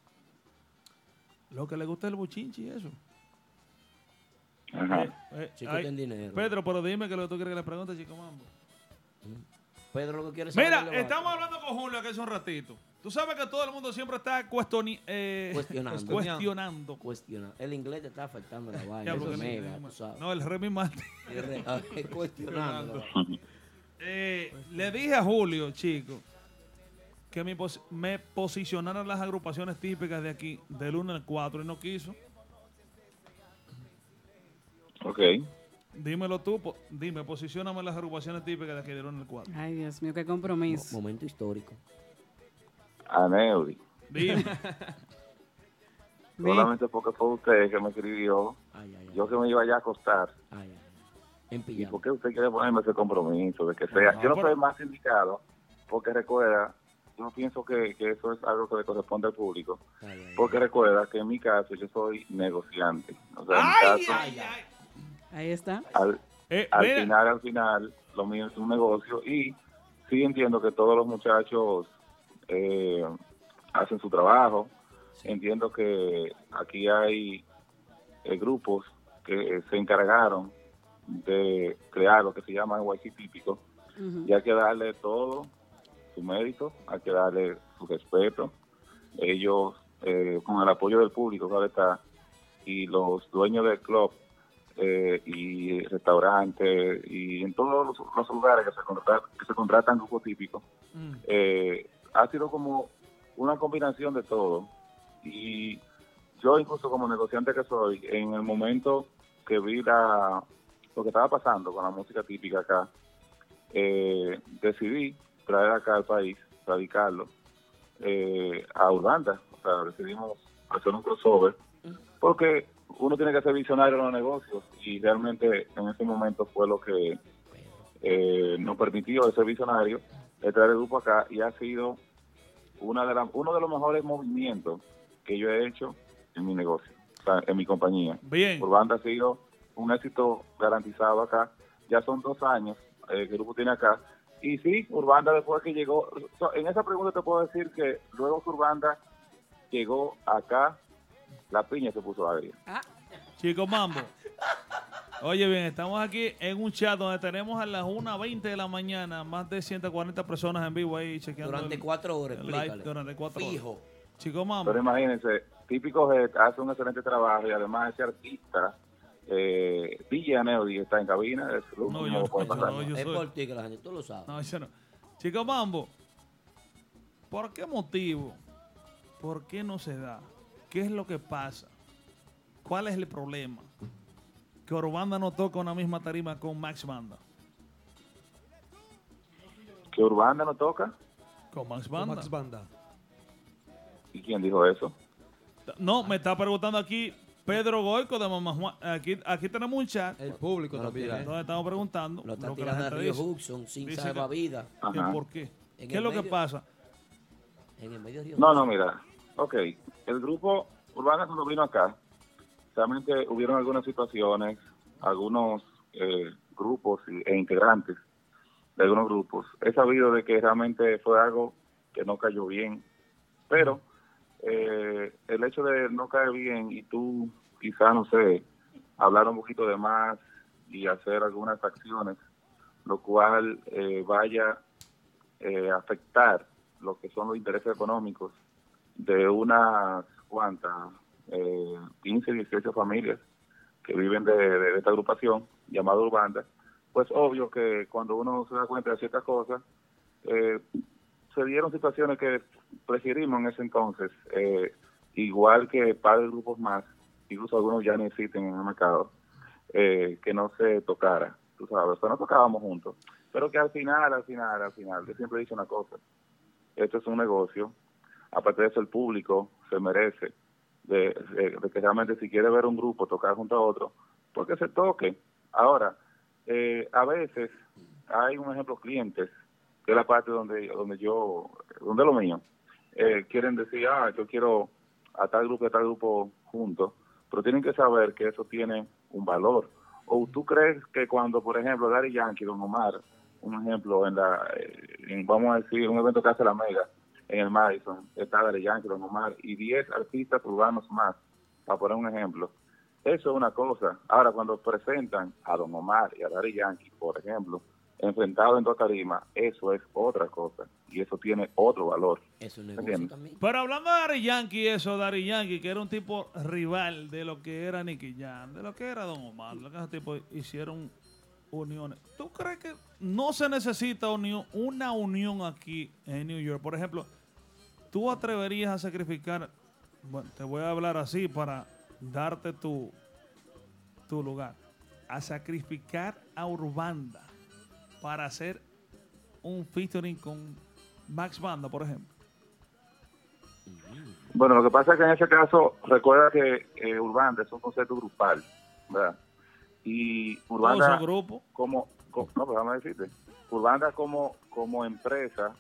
lo 1.52 1.68
que 1.68 1.76
le 1.76 1.84
gusta 1.84 2.08
es 2.08 2.12
el 2.14 2.16
buchinchi 2.16 2.64
y 2.64 2.70
eso. 2.70 2.90
Ajá. 4.74 5.04
Eh, 5.04 5.10
eh, 5.34 5.52
Chico 5.56 5.72
ay, 5.72 5.82
tiene 5.84 5.98
dinero. 6.02 6.34
Pedro, 6.34 6.64
pero 6.64 6.82
dime 6.82 7.08
que 7.10 7.16
lo 7.16 7.24
que 7.24 7.28
tú 7.30 7.36
quieres 7.36 7.52
que 7.52 7.56
le 7.56 7.64
pregunte, 7.64 7.98
Chico 7.98 8.16
Mambo. 8.16 8.44
Pedro 9.94 10.18
lo 10.22 10.30
que 10.30 10.36
quiere 10.36 10.52
saber 10.52 10.70
Mira, 10.70 10.82
es 10.84 10.90
que- 10.90 11.00
estamos 11.02 11.34
hablando 11.34 11.60
con 11.60 11.78
Julio 11.78 12.00
aquí 12.00 12.10
hace 12.10 12.22
un 12.22 12.28
ratito. 12.28 12.78
Tú 13.02 13.10
sabes 13.10 13.36
que 13.36 13.48
todo 13.48 13.64
el 13.64 13.72
mundo 13.72 13.92
siempre 13.94 14.18
está 14.18 14.48
cuestioni- 14.50 15.00
eh, 15.08 15.52
Cuestionando. 15.54 16.06
cuestionando. 16.06 16.96
Cuestiona. 16.98 17.52
El 17.58 17.74
inglés 17.74 18.02
te 18.02 18.10
está 18.10 18.26
afectando 18.26 18.72
la 18.72 18.84
vaina. 18.84 19.14
Eso 19.16 19.32
que 19.32 19.38
mega, 19.38 19.78
no- 19.80 19.88
tú 19.88 19.96
sabes. 19.96 20.20
No, 20.20 20.32
el 20.34 20.42
Remy 20.42 20.70
Martin. 20.70 21.02
Re- 21.30 21.64
ah, 21.66 21.80
Cuestionando. 22.14 23.04
Eh, 24.00 24.54
le 24.72 24.92
dije 24.92 25.16
a 25.16 25.24
Julio, 25.24 25.72
chico, 25.72 26.22
que 27.32 27.44
me, 27.44 27.56
pos- 27.56 27.82
me 27.90 28.20
posicionaran 28.20 29.08
las 29.08 29.20
agrupaciones 29.22 29.80
típicas 29.80 30.22
de 30.22 30.30
aquí, 30.30 30.60
del 30.70 30.96
1 30.98 31.14
al 31.14 31.24
4, 31.26 31.62
y 31.62 31.66
no 31.66 31.80
quiso. 31.80 32.14
Ok. 35.04 35.20
Dímelo 35.94 36.40
tú, 36.40 36.60
po- 36.62 36.76
dime, 36.90 37.24
posicioname 37.24 37.82
las 37.84 37.96
agrupaciones 37.96 38.44
típicas 38.46 38.76
de 38.76 38.82
aquí, 38.82 38.92
del 38.92 39.06
1 39.06 39.20
al 39.22 39.28
4. 39.28 39.54
Ay, 39.56 39.76
Dios 39.76 40.02
mío, 40.02 40.14
qué 40.14 40.26
compromiso. 40.26 40.96
Momento 40.96 41.26
histórico. 41.26 41.74
A 43.10 43.28
Neudi. 43.28 43.78
Dime. 44.10 44.46
Solamente 46.38 46.88
porque 46.88 47.12
fue 47.12 47.34
usted 47.34 47.70
que 47.70 47.80
me 47.80 47.90
escribió. 47.90 48.56
Ay, 48.74 48.96
ay, 48.98 49.08
ay. 49.10 49.16
Yo 49.16 49.28
que 49.28 49.36
me 49.36 49.50
iba 49.50 49.66
ya 49.66 49.76
a 49.76 49.78
acostar. 49.80 50.34
Ay, 50.52 50.60
ay, 50.72 50.72
ay. 50.72 50.78
En 51.52 51.64
¿Y 51.68 51.86
por 51.88 52.00
qué 52.02 52.12
usted 52.12 52.30
quiere 52.30 52.50
ponerme 52.52 52.82
ese 52.82 52.94
compromiso 52.94 53.66
de 53.66 53.76
que 53.76 53.88
sea? 53.88 54.12
No, 54.14 54.22
yo 54.22 54.30
no 54.30 54.36
pero- 54.36 54.50
soy 54.50 54.56
más 54.56 54.80
indicado 54.80 55.42
porque 55.90 56.14
recuerda, 56.14 56.76
yo 57.18 57.24
no 57.24 57.32
pienso 57.32 57.66
que, 57.66 57.96
que 57.96 58.12
eso 58.12 58.32
es 58.34 58.44
algo 58.44 58.70
que 58.70 58.76
le 58.76 58.84
corresponde 58.84 59.28
al 59.28 59.34
público. 59.34 59.80
Ay, 60.02 60.10
ay, 60.12 60.26
ay. 60.30 60.34
Porque 60.38 60.60
recuerda 60.60 61.08
que 61.12 61.18
en 61.18 61.28
mi 61.28 61.40
caso 61.40 61.74
yo 61.74 61.88
soy 61.92 62.24
negociante. 62.30 63.16
O 63.36 63.44
sea, 63.46 63.60
en 63.60 63.66
mi 63.66 63.74
¡Ay, 63.74 64.06
caso, 64.06 64.14
ay, 64.22 64.40
ay! 64.40 64.64
Ahí 65.32 65.52
está. 65.52 65.84
al, 65.94 66.20
Eh, 66.50 66.68
al 66.72 66.86
final, 66.86 67.28
al 67.28 67.40
final, 67.42 67.94
lo 68.16 68.26
mío 68.26 68.48
es 68.48 68.58
un 68.58 68.70
negocio 68.70 69.24
y 69.24 69.54
sí 70.10 70.24
entiendo 70.24 70.60
que 70.60 70.72
todos 70.72 70.96
los 70.96 71.06
muchachos 71.06 71.88
eh, 72.48 73.06
hacen 73.74 74.00
su 74.00 74.10
trabajo. 74.10 74.68
Entiendo 75.24 75.72
que 75.72 76.32
aquí 76.52 76.88
hay 76.88 77.44
eh, 78.24 78.38
grupos 78.38 78.86
que 79.26 79.58
eh, 79.58 79.62
se 79.70 79.78
encargaron 79.78 80.52
de 81.06 81.78
crear 81.92 82.24
lo 82.24 82.34
que 82.34 82.42
se 82.42 82.54
llama 82.54 82.80
YC 82.82 83.16
típico 83.16 83.60
Ujú. 84.00 84.26
y 84.28 84.34
hay 84.34 84.42
que 84.42 84.54
darle 84.54 84.94
todo 84.96 85.46
su 86.16 86.24
mérito, 86.24 86.72
hay 86.88 87.00
que 87.02 87.12
darle 87.12 87.58
su 87.78 87.86
respeto. 87.86 88.52
Ellos, 89.18 89.76
eh, 90.04 90.40
con 90.44 90.62
el 90.62 90.70
apoyo 90.70 91.00
del 91.00 91.12
público, 91.12 91.48
claro 91.50 91.66
está, 91.66 92.00
y 92.66 92.88
los 92.88 93.30
dueños 93.32 93.66
del 93.66 93.80
club 93.82 94.12
eh, 94.82 95.22
y 95.26 95.82
restaurantes 95.84 97.04
y 97.06 97.44
en 97.44 97.54
todos 97.54 97.86
los, 97.86 97.98
los 98.16 98.30
lugares 98.30 98.66
que 98.66 98.72
se, 98.72 98.82
contratan, 98.82 99.30
que 99.38 99.46
se 99.46 99.54
contratan 99.54 99.98
grupos 99.98 100.24
típicos, 100.24 100.64
mm, 100.94 101.14
eh, 101.28 101.90
ha 102.14 102.28
sido 102.28 102.50
como 102.50 102.90
una 103.36 103.58
combinación 103.58 104.14
de 104.14 104.24
todo. 104.24 104.68
Y 105.24 105.80
yo 106.42 106.58
incluso 106.60 106.90
como 106.90 107.10
negociante 107.10 107.54
que 107.54 107.64
soy, 107.66 108.02
en 108.04 108.34
el 108.34 108.42
momento 108.42 109.08
que 109.46 109.60
vi 109.60 109.82
la, 109.82 110.42
lo 110.96 111.04
que 111.04 111.10
estaba 111.10 111.28
pasando 111.28 111.74
con 111.74 111.84
la 111.84 111.90
música 111.90 112.24
típica 112.24 112.60
acá, 112.60 112.88
eh, 113.74 114.40
decidí 114.62 115.16
traer 115.46 115.72
acá 115.72 115.96
al 115.96 116.06
país, 116.06 116.38
radicarlo, 116.66 117.28
eh, 118.00 118.66
a 118.76 118.92
Urbanda. 118.92 119.42
O 119.52 119.62
sea, 119.62 119.84
decidimos 119.92 120.38
hacer 120.70 120.94
un 120.94 121.02
crossover, 121.02 121.56
porque 122.20 122.66
uno 122.98 123.16
tiene 123.16 123.32
que 123.32 123.42
ser 123.42 123.54
visionario 123.54 123.98
en 123.98 124.04
los 124.04 124.14
negocios 124.14 124.64
y 124.84 125.00
realmente 125.00 125.68
en 125.76 125.90
ese 125.90 126.04
momento 126.04 126.46
fue 126.46 126.68
lo 126.68 126.80
que 126.80 127.18
eh, 128.02 128.58
nos 128.60 128.78
permitió 128.78 129.28
ese 129.28 129.44
visionario 129.44 130.00
de 130.42 130.52
traer 130.52 130.72
el 130.72 130.78
grupo 130.78 130.98
acá 130.98 131.26
y 131.30 131.42
ha 131.42 131.52
sido 131.54 131.98
una 132.80 133.06
de 133.06 133.14
las 133.14 133.30
uno 133.34 133.54
de 133.54 133.62
los 133.62 133.70
mejores 133.70 134.04
movimientos 134.04 134.82
que 135.24 135.38
yo 135.38 135.50
he 135.50 135.68
hecho 135.68 135.96
en 136.36 136.46
mi 136.46 136.56
negocio, 136.56 136.92
o 137.20 137.24
sea, 137.24 137.42
en 137.46 137.58
mi 137.58 137.66
compañía. 137.66 138.18
bien. 138.24 138.62
Urbanda 138.62 138.96
ha 138.96 139.00
sido 139.00 139.38
un 139.76 139.92
éxito 139.92 140.44
garantizado 140.60 141.22
acá. 141.22 141.52
Ya 141.90 142.02
son 142.02 142.22
dos 142.22 142.42
años 142.44 142.78
eh, 143.10 143.28
que 143.28 143.32
el 143.32 143.38
grupo 143.38 143.54
tiene 143.54 143.72
acá. 143.72 144.00
Y 144.42 144.58
sí, 144.60 144.88
Urbanda 144.90 145.34
después 145.34 145.62
que 145.64 145.74
llegó, 145.74 146.10
en 146.54 146.68
esa 146.68 146.84
pregunta 146.84 147.12
te 147.12 147.22
puedo 147.22 147.46
decir 147.46 147.72
que 147.72 148.00
luego 148.14 148.42
que 148.42 148.50
Urbanda 148.50 148.98
llegó 149.70 150.16
acá, 150.26 150.78
la 151.52 151.64
piña 151.64 151.92
se 151.92 152.02
puso 152.02 152.28
agria. 152.28 152.54
Chico 153.38 153.66
Mambo. 153.66 154.00
Oye, 155.22 155.48
bien, 155.48 155.66
estamos 155.66 156.00
aquí 156.00 156.32
en 156.40 156.62
un 156.62 156.72
chat 156.72 156.98
donde 156.98 157.20
tenemos 157.20 157.60
a 157.62 157.66
las 157.66 157.84
1.20 157.84 158.42
de 158.42 158.56
la 158.56 158.68
mañana 158.68 159.24
más 159.24 159.50
de 159.50 159.62
140 159.62 160.26
personas 160.26 160.66
en 160.66 160.74
vivo 160.74 160.96
ahí 160.96 161.20
chequeando. 161.20 161.52
Durante 161.52 161.76
el- 161.76 161.82
cuatro 161.82 162.18
horas, 162.18 162.38
el 162.40 162.48
live 162.48 162.78
durante 162.84 163.16
cuatro 163.16 163.40
horas. 163.42 163.52
Fijo. 163.52 163.82
Chico 164.18 164.46
Mambo. 164.46 164.72
Pero 164.72 164.80
imagínense, 164.82 165.44
típico 165.68 166.12
Jet 166.14 166.36
hace 166.38 166.62
un 166.62 166.70
excelente 166.70 167.02
trabajo 167.02 167.48
y 167.48 167.52
además 167.52 167.94
ese 167.94 168.04
artista, 168.04 168.78
eh, 169.28 170.06
DJ 170.10 170.38
Aneudi 170.38 170.78
está 170.80 171.00
en 171.02 171.08
cabina. 171.08 171.50
Es 171.58 171.64
No, 171.78 171.86
último 171.86 172.08
yo- 172.08 172.46
yo 172.46 172.56
no, 172.56 172.82
yo 172.84 172.96
Es 172.96 173.04
soy- 173.04 173.16
por 173.16 173.34
ti 173.34 173.48
que 173.48 173.56
la 173.56 173.64
gente, 173.64 173.78
tú 173.78 173.92
lo 173.92 174.02
sabes. 174.02 174.28
No, 174.28 174.40
eso 174.40 174.60
no. 174.60 174.68
Chico 175.18 175.44
Mambo, 175.44 175.90
¿por 177.30 177.52
qué 177.54 177.66
motivo? 177.66 178.34
¿Por 179.22 179.46
qué 179.48 179.64
no 179.64 179.80
se 179.80 179.98
da? 179.98 180.22
¿Qué 180.70 180.82
es 180.82 180.92
lo 180.92 181.06
que 181.08 181.18
pasa? 181.20 181.68
¿Cuál 182.64 182.88
es 182.88 182.96
el 182.96 183.08
problema? 183.08 183.62
que 184.66 184.76
Urbanda 184.76 185.18
no 185.18 185.32
toca 185.32 185.58
una 185.58 185.74
misma 185.74 186.00
tarima 186.00 186.40
con 186.40 186.60
Max 186.60 186.86
Banda? 186.86 187.18
¿Que 189.92 190.04
Urbanda 190.04 190.46
no 190.46 190.54
toca? 190.54 190.94
Con 191.52 191.68
Max 191.68 191.90
Banda. 191.90 192.16
Max 192.16 192.30
Banda. 192.30 192.68
¿Y 194.14 194.22
quién 194.22 194.42
dijo 194.44 194.64
eso? 194.66 194.94
No, 195.80 196.04
me 196.04 196.18
está 196.18 196.38
preguntando 196.38 196.78
aquí 196.78 197.12
Pedro 197.46 197.82
Goico 197.82 198.20
de 198.20 198.30
Mamá 198.30 198.54
Juan. 198.54 198.76
Aquí, 198.80 199.20
aquí 199.26 199.50
tenemos 199.50 199.78
un 199.80 199.88
chat. 199.88 200.20
El 200.22 200.34
público 200.36 200.78
No, 200.78 200.84
también. 200.84 201.08
tira. 201.08 201.38
¿eh? 201.38 201.42
Estamos 201.42 201.66
preguntando. 201.66 202.22
Lo 202.24 202.34
está 202.34 202.54
tirando 202.54 202.86
a 202.86 202.90
Río. 202.92 203.14
Hudson 203.14 203.68
sin 203.68 203.88
Dice 203.88 204.02
salva 204.02 204.30
que- 204.30 204.36
vida. 204.36 204.68
que 204.94 205.00
Ajá. 205.00 205.12
¿Por 205.12 205.26
qué? 205.28 205.42
En 205.80 205.88
¿Qué 205.88 205.94
es 205.94 205.98
el 205.98 206.04
lo 206.04 206.12
que 206.12 206.18
medio- 206.18 206.30
pasa? 206.30 206.64
En 207.80 207.92
el 207.94 208.00
medio 208.00 208.20
de 208.20 208.26
Río 208.26 208.38
No, 208.38 208.54
no, 208.54 208.66
mira. 208.68 209.02
Ok, 209.36 209.56
el 210.10 210.20
grupo 210.20 210.68
Urbana 210.96 211.28
cuando 211.28 211.46
vino 211.46 211.62
acá, 211.62 211.96
realmente 212.76 213.14
hubieron 213.30 213.58
algunas 213.58 213.86
situaciones, 213.86 214.58
algunos 215.02 215.64
eh, 215.94 216.32
grupos 216.58 217.00
e 217.08 217.36
integrantes 217.38 217.96
de 218.76 218.84
algunos 218.84 219.06
grupos. 219.06 219.46
He 219.62 219.72
sabido 219.72 220.12
de 220.12 220.26
que 220.26 220.42
realmente 220.42 220.98
fue 221.00 221.22
algo 221.22 221.54
que 221.94 222.04
no 222.06 222.18
cayó 222.18 222.48
bien, 222.48 222.84
pero 223.48 223.82
eh, 224.42 225.14
el 225.28 225.44
hecho 225.44 225.62
de 225.64 225.90
no 225.90 226.10
caer 226.10 226.32
bien 226.32 226.72
y 226.72 226.82
tú 226.84 227.30
quizá, 227.62 227.94
no 227.94 228.06
sé, 228.06 228.44
hablar 228.98 229.28
un 229.28 229.36
poquito 229.36 229.68
de 229.68 229.78
más 229.78 230.18
y 230.70 230.88
hacer 230.88 231.22
algunas 231.22 231.64
acciones, 231.64 232.18
lo 232.86 232.98
cual 232.98 233.60
eh, 233.68 234.04
vaya 234.08 234.58
eh, 235.40 235.70
a 235.70 235.78
afectar 235.78 236.48
lo 236.82 237.00
que 237.00 237.10
son 237.10 237.28
los 237.28 237.38
intereses 237.38 237.76
económicos 237.76 238.32
de 239.00 239.30
unas 239.30 240.06
cuantas, 240.28 240.72
eh, 241.30 241.80
15, 242.04 242.34
18 242.34 242.74
familias 242.74 243.20
que 243.84 243.94
viven 243.96 244.26
de, 244.26 244.78
esta 244.78 244.90
agrupación 244.90 245.48
llamada 245.70 246.00
Urbanda, 246.00 246.46
pues 246.92 247.08
obvio 247.12 247.50
que 247.50 247.88
cuando 247.90 248.18
uno 248.18 248.46
se 248.50 248.56
da 248.56 248.66
cuenta 248.66 248.92
de 248.92 248.98
ciertas 248.98 249.24
cosas, 249.24 249.62
eh, 250.26 250.60
se 251.34 251.46
dieron 251.46 251.72
situaciones 251.72 252.18
que 252.18 252.42
preferimos 252.86 253.40
en 253.40 253.48
ese 253.48 253.62
entonces, 253.62 254.12
eh, 254.34 254.74
igual 255.14 255.70
que 255.70 255.96
par 255.96 256.20
de 256.20 256.28
grupos 256.28 256.60
más, 256.60 256.84
incluso 257.30 257.56
algunos 257.56 257.84
ya 257.84 257.96
no 257.96 258.04
existen 258.04 258.44
en 258.46 258.56
el 258.56 258.64
mercado, 258.66 259.12
eh, 259.74 260.20
que 260.22 260.34
no 260.34 260.52
se 260.58 260.82
tocara, 260.82 261.38
tú 261.58 261.66
sabes, 261.68 261.98
o 261.98 262.02
sea, 262.02 262.10
no 262.10 262.18
tocábamos 262.18 262.62
juntos, 262.62 262.98
pero 263.32 263.50
que 263.50 263.60
al 263.60 263.70
final, 263.70 264.14
al 264.14 264.24
final, 264.24 264.62
al 264.62 264.74
final, 264.74 265.06
yo 265.06 265.14
siempre 265.14 265.38
he 265.38 265.42
dicho 265.42 265.56
una 265.56 265.66
cosa, 265.66 265.96
esto 266.76 266.98
es 266.98 267.08
un 267.08 267.18
negocio, 267.18 267.72
aparte 268.32 268.62
de 268.62 268.68
eso 268.70 268.80
el 268.80 268.88
público 268.88 269.50
se 269.70 269.80
merece 269.80 270.34
de, 270.84 271.16
de- 271.32 271.70
que 271.72 271.80
realmente 271.82 272.16
si 272.18 272.30
quiere 272.30 272.50
ver 272.50 272.66
un 272.66 272.76
grupo 272.78 273.08
tocar 273.08 273.36
junto 273.36 273.56
a 273.56 273.62
otro, 273.62 273.94
porque 274.34 274.56
se 274.58 274.68
toque. 274.70 275.18
Ahora, 275.52 275.96
eh, 276.46 276.88
a 276.92 277.06
veces 277.06 277.52
hay 278.08 278.38
un 278.38 278.52
ejemplo 278.52 278.76
clientes, 278.78 279.30
que 279.86 279.92
es 279.92 279.96
la 279.96 280.06
parte 280.06 280.32
donde, 280.32 280.68
donde 280.68 280.98
yo, 280.98 281.50
donde 281.82 282.06
lo 282.06 282.14
mío, 282.14 282.42
eh, 282.94 283.26
quieren 283.30 283.56
decir, 283.56 283.88
ah, 283.88 284.12
yo 284.18 284.26
quiero 284.28 284.70
a 285.14 285.28
tal 285.28 285.46
grupo 285.48 285.66
y 285.66 285.68
a 285.68 285.72
tal 285.72 285.84
grupo 285.84 286.32
juntos, 286.46 286.94
pero 287.30 287.44
tienen 287.44 287.62
que 287.62 287.74
saber 287.74 288.14
que 288.14 288.28
eso 288.28 288.46
tiene 288.46 288.88
un 289.12 289.26
valor. 289.26 289.70
O 290.06 290.28
tú 290.32 290.44
crees 290.44 290.84
que 290.88 291.08
cuando, 291.08 291.42
por 291.44 291.58
ejemplo, 291.58 291.90
Daddy 291.90 292.12
Yankee, 292.12 292.46
Don 292.46 292.60
Omar, 292.62 293.00
un 293.42 293.62
ejemplo, 293.62 294.08
en 294.08 294.16
la, 294.16 294.48
eh, 294.56 294.74
en, 295.10 295.26
vamos 295.26 295.54
a 295.56 295.60
decir, 295.62 295.88
un 295.88 296.00
evento 296.00 296.22
que 296.24 296.30
hace 296.30 296.44
la 296.44 296.54
Mega, 296.54 296.90
en 297.30 297.40
el 297.40 297.50
Madison, 297.50 298.10
está 298.16 298.44
Daddy 298.44 298.64
Yankee, 298.64 298.88
Don 298.88 299.04
Omar, 299.04 299.36
y 299.44 299.56
10 299.56 299.92
artistas 299.92 300.42
urbanos 300.44 300.90
más, 300.92 301.16
para 301.66 301.80
poner 301.80 301.98
un 301.98 302.08
ejemplo. 302.08 302.52
Eso 303.04 303.30
es 303.30 303.36
una 303.36 303.52
cosa. 303.52 304.00
Ahora, 304.08 304.32
cuando 304.32 304.58
presentan 304.58 305.34
a 305.44 305.56
Don 305.56 305.74
Omar 305.74 306.12
y 306.18 306.24
a 306.24 306.30
Daddy 306.30 306.54
Yankee, 306.54 306.92
por 307.00 307.18
ejemplo, 307.20 307.62
enfrentados 308.00 308.58
en 308.58 308.64
dos 308.64 308.78
tarimas, 308.78 309.24
eso 309.36 309.72
es 309.74 309.82
otra 309.94 310.28
cosa. 310.28 310.64
Y 310.90 311.02
eso 311.02 311.18
tiene 311.18 311.50
otro 311.56 311.88
valor. 311.88 312.20
Es 312.40 312.58
un 312.58 312.72
¿Entiendes? 312.72 313.18
Pero 313.40 313.60
hablando 313.60 313.90
de 313.94 314.00
Dari 314.00 314.24
Yankee, 314.24 314.68
eso, 314.68 314.98
Dari 314.98 315.24
Yankee, 315.26 315.62
que 315.62 315.70
era 315.70 315.82
un 315.82 315.90
tipo 315.90 316.32
rival 316.44 317.10
de 317.12 317.26
lo 317.26 317.42
que 317.42 317.66
era 317.66 317.84
Nicky 317.84 318.16
Jam, 318.18 318.54
de 318.54 318.64
lo 318.64 318.74
que 318.74 318.86
era 318.86 319.04
Don 319.04 319.22
Omar, 319.22 319.56
de 319.56 319.62
lo 319.62 319.70
que 319.70 319.78
esos 319.78 319.90
tipos 319.90 320.22
hicieron 320.32 320.90
uniones. 321.52 322.00
¿Tú 322.18 322.30
crees 322.32 322.58
que 322.58 322.74
no 323.00 323.34
se 323.34 323.48
necesita 323.50 324.10
unión, 324.10 324.46
una 324.54 324.92
unión 324.92 325.42
aquí 325.42 325.92
en 326.06 326.28
New 326.28 326.40
York? 326.40 326.62
Por 326.62 326.76
ejemplo, 326.76 327.06
¿tú 327.92 328.10
atreverías 328.12 328.72
a 328.74 328.78
sacrificar, 328.78 329.50
bueno, 330.04 330.30
te 330.36 330.44
voy 330.44 330.62
a 330.62 330.70
hablar 330.70 330.98
así 330.98 331.28
para 331.28 331.66
darte 332.00 332.54
tu, 332.54 332.92
tu 334.08 334.24
lugar, 334.24 334.56
a 335.08 335.22
sacrificar 335.22 336.16
a 336.36 336.46
Urbanda 336.46 337.22
para 338.02 338.26
hacer 338.26 338.62
un 339.42 339.66
featuring 339.66 340.16
con 340.16 340.56
Max 341.08 341.40
Banda, 341.40 341.70
por 341.70 341.82
ejemplo? 341.84 342.16
Bueno, 344.34 344.56
lo 344.56 344.64
que 344.64 344.70
pasa 344.70 344.94
es 344.94 344.98
que 345.00 345.04
en 345.06 345.12
ese 345.12 345.28
caso, 345.28 345.76
recuerda 345.86 346.30
que 346.32 346.68
eh, 346.76 347.00
Urbanda 347.00 347.44
es 347.44 347.52
un 347.52 347.60
concepto 347.60 347.96
grupal, 347.96 348.44
¿verdad? 348.90 349.18
Y 349.84 350.38
Urbanda 350.48 350.86
¿Todo 350.86 350.98
su 350.98 351.04
grupo? 351.04 351.44
como, 351.52 351.88
co- 352.12 352.30
no, 352.36 352.46
pues 352.46 352.58
déjame 352.58 352.76
decirte, 352.80 353.10
Urbanda 353.50 353.92
como, 353.92 354.36
como 354.50 354.86
empresa 354.86 355.56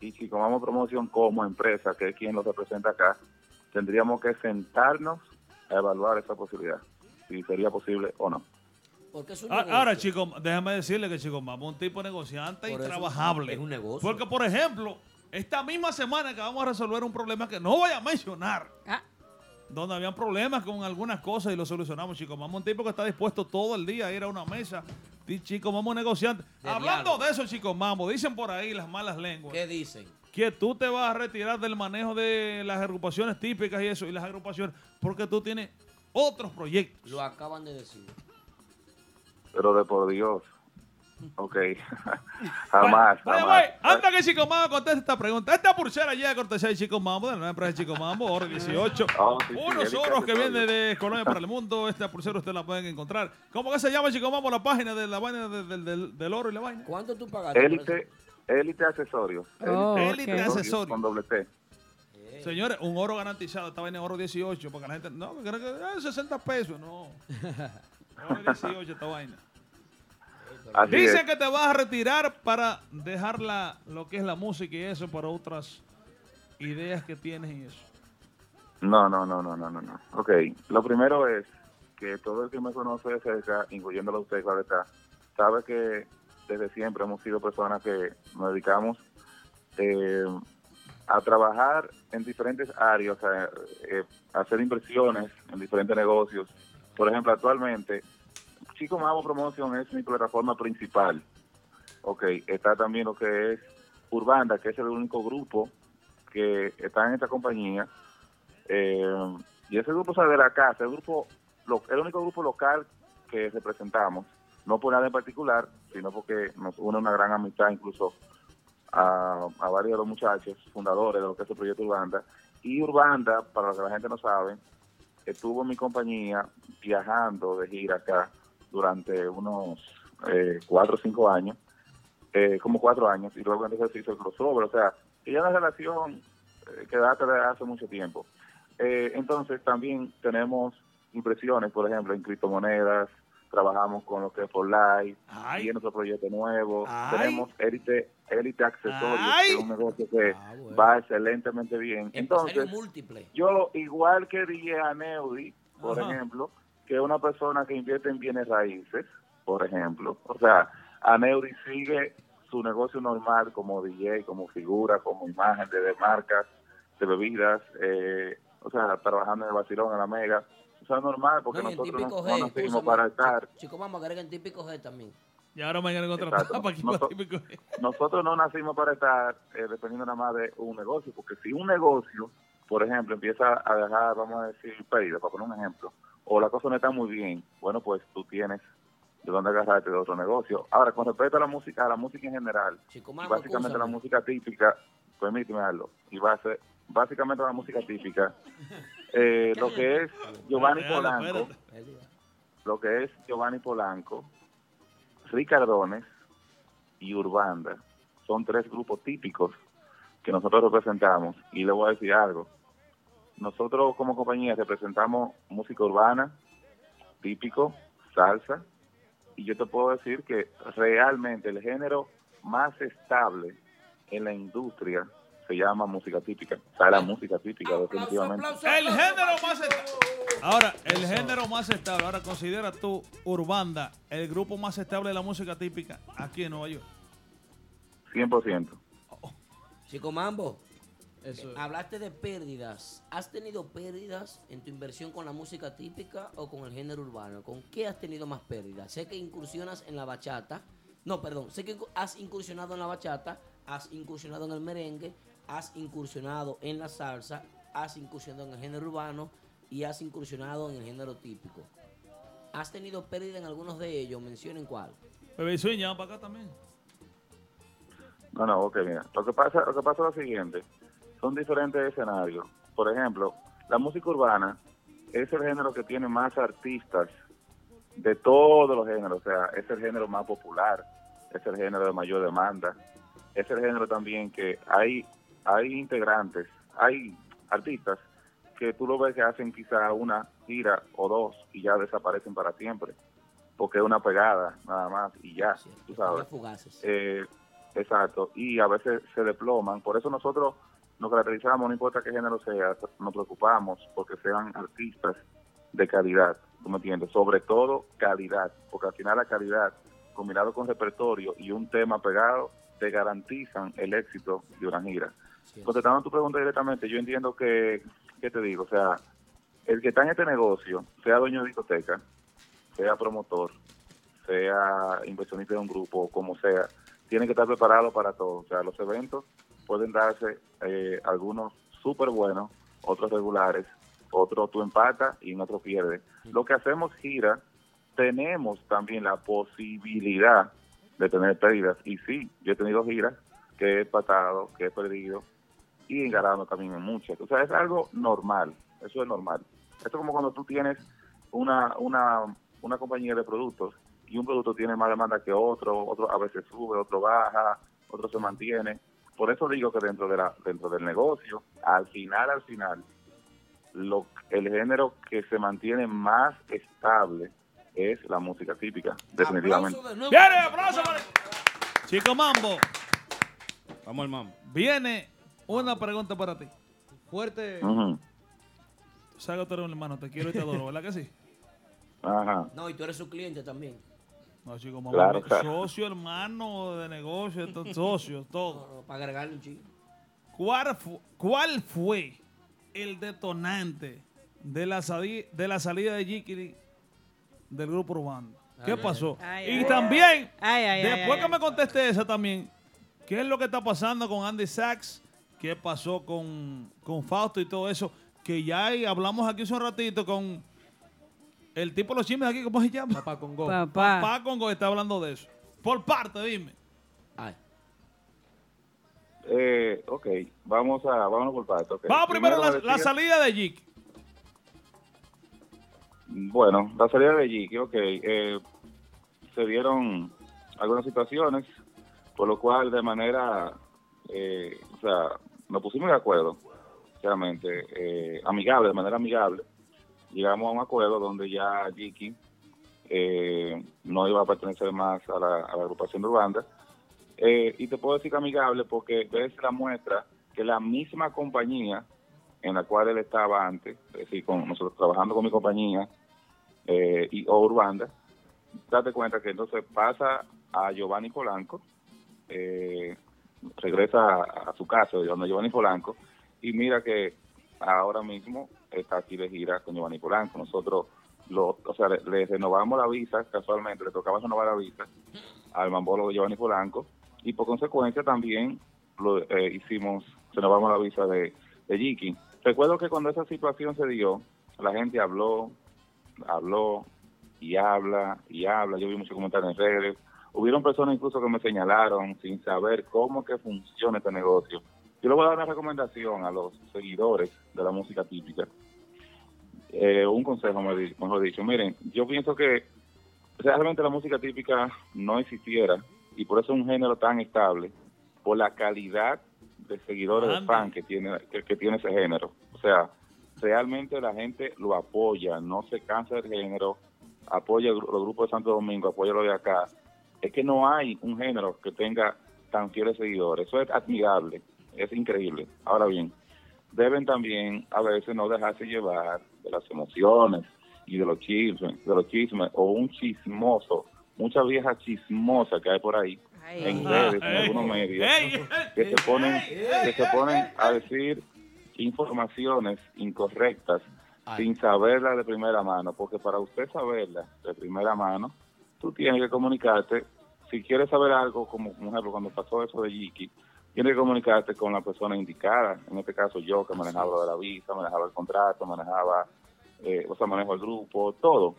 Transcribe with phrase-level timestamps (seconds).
[0.00, 3.16] y Chico Mamo Promoción como empresa, que es quien lo representa acá,
[3.72, 5.20] tendríamos que sentarnos
[5.70, 6.78] a evaluar esa posibilidad,
[7.28, 8.42] si sería posible o no.
[9.12, 9.76] Porque es un Ah, negocio.
[9.76, 13.52] Ahora, chico, déjame decirle que Chico Mamo es un tipo negociante y Por trabajable.
[13.54, 14.06] es un negocio.
[14.08, 14.98] Porque, por ejemplo,
[15.32, 19.02] esta misma semana que vamos a resolver un problema que no voy a mencionar, Ah.
[19.70, 22.90] donde habían problemas con algunas cosas y lo solucionamos, Chico Mamo es un tipo que
[22.90, 24.82] está dispuesto todo el día a ir a una mesa.
[25.42, 26.42] Chico Mamo negociante.
[26.62, 27.24] De Hablando diálogo.
[27.24, 29.52] de eso, Chico Mamo, dicen por ahí las malas lenguas.
[29.52, 30.06] ¿Qué dicen?
[30.32, 34.12] Que tú te vas a retirar del manejo de las agrupaciones típicas y eso, y
[34.12, 35.70] las agrupaciones, porque tú tienes
[36.12, 37.10] otros proyectos.
[37.10, 38.06] Lo acaban de decir.
[39.52, 40.42] Pero de por Dios,
[41.36, 41.56] ok,
[42.70, 43.64] jamás, Vaya, jamás.
[43.82, 45.54] antes que Chico Mambo conteste esta pregunta.
[45.54, 48.46] Esta pulsera llega a cortesía de Chico Mambo, de la empresa de Chico Mambo, Oro
[48.48, 49.06] 18.
[49.18, 51.88] Oh, sí, sí, Unos Erika oros que vienen de Colombia para el mundo.
[51.88, 53.30] Esta pulsera ustedes la pueden encontrar.
[53.52, 56.54] ¿Cómo que se llama Chico Mambo la página de la vaina de- del- oro y
[56.54, 56.84] la vaina?
[56.86, 57.60] ¿Cuánto tú pagaste?
[57.60, 58.08] por Élite,
[58.46, 59.46] élite accesorios.
[59.66, 60.40] Oh, Élite.
[60.40, 60.86] Accesorios.
[60.88, 61.46] Con doble T.
[62.44, 63.68] Señores, un oro garantizado.
[63.68, 64.70] Esta vaina es oro 18.
[64.70, 66.78] Porque la gente, no, que cree que es 60 pesos.
[66.78, 67.08] No.
[68.28, 69.36] Oro 18 esta vaina.
[70.74, 71.22] Así es.
[71.24, 75.08] que te vas a retirar para dejar la, lo que es la música y eso
[75.08, 75.82] para otras
[76.58, 77.82] ideas que tienes y eso.
[78.80, 80.00] No, no, no, no, no, no, no.
[80.12, 80.30] Ok,
[80.68, 81.46] lo primero es
[81.96, 84.86] que todo el que me conoce de cerca, incluyéndolo a usted, claro está,
[85.36, 86.06] sabe que
[86.48, 88.98] desde siempre hemos sido personas que nos dedicamos
[89.78, 90.24] eh,
[91.06, 93.44] a trabajar en diferentes áreas, a,
[93.88, 96.48] eh, a hacer inversiones en diferentes negocios.
[96.96, 98.02] Por ejemplo, actualmente,
[98.78, 101.20] Chico Mamo Promotion es mi plataforma principal.
[102.02, 103.60] Ok, está también lo que es
[104.10, 105.68] Urbanda, que es el único grupo
[106.30, 107.88] que está en esta compañía.
[108.68, 109.36] Eh,
[109.68, 111.26] y ese grupo sale de la casa, el grupo,
[111.88, 112.86] el único grupo local
[113.28, 114.24] que representamos,
[114.64, 118.14] no por nada en particular, sino porque nos une una gran amistad incluso
[118.92, 122.22] a, a varios de los muchachos fundadores de lo que es el proyecto Urbanda.
[122.62, 124.56] Y Urbanda, para lo que la gente no sabe,
[125.26, 126.46] estuvo en mi compañía
[126.80, 128.30] viajando de gira acá
[128.70, 129.78] durante unos
[130.30, 131.56] eh, cuatro o cinco años,
[132.32, 134.64] eh, como cuatro años, y luego entonces se hizo el crossover.
[134.66, 134.92] O sea,
[135.24, 136.20] que ya la relación
[136.66, 138.26] eh, que data de hace mucho tiempo.
[138.78, 140.74] Eh, entonces también tenemos
[141.12, 143.08] impresiones, por ejemplo, en criptomonedas,
[143.50, 145.16] trabajamos con lo que es por Live,
[145.62, 147.16] y en otro proyecto nuevo, Ay.
[147.18, 149.46] tenemos Elite, Elite Accesorios, Ay.
[149.48, 150.34] que es un negocio que
[150.78, 152.10] va excelentemente bien.
[152.12, 153.26] Entonces, múltiple.
[153.32, 156.12] yo igual quería a Neudi, por Ajá.
[156.12, 156.50] ejemplo,
[156.88, 159.04] que una persona que invierte en bienes raíces,
[159.44, 160.16] por ejemplo.
[160.24, 160.70] O sea,
[161.02, 162.16] a Neudi sigue
[162.50, 166.46] su negocio normal como DJ, como figura, como imagen de, de marcas,
[166.98, 170.44] de bebidas, eh, o sea, trabajando en el vacilón, en la mega.
[170.82, 173.48] O sea, normal, porque No, en nosotros no, G, para estar.
[173.56, 175.12] Chico, vamos a agregar en típico G también.
[175.54, 176.62] Y ahora quieren contratar Exacto.
[176.62, 176.82] para aquí
[177.82, 181.66] nosotros no nacimos para estar eh, dependiendo nada más de un negocio, porque si un
[181.66, 182.30] negocio,
[182.66, 185.92] por ejemplo, empieza a dejar, vamos a decir, pérdida, para poner un ejemplo,
[186.30, 188.60] o la cosa no está muy bien, bueno, pues tú tienes
[189.22, 190.66] de dónde agarrarte de otro negocio.
[190.70, 193.86] Ahora, con respecto a la música, a la música en general, y Mambo, básicamente la
[193.86, 194.76] música típica,
[195.18, 198.34] permíteme darlo, y va a ser básicamente la música típica,
[199.12, 200.10] eh, lo que es
[200.48, 201.48] Giovanni Polanco,
[202.64, 204.24] lo que es Giovanni Polanco,
[205.32, 206.04] Ricardones
[207.00, 207.76] y Urbanda.
[208.26, 209.52] Son tres grupos típicos
[210.22, 211.36] que nosotros representamos.
[211.52, 212.46] Y le voy a decir algo.
[213.40, 216.36] Nosotros como compañía representamos música urbana,
[217.22, 217.74] típico,
[218.14, 218.64] salsa.
[219.36, 222.08] Y yo te puedo decir que realmente el género
[222.42, 223.56] más estable
[224.10, 225.06] en la industria
[225.46, 226.56] se llama música típica.
[226.74, 228.44] O sea, la música típica, definitivamente.
[228.46, 229.90] El género más estable.
[230.42, 232.04] Ahora, el género más estable.
[232.04, 236.68] Ahora, considera tú Urbanda el grupo más estable de la música típica aquí en Nueva
[236.68, 236.84] York.
[238.12, 238.68] 100%.
[239.86, 240.58] Chico Mambo,
[241.24, 241.52] Eso.
[241.56, 243.02] hablaste de pérdidas.
[243.10, 247.42] ¿Has tenido pérdidas en tu inversión con la música típica o con el género urbano?
[247.42, 248.92] ¿Con qué has tenido más pérdidas?
[248.92, 250.62] Sé que incursionas en la bachata.
[251.04, 251.50] No, perdón.
[251.50, 255.12] Sé que has incursionado en la bachata, has incursionado en el merengue,
[255.46, 257.42] has incursionado en la salsa,
[257.74, 259.30] has incursionado en el género urbano
[259.70, 261.62] y has incursionado en el género típico.
[262.52, 264.20] ¿Has tenido pérdida en algunos de ellos?
[264.20, 264.90] Mencionen cuál.
[265.36, 266.48] Bebé llama para acá también.
[268.32, 269.04] No, no, ok, mira.
[269.14, 270.62] Lo que pasa, lo que pasa es lo siguiente.
[271.20, 272.46] Son diferentes escenarios.
[272.74, 273.34] Por ejemplo,
[273.68, 274.56] la música urbana
[275.12, 277.08] es el género que tiene más artistas
[277.96, 279.20] de todos los géneros.
[279.20, 280.84] O sea, es el género más popular,
[281.34, 282.74] es el género de mayor demanda,
[283.34, 285.04] es el género también que hay,
[285.44, 286.46] hay integrantes,
[286.76, 287.16] hay
[287.50, 287.98] artistas
[288.58, 292.52] que tú lo ves que hacen quizá una gira o dos y ya desaparecen para
[292.52, 292.94] siempre.
[293.56, 296.26] Porque es una pegada nada más y ya, tú sabes.
[296.82, 297.24] Eh,
[297.74, 299.80] exacto, y a veces se desploman.
[299.80, 300.54] Por eso nosotros
[300.98, 305.16] nos caracterizamos, no importa qué género sea, nos preocupamos porque sean artistas
[305.72, 307.10] de calidad, ¿tú me entiendes?
[307.10, 309.72] Sobre todo calidad, porque al final la calidad,
[310.14, 312.50] combinado con repertorio y un tema pegado,
[312.80, 315.12] te garantizan el éxito de una gira.
[315.64, 317.82] Contestando tu pregunta directamente, yo entiendo que,
[318.20, 318.64] ¿qué te digo?
[318.64, 318.96] O sea,
[319.66, 322.00] el que está en este negocio, sea dueño de discoteca,
[322.74, 323.52] sea promotor,
[324.26, 326.68] sea inversionista de un grupo, como sea,
[327.08, 328.40] tiene que estar preparado para todo.
[328.40, 329.24] O sea, los eventos
[329.68, 332.50] pueden darse eh, algunos súper buenos,
[332.82, 333.66] otros regulares,
[334.10, 336.00] otros tú empatas y en otros pierdes.
[336.24, 337.38] Lo que hacemos gira,
[337.94, 340.50] tenemos también la posibilidad
[340.98, 341.76] de tener pérdidas.
[341.84, 343.14] Y sí, yo he tenido giras
[343.58, 345.22] que he empatado, que he perdido
[345.86, 347.20] y he ganado también en muchas.
[347.20, 349.42] O sea, es algo normal, eso es normal.
[349.76, 350.78] Esto es como cuando tú tienes
[351.30, 353.74] una, una, una compañía de productos
[354.06, 357.58] y un producto tiene más demanda que otro, otro a veces sube, otro baja,
[357.90, 358.80] otro se mantiene.
[359.18, 362.82] Por eso digo que dentro de la dentro del negocio, al final, al final,
[363.74, 367.30] lo, el género que se mantiene más estable
[367.74, 369.78] es la música típica, definitivamente.
[370.08, 371.00] ¡Viene, aplauso para-
[371.86, 372.56] Chico Mambo.
[373.84, 374.34] Vamos al mambo.
[374.52, 375.08] Viene
[375.46, 376.46] una pregunta para ti.
[377.10, 377.58] Fuerte.
[377.60, 377.66] Tú
[379.26, 381.10] eres un hermano, te quiero y te adoro, ¿verdad que sí?
[382.02, 382.48] Ajá.
[382.54, 383.76] No, y tú eres su cliente también.
[384.44, 385.62] No, chico, mamá, Claro, claro.
[385.62, 388.82] socio, hermano de negocio, estos socios, todo.
[388.86, 389.62] Para agregarle un chico.
[390.36, 392.14] ¿Cuál, fu- cuál fue
[392.72, 394.00] el detonante
[394.42, 396.54] de la, sali- de la salida de Jikiri
[397.50, 398.30] del grupo urbano?
[398.64, 399.16] ¿Qué Ay, pasó?
[399.20, 399.64] ay, y ay.
[399.66, 402.50] también, Ay, ay, ay, después ay, que me conteste esa también,
[403.06, 405.02] ¿qué es lo que está pasando con Andy Sachs?
[405.38, 407.92] ¿Qué pasó con, con Fausto y todo eso?
[408.24, 410.42] Que ya hablamos aquí hace un ratito con
[411.54, 412.94] el tipo de los chismes aquí, ¿cómo se llama?
[412.94, 413.46] Papá Congo.
[413.46, 414.00] Papá.
[414.00, 415.28] Papá Congo está hablando de eso.
[415.62, 416.58] Por parte, dime.
[419.30, 420.06] Eh, ok,
[420.46, 421.70] vamos a vamos por partes.
[421.70, 421.84] ok.
[421.86, 423.62] Vamos primero la, salida de Jik.
[426.06, 427.74] Bueno, la salida de Jiki, ok.
[427.74, 428.38] eh,
[429.34, 430.10] se dieron
[430.58, 431.46] algunas situaciones,
[432.16, 433.52] por lo cual de manera,
[434.08, 435.10] eh, o sea,
[435.48, 436.36] nos pusimos de acuerdo,
[437.02, 439.44] realmente, eh, amigable, de manera amigable,
[440.12, 442.14] llegamos a un acuerdo donde ya Jiki
[442.90, 446.46] eh, no iba a pertenecer más a la, a la agrupación de Urbanda.
[447.16, 450.04] Eh, y te puedo decir que amigable porque ves la muestra
[450.34, 451.84] que la misma compañía
[452.42, 455.88] en la cual él estaba antes, es decir, con nosotros trabajando con mi compañía
[456.66, 457.88] eh, y o Urbanda,
[458.70, 461.60] date cuenta que entonces pasa a Giovanni Polanco,
[462.28, 462.96] eh,
[463.56, 465.96] regresa a, a su casa de donde Giovanni Polanco,
[466.40, 467.14] y mira que
[467.58, 470.38] ahora mismo está aquí de gira con Giovanni Polanco.
[470.38, 470.86] Nosotros,
[471.30, 474.86] lo, o sea, le, le renovamos la visa, casualmente, le tocaba renovar la visa
[475.52, 476.86] al mambólogo Giovanni Polanco,
[477.22, 478.60] y por consecuencia también
[478.98, 481.32] lo eh, hicimos, renovamos la visa de,
[481.66, 482.16] de Jiki.
[482.44, 484.22] Recuerdo que cuando esa situación se dio,
[484.58, 485.50] la gente habló,
[486.26, 486.84] habló
[487.40, 488.78] y habla y habla.
[488.78, 489.96] Yo vi muchos comentarios en redes.
[490.32, 494.62] Hubieron personas incluso que me señalaron sin saber cómo que funciona este negocio.
[495.02, 498.48] Yo le voy a dar una recomendación a los seguidores de la música típica.
[499.70, 501.44] Eh, un consejo, mejor dicho.
[501.44, 502.64] Miren, yo pienso que
[503.38, 505.76] realmente la música típica no existiera
[506.16, 507.70] y por eso es un género tan estable,
[508.24, 509.20] por la calidad
[509.68, 512.32] de seguidores de fan que tiene, que, que tiene ese género.
[512.52, 512.90] O sea,
[513.40, 516.76] realmente la gente lo apoya, no se cansa del género,
[517.26, 519.66] apoya los grupos de Santo Domingo, apoya lo de acá.
[520.20, 522.16] Es que no hay un género que tenga
[522.50, 523.46] tan fieles seguidores.
[523.46, 524.42] Eso es admirable,
[524.78, 525.46] es increíble.
[525.64, 526.12] Ahora bien,
[526.72, 530.44] deben también a veces no dejarse llevar de las emociones
[530.86, 533.86] y de los chismes, de los chismes o un chismoso,
[534.16, 536.18] mucha vieja chismosa que hay por ahí
[536.50, 538.10] en redes, en algunos medios,
[538.74, 539.40] que se ponen,
[539.84, 541.22] que se ponen a decir
[541.76, 543.82] informaciones incorrectas
[544.36, 548.34] sin saberla de primera mano, porque para usted saberla de primera mano,
[548.80, 550.04] tú tienes que comunicarte,
[550.50, 553.30] si quieres saber algo, como por ejemplo cuando pasó eso de Yiki,
[553.78, 557.28] tienes que comunicarte con la persona indicada, en este caso yo que manejaba lo de
[557.28, 559.24] la visa, manejaba el contrato, manejaba,
[559.84, 561.54] eh, o sea, manejo el grupo, todo.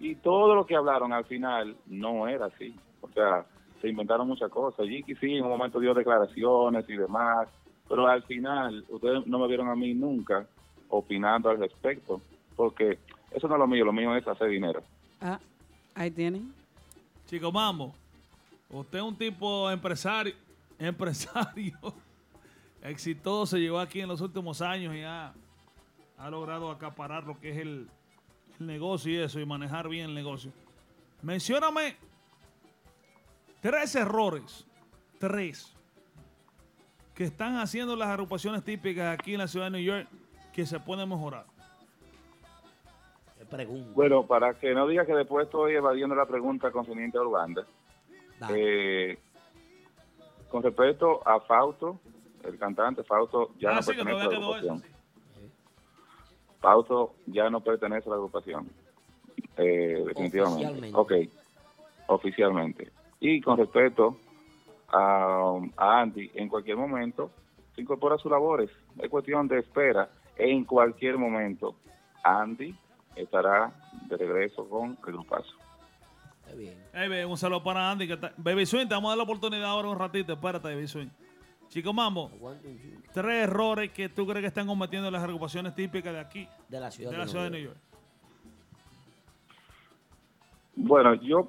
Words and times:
Y 0.00 0.14
todo 0.14 0.54
lo 0.54 0.64
que 0.64 0.74
hablaron 0.74 1.12
al 1.12 1.26
final 1.26 1.76
no 1.84 2.26
era 2.26 2.46
así. 2.46 2.74
O 3.02 3.08
sea, 3.10 3.44
se 3.82 3.88
inventaron 3.90 4.26
muchas 4.26 4.50
cosas. 4.50 4.86
Yiki 4.86 5.14
sí, 5.16 5.34
en 5.34 5.44
un 5.44 5.50
momento 5.50 5.78
dio 5.78 5.92
declaraciones 5.92 6.88
y 6.88 6.96
demás, 6.96 7.50
pero 7.86 8.06
al 8.06 8.22
final 8.22 8.86
ustedes 8.88 9.26
no 9.26 9.38
me 9.38 9.46
vieron 9.46 9.68
a 9.68 9.76
mí 9.76 9.92
nunca 9.92 10.46
opinando 10.88 11.50
al 11.50 11.58
respecto, 11.58 12.22
porque 12.56 12.98
eso 13.30 13.46
no 13.46 13.56
es 13.56 13.60
lo 13.60 13.66
mío, 13.66 13.84
lo 13.84 13.92
mío 13.92 14.16
es 14.16 14.26
hacer 14.26 14.48
dinero. 14.48 14.82
Ah, 15.20 15.38
ahí 15.94 16.10
tienen. 16.10 16.50
Chico 17.26 17.52
Mambo, 17.52 17.92
usted 18.70 19.00
es 19.00 19.04
un 19.04 19.16
tipo 19.16 19.70
empresario, 19.70 20.32
empresario 20.78 21.78
exitoso, 22.82 23.56
llegó 23.56 23.78
aquí 23.78 24.00
en 24.00 24.08
los 24.08 24.20
últimos 24.20 24.62
años 24.62 24.94
y 24.94 25.02
ha, 25.02 25.34
ha 26.16 26.30
logrado 26.30 26.70
acaparar 26.70 27.24
lo 27.24 27.38
que 27.38 27.50
es 27.50 27.58
el, 27.58 27.88
el 28.60 28.66
negocio 28.66 29.12
y 29.12 29.16
eso, 29.16 29.40
y 29.40 29.46
manejar 29.46 29.88
bien 29.88 30.06
el 30.06 30.14
negocio. 30.14 30.52
Mencióname 31.22 31.96
tres 33.60 33.94
errores, 33.96 34.66
tres, 35.18 35.74
que 37.14 37.24
están 37.24 37.56
haciendo 37.56 37.96
las 37.96 38.08
agrupaciones 38.08 38.62
típicas 38.62 39.18
aquí 39.18 39.32
en 39.32 39.38
la 39.38 39.48
ciudad 39.48 39.66
de 39.66 39.72
New 39.72 39.82
York 39.82 40.08
que 40.52 40.64
se 40.64 40.78
pueden 40.78 41.08
mejorar. 41.08 41.46
Pregunta. 43.50 43.92
Bueno, 43.94 44.26
para 44.26 44.52
que 44.52 44.74
no 44.74 44.86
diga 44.86 45.06
que 45.06 45.14
después 45.14 45.46
estoy 45.46 45.72
evadiendo 45.72 46.14
la 46.14 46.26
pregunta 46.26 46.70
concerniente 46.70 47.16
a 47.16 47.22
Uganda, 47.22 47.66
eh, 48.50 49.18
con 50.50 50.62
respecto 50.62 51.26
a 51.26 51.40
Fausto, 51.40 51.98
el 52.44 52.58
cantante 52.58 53.02
Fausto 53.04 53.50
ya 53.58 53.70
Ah, 53.70 53.74
no 53.76 53.82
sí, 53.82 53.92
pertenece 53.92 54.20
a 54.20 54.24
la 54.24 54.24
eso, 54.24 54.36
agrupación. 54.36 54.82
Fausto 56.60 57.14
ya 57.26 57.50
no 57.50 57.60
pertenece 57.60 58.08
a 58.08 58.10
la 58.10 58.16
agrupación, 58.16 58.68
eh, 59.56 60.02
definitivamente. 60.06 60.66
Oficialmente. 60.66 60.98
Ok, 60.98 61.12
oficialmente. 62.08 62.92
Y 63.20 63.40
con 63.40 63.58
respecto 63.58 64.16
a, 64.88 65.60
a 65.76 66.00
Andy, 66.00 66.30
en 66.34 66.48
cualquier 66.48 66.76
momento 66.76 67.30
se 67.74 67.82
incorpora 67.82 68.16
a 68.16 68.18
sus 68.18 68.30
labores. 68.30 68.70
Es 68.98 69.08
cuestión 69.08 69.46
de 69.46 69.60
espera. 69.60 70.08
En 70.36 70.64
cualquier 70.64 71.16
momento, 71.18 71.74
Andy 72.24 72.74
estará 73.14 73.72
de 74.08 74.16
regreso 74.16 74.68
con 74.68 74.90
el 74.90 75.12
grupazo. 75.12 75.52
Hey, 76.92 77.08
baby, 77.08 77.24
un 77.24 77.36
saludo 77.36 77.62
para 77.62 77.90
Andy. 77.90 78.06
Que 78.06 78.14
está- 78.14 78.32
Baby 78.36 78.66
Swing, 78.66 78.86
te 78.86 78.94
vamos 78.94 79.08
a 79.08 79.10
dar 79.12 79.18
la 79.18 79.24
oportunidad 79.24 79.64
ahora 79.64 79.88
un 79.88 79.98
ratito. 79.98 80.32
Espérate, 80.32 80.68
Baby 80.74 80.86
Swing. 80.88 81.08
Chico 81.68 81.92
Mambo, 81.92 82.30
tres 83.12 83.44
errores 83.44 83.90
que 83.90 84.08
tú 84.08 84.26
crees 84.26 84.40
que 84.40 84.46
están 84.46 84.66
cometiendo 84.66 85.10
las 85.10 85.22
agrupaciones 85.22 85.74
típicas 85.74 86.14
de 86.14 86.20
aquí, 86.20 86.48
de 86.68 86.80
la 86.80 86.90
ciudad, 86.90 87.10
de, 87.10 87.16
la 87.18 87.24
de 87.24 87.28
ciudad 87.30 87.44
de 87.44 87.50
Nueva 87.50 87.64
New 87.66 87.74
York. 87.74 87.80
Bueno, 90.76 91.14
yo, 91.14 91.48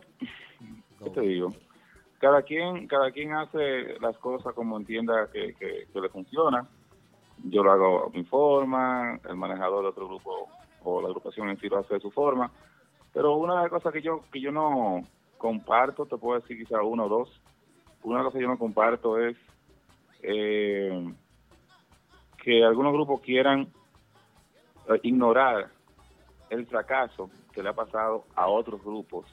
¿qué 1.04 1.10
te 1.12 1.22
digo? 1.22 1.50
Cada 2.20 2.42
quien, 2.42 2.88
cada 2.88 3.12
quien 3.12 3.34
hace 3.34 3.98
las 4.02 4.18
cosas 4.18 4.54
como 4.54 4.76
entienda 4.78 5.30
que, 5.32 5.54
que, 5.54 5.88
que 5.94 6.02
le 6.02 6.10
funciona. 6.10 6.68
Yo 7.46 7.64
lo 7.64 7.72
hago 7.72 8.08
a 8.08 8.10
mi 8.10 8.26
forma, 8.26 9.18
el 9.30 9.36
manejador 9.38 9.84
de 9.84 9.90
otro 9.90 10.08
grupo 10.08 10.50
o 10.84 11.02
la 11.02 11.08
agrupación 11.08 11.48
en 11.50 11.58
sí 11.60 11.70
lo 11.70 11.78
hace 11.78 11.94
de 11.94 12.00
su 12.02 12.12
forma. 12.12 12.52
Pero 13.14 13.36
una 13.36 13.56
de 13.56 13.62
las 13.62 13.70
cosas 13.70 13.94
que 13.94 14.02
yo, 14.02 14.22
que 14.32 14.40
yo 14.40 14.52
no 14.52 15.04
comparto, 15.38 16.06
te 16.06 16.18
puedo 16.18 16.40
decir 16.40 16.58
quizá 16.58 16.82
uno 16.82 17.06
o 17.06 17.10
dos, 17.10 17.42
una 18.04 18.20
cosas 18.24 18.38
que 18.38 18.44
yo 18.44 18.48
no 18.48 18.58
comparto 18.58 19.18
es 19.18 19.36
eh, 20.22 21.14
que 22.44 22.64
algunos 22.64 22.94
grupos 22.94 23.22
quieran 23.22 23.68
eh, 24.90 25.00
ignorar 25.04 25.70
el 26.50 26.66
fracaso 26.66 27.30
que 27.52 27.64
le 27.64 27.70
ha 27.70 27.74
pasado 27.74 28.26
a 28.36 28.48
otros 28.48 28.84
grupos 28.84 29.26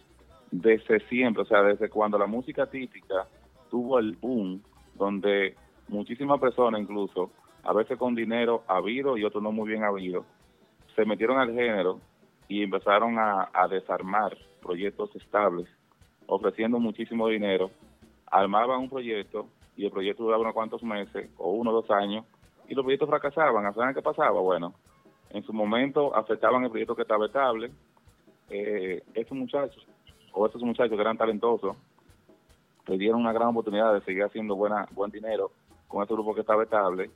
desde 0.51 1.01
siempre, 1.09 1.43
o 1.43 1.47
sea, 1.47 1.62
desde 1.62 1.89
cuando 1.89 2.19
la 2.19 2.27
música 2.27 2.66
típica 2.66 3.27
tuvo 3.70 3.98
el 3.98 4.16
boom, 4.16 4.62
donde 4.94 5.55
muchísimas 5.89 6.40
personas 6.40 6.81
incluso, 6.81 7.31
a 7.62 7.73
veces 7.73 7.98
con 7.98 8.15
dinero 8.15 8.62
habido 8.69 9.16
y 9.16 9.24
otros 9.24 9.43
no 9.43 9.53
muy 9.53 9.69
bien 9.69 9.85
habido, 9.85 10.24
se 10.94 11.05
metieron 11.05 11.39
al 11.39 11.53
género 11.53 12.01
y 12.48 12.62
empezaron 12.62 13.18
a, 13.18 13.48
desarmar 13.68 14.36
proyectos 14.60 15.14
estables, 15.16 15.68
ofreciendo 16.27 16.78
muchísimo 16.78 17.28
dinero, 17.28 17.70
armaban 18.27 18.81
un 18.81 18.89
proyecto 18.89 19.47
y 19.77 19.85
el 19.85 19.90
proyecto 19.90 20.24
duraba 20.24 20.43
unos 20.43 20.55
cuantos 20.55 20.82
meses 20.82 21.31
o 21.36 21.51
uno 21.51 21.70
o 21.70 21.82
dos 21.82 21.90
años 21.90 22.24
y 22.68 22.74
los 22.74 22.85
proyectos 22.85 23.09
fracasaban. 23.09 23.73
¿Saben 23.74 23.94
qué 23.94 24.02
pasaba? 24.02 24.40
Bueno, 24.40 24.74
en 25.31 25.43
su 25.44 25.52
momento 25.52 26.14
afectaban 26.14 26.64
el 26.64 26.70
proyecto 26.70 26.97
que 26.97 27.02
estaba 27.02 27.27
estable. 27.27 27.70
Eh, 28.51 29.02
estos 29.14 29.36
muchachos, 29.36 29.86
o 30.32 30.47
estos 30.47 30.62
muchachos 30.62 30.94
que 30.94 31.01
eran 31.01 31.16
talentosos, 31.16 31.77
perdieron 32.85 33.20
una 33.20 33.32
gran 33.32 33.48
oportunidad 33.48 33.93
de 33.93 34.01
seguir 34.02 34.23
haciendo 34.23 34.55
buena, 34.55 34.86
buen 34.93 35.10
dinero 35.10 35.51
con 35.89 36.02
este 36.02 36.14
grupo 36.14 36.35
que 36.35 36.40
estaba 36.40 36.62
estable. 36.62 37.10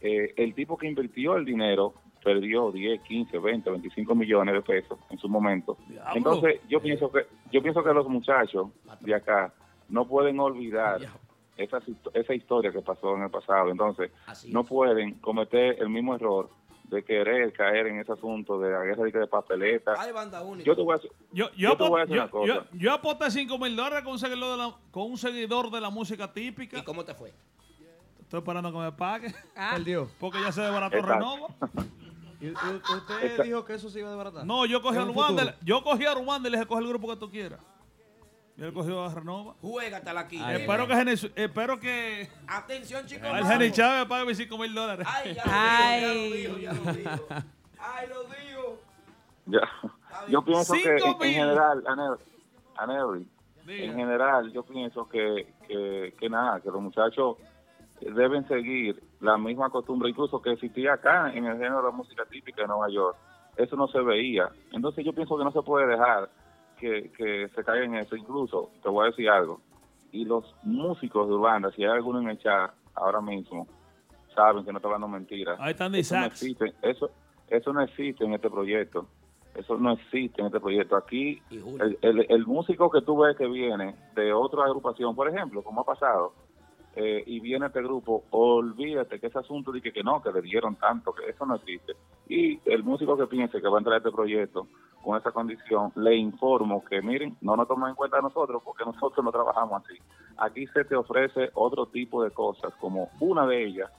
Eh, 0.00 0.34
el 0.36 0.54
tipo 0.54 0.76
que 0.76 0.86
invirtió 0.86 1.36
el 1.36 1.44
dinero 1.44 1.94
perdió 2.28 2.72
10, 2.72 3.02
15, 3.02 3.38
20, 3.38 3.70
25 3.70 4.14
millones 4.14 4.54
de 4.54 4.62
pesos 4.62 4.98
en 5.10 5.18
su 5.18 5.28
momento. 5.28 5.76
Entonces, 6.14 6.60
yo 6.68 6.80
pienso 6.80 7.12
que 7.12 7.26
yo 7.52 7.62
pienso 7.62 7.84
que 7.84 7.92
los 7.92 8.08
muchachos 8.08 8.68
de 9.00 9.14
acá 9.14 9.52
no 9.90 10.06
pueden 10.06 10.40
olvidar 10.40 11.00
esa, 11.56 11.78
esa 12.14 12.34
historia 12.34 12.72
que 12.72 12.80
pasó 12.80 13.14
en 13.16 13.24
el 13.24 13.30
pasado. 13.30 13.70
Entonces, 13.70 14.10
no 14.48 14.64
pueden 14.64 15.14
cometer 15.20 15.76
el 15.80 15.90
mismo 15.90 16.14
error 16.16 16.48
de 16.84 17.02
querer 17.02 17.52
caer 17.52 17.86
en 17.88 17.98
ese 18.00 18.12
asunto 18.12 18.58
de 18.58 18.70
la 18.70 18.82
guerra 18.84 19.04
de 19.04 19.26
papeleta. 19.26 19.94
Hay 19.98 20.12
banda 20.12 20.42
única. 20.42 20.64
Yo 20.66 20.74
te 20.76 20.82
voy 20.82 20.96
a, 20.96 21.00
Yo, 21.00 21.08
yo 21.32 21.50
yo, 21.56 21.76
te 21.76 21.88
voy 21.88 22.00
a 22.00 22.04
apo- 22.04 22.08
decir 22.08 22.16
una 22.16 22.24
yo, 22.26 22.30
cosa. 22.30 22.46
yo- 22.72 22.78
yo 22.78 22.92
aposté 22.92 23.30
5 23.30 23.58
mil 23.58 23.76
dólares 23.76 24.02
con 24.04 24.12
un, 24.14 24.18
seguidor 24.18 24.50
de 24.50 24.56
la, 24.56 24.74
con 24.90 25.10
un 25.10 25.16
seguidor 25.18 25.70
de 25.70 25.80
la 25.80 25.90
música 25.90 26.32
típica. 26.32 26.78
¿Y 26.78 26.82
cómo 26.84 27.04
te 27.04 27.14
fue? 27.14 27.32
Estoy 28.20 28.38
esperando 28.38 28.72
que 28.72 28.78
me 28.78 28.92
pague. 28.92 29.34
Perdió. 29.54 30.08
Porque 30.20 30.40
ya 30.40 30.50
se 30.52 30.62
desbarató. 30.62 31.00
Renova. 31.02 31.48
Y- 32.44 32.48
y- 32.48 32.94
usted 32.96 33.22
Esta- 33.24 33.42
dijo 33.42 33.64
que 33.64 33.74
eso 33.74 33.88
se 33.88 33.98
iba 34.00 34.08
a 34.08 34.10
desbaratar. 34.12 34.44
No, 34.46 34.66
yo 34.66 34.82
cogí 34.82 34.98
a 34.98 35.04
Ruanda. 35.04 35.56
Yo 35.62 35.82
cogí 35.82 36.04
a 36.04 36.14
Ruanda 36.14 36.48
y 36.48 36.52
le 36.52 36.58
dije, 36.58 36.66
coge 36.68 36.82
el 36.82 36.88
grupo 36.88 37.08
que 37.08 37.16
tú 37.16 37.30
quieras. 37.30 37.60
Y 38.56 38.62
él 38.62 38.72
cogió 38.72 39.04
a 39.04 39.12
Renova. 39.12 39.54
Juégatela 39.60 40.20
aquí. 40.20 40.40
espero, 40.48 40.86
que, 40.86 40.94
Gene- 40.94 41.32
espero 41.34 41.80
que 41.80 42.28
Atención, 42.46 43.04
chicos. 43.06 43.26
el 43.28 43.44
Jenny 43.46 43.72
Chávez 43.72 44.06
pague 44.06 44.26
mis 44.26 44.36
5 44.38 44.56
mil 44.58 44.72
dólares. 44.72 45.06
Ay, 45.10 45.34
ya 45.34 45.42
Ay. 45.44 46.02
lo 46.02 46.34
dijo, 46.36 46.58
ya 46.58 46.72
lo 46.72 46.92
dijo, 46.92 47.02
ya 47.02 47.16
lo 47.16 47.16
dijo. 47.18 47.26
Ay, 47.80 48.08
lo 48.08 48.22
dijo. 48.24 48.80
Ya. 49.46 49.60
Yo 50.28 50.42
pienso 50.44 50.72
que 50.74 50.96
en, 51.26 51.34
general, 51.34 51.84
Anel- 52.76 53.26
en 53.66 53.94
general, 53.96 54.52
yo 54.52 54.62
pienso 54.62 55.08
que, 55.08 55.52
que, 55.66 56.14
que 56.18 56.28
nada, 56.30 56.60
que 56.60 56.70
los 56.70 56.80
muchachos 56.80 57.36
deben 58.12 58.46
seguir 58.48 59.02
la 59.20 59.36
misma 59.38 59.70
costumbre, 59.70 60.10
incluso 60.10 60.40
que 60.42 60.52
existía 60.52 60.94
acá 60.94 61.32
en 61.32 61.44
el 61.46 61.54
género 61.54 61.78
de 61.78 61.82
la 61.84 61.90
música 61.90 62.24
típica 62.26 62.62
de 62.62 62.68
Nueva 62.68 62.88
York. 62.90 63.16
Eso 63.56 63.76
no 63.76 63.86
se 63.88 64.00
veía. 64.00 64.48
Entonces 64.72 65.04
yo 65.04 65.12
pienso 65.12 65.36
que 65.38 65.44
no 65.44 65.52
se 65.52 65.62
puede 65.62 65.86
dejar 65.86 66.28
que, 66.78 67.10
que 67.16 67.48
se 67.54 67.64
caiga 67.64 67.84
en 67.84 67.94
eso. 67.96 68.16
Incluso, 68.16 68.70
te 68.82 68.88
voy 68.88 69.04
a 69.04 69.10
decir 69.10 69.28
algo, 69.30 69.60
y 70.12 70.24
los 70.24 70.54
músicos 70.62 71.28
de 71.28 71.34
Urbana, 71.34 71.70
si 71.72 71.84
hay 71.84 71.90
alguno 71.90 72.20
en 72.20 72.28
el 72.30 72.38
chat 72.38 72.72
ahora 72.94 73.20
mismo, 73.20 73.66
saben 74.34 74.64
que 74.64 74.72
no 74.72 74.78
estoy 74.78 74.88
hablando 74.92 75.08
mentiras. 75.08 75.58
Ahí 75.60 75.72
están 75.72 75.92
de 75.92 76.00
Eso 76.00 76.14
no 76.16 76.20
existe, 76.26 76.72
eso, 76.82 77.10
eso 77.48 77.72
no 77.72 77.80
existe 77.80 78.24
en 78.24 78.34
este 78.34 78.50
proyecto. 78.50 79.06
Eso 79.54 79.76
no 79.78 79.92
existe 79.92 80.40
en 80.40 80.48
este 80.48 80.58
proyecto. 80.58 80.96
Aquí, 80.96 81.40
el, 81.80 81.96
el- 82.02 82.26
el 82.28 82.44
músico 82.46 82.90
que 82.90 83.02
tú 83.02 83.16
ves 83.18 83.36
que 83.36 83.46
viene 83.46 83.94
de 84.16 84.32
otra 84.32 84.64
agrupación, 84.64 85.14
por 85.14 85.28
ejemplo, 85.28 85.62
como 85.62 85.82
ha 85.82 85.84
pasado, 85.84 86.32
eh, 86.96 87.24
y 87.26 87.40
viene 87.40 87.66
este 87.66 87.82
grupo, 87.82 88.24
olvídate 88.30 89.18
que 89.18 89.26
ese 89.26 89.38
asunto 89.38 89.72
de 89.72 89.80
que, 89.80 90.02
no, 90.02 90.22
que 90.22 90.30
le 90.30 90.42
dieron 90.42 90.76
tanto, 90.76 91.12
que 91.12 91.28
eso 91.28 91.44
no 91.44 91.56
existe. 91.56 91.94
Y 92.28 92.60
el 92.64 92.84
músico 92.84 93.16
que 93.16 93.26
piense 93.26 93.60
que 93.60 93.68
va 93.68 93.78
a 93.78 93.80
entrar 93.80 93.94
a 93.94 93.98
este 93.98 94.12
proyecto 94.12 94.68
con 95.02 95.18
esa 95.18 95.32
condición, 95.32 95.92
le 95.96 96.16
informo 96.16 96.84
que 96.84 97.02
miren, 97.02 97.36
no 97.42 97.56
nos 97.56 97.68
tomen 97.68 97.90
en 97.90 97.94
cuenta 97.94 98.18
a 98.18 98.22
nosotros 98.22 98.62
porque 98.64 98.84
nosotros 98.84 99.24
no 99.24 99.32
trabajamos 99.32 99.82
así. 99.84 99.98
Aquí 100.38 100.66
se 100.68 100.84
te 100.84 100.96
ofrece 100.96 101.50
otro 101.54 101.86
tipo 101.86 102.22
de 102.22 102.30
cosas, 102.30 102.72
como 102.80 103.10
una 103.20 103.46
de 103.46 103.64
ellas, 103.64 103.90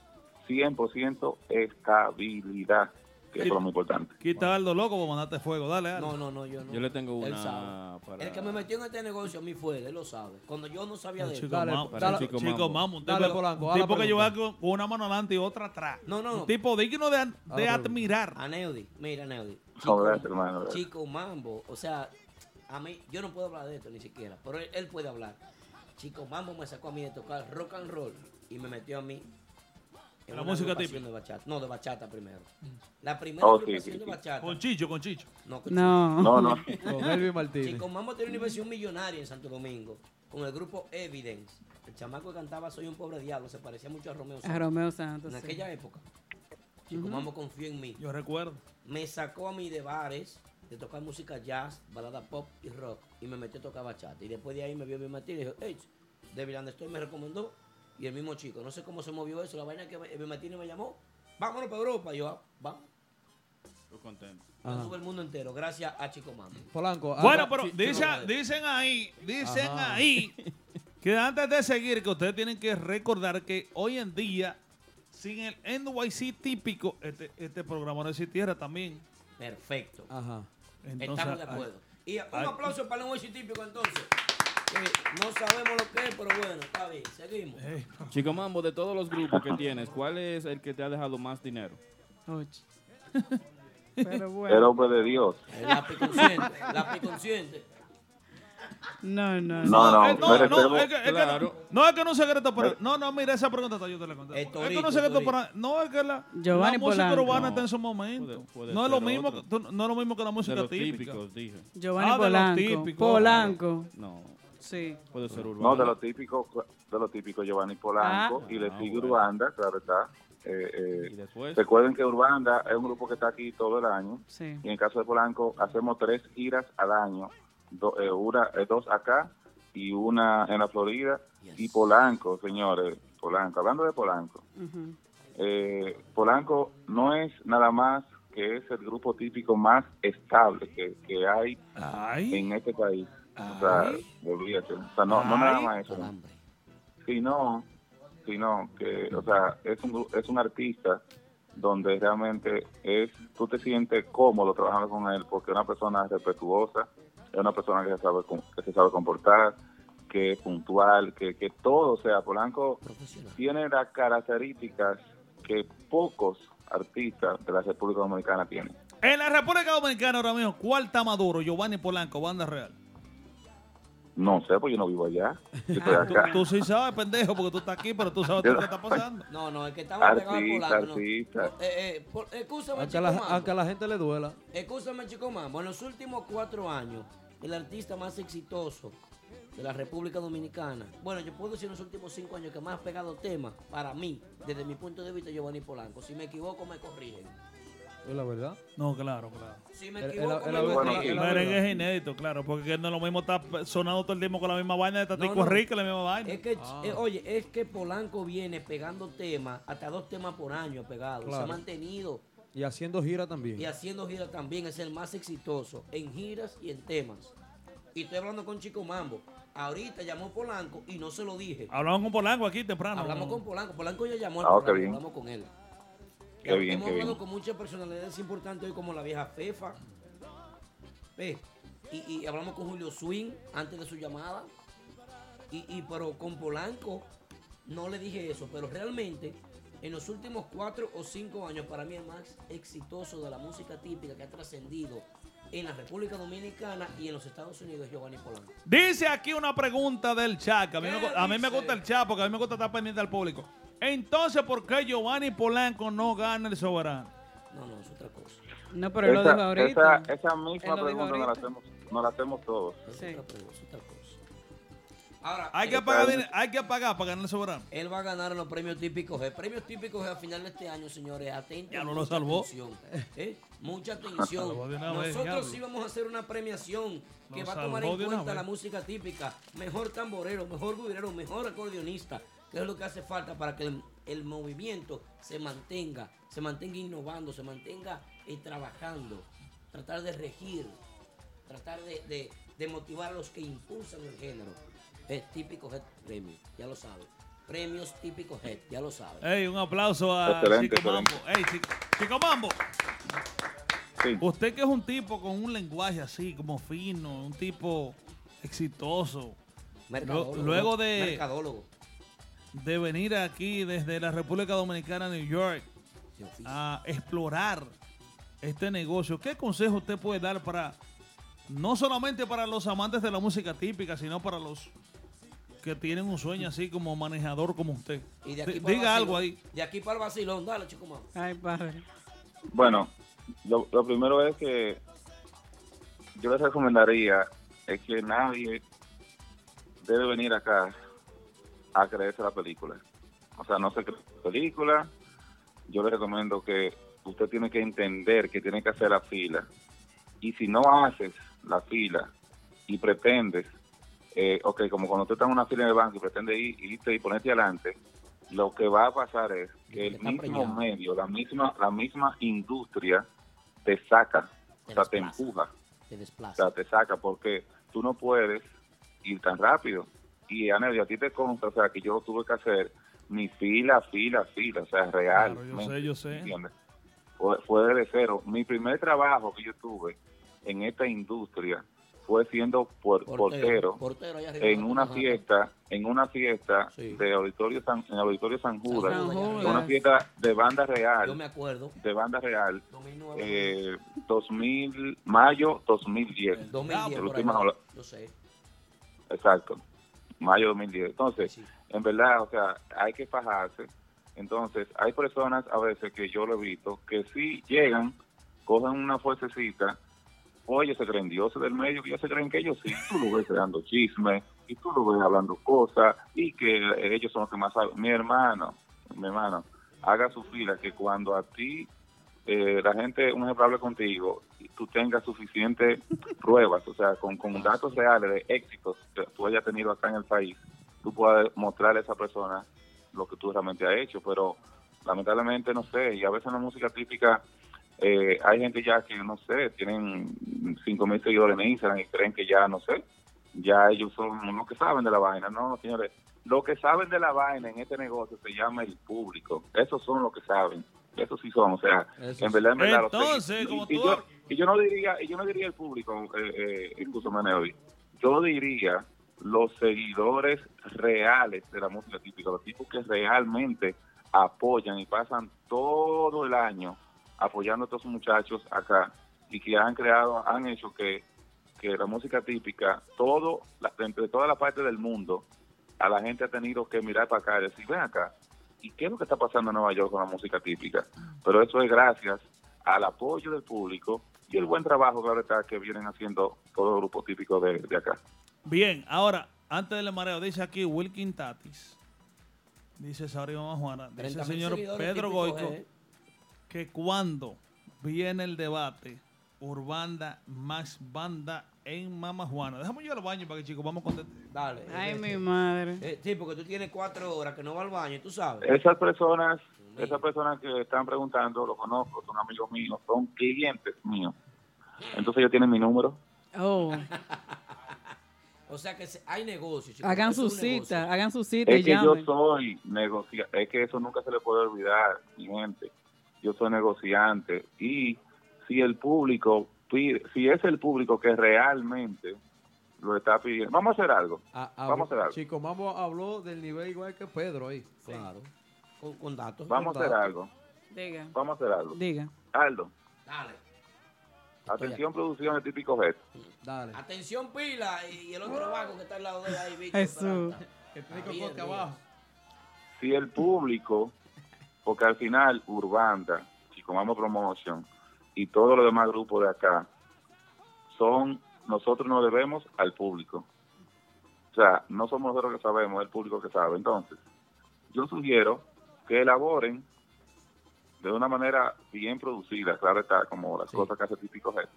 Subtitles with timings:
[0.48, 2.90] 100% estabilidad,
[3.36, 4.14] que eso es lo muy importante.
[4.18, 5.68] Quita Aldo loco para mandarte fuego.
[5.68, 6.12] Dale, Aldo.
[6.12, 6.72] No, no, no, yo no.
[6.72, 8.00] Yo le tengo Él una sabe.
[8.06, 10.38] para- El que me metió en este negocio a mí fue él, él lo sabe.
[10.46, 11.40] Cuando yo no sabía de él.
[11.40, 12.98] Chico, para chico, Chico chico, Mambo.
[12.98, 16.00] Un Dale, tipo, Polanco, un tipo que lleva con, una mano adelante y otra atrás.
[16.06, 16.40] No, no, no.
[16.42, 17.32] Un tipo digno de,
[17.68, 18.34] admirar.
[18.36, 19.58] A Neudi, mira Neudi.
[19.84, 20.74] No, gracias, hermano, gracias.
[20.82, 22.08] Chico Mambo, o sea,
[22.68, 25.36] a mí, yo no puedo hablar de esto ni siquiera, pero él, él puede hablar.
[25.96, 28.12] Chico Mambo me sacó a mí de tocar rock and roll
[28.50, 29.22] y me metió a mí
[30.28, 31.00] La música típica.
[31.00, 31.42] de bachata.
[31.46, 32.40] No, de bachata primero.
[33.02, 34.40] La primera Oh, sí, sí, de bachata.
[34.40, 35.28] Con Chicho, con Chicho.
[35.46, 36.16] No, con No.
[36.18, 36.22] Chico.
[36.22, 36.64] No, no.
[37.00, 37.68] Con Elvis Martínez.
[37.68, 39.98] Chico Mambo tiene una inversión millonaria en Santo Domingo
[40.28, 41.54] con el grupo Evidence.
[41.86, 44.58] El chamaco que cantaba Soy un pobre diablo se parecía mucho a Romeo A Santos.
[44.58, 45.32] Romeo Santos.
[45.34, 45.46] En sí.
[45.46, 46.00] aquella época.
[46.88, 47.10] Chico Ujú.
[47.10, 47.96] Mambo confió en mí.
[48.00, 48.54] Yo recuerdo.
[48.84, 53.26] Me sacó a mí de bares, de tocar música jazz, balada pop y rock, y
[53.26, 54.24] me metió a tocar bachata.
[54.24, 55.76] Y después de ahí me vio mi Martínez y dijo, hey,
[56.34, 57.52] David Anderson me recomendó,
[57.98, 60.58] y el mismo chico, no sé cómo se movió eso, la vaina que Evi Martínez
[60.58, 60.96] me llamó,
[61.38, 62.14] vámonos para Europa.
[62.14, 62.80] Y yo, ah, vamos.
[63.84, 64.44] Estoy contento.
[64.82, 66.58] Sube el mundo entero, gracias a Chico Mambo.
[66.72, 67.14] Polanco.
[67.14, 67.72] Bueno, habla- pero sí,
[68.26, 69.94] dicen, ahí, dicen Ajá.
[69.94, 70.34] ahí,
[71.00, 74.56] que antes de seguir, que ustedes tienen que recordar que hoy en día,
[75.12, 79.00] sin el NYC típico, este, este programa no existiera también.
[79.38, 80.04] Perfecto.
[80.08, 80.42] Ajá.
[80.84, 81.74] Entonces, Estamos de acuerdo.
[82.04, 82.46] Y un ay.
[82.46, 84.04] aplauso para el NYC típico entonces.
[84.74, 87.60] No sabemos lo que es, pero bueno, está bien, seguimos.
[88.10, 91.16] Chico Mambo, de todos los grupos que tienes, ¿cuál es el que te ha dejado
[91.18, 91.76] más dinero?
[93.94, 94.68] Pero El bueno.
[94.70, 95.36] hombre de Dios.
[95.58, 97.64] El lápiz consciente, lápiz consciente.
[99.00, 99.70] No, no, no.
[99.70, 100.16] No, no, eh,
[100.48, 101.54] no, no, es que, es que Claro.
[101.70, 102.74] no, no es que no es secreto para.
[102.80, 104.12] No, no, mira, esa pregunta yo te la.
[104.12, 105.30] El Es que no es secreto el torito.
[105.30, 105.50] para.
[105.54, 107.22] No, es que la, Giovanni la música Polanco.
[107.22, 108.26] urbana No, está en su momento.
[108.26, 110.28] puede- puede no, es lo ser mismo que, tú- no es lo mismo que la
[110.30, 110.92] De música los típica.
[110.98, 111.56] típicos, dije.
[111.74, 112.56] Giovanni Ah, de los Polanco.
[112.84, 113.08] típicos.
[113.12, 113.84] Polanco.
[113.94, 114.22] No,
[114.66, 114.96] Sí.
[115.12, 115.70] puede ser urbano.
[115.70, 116.48] No, de lo típico,
[116.90, 118.52] de lo típico Giovanni Polanco Ah.
[118.52, 119.06] y le Ah, sigue bueno.
[119.14, 120.08] Urbanda, claro está.
[120.44, 123.84] Eh, eh, Y después, recuerden que Urbanda es un grupo que está aquí todo el
[123.84, 124.44] año Sí.
[124.62, 127.30] y en el caso de Polanco hacemos tres giras al año,
[127.70, 129.30] do- eh, una, eh, dos acá
[129.74, 131.20] y una en la Florida
[131.56, 134.42] y Polanco, señores, Polanco, hablando de Polanco,
[135.38, 141.26] eh, Polanco no es nada más que es el grupo típico más estable que, que
[141.26, 143.08] hay Ay, en este país.
[143.38, 143.92] O sea,
[144.24, 144.74] olvídate.
[144.74, 145.96] O sea, no, no nada más eso.
[147.04, 147.64] Sino,
[148.24, 151.02] sino que, o sea, es un, es un artista
[151.54, 156.88] donde realmente es, tú te sientes cómodo trabajando con él porque es una persona respetuosa,
[157.32, 158.20] es una persona que se sabe,
[158.54, 159.54] que se sabe comportar,
[160.08, 162.78] que es puntual, que, que todo, o sea, Polanco
[163.36, 164.98] tiene las características
[165.42, 166.38] que pocos
[166.70, 168.74] artistas de la República Dominicana tienen.
[169.02, 171.40] En la República Dominicana ahora mismo, ¿cuál está maduro?
[171.40, 172.72] Giovanni Polanco, banda real.
[174.16, 175.38] No sé, pues yo no vivo allá,
[175.68, 176.30] yo estoy Tú, acá.
[176.32, 179.24] tú sí sabes, pendejo, porque tú estás aquí, pero tú sabes lo que está pasando.
[179.30, 181.42] No, no, es que estamos Artista, artista.
[181.42, 183.24] No, eh, eh, por- escúchame, Aunque chico a, la, Mambo.
[183.34, 184.32] aunque a la gente le duela.
[184.54, 185.60] Escúchame, chico Mambo.
[185.60, 187.04] En los últimos cuatro años,
[187.42, 188.90] el artista más exitoso
[189.54, 192.78] de la República Dominicana, bueno, yo puedo decir en los últimos cinco años que más
[192.78, 196.00] ha pegado temas, para mí, desde mi punto de vista, Giovanni Polanco.
[196.00, 197.24] Si me equivoco, me corrigen.
[198.08, 198.56] Es la verdad.
[198.76, 199.54] No, claro, claro.
[199.72, 200.64] Si me el- equivoco, el- el-
[201.04, 204.20] el- el- Merengue es inédito, claro, porque no es lo mismo está sonando todo el
[204.20, 205.50] tiempo con la misma vaina de Tatico No, no.
[205.50, 206.32] Rica, la misma vaina.
[206.32, 206.82] Es que, Ah.
[206.84, 211.34] eh, oye, es que Polanco viene pegando temas, hasta dos temas por año pegados.
[211.34, 212.20] Se ha mantenido
[212.54, 213.60] Y haciendo gira también.
[213.60, 214.66] y haciendo giras también.
[214.66, 217.34] Es el más exitoso en giras y en temas.
[217.94, 219.20] Y estoy hablando con Chico Mambo.
[219.54, 221.66] Ahorita llamó Polanco y no se lo dije.
[221.70, 223.00] Hablamos con Polanco aquí temprano.
[223.00, 223.72] Hablamos con Polanco.
[223.74, 224.88] Polanco ya llamó al Ah, bien.
[224.88, 225.44] hablamos con él.
[226.46, 227.18] Qué bien, Hemos qué hablado bien.
[227.18, 229.74] con muchas personalidades importantes hoy como la vieja Fefa.
[231.16, 231.38] Ve,
[231.92, 234.44] Y, y hablamos con Julio Swing antes de su llamada.
[235.50, 237.02] Y, y pero con Polanco
[237.66, 238.48] no le dije eso.
[238.52, 239.32] Pero realmente
[239.82, 243.76] en los últimos cuatro o cinco años para mí el más exitoso de la música
[243.80, 245.02] típica que ha trascendido
[245.52, 248.52] en la República Dominicana y en los Estados Unidos es Giovanni Polanco.
[248.64, 251.48] Dice aquí una pregunta del chat, que a mí, me, ¿Qué gu- a mí me
[251.50, 253.44] gusta el chat porque a mí me gusta estar pendiente al público.
[253.80, 257.08] Entonces, ¿por qué Giovanni Polanco no gana el soberano?
[257.54, 258.34] No, no, es otra cosa.
[258.72, 259.96] No, pero él lo dijo ahorita.
[260.02, 262.74] Esa, esa misma pregunta nos la, hacemos, nos la hacemos todos.
[262.98, 263.16] Sí.
[265.22, 267.64] Ahora, Hay que, pagar, dinero- hay que pagar para ganar el soberano.
[267.72, 269.32] Él va a ganar en los premios típicos G.
[269.34, 271.32] Premios típicos G a final de este año, señores.
[271.32, 271.72] Atentos.
[271.72, 272.40] Ya no lo salvó.
[272.42, 272.70] atención,
[273.16, 273.36] ¿eh?
[273.60, 274.56] Mucha atención.
[274.80, 277.02] Nosotros sí vamos a hacer una premiación
[277.34, 279.34] que va a tomar en cuenta la música típica.
[279.54, 282.20] Mejor tamborero, mejor guirero, mejor acordeonista.
[282.50, 286.76] Que es lo que hace falta para que el, el movimiento se mantenga, se mantenga
[286.78, 289.22] innovando, se mantenga eh, trabajando.
[289.72, 290.66] Tratar de regir,
[291.48, 294.50] tratar de, de- de motivar a los que impulsan el género.
[295.08, 297.02] Es típico Head Premio, ya lo sabe.
[297.46, 299.20] Premios típicos Head, ya lo sabe.
[299.22, 301.10] Ey, un aplauso a Excelente, Chico Mambo.
[301.28, 301.68] Ey, Chico,
[301.98, 302.48] Chico Mambo.
[304.02, 304.16] Sí.
[304.20, 307.94] Usted que es un tipo con un lenguaje así, como fino, un tipo
[308.42, 309.34] exitoso.
[309.88, 311.64] Mercadólogo, Luego de, Mercadólogo.
[312.64, 315.62] De venir aquí desde la República Dominicana, New York,
[316.44, 317.64] a explorar
[318.40, 320.74] este negocio, ¿qué consejo usted puede dar para,
[321.48, 324.70] no solamente para los amantes de la música típica, sino para los
[325.62, 328.00] que tienen un sueño así como manejador como usted?
[328.24, 328.96] Y de aquí D- para el Diga vacilón.
[329.08, 329.38] algo ahí.
[329.52, 331.00] De aquí para el vacilón, dale, chico más.
[331.14, 331.82] Ay, padre.
[332.52, 332.88] Bueno,
[333.44, 334.78] lo, lo primero es que
[336.22, 337.26] yo les recomendaría
[337.66, 338.62] es que nadie
[339.86, 340.74] debe venir acá
[341.82, 342.76] a creerse la película.
[343.36, 344.88] O sea, no se cree la película.
[345.68, 346.72] Yo le recomiendo que
[347.04, 349.44] usted tiene que entender que tiene que hacer la fila.
[350.20, 351.12] Y si no haces
[351.44, 352.08] la fila
[352.66, 353.46] y pretendes,
[354.14, 356.64] eh, ok, como cuando tú estás en una fila en el banco y pretendes ir,
[356.64, 357.76] irte y ponerte adelante,
[358.30, 360.46] lo que va a pasar es que el mismo preñado.
[360.54, 363.04] medio, la misma, la misma industria
[363.64, 364.28] te saca,
[364.66, 365.48] o sea, te empuja,
[365.88, 366.34] Te o desplaza.
[366.34, 368.42] sea, te saca porque tú no puedes
[369.04, 369.86] ir tan rápido.
[370.28, 372.72] Y Anel, a ti te consta, o sea, que yo lo tuve que hacer
[373.08, 375.34] mi fila, fila, fila, o sea, real.
[375.34, 376.18] Claro, yo sé, yo sé.
[376.18, 376.52] ¿entiendes?
[377.16, 378.22] Fue, fue de cero.
[378.26, 379.96] Mi primer trabajo que yo tuve
[380.44, 381.64] en esta industria
[382.06, 384.94] fue siendo por- portero, portero allá arriba, en una Ajá.
[384.94, 386.94] fiesta, en una fiesta Sí.
[386.96, 389.44] de auditorio San, en auditorio San Judas, San Judas.
[389.44, 391.72] una fiesta de banda Yo real, me acuerdo.
[391.82, 393.22] de banda real, 2009.
[393.24, 393.76] eh,
[394.06, 396.52] 2000 mayo 2010.
[396.52, 397.54] 2010 El por último- allá.
[397.74, 398.08] Yo sé.
[399.10, 399.58] Exacto,
[400.20, 400.90] mayo 2010.
[400.90, 403.66] Entonces, en verdad, o sea, hay que fajarse.
[404.14, 407.92] Entonces, hay personas a veces que yo lo he visto que sí llegan,
[408.44, 409.78] cogen una fuercecita,
[410.46, 413.16] oye, se creen dioses del medio, que ellos se creen que ellos sí, tú lo
[413.16, 417.36] ves creando chisme, y tú lo ves hablando cosas, y que ellos son los que
[417.36, 417.78] más saben.
[417.80, 418.54] Mi hermano,
[418.94, 419.44] mi hermano,
[419.82, 421.68] haga su fila, que cuando a ti
[422.26, 425.80] eh, la gente, un ejemplo, hable contigo, y tú tengas suficientes
[426.20, 429.96] pruebas, o sea, con, con datos reales de éxitos que tú hayas tenido acá en
[429.96, 430.36] el país,
[430.82, 432.44] tú puedas mostrarle a esa persona
[432.92, 434.36] lo que tú realmente has hecho, pero
[434.84, 437.22] lamentablemente no sé, y a veces en la música típica
[437.78, 440.16] eh, hay gente ya que, no sé, tienen
[440.64, 442.82] 5 mil seguidores en Instagram y creen que ya, no sé,
[443.34, 445.92] ya ellos son los que saben de la vaina, no, señores,
[446.24, 450.02] los que saben de la vaina en este negocio se llama el público, esos son
[450.02, 450.64] los que saben,
[450.96, 453.84] esos sí son, o sea, Eso en verdad, en verdad, Entonces, como y, y tú-
[453.84, 457.54] yo, y yo no diría, y yo no diría el público, eh, eh, incluso Maneovi,
[458.00, 458.84] yo diría
[459.20, 463.74] los seguidores reales de la música típica, los tipos que realmente
[464.12, 466.76] apoyan y pasan todo el año
[467.18, 468.92] apoyando a estos muchachos acá
[469.30, 471.02] y que han creado, han hecho que,
[471.60, 475.24] que la música típica, todo, la, entre toda la parte del mundo,
[475.78, 478.14] a la gente ha tenido que mirar para acá y decir, ven acá,
[478.60, 480.86] ¿y qué es lo que está pasando en Nueva York con la música típica?
[481.24, 482.20] Pero eso es gracias
[482.64, 486.80] al apoyo del público y el buen trabajo, claro está, que vienen haciendo todo el
[486.80, 487.96] grupo típico de, de acá.
[488.44, 491.76] Bien, ahora, antes del mareo, dice aquí Wilkin Tatis.
[492.78, 493.90] Dice Saurio Mamá Juana.
[493.90, 495.66] Dice el 30.000 señor Pedro Goico eh.
[496.48, 497.36] que cuando
[497.82, 498.98] viene el debate
[499.40, 502.58] Urbanda más banda en Mama Juana.
[502.58, 504.32] Déjame yo al baño para que chicos vamos a contestar.
[504.32, 504.62] Dale.
[504.74, 505.78] Ay, eh, mi eh, madre.
[505.82, 508.48] eh, sí, porque tú tienes cuatro horas que no va al baño, tú sabes.
[508.48, 509.40] Esas personas,
[509.76, 514.14] esas personas que están preguntando, lo conozco, son amigos míos, son clientes míos.
[514.96, 515.96] Entonces ellos tienen mi número.
[516.38, 516.72] Oh,
[518.48, 519.74] O sea que hay negocio.
[519.74, 519.90] chicos.
[519.90, 520.62] hagan su negocio.
[520.62, 524.10] cita, hagan su cita y Es que yo soy negocia, es que eso nunca se
[524.12, 525.70] le puede olvidar, mi gente.
[526.22, 527.98] Yo soy negociante y
[528.46, 532.14] si el público pide, si es el público que realmente
[532.80, 534.20] lo está pidiendo, vamos a hacer algo.
[534.32, 535.12] Ah, Vamos a hacer algo.
[535.12, 537.64] Chico Mambo habló del nivel igual que Pedro ahí.
[537.84, 538.20] Claro.
[538.80, 539.48] Con, con datos.
[539.48, 540.28] Vamos a hacer algo.
[540.70, 541.74] Diga, Vamos a hacer algo.
[541.74, 542.08] diga.
[542.32, 542.70] Aldo,
[543.06, 543.32] Dale.
[544.46, 545.96] atención producción de típico Head.
[546.44, 546.72] Dale.
[546.74, 547.78] Atención, pila.
[547.90, 549.80] Y, el otro vago que está al lado de ahí, Víctor.
[549.80, 550.34] Jesús.
[550.74, 551.40] Que bien.
[551.40, 551.76] abajo.
[552.78, 553.90] Si el público,
[554.62, 557.64] porque al final Urbanda, Chico Mambo Promotion
[558.16, 559.68] y todos los demás grupos de acá
[560.76, 563.24] son, nosotros nos debemos al público.
[564.32, 566.56] O sea, no somos nosotros que sabemos, es el público que sabe.
[566.56, 566.98] Entonces,
[567.72, 568.40] yo sugiero
[568.88, 569.62] que elaboren
[570.82, 574.48] de una manera bien producida, claro está, como las cosas que hace típico Head,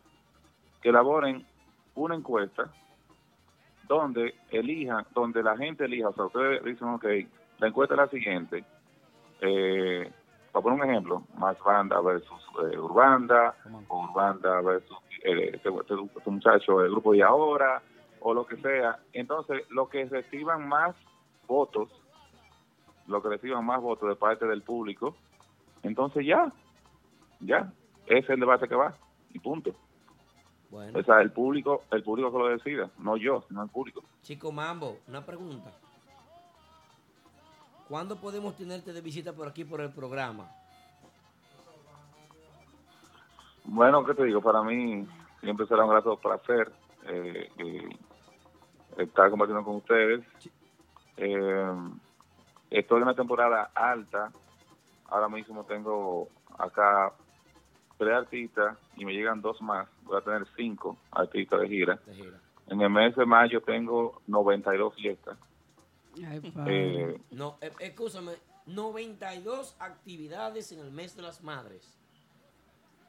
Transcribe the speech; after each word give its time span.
que 0.82 0.90
elaboren 0.90 1.46
una 1.96 2.16
encuesta 2.16 2.72
donde 3.88 4.36
elijan, 4.52 5.06
donde 5.14 5.44
la 5.44 5.58
gente 5.58 5.86
elija, 5.86 6.10
o 6.10 6.14
sea, 6.14 6.26
ustedes 6.26 6.64
dicen, 6.64 6.88
ok, 6.90 7.06
la 7.58 7.68
encuesta 7.68 7.96
es 7.96 8.00
la 8.00 8.08
siguiente, 8.08 8.64
eh, 9.42 10.12
para 10.52 10.64
poner 10.64 10.82
un 10.84 10.90
ejemplo, 10.90 11.24
más 11.38 11.58
banda 11.64 12.00
versus 12.02 12.42
eh, 12.72 12.78
Urbanda, 12.78 13.56
o 13.88 14.04
Urbanda 14.06 14.62
versus 14.62 14.98
eh, 15.24 15.52
este, 15.54 15.70
este- 15.70 16.10
este 16.18 16.30
muchacho, 16.30 16.82
el 16.82 16.92
grupo 16.92 17.14
de 17.14 17.24
ahora, 17.24 17.82
o 18.22 18.34
lo 18.34 18.46
que 18.46 18.58
sea. 18.58 19.00
Entonces, 19.14 19.64
lo 19.70 19.88
que 19.90 20.06
reciban 20.06 20.68
más 20.68 20.96
votos, 21.48 21.90
lo 23.08 23.22
que 23.22 23.30
reciban 23.30 23.66
más 23.66 23.82
votos 23.82 24.10
de 24.10 24.16
parte 24.16 24.46
del 24.48 24.62
público, 24.62 25.16
entonces 25.84 26.26
ya, 26.26 26.52
ya, 27.40 27.72
ese 28.06 28.20
es 28.20 28.30
el 28.32 28.40
debate 28.40 28.68
que 28.68 28.76
va, 28.76 28.96
y 29.34 29.40
punto. 29.40 29.72
Bueno, 30.70 31.00
O 31.00 31.04
sea, 31.04 31.20
el 31.22 31.32
público, 31.32 31.84
el 31.92 32.04
público 32.04 32.32
que 32.32 32.38
lo 32.38 32.48
decida, 32.50 32.92
no 33.00 33.18
yo, 33.18 33.44
sino 33.48 33.64
el 33.64 33.70
público. 33.70 34.04
Chico 34.22 34.52
Mambo, 34.52 34.98
una 35.08 35.26
pregunta. 35.26 35.72
¿Cuándo 37.90 38.18
podemos 38.18 38.56
tenerte 38.56 38.94
de 38.94 39.02
visita 39.02 39.34
por 39.34 39.48
aquí 39.48 39.66
por 39.66 39.82
el 39.82 39.92
programa? 39.92 40.48
Bueno, 43.64 44.06
¿qué 44.06 44.14
te 44.14 44.26
digo? 44.26 44.42
Para 44.44 44.62
mí 44.62 45.08
siempre 45.42 45.66
será 45.66 45.86
un 45.86 45.90
grato 45.90 46.16
placer 46.18 46.72
eh, 47.08 47.50
eh, 47.58 47.90
estar 48.98 49.32
compartiendo 49.32 49.66
con 49.66 49.78
ustedes. 49.78 50.24
Eh, 51.18 51.74
estoy 52.70 52.98
en 52.98 53.04
una 53.04 53.16
temporada 53.16 53.72
alta. 53.74 54.32
Ahora 55.08 55.28
mismo 55.28 55.64
tengo 55.64 56.28
acá 56.60 57.12
tres 57.98 58.14
artistas 58.14 58.78
y 58.98 59.06
me 59.06 59.14
llegan 59.14 59.42
dos 59.42 59.60
más. 59.64 59.90
Voy 60.04 60.20
a 60.20 60.22
tener 60.22 60.46
cinco 60.56 60.96
artistas 61.10 61.62
de 61.62 61.68
gira. 61.68 62.00
De 62.06 62.14
gira. 62.14 62.38
En 62.68 62.82
el 62.82 62.90
mes 62.92 63.16
de 63.16 63.26
mayo 63.26 63.62
tengo 63.62 64.22
92 64.28 64.94
fiestas. 64.94 65.40
Ay, 66.18 66.42
Eh, 66.68 67.22
No, 67.32 67.58
eh, 67.62 67.72
escúchame, 67.80 68.34
92 68.68 69.76
actividades 69.80 70.72
en 70.72 70.80
el 70.80 70.92
mes 70.92 71.16
de 71.16 71.22
las 71.24 71.42
madres. 71.44 71.96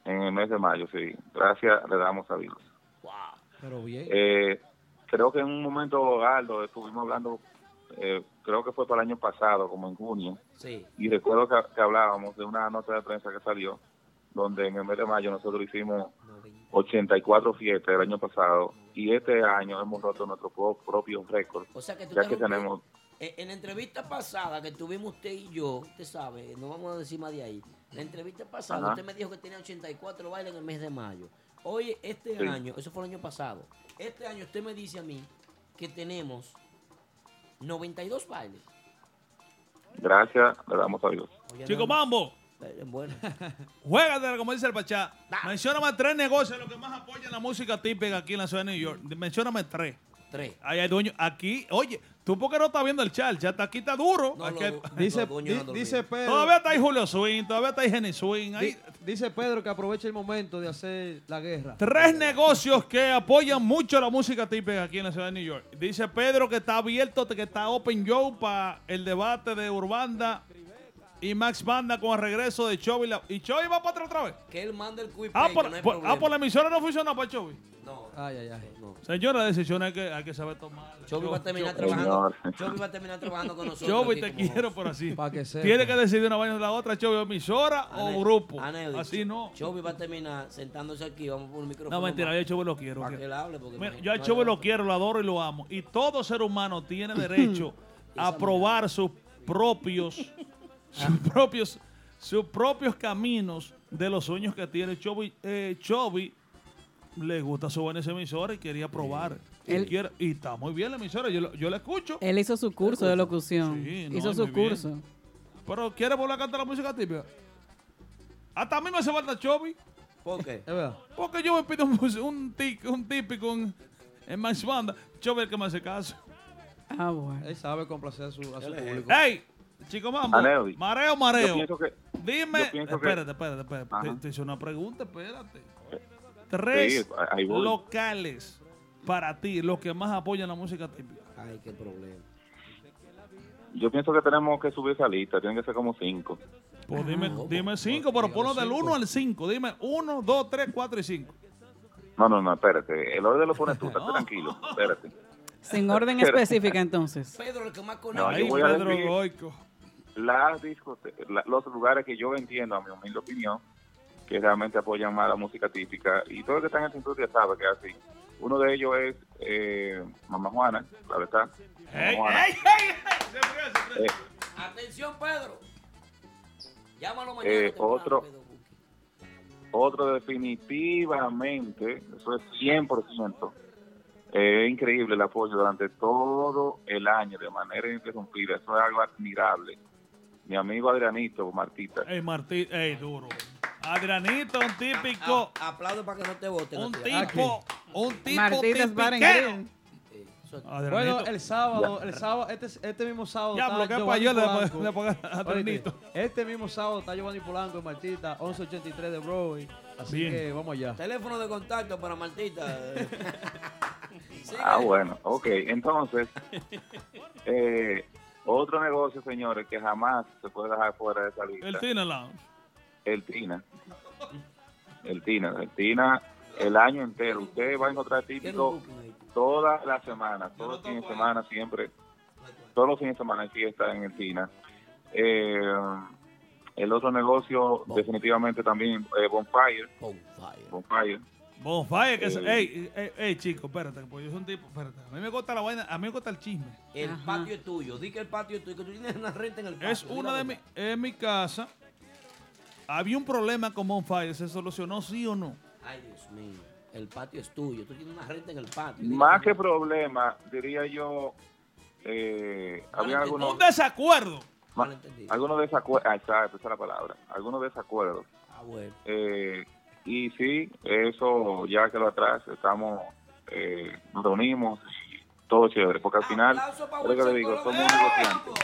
en 0.07 0.23
el 0.23 0.33
mes 0.33 0.49
de 0.49 0.59
mayo, 0.59 0.87
sí. 0.91 1.15
Gracias, 1.35 1.89
le 1.89 1.97
damos 1.97 2.29
a 2.31 2.37
Dios. 2.39 2.57
Pero 3.61 3.83
bien. 3.85 4.09
Eh, 4.11 4.59
creo 5.07 5.31
que 5.31 5.41
en 5.41 5.45
un 5.45 5.63
momento, 5.63 6.25
Aldo, 6.25 6.65
estuvimos 6.65 7.03
hablando, 7.03 7.39
eh, 7.99 8.25
creo 8.43 8.65
que 8.65 8.73
fue 8.73 8.87
para 8.87 9.03
el 9.03 9.09
año 9.09 9.19
pasado, 9.19 9.69
como 9.69 9.89
en 9.89 9.95
junio, 9.97 10.39
Sí. 10.57 10.85
y 10.97 11.11
recuerdo 11.11 11.47
que, 11.47 11.75
que 11.75 11.81
hablábamos 11.83 12.35
de 12.37 12.45
una 12.45 12.71
nota 12.71 12.95
de 12.95 13.03
prensa 13.03 13.31
que 13.31 13.41
salió, 13.41 13.79
donde 14.33 14.69
en 14.69 14.77
el 14.77 14.85
mes 14.85 14.97
de 14.97 15.05
mayo 15.05 15.31
nosotros 15.31 15.63
hicimos 15.63 16.07
84 16.73 17.55
fiestas 17.55 17.95
el 17.95 18.01
año 18.03 18.19
pasado, 18.19 18.73
y 18.95 19.13
este 19.15 19.43
año 19.43 19.81
hemos 19.81 20.01
roto 20.03 20.27
nuestro 20.27 20.51
pro- 20.51 20.79
propio 20.87 21.25
récord, 21.29 21.67
O 21.75 21.81
sea 21.83 21.97
que 21.97 22.07
tú 22.07 22.15
ya 22.15 22.29
que 22.29 22.37
tenemos... 22.37 22.81
En 23.23 23.49
la 23.49 23.53
entrevista 23.55 24.09
pasada 24.09 24.63
que 24.63 24.73
tuvimos 24.73 25.15
usted 25.15 25.31
y 25.33 25.51
yo, 25.51 25.81
usted 25.81 26.05
sabe, 26.05 26.55
no 26.57 26.71
vamos 26.71 26.95
a 26.95 26.99
decir 26.99 27.19
más 27.21 27.33
de 27.33 27.43
ahí. 27.43 27.63
La 27.93 28.01
entrevista 28.01 28.47
pasada 28.47 28.81
Ajá. 28.81 28.91
usted 28.93 29.05
me 29.05 29.13
dijo 29.13 29.29
que 29.29 29.37
tenía 29.37 29.59
84 29.59 30.31
bailes 30.31 30.53
en 30.53 30.59
el 30.59 30.65
mes 30.65 30.81
de 30.81 30.89
mayo. 30.89 31.29
Hoy, 31.63 31.97
este 32.03 32.39
Sí. 32.39 32.47
año, 32.47 32.73
eso 32.79 32.91
fue 32.91 33.05
el 33.05 33.11
año 33.11 33.21
pasado. 33.21 33.67
Este 33.99 34.27
año 34.27 34.45
usted 34.45 34.63
me 34.63 34.73
dice 34.73 35.01
a 35.01 35.03
mí 35.03 35.23
que 35.77 35.87
tenemos 35.89 36.55
92 37.61 38.27
bailes. 38.27 38.63
Gracias, 39.99 40.57
le 40.67 40.77
damos 40.77 41.05
a 41.05 41.11
Dios. 41.11 41.29
Chico 41.65 41.87
Mambo, 41.87 42.33
Bueno, 42.87 43.15
juégatela 43.85 44.37
como 44.37 44.53
dice 44.53 44.67
el 44.67 44.73
Pachá. 44.73 45.13
Mencióname 45.47 45.93
tres 45.95 46.17
negocios 46.17 46.59
los 46.59 46.69
que 46.69 46.77
más 46.77 46.93
apoyan 47.01 47.31
la 47.33 47.39
música 47.39 47.81
típica 47.81 48.19
aquí 48.19 48.35
en 48.35 48.39
la 48.41 48.47
ciudad 48.47 48.65
de 48.65 48.73
New 48.73 48.81
York. 48.81 49.01
Mencióname 49.17 49.65
tres. 49.65 49.97
tres. 50.31 50.53
Ahí 50.63 50.79
hay 50.79 50.89
dueños. 50.89 51.15
Aquí, 51.19 51.67
oye, 51.71 52.01
tú 52.23 52.39
porque 52.39 52.59
no 52.59 52.67
estás 52.67 52.85
viendo 52.85 53.03
el 53.03 53.11
chat, 53.11 53.39
ya 53.39 53.51
está 53.51 53.65
aquí 53.65 53.79
está 53.79 53.97
duro. 53.97 54.35
No, 54.39 54.45
Aquí- 54.45 54.63
lo- 54.65 54.83
Dice, 54.97 55.21
los 55.21 55.29
dueños 55.29 55.55
di- 55.65 55.71
han 55.71 55.75
dice. 55.75 56.03
Pedro. 56.05 56.31
todavía 56.33 56.57
está 56.59 56.71
ahí 56.71 56.79
Julio 56.79 57.07
Swing, 57.07 57.45
todavía 57.47 57.71
está 57.71 57.81
ahí 57.83 57.91
Jenny 57.91 58.13
Swing. 58.13 58.55
ahí- 58.55 58.67
di- 58.75 58.77
dice 59.05 59.31
Pedro 59.31 59.63
que 59.63 59.69
aproveche 59.71 60.07
el 60.07 60.13
momento 60.13 60.61
de 60.61 60.69
hacer 60.69 61.23
la 61.27 61.41
guerra. 61.41 61.75
Tres 61.79 62.15
negocios 62.15 62.85
que 62.85 63.11
apoyan 63.11 63.63
mucho 63.65 64.01
la 64.01 64.11
música 64.11 64.47
típica 64.47 64.83
aquí 64.85 64.99
en 64.99 65.05
la 65.05 65.13
ciudad 65.13 65.27
de 65.27 65.33
New 65.33 65.45
York. 65.45 65.65
Dice 65.79 66.07
Pedro 66.09 66.49
que 66.49 66.57
está 66.57 66.77
abierto, 66.77 67.27
que 67.27 67.43
está 67.43 67.69
open 67.71 68.05
show 68.05 68.37
para 68.39 68.81
el 68.87 69.05
debate 69.05 69.55
de 69.55 69.69
Urbanda 69.71 70.43
y 71.21 71.35
Max 71.35 71.63
Banda 71.65 71.99
con 72.01 72.13
el 72.13 72.19
regreso 72.19 72.67
de 72.69 72.79
Chovy. 72.79 73.09
La- 73.09 73.23
¿Y 73.29 73.41
Chovy 73.41 73.67
va 73.69 73.83
para 73.83 73.91
atrás 73.91 74.09
otra 74.09 74.23
vez? 74.25 74.35
Que 74.51 74.63
él 74.63 74.73
mande 74.73 75.03
el 75.03 75.09
quick 75.11 75.31
Ah, 75.35 75.49
por, 75.53 75.69
no 75.71 75.77
hay 75.77 75.83
por- 75.83 75.93
problema. 75.95 76.15
ah, 76.15 76.19
por 76.19 76.31
la 76.31 76.37
emisora 76.37 76.71
no 76.71 76.81
funciona 76.81 77.15
para 77.15 77.29
Chovy. 77.29 77.57
No, 77.85 78.09
Ay, 78.15 78.37
ay, 78.37 78.49
ay. 78.51 78.71
no. 78.79 78.95
Señora, 79.01 79.43
decisiones 79.45 79.87
hay 79.87 79.93
que, 79.93 80.13
hay 80.13 80.23
que 80.23 80.35
saber 80.35 80.57
tomar. 80.59 80.97
Chovy 81.07 81.27
va 81.27 81.39
a 81.39 81.43
terminar 81.43 81.75
trabajando. 81.75 82.05
Señor. 82.43 82.55
Chovy 82.57 82.79
va 82.79 82.85
a 82.87 82.91
terminar 82.91 83.19
trabajando 83.19 83.57
con 83.57 83.67
nosotros. 83.69 83.89
Chovy, 84.05 84.21
te 84.21 84.33
como 84.35 84.53
quiero 84.53 84.73
por 84.73 84.87
así. 84.89 85.13
Para 85.13 85.31
que 85.33 85.45
sepa. 85.45 85.65
Tiene 85.65 85.87
que 85.87 85.95
decidir 85.97 86.27
una 86.27 86.37
vaina 86.37 86.55
de 86.55 86.61
la 86.61 86.71
otra, 86.73 86.97
Chovy, 86.97 87.17
emisora 87.23 87.89
o 87.97 88.09
Ane- 88.09 88.21
grupo. 88.21 88.61
Aneudi, 88.61 88.99
Así 88.99 89.25
no. 89.25 89.51
Chovy 89.55 89.81
va 89.81 89.91
a 89.91 89.97
terminar 89.97 90.47
sentándose 90.51 91.05
aquí, 91.05 91.29
vamos 91.31 91.51
por 91.51 91.61
un 91.61 91.69
micrófono. 91.69 91.97
No, 91.97 92.03
mentira, 92.05 92.29
más. 92.29 92.37
yo 92.37 92.41
a 92.43 92.45
Chovy 92.45 92.65
lo 92.65 92.77
quiero. 92.77 93.01
Para 93.01 93.17
que- 93.17 93.25
él 93.25 93.33
hable, 93.33 93.59
porque 93.59 93.79
Mira, 93.79 93.99
yo 93.99 94.13
a 94.13 94.21
Chovy 94.21 94.45
lo 94.45 94.61
quiero, 94.61 94.85
lo 94.85 94.93
adoro 94.93 95.21
y 95.21 95.25
lo 95.25 95.41
amo. 95.43 95.67
Y 95.71 95.83
todo 95.83 96.23
ser 96.23 96.43
humano 96.43 96.85
tiene 96.85 97.15
derecho 97.15 97.73
a 98.17 98.37
probar 98.37 98.89
sus 98.89 99.11
propios, 99.47 100.21
sus 100.93 101.19
propios, 101.19 101.79
sus 102.19 102.45
propios 102.47 102.95
caminos 102.97 103.75
de 103.91 104.09
los 104.11 104.25
sueños 104.25 104.55
que 104.55 104.67
tiene 104.67 104.99
Chovy. 104.99 105.33
Eh, 105.43 105.77
Chovy 105.81 106.33
le 107.17 107.41
gusta 107.43 107.69
su 107.71 107.83
buena 107.83 108.01
esa 108.01 108.13
emisora 108.13 108.55
y 108.55 108.59
quería 108.59 108.89
probar. 108.89 109.39
Y, 109.67 109.75
Él- 109.75 109.87
quiere- 109.87 110.11
y 110.19 110.33
está 110.33 110.57
muy 110.57 110.73
bien 110.73 110.91
la 110.91 110.97
emisora, 110.97 111.29
yo, 111.29 111.41
lo- 111.41 111.55
yo 111.55 111.69
la 111.71 111.77
escucho. 111.79 112.19
Él 112.21 112.39
hizo 112.39 112.57
su 112.57 112.73
curso 112.73 113.07
de 113.07 113.17
locución. 113.17 113.83
Sí, 113.85 114.09
no, 114.11 114.19
hizo 114.19 114.33
su 114.35 114.43
muy 114.47 114.51
bien. 114.53 114.69
curso. 114.69 114.99
Pero 115.67 115.95
quiere 115.95 116.15
volver 116.15 116.35
a 116.35 116.39
cantar 116.39 116.61
la 116.61 116.65
música 116.67 116.95
típica. 116.95 117.25
Hasta 118.55 118.77
a 118.77 118.81
mí 118.81 118.91
me 118.91 118.99
hace 118.99 119.13
falta 119.13 119.39
Chovy. 119.39 119.77
¿Por 120.25 120.45
qué? 120.45 120.63
Porque 121.17 121.43
yo 121.43 121.55
me 121.55 121.63
pido 121.65 121.85
un, 121.85 121.93
un, 121.93 122.55
tic- 122.57 122.85
un 122.87 123.05
típico 123.09 123.53
en, 123.53 123.73
en 124.27 124.41
Max 124.41 124.65
Banda. 124.65 124.95
Chovy 125.21 125.39
es 125.41 125.45
el 125.45 125.51
que 125.51 125.57
me 125.57 125.65
hace 125.67 125.81
caso. 125.81 126.15
Ah, 126.89 127.11
bueno. 127.11 127.47
Él 127.47 127.55
sabe 127.57 127.87
complacer 127.87 128.27
a 128.27 128.31
su, 128.31 128.41
a 128.55 128.61
su 128.61 128.75
público. 128.75 129.11
¡Ey! 129.13 129.45
Chico 129.89 130.13
Mambo. 130.13 130.29
Mareo, 130.29 130.69
Yo 130.69 131.17
mareo. 131.17 131.55
pienso 131.55 131.79
que... 131.79 131.93
Dime. 132.23 132.65
yo 132.67 132.71
pienso 132.73 133.01
que- 133.01 133.07
Espérate, 133.09 133.31
espérate, 133.31 133.61
espérate. 133.63 134.09
Te, 134.11 134.17
te 134.17 134.29
hice 134.29 134.43
una 134.43 134.59
pregunta, 134.59 135.05
espérate. 135.05 135.61
Tres 136.51 137.07
Sí, 137.07 137.45
locales 137.47 138.61
para 139.07 139.41
ti, 139.41 139.63
los 139.63 139.79
que 139.79 139.95
más 139.95 140.11
apoyan 140.11 140.49
la 140.49 140.55
música 140.55 140.89
típica. 140.89 141.21
Ay, 141.39 141.61
qué 141.65 141.73
problema. 141.73 142.23
Yo 143.75 143.91
pienso 143.91 144.13
que 144.13 144.21
tenemos 144.21 144.61
que 144.61 144.71
subir 144.73 144.95
esa 144.95 145.09
lista, 145.09 145.41
tienen 145.41 145.57
que 145.57 145.65
ser 145.65 145.75
como 145.75 145.95
cinco. 145.95 146.39
Pues 146.89 147.07
dime, 147.07 147.31
dime 147.49 147.77
cinco, 147.77 148.13
pero 148.13 148.33
ponlo 148.33 148.53
del 148.53 148.69
1 148.71 148.95
al 148.97 149.07
5. 149.07 149.49
Dime 149.49 149.75
1, 149.79 150.23
2, 150.23 150.51
3, 150.51 150.69
4 150.75 150.99
y 150.99 151.03
5. 151.05 151.35
No, 152.17 152.29
no, 152.29 152.43
no, 152.43 152.53
espérate. 152.53 153.17
El 153.17 153.25
orden 153.25 153.47
lo 153.47 153.55
pones 153.55 153.79
tú, 153.79 153.87
estate 153.89 154.05
tranquilo. 154.13 154.59
Espérate. 154.71 155.09
Sin 155.61 155.89
orden 155.89 156.19
Espérate. 156.19 156.43
específica, 156.43 156.81
entonces. 156.81 157.37
Pedro, 157.39 157.65
el 157.67 157.73
que 157.73 157.81
más 157.83 157.97
No, 157.97 158.03
conoce. 158.03 158.41
yo 158.41 158.47
voy 158.49 158.63
a 158.63 158.67
Pedro 158.67 158.85
decir 158.91 159.07
Goico. 159.07 159.53
Las 160.17 160.61
discote- 160.63 161.15
la- 161.29 161.43
los 161.47 161.65
lugares 161.67 162.05
que 162.05 162.17
yo 162.17 162.35
entiendo, 162.35 162.75
a 162.77 162.81
mi 162.83 162.91
humilde 162.91 163.19
opinión, 163.19 163.59
que 164.27 164.39
realmente 164.39 164.79
apoyan 164.79 165.15
más 165.15 165.29
la 165.29 165.37
música 165.37 165.69
típica. 165.69 166.23
Y 166.29 166.43
todo 166.45 166.57
el 166.57 166.63
que 166.63 166.67
está 166.67 166.79
en 166.79 166.85
el 166.85 166.93
cinturón 166.93 167.27
ya 167.27 167.33
sabe 167.33 167.57
que 167.57 167.65
es 167.65 167.71
así. 167.79 167.95
Uno 168.41 168.59
de 168.59 168.75
ellos 168.75 168.97
es 168.97 169.17
eh, 169.41 170.03
Mamá 170.29 170.51
Juana, 170.51 170.85
claro 171.07 171.25
está. 171.25 171.39
Mamá 171.47 172.11
¡Ey, 172.11 172.17
Juana. 172.17 172.47
Eh, 172.47 174.07
Atención, 174.57 175.15
Pedro. 175.19 175.59
Llámalo 177.01 177.35
mañana. 177.35 177.55
eh, 177.55 177.75
otro, 177.79 178.21
Pedro. 178.23 178.41
otro 179.73 180.15
definitivamente, 180.15 182.03
eso 182.17 182.37
es 182.37 182.43
100%. 182.59 183.53
eh, 184.33 184.65
Es 184.67 184.71
increíble 184.71 185.15
el 185.17 185.23
apoyo 185.23 185.55
durante 185.57 185.89
todo 185.89 186.79
el 186.87 187.09
año 187.09 187.37
de 187.39 187.51
manera 187.51 187.89
ininterrumpida. 187.89 188.57
Eso 188.57 188.77
es 188.79 188.85
algo 188.85 189.01
admirable. 189.03 189.79
Mi 190.51 190.57
amigo 190.57 190.91
Adrianito, 190.91 191.53
Martita. 191.53 192.03
Ey, 192.09 192.21
Martín, 192.21 192.67
ey, 192.73 192.97
duro. 192.97 193.29
Adrianito, 193.83 194.59
un 194.59 194.73
típico. 194.77 195.53
A- 195.61 195.69
aplaude 195.69 196.03
para 196.03 196.21
que 196.21 196.27
no 196.29 196.35
te 196.35 196.49
voten. 196.49 196.81
Un 196.81 196.91
tipo, 196.93 197.65
un 197.95 198.15
tipo 198.17 198.41
and 198.41 198.61
tipiquero. 198.61 198.99
Adrianito. 200.67 200.91
Bueno, 200.91 201.21
el 201.21 201.39
sábado, 201.39 202.03
el 202.03 202.13
sábado, 202.15 202.49
este, 202.51 202.67
este 202.67 203.07
mismo 203.07 203.27
sábado. 203.27 203.57
Ya, 203.59 203.67
está 203.67 203.77
bloquea 203.77 203.99
Giovanni 203.99 204.25
pa' 204.25 204.25
yo, 204.25 204.33
le- 204.81 204.85
le 204.85 204.93
ponga 204.93 205.11
a 205.11 205.13
Oíste, 205.13 205.29
Adrianito. 205.51 206.01
Este 206.15 206.45
mismo 206.45 206.67
sábado 206.67 206.99
está 206.99 207.15
Giovanni 207.15 207.39
Polanco 207.39 207.79
en 207.79 207.85
Martita, 207.85 208.37
1183 208.41 209.13
de 209.13 209.19
Broadway. 209.21 209.69
Así 210.01 210.17
Bien. 210.17 210.33
que 210.33 210.53
vamos 210.53 210.73
allá. 210.73 210.95
Teléfono 210.95 211.39
de 211.39 211.47
contacto 211.49 211.97
para 212.01 212.17
Martita. 212.17 212.67
Ah, 214.65 214.79
bueno, 214.79 215.17
ok. 215.23 215.47
Entonces, 215.47 216.27
eh, 217.47 218.05
otro 218.51 218.83
negocio, 218.83 219.23
señores, 219.23 219.67
que 219.67 219.81
jamás 219.81 220.27
se 220.41 220.49
puede 220.49 220.71
dejar 220.71 220.95
fuera 220.95 221.23
de 221.23 221.29
esa 221.31 221.47
lista. 221.47 221.69
El 221.69 221.79
Tina 221.79 222.05
Lounge. 222.05 222.39
El 223.05 223.23
Tina. 223.25 223.65
El 225.05 225.23
Tina. 225.23 225.55
El 225.61 225.71
Tina, 225.71 226.23
el 226.59 226.77
año 226.77 227.03
entero. 227.03 227.41
Usted 227.41 227.79
va 227.79 227.89
a 227.89 227.91
encontrar 227.91 228.25
típico 228.25 228.81
toda 229.35 229.85
la 229.85 230.01
semana, 230.03 230.51
todos 230.51 230.73
los 230.73 230.83
fines 230.83 231.03
de 231.03 231.09
semana, 231.09 231.43
siempre. 231.45 231.91
Todos 232.75 232.89
los 232.89 232.99
fines 232.99 233.15
de 233.15 233.19
semana 233.19 233.43
hay 233.43 233.49
fiesta 233.49 233.95
en 233.95 234.05
el 234.05 234.15
Tina. 234.15 234.49
Eh, 235.13 235.61
el 236.77 236.93
otro 236.93 237.11
negocio, 237.11 237.85
definitivamente 237.95 238.63
también, 238.63 239.07
eh, 239.19 239.29
Bonfire. 239.29 239.89
Bonfire. 240.01 240.71
Bonfire, 240.71 241.21
que 241.63 242.27
es. 242.27 242.37
Eh. 242.37 242.43
Ey, 242.47 242.93
ey, 242.95 243.13
ey, 243.17 243.37
chico, 243.37 243.67
espérate, 243.67 244.01
pues 244.03 244.25
yo 244.25 244.31
soy 244.31 244.41
un 244.41 244.47
tipo. 244.47 244.67
Espérate. 244.67 245.01
A 245.11 245.15
mí 245.15 245.21
me 245.21 245.29
gusta 245.29 245.55
la 245.55 245.61
vaina, 245.61 245.87
a 245.89 245.99
mí 245.99 246.03
me 246.03 246.11
gusta 246.11 246.31
el 246.31 246.39
chisme. 246.39 246.67
El 246.95 247.11
patio 247.25 247.55
es 247.55 247.65
tuyo. 247.65 247.99
Di 247.99 248.11
que 248.11 248.21
el 248.21 248.27
patio 248.27 248.57
es 248.57 248.65
tuyo. 248.65 248.77
Que 248.77 248.85
tú 248.85 248.91
tienes 248.93 249.17
una 249.17 249.31
renta 249.31 249.61
en 249.61 249.67
el 249.69 249.75
patio. 249.75 249.89
Es 249.91 250.05
una 250.05 250.37
de 250.37 250.45
mi, 250.45 250.59
en 250.75 251.01
mi 251.01 251.13
casa. 251.13 251.69
Había 252.87 253.17
un 253.17 253.25
problema 253.25 253.73
con 253.73 253.87
Bonfire, 253.87 254.35
¿se 254.35 254.49
solucionó 254.49 255.01
sí 255.01 255.27
o 255.27 255.37
no? 255.37 255.57
Ay, 255.85 256.01
Dios 256.01 256.31
mío. 256.33 256.59
El 256.93 257.07
patio 257.07 257.41
es 257.41 257.49
tuyo. 257.51 257.85
Tú 257.85 257.95
tienes 257.95 258.15
una 258.15 258.27
renta 258.27 258.51
en 258.51 258.59
el 258.59 258.67
patio. 258.67 259.09
Más 259.09 259.41
que 259.41 259.55
problema, 259.55 260.37
diría 260.51 260.85
yo, 260.87 261.35
eh, 262.05 262.85
había 262.93 263.21
algunos... 263.21 263.53
Un 263.53 263.59
desacuerdo. 263.59 264.41
Algunos 265.29 265.61
desacuerdos, 265.61 266.11
ah, 266.11 266.17
exacto, 266.17 266.57
esa 266.57 266.69
es 266.69 266.71
la 266.71 266.77
palabra, 266.77 267.17
algunos 267.29 267.61
desacuerdos. 267.63 268.25
Ah, 268.51 268.63
bueno. 268.65 268.93
Eh, 269.05 269.65
y 270.05 270.31
sí, 270.31 270.71
eso 270.85 271.67
ya 271.67 271.91
quedó 271.91 272.09
atrás, 272.09 272.43
estamos, 272.49 273.01
eh, 273.51 273.93
nos 274.15 274.25
reunimos 274.25 274.81
todo 275.49 275.69
chévere, 275.69 275.99
porque 276.01 276.19
al 276.19 276.25
final, 276.25 276.57
pa' 276.57 277.03
lo 277.03 277.17
que 277.17 277.23
le 277.25 277.35
digo, 277.35 277.57
somos 277.63 277.75
negociantes. 277.75 278.55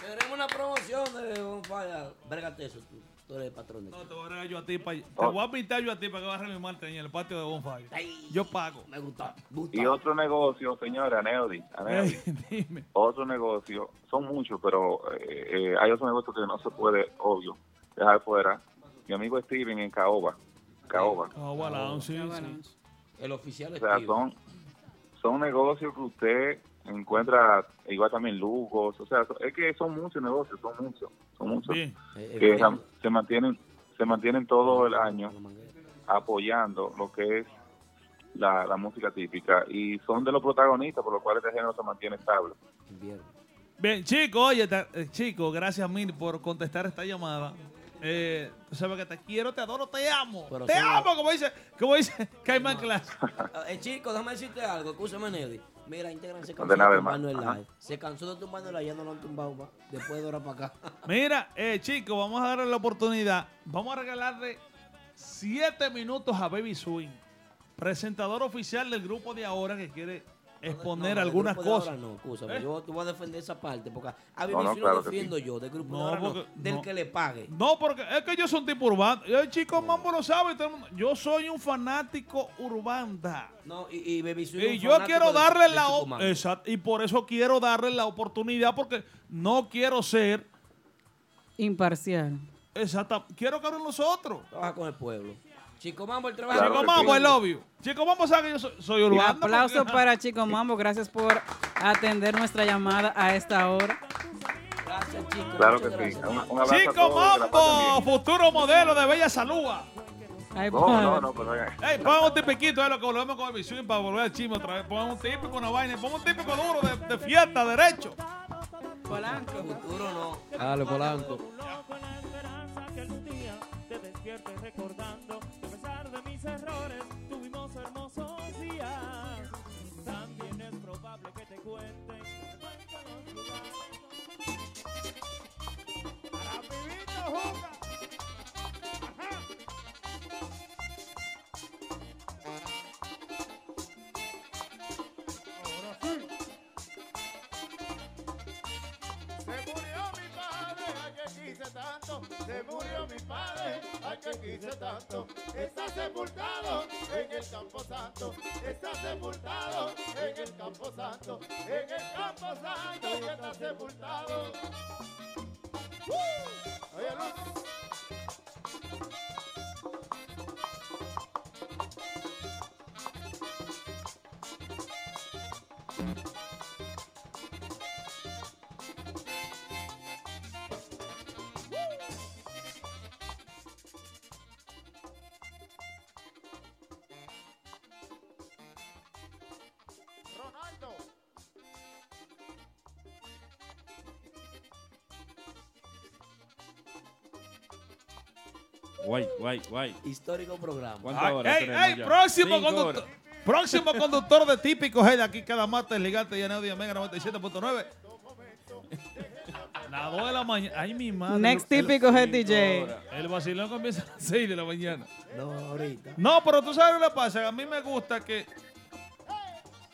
Tenemos 0.00 0.30
una 0.34 0.46
promoción 0.46 1.04
de 1.14 1.42
Bonfire. 1.42 2.10
Brégate 2.28 2.66
eso 2.66 2.78
tú. 2.90 2.96
Tú 3.28 3.34
eres 3.34 3.46
el 3.46 3.52
patrón 3.52 3.84
de 3.84 3.90
No, 3.92 3.98
te 3.98 4.12
voy 4.14 4.26
a 4.26 4.28
regalar 4.28 4.48
yo 4.48 4.58
a 4.58 4.66
ti 4.66 4.78
para. 4.78 4.98
Te 4.98 5.04
Oh. 5.16 5.30
voy 5.32 5.46
a 5.46 5.50
pintar 5.50 5.80
yo 5.82 5.92
a 5.92 5.96
ti 5.98 6.08
para 6.08 6.22
que 6.22 6.26
vas 6.28 6.40
a 6.40 6.44
remimarte 6.44 6.88
en 6.88 6.96
el 6.96 7.08
patio 7.10 7.38
de 7.38 7.44
Bonfire. 7.44 7.88
Yo 8.32 8.44
pago. 8.44 8.84
Me 8.88 8.98
gusta. 8.98 9.34
Y 9.70 9.86
otro 9.86 10.14
negocio, 10.14 10.76
señora, 10.76 11.20
Aneudi, 11.20 11.62
Aneudi, 11.76 12.16
Dime. 12.50 12.84
otro 12.92 13.24
negocio, 13.24 13.90
son 14.10 14.24
muchos, 14.26 14.60
pero 14.60 15.00
eh, 15.14 15.46
eh, 15.50 15.74
hay 15.80 15.90
otro 15.92 16.06
negocio 16.06 16.32
que 16.34 16.40
no 16.40 16.58
se 16.58 16.68
puede, 16.70 17.12
obvio, 17.18 17.56
dejar 17.96 18.20
fuera. 18.22 18.60
Mi 19.12 19.16
amigo 19.16 19.38
Steven 19.42 19.78
en 19.78 19.90
Caoba, 19.90 20.34
Caoba. 20.88 21.28
Caoba 21.28 21.68
Lounge, 21.68 22.00
sí, 22.06 22.16
sí. 22.16 22.76
El 23.18 23.32
oficial 23.32 23.74
O 23.74 23.76
sea, 23.76 24.00
son, 24.06 24.34
son 25.20 25.38
negocios 25.42 25.92
que 25.94 26.00
usted 26.00 26.58
encuentra, 26.86 27.66
igual 27.90 28.10
también 28.10 28.38
lujos, 28.38 28.98
o 28.98 29.04
sea, 29.04 29.26
es 29.40 29.52
que 29.52 29.74
son 29.74 30.00
muchos 30.00 30.22
negocios, 30.22 30.58
son 30.62 30.72
muchos, 30.86 31.10
son 31.36 31.48
muchos, 31.50 31.74
Bien. 31.74 31.94
Eh, 32.16 32.36
que 32.40 32.54
eh, 32.54 32.56
ra- 32.56 32.78
se 33.02 33.10
mantienen, 33.10 33.58
se 33.98 34.06
mantienen 34.06 34.46
todo 34.46 34.86
el 34.86 34.94
año 34.94 35.30
apoyando 36.06 36.94
lo 36.96 37.12
que 37.12 37.40
es 37.40 37.46
la, 38.36 38.64
la 38.64 38.78
música 38.78 39.10
típica 39.10 39.66
y 39.68 39.98
son 40.06 40.24
de 40.24 40.32
los 40.32 40.40
protagonistas 40.42 41.04
por 41.04 41.12
los 41.12 41.22
cuales 41.22 41.44
este 41.44 41.54
género 41.54 41.74
se 41.74 41.82
mantiene 41.82 42.16
estable. 42.16 42.54
Bien, 43.78 44.02
chico, 44.04 44.46
oye, 44.46 44.66
eh, 44.94 45.08
chico, 45.10 45.52
gracias 45.52 45.90
mil 45.90 46.14
por 46.14 46.40
contestar 46.40 46.86
esta 46.86 47.04
llamada. 47.04 47.52
Eh, 48.04 48.50
tú 48.68 48.74
sabes 48.74 48.98
que 48.98 49.06
te 49.06 49.18
quiero, 49.22 49.54
te 49.54 49.60
adoro, 49.60 49.86
te 49.86 50.10
amo. 50.10 50.46
Pero 50.50 50.66
te 50.66 50.76
amo, 50.76 51.14
como 51.14 51.30
dice, 51.30 51.52
como 51.78 51.94
dice 51.94 52.28
Caimán 52.44 52.76
Class. 52.76 53.08
Eh, 53.68 53.78
chico, 53.78 54.12
déjame 54.12 54.32
decirte 54.32 54.60
algo. 54.60 54.90
Escúchame, 54.90 55.30
Nelly. 55.30 55.60
Mira, 55.86 56.10
Instagram 56.10 56.44
se 56.44 56.52
cansó 56.54 56.72
de, 56.72 56.76
nada, 56.78 56.96
tumbarnos 56.96 57.30
el 57.30 57.36
live. 57.40 57.66
Se 57.78 57.98
cansó 57.98 58.34
de 58.34 58.40
tumbarnos 58.40 58.70
el 58.70 58.76
live, 58.76 58.86
ya 58.86 58.94
no 58.94 59.04
lo 59.04 59.12
han 59.12 59.20
tumbado 59.20 59.54
más. 59.54 59.68
Después 59.90 60.20
de 60.20 60.26
hora 60.26 60.40
para 60.40 60.66
acá. 60.66 60.74
Mira, 61.06 61.52
eh, 61.54 61.78
chicos, 61.80 62.16
vamos 62.16 62.42
a 62.42 62.48
darle 62.48 62.66
la 62.66 62.76
oportunidad. 62.76 63.46
Vamos 63.64 63.92
a 63.96 64.00
regalarle 64.00 64.58
siete 65.14 65.88
minutos 65.90 66.34
a 66.40 66.48
Baby 66.48 66.74
Swing, 66.74 67.10
presentador 67.76 68.42
oficial 68.42 68.90
del 68.90 69.02
grupo 69.02 69.32
de 69.32 69.44
ahora 69.44 69.76
que 69.76 69.90
quiere 69.90 70.24
exponer 70.62 71.16
No, 71.16 71.22
algunas 71.22 71.54
grupo 71.56 71.68
de 71.70 71.74
cosas. 71.76 71.88
ahora 71.94 72.00
no, 72.00 72.14
escúchame. 72.14 72.56
¿Eh? 72.56 72.62
Yo 72.62 72.82
te 72.82 72.92
voy 72.92 73.02
a 73.02 73.04
defender 73.12 73.40
esa 73.40 73.60
parte. 73.60 73.90
Porque 73.90 74.08
a 74.08 74.46
No, 74.46 74.52
Baby 74.54 74.64
no, 74.64 74.74
claro 74.76 74.96
lo 74.96 75.02
que 75.02 75.10
defiendo 75.10 75.36
sí. 75.36 75.42
yo. 75.44 75.58
Del 75.60 75.70
grupo 75.70 75.92
No, 75.92 75.98
de 75.98 76.04
ahora 76.04 76.20
no. 76.20 76.32
porque- 76.32 76.48
Del 76.54 76.74
no. 76.76 76.82
que 76.82 76.94
le 76.94 77.06
pague. 77.06 77.46
No, 77.50 77.78
porque 77.78 78.02
es 78.02 78.22
que 78.22 78.36
yo 78.36 78.46
soy 78.48 78.60
un 78.60 78.66
tipo 78.66 78.86
urbano. 78.86 79.22
El 79.26 79.50
chico 79.50 79.82
Mambo 79.82 80.10
lo 80.12 80.22
sabe. 80.22 80.54
todo 80.54 80.66
el 80.68 80.72
mundo. 80.72 80.86
Yo 80.96 81.14
soy 81.16 81.48
un 81.48 81.58
fanático 81.58 82.48
urbanda. 82.58 83.50
No, 83.64 83.86
y, 83.90 83.96
y 84.18 84.22
Baby 84.22 84.46
Swing. 84.46 84.60
Y 84.60 84.68
un 84.76 84.78
yo 84.78 84.98
quiero 85.04 85.26
de- 85.28 85.32
darle 85.34 85.68
de 85.68 85.74
la 85.74 85.88
Mambo. 85.88 86.20
Exacto, 86.20 86.70
y 86.70 86.76
por 86.76 87.02
eso 87.02 87.26
quiero 87.26 87.58
darle 87.60 87.90
la 87.90 88.06
oportunidad 88.06 88.74
porque 88.74 89.04
no 89.28 89.68
quiero 89.68 90.02
ser 90.02 90.46
Imparcial. 91.58 92.38
exacta, 92.74 93.24
quiero 93.36 93.60
que 93.60 93.66
hablen 93.66 93.82
nosotros. 93.84 94.40
Trabaja 94.48 94.74
con 94.74 94.88
el 94.88 94.94
pueblo. 94.94 95.34
Chico 95.82 96.06
Mambo, 96.06 96.28
el 96.28 96.36
trabajo. 96.36 96.64
Chico 96.64 96.84
Mambo, 96.84 97.16
el 97.16 97.26
obvio. 97.26 97.60
Chico 97.82 98.06
Mambo 98.06 98.24
sabe 98.28 98.44
que 98.46 98.50
yo 98.52 98.58
soy, 98.60 98.72
soy 98.78 99.02
urbano. 99.02 99.30
Aplauso 99.30 99.78
porque- 99.78 99.92
para 99.92 100.16
Chico 100.16 100.46
Mambo. 100.46 100.76
Gracias 100.76 101.08
por 101.08 101.42
atender 101.74 102.38
nuestra 102.38 102.64
llamada 102.64 103.12
a 103.16 103.34
esta 103.34 103.68
hora. 103.68 103.98
Gracias, 104.86 105.24
chico. 105.30 105.56
Claro 105.56 105.80
que 105.80 106.12
sí. 106.12 106.18
Un, 106.18 106.38
un 106.50 106.60
abrazo 106.60 106.74
a 106.74 106.78
Chico 106.78 107.10
Mambo, 107.10 108.02
futuro 108.02 108.52
modelo 108.52 108.94
de 108.94 109.06
Bella 109.06 109.28
Salud. 109.28 109.64
Ay. 110.54 110.70
No, 110.70 111.02
no, 111.02 111.20
no, 111.20 111.32
pero 111.32 111.50
oigan. 111.50 111.74
Ey, 111.82 111.98
pon 111.98 112.26
un 112.26 112.32
tipiquito 112.34 112.80
de 112.80 112.88
lo 112.88 113.00
que 113.00 113.06
volvemos 113.06 113.34
con 113.34 113.56
el 113.56 113.64
Swing 113.64 113.84
para 113.84 113.98
volver 113.98 114.20
al 114.22 114.32
chisme 114.32 114.58
otra 114.58 114.74
vez. 114.74 114.86
Pon 114.86 115.10
un 115.10 115.18
típico, 115.18 115.56
una 115.56 115.70
vaina. 115.70 115.96
Pon 115.96 116.12
un 116.14 116.22
típico 116.22 116.54
duro 116.54 116.80
de, 116.80 117.08
de 117.08 117.18
fiesta, 117.18 117.64
derecho. 117.64 118.14
Polanco. 119.02 119.52
Futuro 119.52 120.12
no. 120.12 120.56
Dale, 120.56 120.84
Polanco. 120.84 121.38
que 124.62 124.81
tanto. 151.72 152.22
Se 152.46 152.62
murió 152.64 153.06
mi 153.06 153.18
padre, 153.20 153.80
ay 154.04 154.18
que 154.18 154.30
quise 154.40 154.76
tanto. 154.76 155.26
Está 155.56 155.88
sepultado 155.88 156.86
en 157.14 157.32
el 157.32 157.50
campo 157.50 157.84
santo. 157.84 158.34
Está 158.66 158.94
sepultado 158.94 159.90
en 160.16 160.36
el 160.36 160.56
campo 160.56 160.92
santo. 160.96 161.40
En 161.66 161.90
el 161.90 162.12
campo 162.14 162.46
santo 162.62 163.08
está 163.30 163.54
sepultado. 163.54 164.52
Oye, 166.08 167.10
Luz. 167.16 167.81
Guay, 199.12 199.28
guay, 199.38 199.62
guay. 199.68 199.96
Histórico 200.06 200.56
programa. 200.56 200.98
¿Cuántas 201.02 201.24
Ay, 201.24 201.34
horas 201.34 201.60
ey, 201.60 201.68
ey, 201.68 201.96
ya? 201.98 202.06
próximo 202.06 202.56
Cinco 202.56 202.66
conductor. 202.66 203.04
horas. 203.04 203.16
Próximo 203.44 203.92
conductor 203.92 204.46
de 204.46 204.56
típico 204.56 205.02
G 205.02 205.16
de 205.18 205.22
aquí 205.22 205.42
cada 205.42 205.66
martes, 205.66 206.00
Ligante 206.00 206.38
y 206.38 206.40
de 206.40 206.74
Mega 206.74 206.94
97.9. 206.94 207.84
Las 209.90 210.12
2 210.12 210.26
de 210.26 210.32
la 210.32 210.44
mañana. 210.44 210.74
Ay, 210.80 210.94
mi 210.94 211.12
madre. 211.12 211.40
Next 211.40 211.68
típico 211.68 212.08
head 212.08 212.30
DJ. 212.30 212.86
El 213.12 213.28
vacilón 213.28 213.68
comienza 213.68 214.00
a 214.00 214.06
las 214.06 214.22
6 214.22 214.48
de 214.48 214.56
la 214.56 214.64
mañana. 214.64 215.04
No, 215.36 215.52
ahorita. 215.52 216.12
No, 216.16 216.42
pero 216.42 216.62
tú 216.62 216.72
sabes 216.72 216.98
lo 216.98 217.06
que 217.06 217.14
pasa. 217.14 217.46
A 217.46 217.52
mí 217.52 217.66
me 217.66 217.82
gusta 217.82 218.18
que 218.24 218.46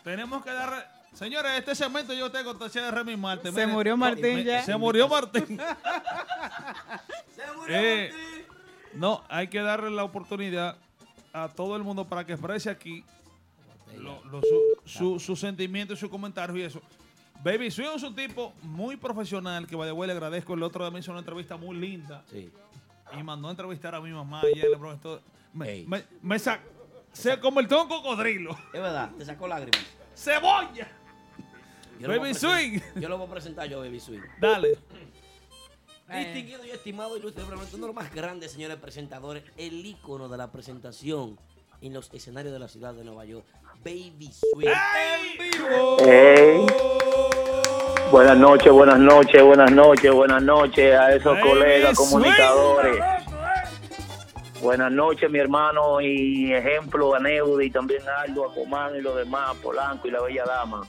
tenemos 0.05 0.45
que 0.45 0.53
dar. 0.53 0.97
Señores, 1.13 1.51
este 1.59 1.75
segmento 1.75 2.15
yo 2.15 2.31
tengo 2.31 2.57
cortesía 2.57 2.85
de 2.85 2.93
Remy 2.93 3.17
Martin. 3.17 3.53
Se 3.53 3.67
murió 3.67 3.97
Martín 3.97 4.45
ya. 4.45 4.63
Se 4.63 4.77
murió 4.77 5.09
Martín. 5.09 5.59
Eh, 7.71 8.11
no, 8.95 9.23
hay 9.29 9.49
que 9.49 9.61
darle 9.61 9.91
la 9.91 10.05
oportunidad 10.05 10.77
a 11.33 11.49
todo 11.49 11.77
el 11.77 11.83
mundo 11.83 12.07
para 12.07 12.25
que 12.25 12.33
exprese 12.33 12.71
aquí 12.71 13.05
lo- 13.97 14.23
lo- 14.25 14.41
su, 14.43 14.63
su, 14.85 15.19
su 15.21 15.37
sentimiento 15.37 15.95
y 15.95 15.97
su 15.97 16.09
comentario 16.11 16.57
y 16.57 16.63
eso. 16.63 16.81
Baby 17.43 17.71
Swing 17.71 17.89
es 17.95 18.03
un 18.03 18.15
tipo 18.17 18.53
muy 18.63 18.97
profesional 18.97 19.67
que, 19.67 19.77
by 19.77 19.89
the 19.89 19.93
way, 19.93 20.07
le 20.09 20.13
agradezco. 20.13 20.55
El 20.55 20.63
otro 20.63 20.85
día 20.85 20.91
me 20.91 20.99
hizo 21.01 21.11
una 21.13 21.21
entrevista 21.21 21.57
muy 21.57 21.77
linda. 21.77 22.25
Y 23.17 23.23
mandó 23.23 23.49
a 23.49 23.51
entrevistar 23.53 23.95
a 23.95 24.01
mi 24.01 24.11
mamá 24.11 24.43
y 24.55 24.59
él, 24.61 24.75
bro, 24.77 24.93
esto- 24.93 25.21
me, 25.53 25.85
me, 25.87 26.05
me 26.23 26.39
sa- 26.39 26.61
se 27.13 27.39
convirtió 27.41 27.81
en 27.83 27.89
cocodrilo. 27.89 28.51
Es 28.73 28.81
verdad, 28.81 29.11
te 29.17 29.25
sacó 29.25 29.47
lágrimas. 29.49 29.81
¡Cebolla! 30.15 30.89
Yo 32.01 32.09
Baby 32.09 32.35
Swing. 32.35 32.81
Yo 32.97 33.09
lo 33.09 33.19
voy 33.19 33.27
a 33.27 33.31
presentar 33.31 33.69
yo, 33.69 33.81
Baby 33.81 33.99
Swing. 34.01 34.21
Dale. 34.41 34.77
Distinguido 36.09 36.65
y 36.65 36.71
estimado 36.71 37.19
ilustre, 37.19 37.45
uno 37.45 37.53
de 37.53 37.87
los 37.87 37.95
más 37.95 38.15
grandes, 38.15 38.53
señores 38.53 38.79
presentadores, 38.79 39.43
el 39.59 39.85
ícono 39.85 40.29
de 40.31 40.39
la 40.39 40.51
presentación 40.51 41.39
en 41.83 41.93
los 41.93 42.11
escenarios 42.15 42.53
de 42.53 42.59
la 42.59 42.69
ciudad 42.69 42.95
de 42.95 43.05
Nueva 43.05 43.27
York, 43.27 43.45
Baby 43.85 44.31
Swing. 44.33 44.69
¡En 46.01 46.67
vivo! 46.67 46.67
Buenas 48.11 48.39
noches, 48.39 48.73
buenas 48.73 48.99
noches, 48.99 49.43
buenas 49.43 49.71
noches, 49.71 50.11
buenas 50.11 50.43
noches 50.43 50.95
a 50.95 51.15
esos 51.15 51.35
Baby 51.35 51.51
colegas 51.51 51.95
comunicadores. 51.95 53.18
Buenas 54.61 54.91
noches, 54.91 55.31
mi 55.31 55.39
hermano 55.39 56.01
y 56.01 56.53
ejemplo 56.53 57.15
a 57.15 57.21
Neudi 57.21 57.67
y 57.67 57.71
también 57.71 58.03
a 58.09 58.23
Aldo, 58.23 58.51
a 58.51 58.55
Comán 58.55 58.97
y 58.97 59.01
los 59.01 59.17
demás, 59.17 59.57
Polanco 59.63 60.09
y 60.09 60.11
la 60.11 60.21
Bella 60.21 60.45
Dama. 60.45 60.83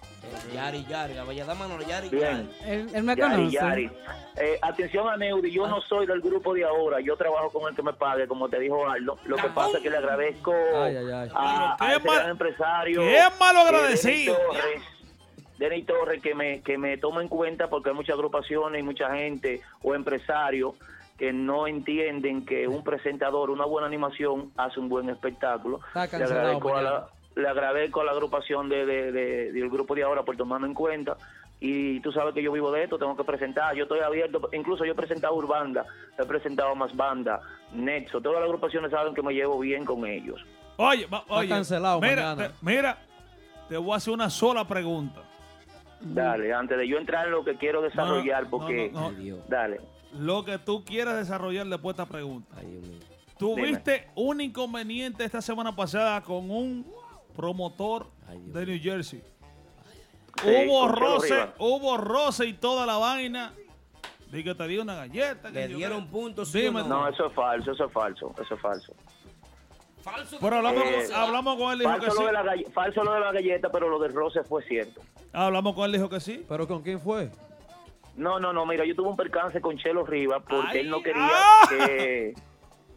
Yari 0.54 0.86
Yari, 0.86 1.14
la 1.16 1.24
bella 1.24 1.44
dama 1.46 1.68
no, 1.68 1.82
Yari 1.82 2.10
Bien. 2.10 2.50
Yari. 2.62 2.72
Él, 2.72 2.88
él 2.94 3.04
me 3.04 3.16
Yari, 3.16 3.36
conoce. 3.36 3.56
Yari. 3.56 3.92
Eh, 4.38 4.60
atención 4.62 5.08
a 5.08 5.18
Neudi, 5.18 5.52
yo 5.52 5.68
no 5.68 5.82
soy 5.82 6.06
del 6.08 6.22
grupo 6.22 6.54
de 6.54 6.64
ahora, 6.66 7.00
yo 7.00 7.16
trabajo 7.18 7.50
con 7.52 7.68
el 7.70 7.76
que 7.76 7.82
me 7.84 7.94
pague, 7.94 8.28
como 8.28 8.48
te 8.50 8.60
dijo 8.60 8.88
Aldo. 8.90 9.18
Lo 9.26 9.36
que 9.38 9.50
pasa 9.50 9.78
es 9.78 9.84
que 9.84 9.90
le 9.90 9.98
agradezco 9.98 10.54
Ay, 10.76 10.98
ay, 10.98 11.12
ay. 11.12 11.30
a, 11.34 11.74
a 11.74 12.00
mal- 12.00 12.02
gran 12.04 12.30
empresario. 12.30 13.02
qué 13.02 13.24
malo 13.40 13.60
eh, 13.60 13.68
agradecido. 13.68 14.36
Denis 14.36 14.48
Torres, 14.62 14.84
Denis 15.58 15.86
Torres, 15.86 16.22
que 16.22 16.36
me, 16.36 16.62
que 16.62 16.78
me 16.78 16.98
toma 16.98 17.22
en 17.22 17.28
cuenta 17.28 17.68
porque 17.70 17.90
hay 17.90 17.96
muchas 17.96 18.14
agrupaciones 18.16 18.80
y 18.80 18.84
mucha 18.84 19.14
gente 19.16 19.62
o 19.84 19.94
empresarios 19.96 20.74
que 21.20 21.32
no 21.34 21.68
entienden 21.68 22.46
que 22.46 22.68
un 22.68 22.84
presentador, 22.84 23.50
una 23.52 23.66
buena 23.66 23.86
animación, 23.88 24.52
hace 24.58 24.80
un 24.80 24.88
buen 24.90 25.10
espectáculo. 25.10 25.82
Está 25.90 26.06
Le 26.06 26.10
cancelado 26.10 26.40
agradezco, 26.48 26.76
a 26.78 26.82
la, 26.82 27.08
le 27.36 27.48
agradezco 27.48 28.02
a 28.02 28.04
la 28.06 28.12
agrupación 28.12 28.70
de, 28.70 28.86
de- 28.86 29.12
de- 29.12 29.52
del 29.52 29.70
grupo 29.70 29.94
de 29.96 30.04
ahora 30.04 30.24
por 30.24 30.38
tomarme 30.38 30.68
en 30.68 30.74
cuenta. 30.74 31.18
Y 31.60 32.00
tú 32.00 32.14
sabes 32.14 32.34
que 32.34 32.42
yo 32.42 32.54
vivo 32.54 32.72
de 32.72 32.84
esto, 32.84 32.98
tengo 32.98 33.18
que 33.18 33.26
presentar. 33.26 33.76
Yo 33.76 33.84
estoy 33.84 34.00
abierto, 34.00 34.50
incluso 34.54 34.86
yo 34.86 34.94
he 34.94 34.96
presentado 34.96 35.36
Urbanda, 35.36 35.86
he 36.18 36.26
presentado 36.26 36.74
Más 36.74 36.96
Banda, 36.96 37.42
Nexo. 37.74 38.22
Todas 38.22 38.40
las 38.40 38.46
agrupaciones 38.46 38.90
saben 38.90 39.14
que 39.14 39.22
me 39.22 39.34
llevo 39.34 39.60
bien 39.60 39.84
con 39.84 40.06
ellos. 40.06 40.42
Oye, 40.78 41.06
va- 41.08 41.26
oye. 41.28 41.50
cancelado 41.50 42.00
mira, 42.00 42.34
te, 42.38 42.50
mira, 42.62 42.98
te 43.68 43.76
voy 43.76 43.92
a 43.92 43.98
hacer 43.98 44.14
una 44.14 44.30
sola 44.30 44.66
pregunta. 44.66 45.22
Dale, 46.00 46.54
antes 46.54 46.78
de 46.78 46.88
yo 46.88 46.98
entrar 46.98 47.26
en 47.26 47.34
lo 47.34 47.44
que 47.44 47.56
quiero 47.58 47.82
desarrollar, 47.82 48.44
no, 48.46 48.50
porque. 48.50 48.90
no, 48.94 49.12
no. 49.12 49.38
Dale. 49.50 49.82
Lo 50.18 50.44
que 50.44 50.58
tú 50.58 50.84
quieras 50.84 51.16
desarrollar 51.18 51.68
después 51.68 51.96
de 51.96 52.04
esta 52.04 52.12
pregunta. 52.12 52.56
Tuviste 53.38 54.10
un 54.16 54.42
inconveniente 54.42 55.24
esta 55.24 55.42
semana 55.42 55.76
pasada 55.76 56.22
con 56.22 56.50
un 56.52 56.86
promotor 57.36 58.08
de 58.48 58.66
New 58.66 58.80
Jersey. 58.82 59.22
Sí, 60.42 60.48
hubo 60.68 60.88
roce, 60.88 61.48
hubo 61.60 61.98
roce 61.98 62.46
y 62.48 62.54
toda 62.54 62.86
la 62.86 62.98
vaina. 62.98 63.54
Dije 64.32 64.44
que 64.44 64.56
te 64.56 64.68
dio 64.68 64.82
una 64.82 64.96
galleta. 64.96 65.52
que 65.52 65.68
Le 65.68 65.76
dieron 65.76 66.08
puntos, 66.08 66.50
¿sí 66.50 66.62
Dime 66.62 66.82
o 66.82 66.84
tú. 66.84 66.90
No, 66.90 67.08
eso 67.08 67.28
es 67.28 67.34
falso, 67.34 67.72
eso 67.72 67.86
es 67.86 67.92
falso, 67.92 68.34
eso 68.42 68.56
es 68.56 68.62
falso. 68.62 68.94
Falso. 70.04 70.38
Pero 70.40 70.56
hablamos, 70.58 70.84
Eh, 70.84 71.06
con, 71.08 71.16
hablamos 71.16 71.58
con 71.58 71.72
él, 71.74 71.80
dijo 71.80 71.94
que 71.96 72.00
Falso 72.08 72.16
sí. 72.18 72.22
lo, 72.22 72.28
de 72.28 72.34
la 72.34 72.72
falso 72.72 73.04
lo 73.04 73.14
de 73.14 73.20
la 73.20 73.32
galleta, 73.32 73.70
pero 73.72 73.90
lo 73.90 74.00
del 74.00 74.14
roce 74.14 74.44
fue 74.44 74.64
cierto. 74.64 75.02
Hablamos 75.34 75.74
con 75.76 75.86
él, 75.86 75.92
dijo 75.94 76.10
que 76.10 76.20
sí. 76.20 76.46
¿Pero 76.48 76.68
con 76.68 76.82
quién 76.84 77.00
fue? 77.02 77.32
No, 78.20 78.40
no, 78.40 78.52
no, 78.54 78.66
mira, 78.66 78.84
yo 78.86 78.96
tuve 78.96 79.08
un 79.10 79.16
percance 79.16 79.62
con 79.62 79.78
Chelo 79.78 80.06
Rivas 80.06 80.44
porque 80.48 80.68
Ay, 80.72 80.80
él 80.80 80.90
no 80.90 81.02
quería 81.02 81.26
ah. 81.32 81.66
que, 81.70 82.34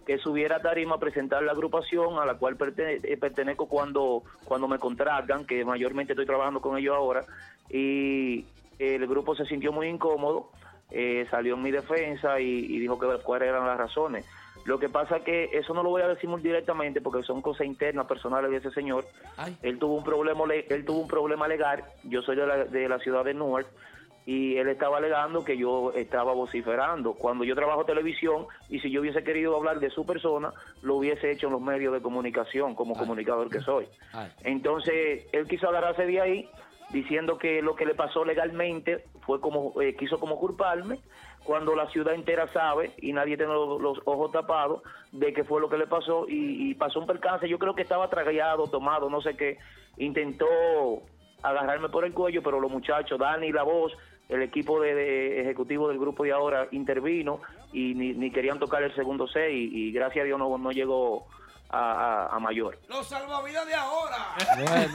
que 0.05 0.19
subiera 0.19 0.57
a 0.57 0.61
tarima 0.63 0.97
a 0.97 0.99
presentar 0.99 1.43
la 1.45 1.53
agrupación 1.53 2.19
a 2.19 2.27
la 2.27 2.35
cual 2.35 2.59
perte- 2.59 3.01
eh, 3.05 3.17
pertenezco 3.17 3.67
cuando, 3.67 4.25
cuando 4.45 4.67
me 4.67 4.79
contratan, 4.79 5.47
que 5.47 5.65
mayormente 5.65 6.13
estoy 6.15 6.27
trabajando 6.27 6.61
con 6.61 6.77
ellos 6.77 6.97
ahora, 6.97 7.25
y 7.71 8.45
el 8.79 9.07
grupo 9.07 9.35
se 9.37 9.45
sintió 9.47 9.71
muy 9.73 9.87
incómodo, 9.87 10.51
eh, 10.91 11.27
salió 11.31 11.55
en 11.55 11.63
mi 11.63 11.71
defensa 11.71 12.41
y, 12.41 12.47
y 12.49 12.79
dijo 12.81 12.99
que 12.99 13.07
cuáles 13.23 13.49
eran 13.49 13.65
las 13.67 13.79
razones. 13.79 14.27
Lo 14.65 14.79
que 14.79 14.89
pasa 14.89 15.19
es 15.19 15.23
que 15.23 15.51
eso 15.53 15.73
no 15.75 15.83
lo 15.83 15.91
voy 15.91 16.03
a 16.03 16.09
decir 16.09 16.29
muy 16.29 16.41
directamente 16.41 17.01
porque 17.01 17.23
son 17.23 17.41
cosas 17.43 17.67
internas, 17.67 18.07
personales 18.07 18.51
de 18.51 18.57
ese 18.59 18.71
señor. 18.73 19.05
Él 19.63 19.79
tuvo 19.79 19.95
un 19.97 20.05
problema, 20.05 20.45
le- 20.47 20.67
él 20.69 20.85
tuvo 20.85 21.01
un 21.01 21.09
problema 21.09 21.49
legal. 21.49 21.83
Yo 22.05 22.23
soy 22.23 22.37
de 22.37 22.47
la, 22.47 22.65
de 22.65 22.89
la 22.89 22.99
ciudad 22.99 23.25
de 23.25 23.35
Newark 23.35 23.67
y 24.25 24.57
él 24.57 24.69
estaba 24.69 24.99
alegando 24.99 25.45
que 25.45 25.57
yo 25.57 25.93
estaba 25.93 26.33
vociferando. 26.33 27.15
Cuando 27.15 27.45
yo 27.45 27.55
trabajo 27.55 27.85
televisión 27.85 28.47
y 28.69 28.79
si 28.81 28.91
yo 28.91 29.01
hubiese 29.01 29.25
querido 29.25 29.57
hablar 29.57 29.81
de 29.81 29.91
su 29.91 30.07
persona, 30.07 30.53
lo 30.83 30.97
hubiese 30.97 31.31
hecho 31.31 31.49
en 31.49 31.55
los 31.55 31.63
medios 31.63 31.93
de 31.93 32.01
comunicación 32.01 32.75
como 32.75 32.95
comunicador 32.95 33.51
que 33.51 33.61
soy. 33.61 33.87
Entonces, 34.45 35.27
él 35.33 35.47
quiso 35.49 35.69
agarrarse 35.69 36.07
de 36.07 36.21
ahí 36.21 36.49
diciendo 36.91 37.39
que 37.39 37.63
lo 37.63 37.75
que 37.75 37.87
le 37.87 37.95
pasó 37.95 38.25
legalmente 38.25 39.05
fue 39.23 39.41
como, 39.41 39.81
eh, 39.81 39.97
quiso 39.97 40.19
como 40.19 40.39
culparme, 40.39 40.99
cuando 41.45 41.75
la 41.75 41.89
ciudad 41.89 42.15
entera 42.15 42.47
sabe 42.49 42.93
y 42.99 43.13
nadie 43.13 43.37
tiene 43.37 43.53
los, 43.53 43.81
los 43.81 43.99
ojos 44.05 44.31
tapados 44.31 44.83
de 45.11 45.33
qué 45.33 45.43
fue 45.43 45.61
lo 45.61 45.69
que 45.69 45.79
le 45.79 45.87
pasó 45.87 46.27
y, 46.29 46.71
y 46.71 46.75
pasó 46.75 47.01
un 47.01 47.07
percance, 47.07 47.49
yo 47.49 47.59
creo 47.59 47.75
que 47.75 47.83
estaba 47.83 48.09
tragallado, 48.09 48.69
tomado, 48.69 49.11
no 49.11 49.21
sé 49.21 49.37
qué, 49.37 49.59
intentó 49.97 50.47
agarrarme 51.43 51.89
por 51.89 52.05
el 52.05 52.13
cuello, 52.13 52.43
pero 52.43 52.61
los 52.61 52.71
muchachos, 52.71 53.19
Dani 53.19 53.51
la 53.53 53.65
voz, 53.65 53.93
el 54.33 54.43
equipo 54.43 54.81
de, 54.81 54.95
de 54.95 55.41
ejecutivo 55.43 55.89
del 55.89 55.99
grupo 55.99 56.25
de 56.25 56.33
ahora 56.33 56.67
intervino 56.73 57.41
y 57.73 57.95
ni, 57.95 58.13
ni 58.15 58.31
querían 58.31 58.59
tocar 58.59 58.83
el 58.83 58.95
segundo 58.95 59.27
C 59.29 59.53
y, 59.53 59.89
y 59.89 59.93
gracias 59.93 60.23
a 60.23 60.27
Dios 60.27 60.39
no, 60.39 60.57
no 60.59 60.71
llegó 60.73 61.27
a, 61.71 62.27
a- 62.29 62.37
a 62.37 62.39
mayor. 62.39 62.79
Los 62.89 63.07
salvavidas 63.09 63.67
de 63.67 63.75
ahora. 63.75 64.17
Bueno, 64.57 64.93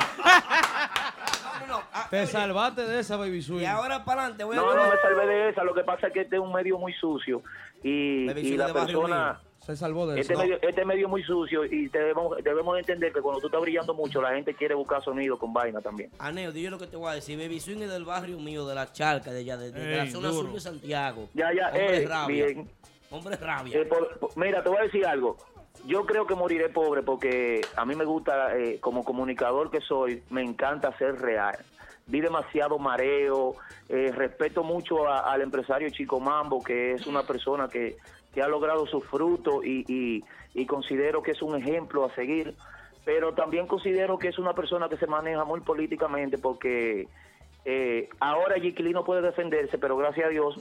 No, 1.62 1.68
no, 1.68 1.82
ah, 1.92 2.08
te 2.10 2.18
oye, 2.20 2.28
salvaste 2.28 2.84
de 2.86 3.00
esa 3.00 3.18
Baby 3.18 3.42
Swing. 3.42 3.62
Y 3.62 3.66
ahora 3.66 4.06
para 4.06 4.22
adelante 4.22 4.44
voy 4.44 4.56
a 4.58 4.60
No, 4.62 4.76
no 4.76 4.84
me 4.92 4.98
salvé 5.02 5.26
de 5.26 5.50
esa, 5.50 5.64
lo 5.64 5.74
que 5.74 5.84
pasa 5.84 6.08
es 6.08 6.14
que 6.14 6.22
este 6.22 6.36
es 6.36 6.42
un 6.42 6.54
medio 6.54 6.78
muy 6.78 6.94
sucio 6.94 7.42
y, 7.84 8.30
y 8.30 8.58
la 8.58 8.72
persona... 8.74 9.40
Se 9.68 9.76
salvó 9.76 10.08
de 10.08 10.22
Este 10.22 10.34
eso. 10.34 10.42
medio, 10.42 10.58
este 10.62 10.86
medio 10.86 11.06
es 11.08 11.10
muy 11.12 11.24
sucio 11.24 11.66
y 11.66 11.90
debemos, 11.90 12.38
debemos 12.44 12.80
entender 12.80 13.12
que 13.12 13.22
cuando 13.22 13.42
tú 13.42 13.48
estás 13.48 13.62
brillando 13.62 13.94
mucho, 13.94 14.22
la 14.22 14.34
gente 14.34 14.54
quiere 14.54 14.74
buscar 14.74 15.04
sonido 15.04 15.38
con 15.38 15.52
vaina 15.54 15.82
también. 15.82 16.10
Aneo, 16.20 16.52
dile 16.54 16.70
lo 16.70 16.78
que 16.80 16.88
te 16.88 16.96
voy 16.98 17.10
a 17.12 17.14
decir. 17.16 17.38
Baby 17.38 17.60
Swing 17.60 17.82
es 17.82 17.90
del 17.92 18.06
barrio 18.06 18.40
mío, 18.40 18.66
de 18.66 18.74
la 18.76 18.92
charca, 18.94 19.30
de 19.32 19.40
allá, 19.42 19.58
de, 19.58 19.72
de 19.74 19.98
la 19.98 20.08
zona 20.10 20.30
duro. 20.30 20.44
sur 20.48 20.54
de 20.54 20.60
Santiago. 20.62 21.28
Ya, 21.34 21.54
ya, 21.54 21.68
Hombre 21.68 21.98
eh, 22.04 22.08
rabia. 22.08 22.46
bien. 22.46 22.70
Hombre 23.12 23.36
rabia. 23.36 23.78
Eh, 23.80 23.86
por- 23.86 24.18
por- 24.20 24.38
mira, 24.38 24.64
te 24.64 24.70
voy 24.70 24.78
a 24.80 24.84
decir 24.84 25.06
algo. 25.06 25.36
yo 25.86 26.06
creo 26.06 26.26
que 26.26 26.34
moriré 26.36 26.70
pobre 26.70 27.04
porque 27.04 27.62
a 27.76 27.86
mí 27.86 27.94
me 27.96 28.04
gusta, 28.06 28.58
eh, 28.58 28.80
como 28.80 29.04
comunicador 29.06 29.70
que 29.70 29.80
soy, 29.82 30.24
me 30.30 30.42
encanta 30.44 30.98
ser 30.98 31.20
real. 31.22 31.58
Vi 32.08 32.20
demasiado 32.22 32.80
mareo, 32.80 33.56
eh, 33.90 34.12
respeto 34.14 34.64
mucho 34.64 35.08
a- 35.08 35.32
al 35.32 35.42
empresario 35.42 35.90
Chico 35.90 36.20
Mambo, 36.22 36.64
que 36.64 36.94
es 36.94 37.06
una 37.06 37.24
persona 37.24 37.68
que, 37.68 37.98
que 38.38 38.44
ha 38.44 38.48
logrado 38.48 38.86
sus 38.86 39.04
frutos 39.06 39.66
y, 39.66 39.84
y- 39.92 40.24
y 40.54 40.66
considero 40.68 41.24
que 41.24 41.32
es 41.32 41.42
un 41.42 41.56
ejemplo 41.56 42.06
a 42.06 42.14
seguir, 42.14 42.54
pero 43.04 43.34
también 43.34 43.66
considero 43.66 44.20
que 44.20 44.28
es 44.28 44.38
una 44.38 44.54
persona 44.54 44.88
que 44.90 44.98
se 44.98 45.08
maneja 45.08 45.44
muy 45.44 45.62
políticamente 45.62 46.38
porque 46.38 47.08
eh, 47.66 48.08
ahora 48.20 48.60
Jiquilí 48.60 48.92
no 48.94 49.04
puede 49.04 49.24
defenderse, 49.24 49.80
pero 49.80 49.98
gracias 49.98 50.28
a 50.28 50.30
Dios 50.30 50.56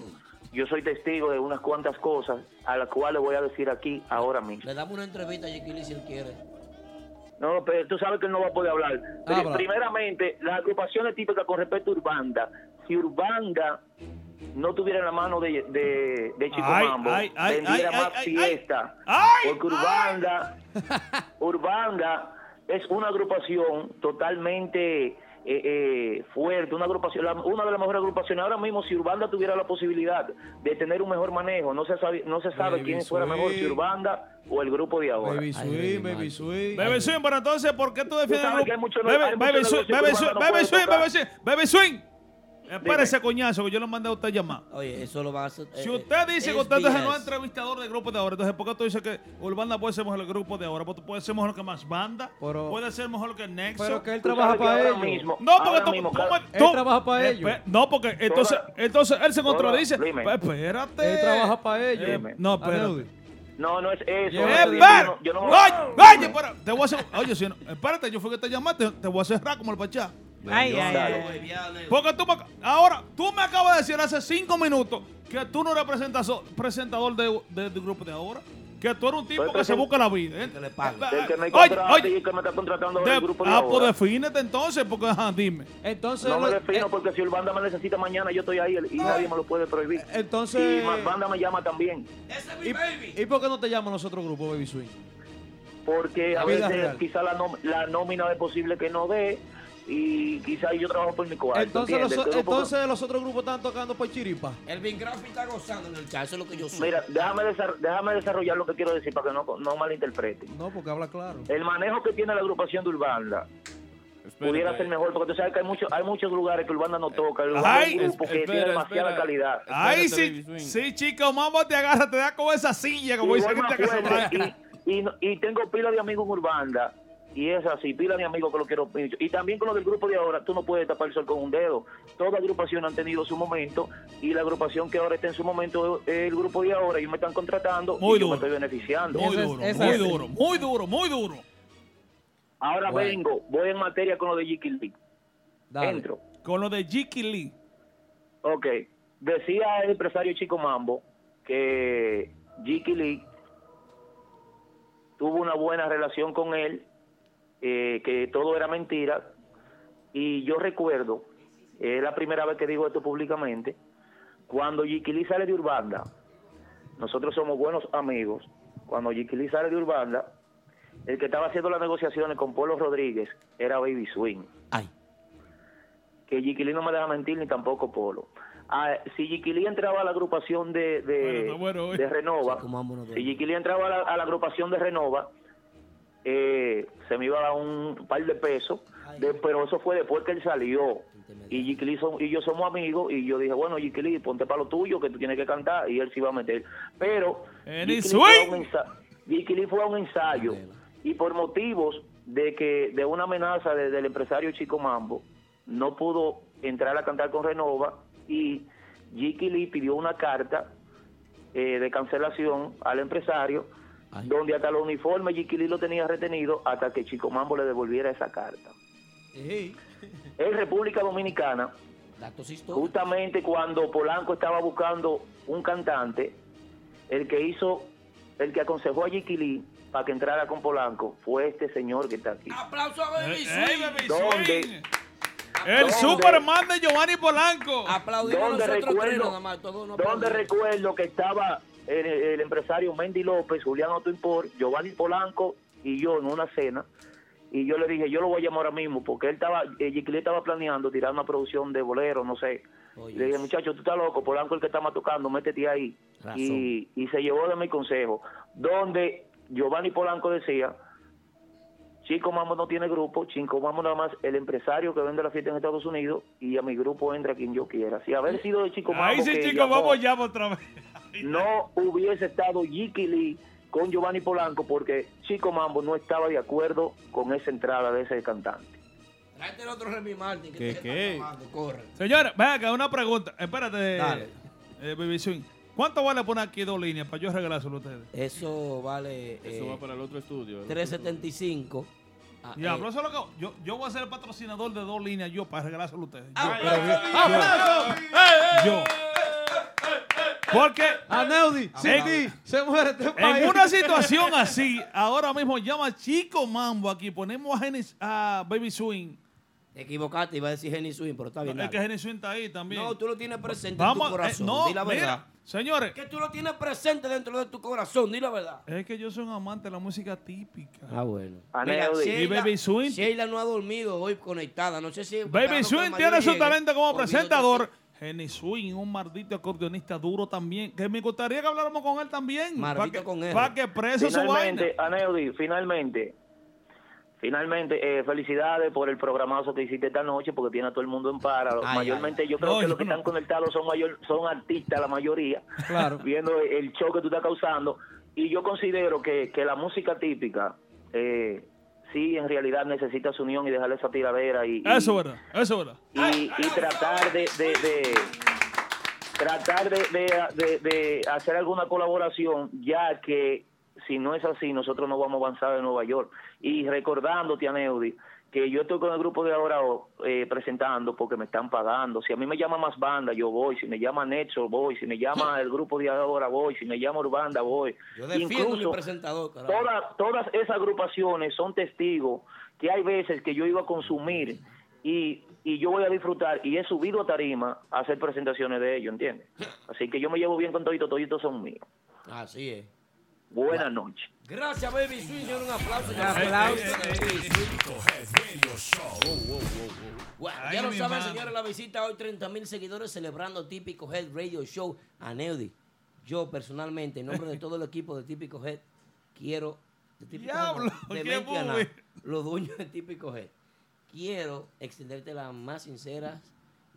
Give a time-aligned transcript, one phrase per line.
[0.54, 4.40] yo soy testigo de unas cuantas cosas a las cuales voy a decir aquí ahora
[4.40, 4.64] mismo.
[4.64, 6.30] Le damos una entrevista a Jiquili si él quiere.
[7.38, 9.02] No, pero tú sabes que él no va a poder hablar.
[9.26, 9.56] Pero Habla.
[9.58, 12.50] primeramente, las agrupaciones típicas con respecto a Urbanda,
[12.86, 13.82] si Urbanda
[14.54, 18.24] no tuviera la mano de, de, de Chico Ay, Mambo, ay, ay, vendiera ay, más
[18.24, 18.94] fiesta.
[19.06, 20.56] ay, porque Urbanda,
[21.40, 22.32] Urbanda
[22.68, 25.16] es una agrupación totalmente eh,
[25.48, 28.42] eh, fuerte, una agrupación, la- una de las mejores agrupaciones.
[28.42, 30.26] Ahora mismo, si Urbanda tuviera la posibilidad
[30.62, 33.52] de tener un mejor manejo, no se sabe, no se sabe Baby quién fuera mejor,
[33.52, 33.64] si.
[33.64, 35.34] Urbanda o el grupo de ahora.
[35.34, 36.76] Baby Swing, Baby Swing.
[36.76, 40.34] Baby Swing, pero entonces, ¿por qué tú defiendes Baby, Swing, Baby Swing.
[40.38, 42.00] Baby Swing, Baby Swing.
[42.70, 44.62] Espérese, coñazo, que yo lo mandé a usted llamar.
[44.72, 45.66] Oye, eso lo va a hacer.
[45.74, 48.55] Si eh, usted dice que usted es el nuevo entrevistador del grupo de ahora, entonces
[48.55, 50.84] ¿por qué tú dices que Urbanda puede ser mejor el grupo de ahora?
[50.84, 52.30] Porque puede ser mejor que más banda,
[52.70, 53.84] puede ser mejor que Nexo.
[53.84, 55.36] Pero que él trabaja para ellos.
[55.40, 57.51] No, porque tú, ¿cómo- Él tú- trabaja para ellos.
[57.51, 59.94] Espe- No, porque entonces, entonces él se contradice.
[59.94, 61.12] Espérate.
[61.14, 62.09] Él trabaja para ellos.
[62.09, 63.06] Eh, no, espérate.
[63.59, 64.36] No, no es eso.
[64.47, 65.16] ¡Espera!
[65.22, 65.48] Yo no- yo no-
[66.18, 66.28] Oye,
[66.64, 67.06] te voy a hacer.
[67.16, 69.78] Oye, si no, espérate, yo fui que te llamaste, te voy a cerrar como el
[69.78, 70.10] pachá.
[70.48, 71.24] Ay, ay, Dale.
[71.24, 71.86] ay.
[71.88, 75.72] Porque tú me, ahora, tú me acabas de decir hace cinco minutos que tú no
[75.72, 75.84] eres
[76.56, 78.40] presentador de, de- del grupo de ahora.
[78.80, 80.36] Que tú eres un tipo que se busca la vida.
[80.44, 80.50] ¿eh?
[80.52, 83.68] El que me Oye, oye, que me está contratando de- el grupo de ah, ahora.
[83.68, 85.64] pues defínete entonces, porque ajá, dime.
[85.82, 88.76] Entonces, no me lo- defino porque si el banda me necesita mañana, yo estoy ahí
[88.90, 90.02] y nadie me lo puede prohibir.
[90.12, 92.06] Entonces- Y banda me llama también.
[92.62, 94.88] ¿Y, ¿Y por qué no te llama nosotros grupo Baby Swing?
[95.86, 96.98] Porque a veces real.
[96.98, 99.38] quizá la, nom- la nómina es posible que no dé
[99.88, 101.62] y quizá yo trabajo por mi cuarto.
[101.62, 104.52] Entonces, los, entonces los otros grupos están tocando por chiripa.
[104.66, 106.80] El Big Graphic está gozando en el chat, eso es lo que yo soy.
[106.88, 110.56] Mira, déjame, desar- déjame desarrollar lo que quiero decir para que no, no malinterpreten.
[110.58, 111.38] No, porque habla claro.
[111.48, 113.46] El manejo que tiene la agrupación de Urbanda
[114.40, 117.10] pudiera ser mejor, porque tú sabes que hay, muchos hay muchos lugares que Urbanda no
[117.10, 117.44] toca.
[117.44, 119.16] Es Ay, un grupo que espera, tiene demasiada espera.
[119.24, 119.62] calidad.
[119.68, 123.86] Ay, sí, sí, chico, mamá te agarra, te da con esa silla, como dice que
[123.86, 124.54] te
[124.86, 126.92] y, y, no- y tengo pila de amigos en Urbanda.
[127.36, 129.14] Y es así, pila de amigos que lo quiero mucho.
[129.20, 131.38] Y también con lo del grupo de ahora, tú no puedes tapar el sol con
[131.38, 131.84] un dedo.
[132.16, 133.90] Toda agrupación han tenido su momento
[134.22, 136.98] y la agrupación que ahora está en su momento es el grupo de ahora.
[136.98, 138.28] Ellos me están contratando Muy y yo duro.
[138.30, 139.18] me estoy beneficiando.
[139.18, 141.34] Muy duro, muy duro, muy duro, muy duro.
[142.58, 143.08] Ahora Bueno.
[143.10, 144.94] vengo, voy en materia con lo de Jiki Lee.
[145.74, 146.18] Entro.
[146.42, 147.52] Con lo de Jiki Lee.
[148.40, 148.66] Ok.
[149.20, 151.02] Decía el empresario Chico Mambo
[151.44, 152.30] que
[152.64, 153.22] Jiki Lee
[155.18, 156.82] tuvo una buena relación con él,
[157.60, 159.32] eh, que todo era mentira.
[160.12, 161.24] Y yo recuerdo,
[161.78, 163.76] es la primera vez que digo esto públicamente,
[164.46, 166.04] cuando Lee sale de Urbanda,
[166.98, 168.48] nosotros somos buenos amigos,
[168.86, 170.32] cuando Lee sale de Urbanda,
[171.06, 173.28] el que estaba haciendo las negociaciones con Polo Rodríguez
[173.58, 174.44] era Baby Swing.
[176.26, 178.28] Que Jiquilí no me deja mentir ni tampoco Polo.
[178.68, 181.44] Ah, si Jiquilí entraba a la agrupación de, de,
[181.96, 182.58] de Renova,
[183.14, 185.28] si Jiquilí entraba a la, a la agrupación de Renova,
[186.28, 188.80] eh, se me iba a dar un par de pesos,
[189.20, 191.02] de- pero eso fue después que él salió.
[191.50, 194.66] Y Jiquilí son- y yo somos amigos, y yo dije, bueno, Jiquilí, ponte para lo
[194.68, 196.64] tuyo, que tú tienes que cantar, y él se iba a meter.
[196.98, 197.44] Pero
[199.26, 200.54] Jiquilí fue, a un Jiquilí ensayo,
[201.04, 205.22] y por motivos de que de una amenaza de- del empresario Chico Mambo,
[205.66, 207.94] no pudo entrar a cantar con Renova,
[208.26, 208.62] y
[209.14, 210.72] Jiki Lee pidió una carta
[211.54, 213.64] eh, de cancelación al empresario,
[214.24, 218.10] donde hasta los uniformes Jiki Lee lo tenía retenido hasta que Chico Mambo le devolviera
[218.10, 218.70] esa carta.
[219.34, 221.70] En República Dominicana,
[222.66, 226.34] justamente cuando Polanco estaba buscando un cantante,
[227.09, 227.82] el que hizo,
[228.38, 229.62] el que aconsejó a Lee
[229.93, 232.51] para que entrara con Polanco fue este señor que está aquí.
[232.55, 233.80] Aplauso a Baby Ey, Swing.
[233.80, 234.62] Baby ¿Dónde?
[234.62, 234.82] Swing.
[235.66, 235.93] El ¿Dónde?
[235.94, 237.88] Superman de Giovanni Polanco.
[237.88, 240.32] Aplaudimos ¿Dónde nosotros tres recuerdo, nada más, todos no ¿Dónde aplaudimos.
[240.32, 246.26] recuerdo que estaba el, el empresario Mendy López, Julián Otoimpor, Giovanni Polanco y yo en
[246.26, 246.84] una cena?
[247.50, 249.90] Y yo le dije, yo lo voy a llamar ahora mismo, porque él estaba, eh,
[249.92, 252.62] Jiquilí estaba planeando tirar una producción de bolero, no sé.
[252.96, 255.96] le dije, muchacho, tú estás loco, Polanco el que está más tocando, métete ahí.
[256.34, 258.20] Y, y se llevó de mi consejo,
[258.54, 260.74] donde Giovanni Polanco decía,
[262.06, 265.50] Chico Mambo no tiene grupo, Chico Mambo nada más el empresario que vende la fiesta
[265.50, 268.00] en Estados Unidos y a mi grupo entra quien yo quiera.
[268.04, 270.58] Si haber sido de Chico Mambo Ahí sí, llamó, vamos ya otra vez.
[271.24, 273.38] no hubiese estado Jiki Lee
[273.70, 278.22] con Giovanni Polanco porque Chico Mambo no estaba de acuerdo con esa entrada de ese
[278.22, 278.66] cantante.
[279.36, 281.16] Tráete el otro Remy Martin que ¿Qué, te qué?
[281.16, 281.82] está corre.
[281.94, 283.34] Señores, ven acá, una pregunta.
[283.38, 284.28] Espérate, Dale.
[284.80, 285.42] eh, Baby Swing.
[285.74, 287.98] ¿Cuánto vale poner aquí dos líneas para yo regalárselo a ustedes?
[288.14, 290.56] Eso vale Eso eh, va para el otro estudio.
[290.58, 291.86] el otro 375.
[292.51, 294.81] Ah, Diablo, eh, eso es lo que yo, yo voy a ser el patrocinador de
[294.81, 296.27] dos líneas yo para regalárselo a ustedes.
[296.27, 297.97] Yo, Ah,
[298.64, 298.85] pero yo-.
[300.52, 303.36] Porque Aneudi, en- ti se muere este país.
[303.43, 308.70] en una situación así, ahora mismo llama Chico Mambo aquí, ponemos a, Genis- a Baby
[308.70, 309.16] Swing.
[309.74, 311.60] Te equivocaste, iba a decir Jenny Swing, pero está bien.
[311.60, 311.78] es que.
[311.78, 312.82] Genis Swing está ahí también.
[312.82, 314.47] No, tú lo tienes presente Vamos, en tu corazón.
[314.47, 315.24] eh, no, di la mira, verdad.
[315.47, 315.93] Señores.
[315.94, 318.60] Que tú lo tienes presente dentro de tu corazón, di la verdad.
[318.66, 320.86] Es que yo soy un amante de la música típica.
[320.93, 321.39] Ah, bueno.
[321.52, 322.10] Aneudi.
[322.10, 322.90] Y Baby Swing.
[322.90, 324.81] Sheila no ha dormido hoy conectada.
[324.81, 325.23] No sé si.
[325.24, 327.70] Baby Swing tiene su talento como presentador.
[327.98, 330.73] Jenny Swing, un maldito acordeonista duro también.
[330.73, 332.60] Que me gustaría que habláramos con él también.
[332.60, 333.32] Para Maldito que, con él.
[333.32, 334.35] pa' que prese su vaina.
[334.35, 336.14] Finalmente, Aneudi, finalmente,
[337.26, 340.86] finalmente, eh, felicidades por el programazo que hiciste esta noche, porque tiene a todo el
[340.86, 341.50] mundo en para.
[341.64, 342.92] Ay, Mayormente, yo creo No, que los que no.
[342.92, 345.98] están conectados son mayor, son artistas, la mayoría, Claro.
[346.04, 347.78] viendo el show que tú estás causando.
[348.14, 350.54] Y yo considero que, que la música típica,
[350.92, 351.44] eh,
[351.92, 355.20] sí, en realidad necesita su unión y dejarle esa tiradera y, y- Eso es verdad,
[355.34, 355.76] eso es verdad.
[356.14, 357.94] y, y tratar de, de- de-
[359.18, 363.46] tratar de, de- de- de hacer alguna colaboración ya que
[363.86, 366.10] si no es así nosotros no vamos a avanzar en Nueva York.
[366.40, 367.94] Y recordándote Aneudi
[368.30, 369.60] que yo estoy con el grupo de ahora
[370.04, 372.02] eh, presentando porque me están pagando.
[372.02, 373.56] Si a mí me llama más banda yo voy.
[373.56, 374.76] Si me llama Nexo voy.
[374.76, 376.54] Si me llama el grupo de ahora voy.
[376.56, 377.74] Si me llama Urbanda voy.
[377.96, 382.22] Yo Incluso, presentador, todas, todas esas agrupaciones son testigos
[382.58, 384.38] que hay veces que yo iba a consumir
[384.82, 388.76] y, y yo voy a disfrutar y he subido a tarima a hacer presentaciones de
[388.76, 389.28] ellos, ¿entiendes?
[389.68, 391.66] Así que yo me llevo bien con toditos, toditos son míos.
[392.10, 392.75] Así es.
[393.30, 394.08] Buenas noches.
[394.28, 395.26] Gracias, Baby Swing.
[395.26, 395.92] Un aplauso.
[395.92, 396.62] Un aplauso.
[400.52, 404.76] Ya lo saben, señores, la visita hoy 30 mil seguidores celebrando Típico Head Radio Show.
[405.00, 405.52] A Neudi,
[406.04, 408.60] yo personalmente, en nombre de todo el equipo de Típico Head,
[409.18, 409.58] quiero...
[409.98, 411.70] De Típico Head, Diablo, de qué mente a nada, movie.
[412.02, 413.28] los dueños de Típico Head.
[413.90, 416.20] Quiero extenderte las más sinceras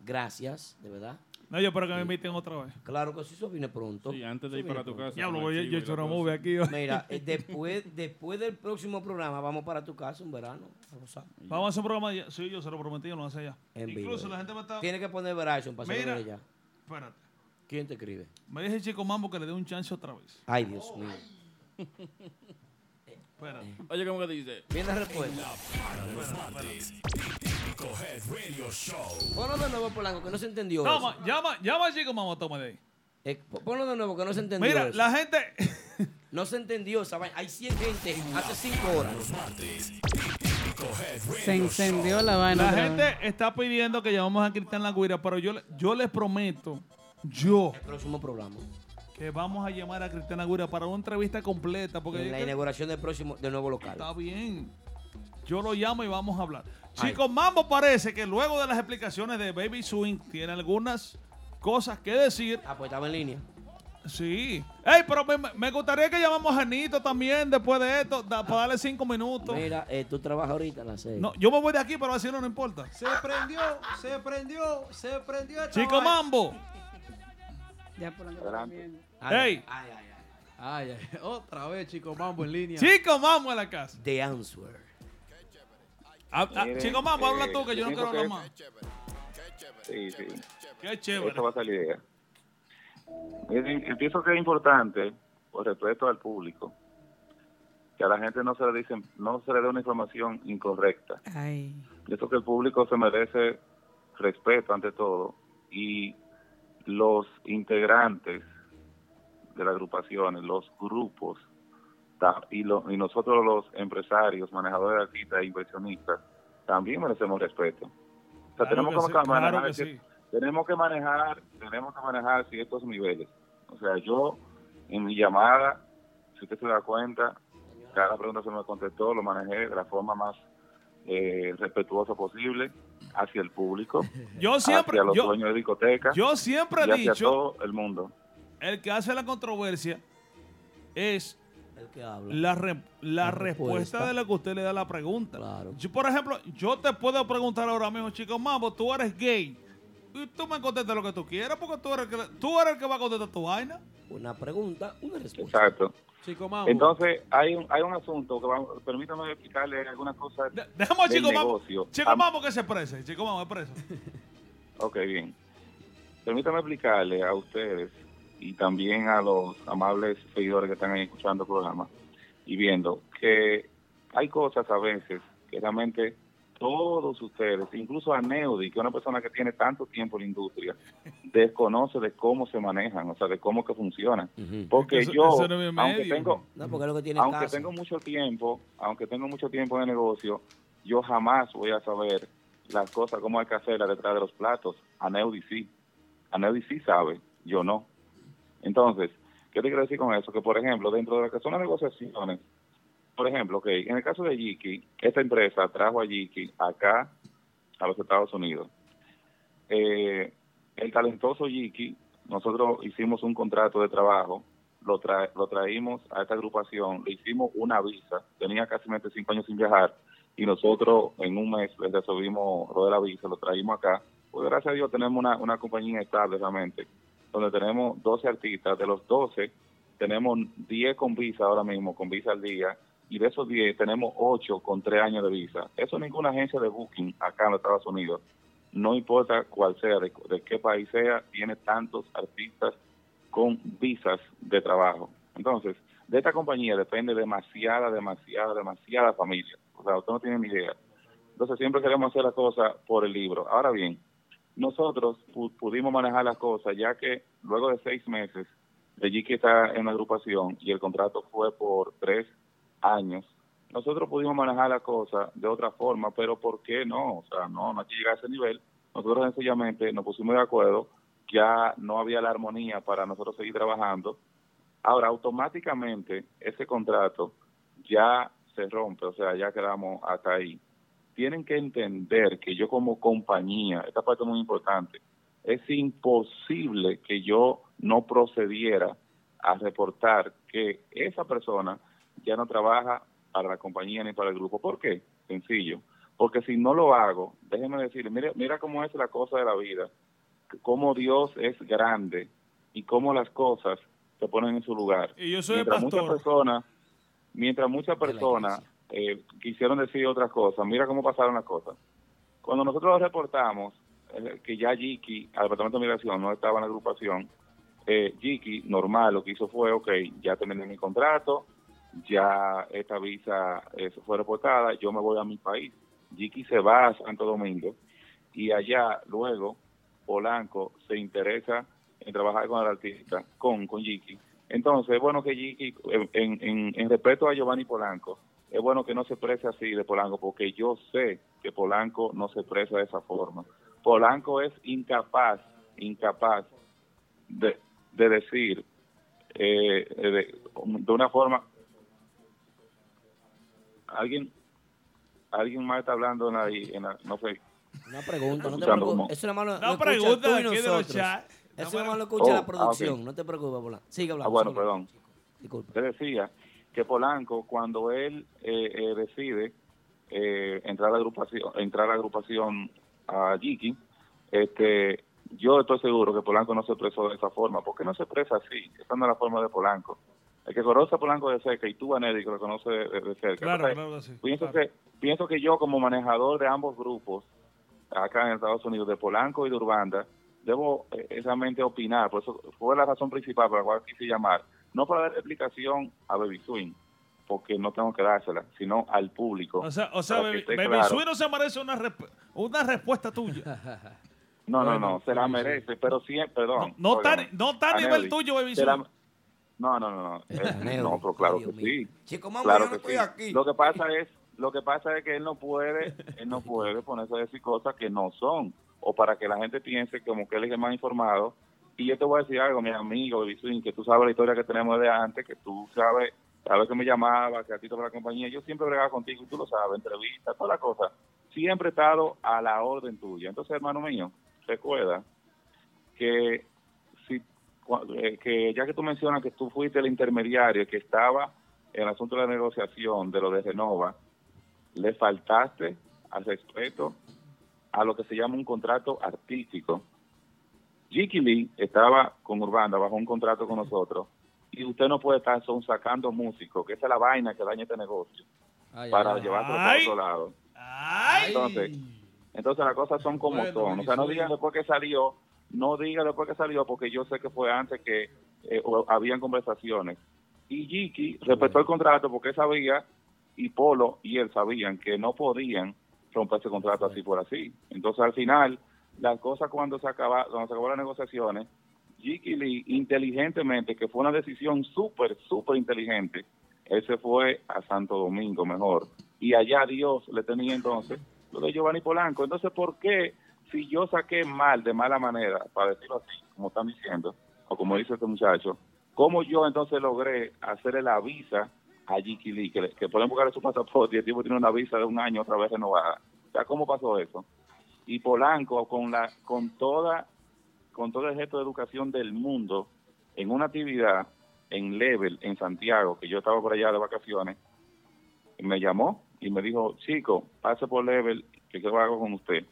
[0.04, 1.18] gracias, de verdad.
[1.50, 2.72] No, yo espero que me inviten otra vez.
[2.84, 4.12] Claro que sí, eso viene pronto.
[4.12, 5.02] Sí, antes de ir para tu pronto.
[5.10, 5.16] casa.
[5.16, 6.56] Diablo, el yo, yo movie aquí.
[6.58, 6.68] hoy.
[6.70, 10.68] Mira, eh, después, después del próximo programa vamos para tu casa un verano.
[11.16, 11.24] a.
[11.38, 12.14] Vamos a hacer un programa.
[12.14, 13.58] ya- Sí, yo se lo prometí, yo lo hace ya.
[13.74, 14.80] En vivo, Incluso la gente me está.
[14.80, 16.12] Tiene que poner Verizon para Mira.
[16.14, 16.38] hacerlo ya.
[16.84, 17.18] Espérate.
[17.66, 18.28] ¿Quién te escribe?
[18.48, 20.40] Me dice el chico Mambo que le dé un chance otra vez.
[20.46, 21.08] Ay, Dios mío.
[23.06, 23.66] Espérate.
[23.88, 24.64] Oye, ¿cómo que dice?
[24.72, 25.42] Viene la respuesta.
[27.86, 29.34] Head Radio Show.
[29.34, 30.82] Ponlo de nuevo, Polanco, que no se entendió.
[30.84, 31.26] Toma, eso.
[31.26, 32.12] llama, llama al chico
[32.58, 32.78] de ahí.
[33.24, 34.68] Eh, po- ponlo de nuevo, que no se entendió.
[34.68, 34.96] Mira, eso.
[34.96, 35.38] la gente.
[36.32, 37.34] No se entendió esa vaina.
[37.36, 39.12] Hay 100 gente hace 5 horas.
[41.44, 42.70] Se incendió la vaina.
[42.70, 43.16] La gente vez.
[43.22, 46.80] está pidiendo que llamemos a Cristian La Guira, pero yo, yo les prometo,
[47.24, 48.56] yo, El próximo programa.
[49.16, 52.00] que vamos a llamar a Cristian La Guira para una entrevista completa.
[52.00, 53.92] Porque En la que- inauguración del próximo, del nuevo local.
[53.92, 54.70] está bien.
[55.50, 56.62] Yo lo llamo y vamos a hablar.
[56.94, 61.18] Chicos, Mambo parece que luego de las explicaciones de Baby Swing tiene algunas
[61.58, 62.60] cosas que decir.
[62.64, 63.38] Ah, pues estaba en línea.
[64.06, 64.64] Sí.
[64.86, 68.60] Ey, pero me, me gustaría que llamemos a Nito también después de esto, da- para
[68.60, 69.56] darle cinco minutos.
[69.56, 71.20] Mira, eh, tú trabajas ahorita a las 6.
[71.20, 72.86] No, yo me voy de aquí, pero así no, no importa.
[72.92, 73.60] Se prendió,
[74.00, 76.04] se prendió, se prendió esta Chico vaina.
[76.04, 76.54] Mambo.
[77.98, 78.84] Ya por la Adelante.
[78.84, 80.06] Ey, Ay, ay, ay.
[80.62, 82.78] Ay, ay, otra vez, chico Mambo en línea.
[82.78, 83.98] Chico Mambo en la casa.
[84.04, 84.89] The answer.
[86.30, 88.52] Ah, ah, Miren, Chico Mambo, habla eh, tú, que yo no quiero hablar más.
[89.82, 90.26] Sí, sí.
[90.80, 91.32] Qué chévere.
[91.32, 91.98] Esa va a ser la idea.
[93.48, 95.12] Miren, yo pienso que es importante,
[95.50, 96.72] por respeto al público,
[97.98, 101.20] que a la gente no se le dicen, no se le dé una información incorrecta.
[101.34, 101.74] Ay.
[102.06, 103.58] Pienso que el público se merece
[104.18, 105.34] respeto ante todo
[105.70, 106.14] y
[106.86, 108.42] los integrantes
[109.54, 111.38] de las agrupaciones, los grupos
[112.50, 116.20] y, lo- y nosotros los empresarios, manejadores de artistas e inversionistas,
[116.66, 117.86] también merecemos respeto.
[117.86, 120.00] O sea, Claro tenemos que que, sí, claro manejar, que sí.
[120.30, 123.28] tenemos que manejar, tenemos que manejar ciertos niveles.
[123.68, 124.36] O sea, yo
[124.88, 125.80] en mi llamada,
[126.38, 127.34] si usted se da cuenta,
[127.94, 130.36] cada pregunta se me contestó, lo manejé de la forma más
[131.06, 132.70] eh, respetuosa posible
[133.14, 134.02] hacia el público,
[134.38, 137.56] Yo siempre, hacia los yo, dueños de discotecas yo siempre y he hacia dicho, todo
[137.64, 138.12] el mundo.
[138.60, 139.98] el que hace la controversia
[140.94, 141.39] es
[141.80, 142.34] El que habla.
[142.34, 144.06] la, re- la La respuesta respuesta.
[144.06, 145.38] de lo que usted le da a la pregunta.
[145.38, 145.74] Claro.
[145.78, 149.56] Yo, por ejemplo, yo te puedo preguntar ahora mismo, chico Mambo, tú eres gay.
[150.14, 152.74] y tú me contestas lo que tú quieras, porque tú eres el que, tú eres
[152.74, 153.80] el que va a contestar tu vaina.
[154.10, 155.58] Una pregunta, una respuesta.
[155.58, 155.92] Exacto.
[156.24, 156.68] Chico Mambo.
[156.70, 161.18] Entonces, hay un, hay un asunto que vamos, permítame explicarle algunas cosas Dejamos a del
[161.22, 161.52] Chico Mambo.
[161.58, 161.88] negocio.
[161.92, 163.04] Chico Mambo que se prese.
[163.04, 163.72] Chico Mambo es preso.
[164.78, 165.34] Ok, bien.
[166.24, 167.90] Permítame explicarle a ustedes
[168.40, 171.88] y también a los amables seguidores que están ahí escuchando el programa
[172.46, 173.68] y viendo que
[174.14, 176.16] hay cosas a veces que realmente
[176.58, 180.28] todos ustedes, incluso a Neudi, que es una persona que tiene tanto tiempo en la
[180.28, 180.76] industria,
[181.24, 184.28] desconoce de cómo se manejan, o sea, de cómo que funcionan.
[184.68, 187.20] Porque Eso- yo, eso no es mi aunque tengo, No, porque es lo que tiene
[187.20, 190.42] aunque tengo mucho tiempo, aunque tengo mucho tiempo en el negocio,
[190.84, 192.28] yo jamás voy a saber
[192.68, 194.76] las cosas, cómo hay que hacerlas detrás de los platos.
[194.98, 195.68] A Neudi sí.
[196.30, 197.86] A Neudi sí sabe, yo no.
[198.62, 199.10] Entonces,
[199.52, 200.32] ¿qué te quiero decir con eso?
[200.32, 202.40] Que, por ejemplo, dentro de lo que son las negociaciones,
[203.16, 207.10] por ejemplo, ok, en el caso de Yiki, esta empresa trajo a Yiki acá
[207.78, 208.68] a los Estados Unidos.
[209.68, 210.32] Eh,
[210.76, 211.96] el talentoso Yiki,
[212.28, 214.44] nosotros hicimos un contrato de trabajo,
[214.84, 219.46] lo, tra- lo traímos a esta agrupación, le hicimos una visa, tenía casi cinco años
[219.46, 219.94] sin viajar,
[220.36, 224.02] y nosotros en un mes le resolvimos lo de la visa, lo traímos acá.
[224.30, 226.86] Pues gracias a Dios tenemos una, una compañía estable realmente,
[227.32, 229.50] donde tenemos 12 artistas, de los 12
[229.98, 230.38] tenemos
[230.68, 232.76] 10 con visa ahora mismo, con visa al día,
[233.10, 235.70] y de esos 10 tenemos 8 con 3 años de visa.
[235.76, 238.20] Eso ninguna agencia de booking acá en los Estados Unidos,
[238.72, 242.74] no importa cuál sea, de, de qué país sea, tiene tantos artistas
[243.30, 245.10] con visas de trabajo.
[245.36, 245.76] Entonces,
[246.08, 249.56] de esta compañía depende demasiada, demasiada, demasiada familia.
[249.76, 250.72] O sea, usted no tiene ni idea.
[251.32, 253.48] Entonces, siempre queremos hacer las cosas por el libro.
[253.48, 253.98] Ahora bien,
[254.56, 258.46] nosotros pu- pudimos manejar las cosas ya que luego de seis meses
[258.96, 262.26] de Jiki está en la agrupación y el contrato fue por tres
[262.82, 263.24] años,
[263.72, 267.18] nosotros pudimos manejar la cosa de otra forma, pero ¿por qué no?
[267.18, 268.60] O sea, no, no hay que llegar a ese nivel.
[268.94, 270.88] Nosotros sencillamente nos pusimos de acuerdo,
[271.32, 274.18] ya no había la armonía para nosotros seguir trabajando.
[274.82, 277.32] Ahora, automáticamente ese contrato
[277.88, 280.58] ya se rompe, o sea, ya quedamos hasta ahí.
[281.20, 285.02] Tienen que entender que yo como compañía, esta parte es muy importante,
[285.44, 288.96] es imposible que yo no procediera
[289.38, 291.78] a reportar que esa persona
[292.24, 293.02] ya no trabaja
[293.32, 294.62] para la compañía ni para el grupo.
[294.62, 295.02] ¿Por qué?
[295.28, 295.82] Sencillo.
[296.16, 299.56] Porque si no lo hago, déjeme decirle, mira, mira cómo es la cosa de la
[299.56, 299.90] vida,
[300.62, 302.30] cómo Dios es grande
[302.72, 303.78] y cómo las cosas
[304.18, 305.12] se ponen en su lugar.
[305.18, 306.64] Y yo soy mientras muchas personas,
[307.34, 311.76] mientras muchas personas eh, quisieron decir otras cosas, mira cómo pasaron las cosas.
[312.42, 313.74] Cuando nosotros reportamos
[314.14, 317.28] eh, que ya Jiki, al Departamento de Migración, no estaba en la agrupación,
[317.86, 319.88] eh, Jiki, normal, lo que hizo fue, ok,
[320.20, 321.46] ya terminé mi contrato,
[322.08, 325.72] ya esta visa eh, fue reportada, yo me voy a mi país.
[326.16, 327.74] Jiki se va a Santo Domingo
[328.34, 329.56] y allá luego
[330.06, 331.64] Polanco se interesa
[332.00, 334.18] en trabajar con el artista, con, con Jiki.
[334.48, 335.74] Entonces es bueno que Jiki,
[336.12, 338.18] en, en respeto a Giovanni Polanco,
[338.50, 342.28] es bueno que no se exprese así de Polanco, porque yo sé que Polanco no
[342.28, 343.44] se expresa de esa forma.
[343.82, 345.40] Polanco es incapaz,
[345.76, 346.46] incapaz
[347.28, 347.58] de,
[347.92, 348.64] de decir
[349.34, 350.34] eh, de,
[350.66, 351.46] de una forma
[353.86, 354.32] alguien
[355.30, 357.40] alguien más está hablando en la, en la- no sé
[357.88, 359.16] Una pregunta, no te preocupes.
[359.18, 360.86] Eso No lo escucha pregunta aquí de los nosotros.
[360.96, 361.48] chats.
[361.56, 362.46] Eso No, más lo Oh, escucha ah, la ok.
[362.46, 363.04] producción.
[363.04, 363.86] No te preocupes, Polanco.
[363.88, 364.28] Sigue hablando.
[364.28, 364.88] Ah, bueno, sigue perdón.
[365.38, 365.72] Disculpa.
[365.72, 366.30] Te decía
[366.72, 369.52] que Polanco, cuando él eh, eh, decide
[370.10, 372.70] eh, entrar a la agrupación, entrar a la agrupación
[373.06, 373.76] a Jiki,
[374.30, 377.62] este, yo estoy seguro que Polanco no se expresó de esa forma.
[377.62, 378.70] ¿Por qué no se expresa así?
[378.78, 379.98] Esa no es la forma de Polanco.
[380.46, 383.14] El que conoce a Polanco de cerca y tú, Anedi, que lo conoce de, de
[383.16, 383.36] cerca.
[383.36, 384.12] Claro, Entonces, claro sí.
[384.22, 387.24] pienso, que, pienso que yo, como manejador de ambos grupos,
[387.90, 390.06] acá en Estados Unidos, de Polanco y de Urbanda,
[390.42, 392.10] debo eh, realmente opinar.
[392.10, 394.42] Por eso fue la razón principal por la cual quise llamar.
[394.72, 396.72] No para dar explicación a Baby Swing,
[397.26, 399.60] porque no tengo que dársela, sino al público.
[399.60, 400.84] O sea, o sea Baby, Baby claro.
[400.88, 403.42] Sweet no se merece una, resp- una respuesta tuya.
[404.46, 405.32] No, no, Bueno, no, se la sí, sí.
[405.32, 406.74] merece, pero siempre, perdón.
[406.78, 408.86] No está, no está a nivel tuyo, Baby la- Sweet.
[409.58, 410.24] No, no, no, no.
[410.30, 411.88] Eh, no, pero claro que sí.
[412.06, 412.98] Chico, mamá, claro yo no que estoy sí.
[412.98, 413.30] aquí.
[413.32, 414.08] Lo que pasa es,
[414.38, 417.74] lo que pasa es que él no puede, él no puede ponerse a decir cosas
[417.74, 420.72] que no son, o para que la gente piense como que él es el más
[420.72, 421.34] informado.
[421.80, 424.44] Y yo te voy a decir algo, mi amigo que tú sabes la historia que
[424.44, 426.12] tenemos de antes, que tú sabes,
[426.44, 429.26] sabes que me llamaba, que a ti te la compañía, yo siempre bregaba contigo, y
[429.26, 430.92] tú lo sabes, entrevistas, toda la cosa.
[431.32, 433.30] Siempre he estado a la orden tuya.
[433.30, 434.12] Entonces, hermano mío,
[434.46, 435.02] recuerda
[435.96, 436.44] que
[437.08, 437.14] si
[437.96, 441.32] eh, que ya que tú mencionas que tú fuiste el intermediario que estaba
[441.72, 443.94] en el asunto de la negociación de lo de Renova,
[444.74, 445.78] le faltaste
[446.10, 446.92] al respeto
[447.72, 449.82] a lo que se llama un contrato artístico.
[450.90, 454.06] Jiki Lee estaba con Urbanda bajo un contrato con nosotros
[454.50, 457.62] y usted no puede estar son sacando músicos, que esa es la vaina que daña
[457.62, 458.24] este negocio,
[458.72, 459.58] Ay, para ay, llevarlo ay.
[459.58, 460.32] para otro lado.
[461.26, 461.78] Entonces,
[462.34, 463.80] entonces las cosas son como Bueno, son.
[463.80, 465.14] O sea, no digan después que salió,
[465.50, 468.10] no digan después que salió, porque yo sé que fue antes que
[468.44, 469.98] eh, habían conversaciones.
[470.48, 472.84] Y Jiki respetó el contrato porque él sabía,
[473.36, 475.74] y Polo y él sabían que no podían
[476.12, 477.52] romper ese contrato así por así.
[477.70, 478.58] Entonces, al final,
[479.00, 481.48] las cosas cuando se acaba, cuando se acabó las negociaciones,
[481.98, 486.24] Jiki Lee, inteligentemente, que fue una decisión súper, súper inteligente,
[486.66, 488.86] él se fue a Santo Domingo mejor.
[489.18, 491.00] Y allá Dios le tenía entonces
[491.32, 492.24] lo de Giovanni Polanco.
[492.24, 493.14] Entonces, ¿por qué
[493.50, 497.14] si yo saqué mal, de mala manera, para decirlo así, como están diciendo,
[497.48, 498.56] o como dice este muchacho,
[498.94, 501.50] cómo yo entonces logré hacerle la visa
[501.86, 504.78] a Jiki Lee, que, que pueden buscar su pasaporte y el tipo tiene una visa
[504.78, 506.00] de un año otra vez renovada?
[506.28, 507.24] O sea, ¿cómo pasó eso?
[507.86, 510.06] Y Polanco, con, la, con toda
[510.72, 512.68] con todo el gesto de educación del mundo
[513.16, 514.06] en una actividad
[514.48, 517.36] en Level, en Santiago, que yo estaba por allá de vacaciones,
[518.38, 522.44] me llamó y me dijo, chico, pase por Level, que yo hago con usted.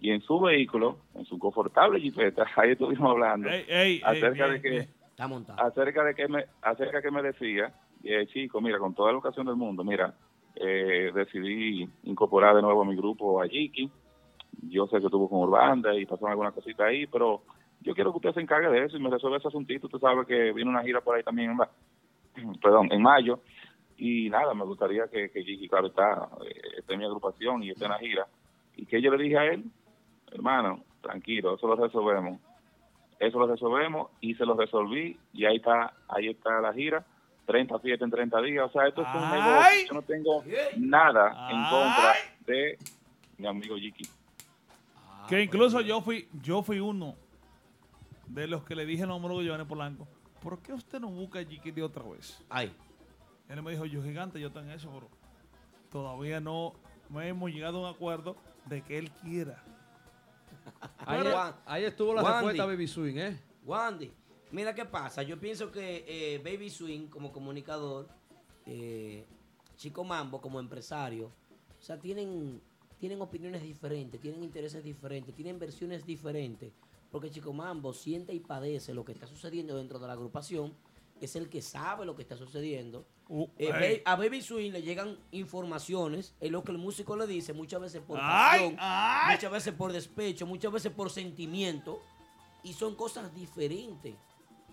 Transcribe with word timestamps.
Y 0.00 0.10
en 0.10 0.20
su 0.22 0.40
vehículo, 0.40 0.98
en 1.14 1.24
su 1.26 1.38
confortable 1.38 2.00
jipeta, 2.00 2.46
ahí 2.56 2.70
estuvimos 2.70 3.10
hablando 3.10 3.48
Ey, 3.48 3.64
ey, 3.68 4.00
acerca 4.04 4.46
ey, 4.46 4.52
de 4.52 4.60
que 4.62 4.76
ey. 4.78 4.88
Está 5.10 5.26
montado. 5.26 5.60
acerca 5.60 6.04
de 6.04 6.14
que 6.14 6.28
me 6.28 6.44
acerca 6.62 7.02
que 7.02 7.10
me 7.10 7.20
decía 7.22 7.74
eh, 8.04 8.24
chico 8.28 8.60
mira 8.60 8.78
con 8.78 8.94
toda 8.94 9.08
la 9.10 9.14
educación 9.14 9.46
del 9.46 9.56
mundo 9.56 9.82
mira 9.82 10.14
eh, 10.54 11.10
decidí 11.12 11.88
incorporar 12.04 12.54
de 12.54 12.62
nuevo 12.62 12.82
a 12.82 12.84
mi 12.84 12.94
grupo 12.94 13.42
a 13.42 13.48
Jiki 13.48 13.90
yo 14.62 14.86
sé 14.86 14.98
que 14.98 15.06
estuvo 15.06 15.28
con 15.28 15.40
Urbanda 15.40 15.94
y 15.94 16.06
pasaron 16.06 16.30
algunas 16.30 16.54
cositas 16.54 16.86
ahí 16.86 17.06
pero 17.06 17.42
yo 17.80 17.94
quiero 17.94 18.10
que 18.12 18.18
usted 18.18 18.34
se 18.34 18.40
encargue 18.40 18.68
de 18.68 18.84
eso 18.84 18.96
y 18.96 19.00
me 19.00 19.10
resuelva 19.10 19.38
ese 19.38 19.48
asuntito. 19.48 19.86
Usted 19.86 20.00
sabe 20.00 20.26
que 20.26 20.52
viene 20.52 20.70
una 20.70 20.82
gira 20.82 21.00
por 21.00 21.16
ahí 21.16 21.22
también 21.22 21.56
en 22.36 22.52
perdón 22.62 22.88
en 22.90 23.02
mayo. 23.02 23.40
Y 23.96 24.30
nada 24.30 24.54
me 24.54 24.64
gustaría 24.64 25.08
que, 25.08 25.30
que 25.30 25.68
claro 25.68 25.88
está 25.88 26.28
eh, 26.44 26.78
esté 26.78 26.94
en 26.94 27.00
mi 27.00 27.04
agrupación 27.04 27.62
y 27.62 27.70
esté 27.70 27.84
en 27.84 27.90
la 27.90 27.98
gira. 27.98 28.26
Y 28.76 28.86
que 28.86 29.00
yo 29.00 29.10
le 29.10 29.22
dije 29.22 29.38
a 29.38 29.44
él 29.46 29.64
hermano 30.30 30.84
tranquilo 31.00 31.54
eso 31.54 31.66
lo 31.66 31.76
resolvemos. 31.76 32.40
Eso 33.18 33.38
lo 33.38 33.48
resolvemos 33.48 34.10
y 34.20 34.34
se 34.34 34.44
lo 34.44 34.54
resolví 34.54 35.18
y 35.32 35.44
ahí 35.44 35.56
está 35.56 35.94
ahí 36.08 36.28
está 36.28 36.60
la 36.60 36.72
gira. 36.72 37.04
30 37.46 37.78
fiestas 37.78 38.04
en 38.04 38.10
30 38.10 38.42
días. 38.42 38.66
O 38.66 38.72
sea 38.72 38.86
esto 38.88 39.02
es 39.02 39.08
un 39.14 39.30
negocio. 39.30 39.88
Yo 39.88 39.94
no 39.94 40.02
tengo 40.02 40.44
nada 40.76 41.48
en 41.50 41.62
contra 41.64 42.14
de 42.46 42.78
mi 43.38 43.46
amigo 43.46 43.76
Jiki 43.76 44.17
Que 45.28 45.42
incluso 45.42 45.80
yo 45.80 46.00
fui, 46.00 46.28
yo 46.42 46.62
fui 46.62 46.80
uno 46.80 47.16
de 48.26 48.46
los 48.46 48.64
que 48.64 48.74
le 48.74 48.86
dije 48.86 49.06
número 49.06 49.38
de 49.38 49.44
Giovanni 49.44 49.64
Polanco. 49.64 50.08
¿Por 50.42 50.60
qué 50.62 50.72
usted 50.72 51.00
no 51.00 51.08
busca 51.08 51.40
a 51.40 51.44
de 51.44 51.82
otra 51.82 52.02
vez? 52.04 52.42
Ay. 52.48 52.74
Él 53.48 53.62
me 53.62 53.70
dijo, 53.72 53.84
yo 53.86 54.02
gigante, 54.02 54.40
yo 54.40 54.48
estoy 54.48 54.64
en 54.64 54.70
eso, 54.70 54.90
pero 54.92 55.08
todavía 55.90 56.40
no, 56.40 56.74
no 57.08 57.20
hemos 57.20 57.50
llegado 57.50 57.78
a 57.84 57.88
un 57.90 57.94
acuerdo 57.94 58.36
de 58.66 58.82
que 58.82 58.98
él 58.98 59.10
quiera. 59.10 59.62
Ahí, 60.98 61.20
Pero- 61.22 61.54
ahí 61.64 61.84
estuvo 61.84 62.14
la 62.14 62.22
Wandy. 62.22 62.36
respuesta 62.36 62.66
Baby 62.66 62.86
Swing, 62.86 63.16
¿eh? 63.16 63.40
Wandy, 63.64 64.12
mira 64.52 64.74
qué 64.74 64.84
pasa. 64.84 65.22
Yo 65.22 65.38
pienso 65.40 65.72
que 65.72 66.04
eh, 66.06 66.38
Baby 66.38 66.68
Swing 66.68 67.08
como 67.08 67.32
comunicador, 67.32 68.08
eh, 68.66 69.26
Chico 69.76 70.04
Mambo 70.04 70.40
como 70.42 70.60
empresario, 70.60 71.26
o 71.78 71.82
sea, 71.82 71.98
tienen, 71.98 72.60
tienen 72.98 73.20
opiniones 73.22 73.62
diferentes, 73.62 74.20
tienen 74.20 74.42
intereses 74.42 74.82
diferentes, 74.84 75.34
tienen 75.34 75.58
versiones 75.58 76.04
diferentes. 76.04 76.72
Porque 77.10 77.30
Chico 77.30 77.52
Mambo 77.52 77.92
siente 77.92 78.34
y 78.34 78.40
padece 78.40 78.92
lo 78.92 79.04
que 79.04 79.12
está 79.12 79.26
sucediendo 79.26 79.76
dentro 79.76 79.98
de 79.98 80.06
la 80.06 80.12
agrupación, 80.12 80.74
es 81.20 81.34
el 81.36 81.48
que 81.48 81.62
sabe 81.62 82.04
lo 82.06 82.14
que 82.14 82.22
está 82.22 82.36
sucediendo. 82.36 83.04
Uh, 83.28 83.46
Eh, 83.58 84.02
a 84.04 84.14
Baby 84.16 84.40
Swing 84.42 84.72
le 84.72 84.82
llegan 84.82 85.16
informaciones, 85.32 86.34
es 86.40 86.50
lo 86.50 86.62
que 86.62 86.72
el 86.72 86.78
músico 86.78 87.16
le 87.16 87.26
dice, 87.26 87.52
muchas 87.52 87.80
veces 87.80 88.02
por 88.02 88.18
pasión, 88.18 88.76
ay. 88.78 89.34
muchas 89.34 89.50
veces 89.52 89.74
por 89.74 89.92
despecho, 89.92 90.46
muchas 90.46 90.72
veces 90.72 90.92
por 90.92 91.10
sentimiento, 91.10 92.00
y 92.62 92.72
son 92.74 92.94
cosas 92.94 93.34
diferentes. 93.34 94.14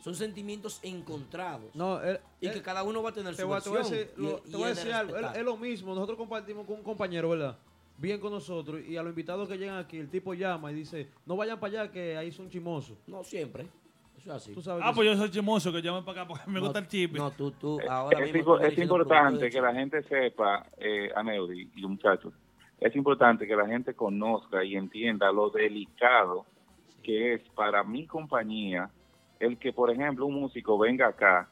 Son 0.03 0.13
sentimientos 0.13 0.79
encontrados. 0.83 1.73
No, 1.73 2.01
él- 2.03 2.19
y 2.41 2.47
él- 2.47 2.53
que 2.53 2.61
cada 2.61 2.83
uno 2.83 3.01
va 3.01 3.09
a 3.09 3.13
tener 3.13 3.35
te 3.35 3.41
su 3.41 3.47
voy, 3.47 3.57
a- 3.57 3.61
te 3.61 3.69
voy 3.69 3.77
a 3.79 3.81
versión. 3.81 3.99
decir, 3.99 4.13
y- 4.17 4.21
lo- 4.21 4.37
y 4.45 4.51
te 4.51 4.57
voy 4.57 4.63
a 4.65 4.69
es 4.69 4.75
de 4.75 4.81
decir 4.81 4.93
algo. 4.93 5.15
Es, 5.15 5.21
respetar. 5.21 5.39
es 5.39 5.45
lo 5.45 5.57
mismo. 5.57 5.95
Nosotros 5.95 6.17
compartimos 6.17 6.65
con 6.67 6.75
un 6.75 6.83
compañero, 6.83 7.29
¿verdad? 7.29 7.57
Bien 7.97 8.19
con 8.19 8.31
nosotros. 8.31 8.81
Y 8.85 8.97
a 8.97 9.01
los 9.03 9.11
invitados 9.11 9.47
que 9.47 9.57
llegan 9.57 9.77
aquí, 9.77 9.97
el 9.97 10.09
tipo 10.09 10.33
llama 10.33 10.71
y 10.71 10.75
dice: 10.75 11.09
No 11.25 11.35
vayan 11.35 11.59
para 11.59 11.81
allá, 11.83 11.91
que 11.91 12.17
ahí 12.17 12.31
son 12.31 12.49
chimosos. 12.49 12.97
No, 13.07 13.23
siempre. 13.23 13.67
Eso 14.17 14.29
es 14.31 14.35
así. 14.35 14.53
Tú 14.53 14.61
sabes 14.61 14.83
Ah, 14.85 14.91
pues 14.93 15.07
yo 15.07 15.15
soy 15.17 15.29
chimoso, 15.29 15.71
que 15.71 15.81
llame 15.81 16.01
para 16.01 16.21
acá 16.21 16.27
porque 16.27 16.43
me 16.47 16.59
No, 16.59 16.65
gusta 16.65 16.79
el 16.79 16.87
chip. 16.87 17.15
No, 17.15 17.31
tú, 17.31 17.51
tú, 17.51 17.79
ahora 17.89 18.25
es, 18.25 18.33
mismo. 18.33 18.57
importante 18.77 19.49
que 19.49 19.61
la 19.61 19.73
gente 19.73 20.03
sepa, 20.03 20.65
eh, 20.77 21.09
Aneudi 21.15 21.69
y 21.75 21.85
muchachos, 21.85 22.33
es 22.79 22.95
importante 22.95 23.47
que 23.47 23.55
la 23.55 23.67
gente 23.67 23.93
conozca 23.93 24.63
y 24.63 24.75
entienda 24.75 25.31
lo 25.31 25.49
delicado 25.49 26.45
que 27.03 27.33
es 27.35 27.41
para 27.55 27.83
mi 27.83 28.07
compañía 28.07 28.89
el 29.39 29.57
que, 29.57 29.71
por 29.73 29.91
ejemplo, 29.91 30.25
un 30.25 30.35
músico 30.35 30.77
venga 30.77 31.07
acá 31.07 31.47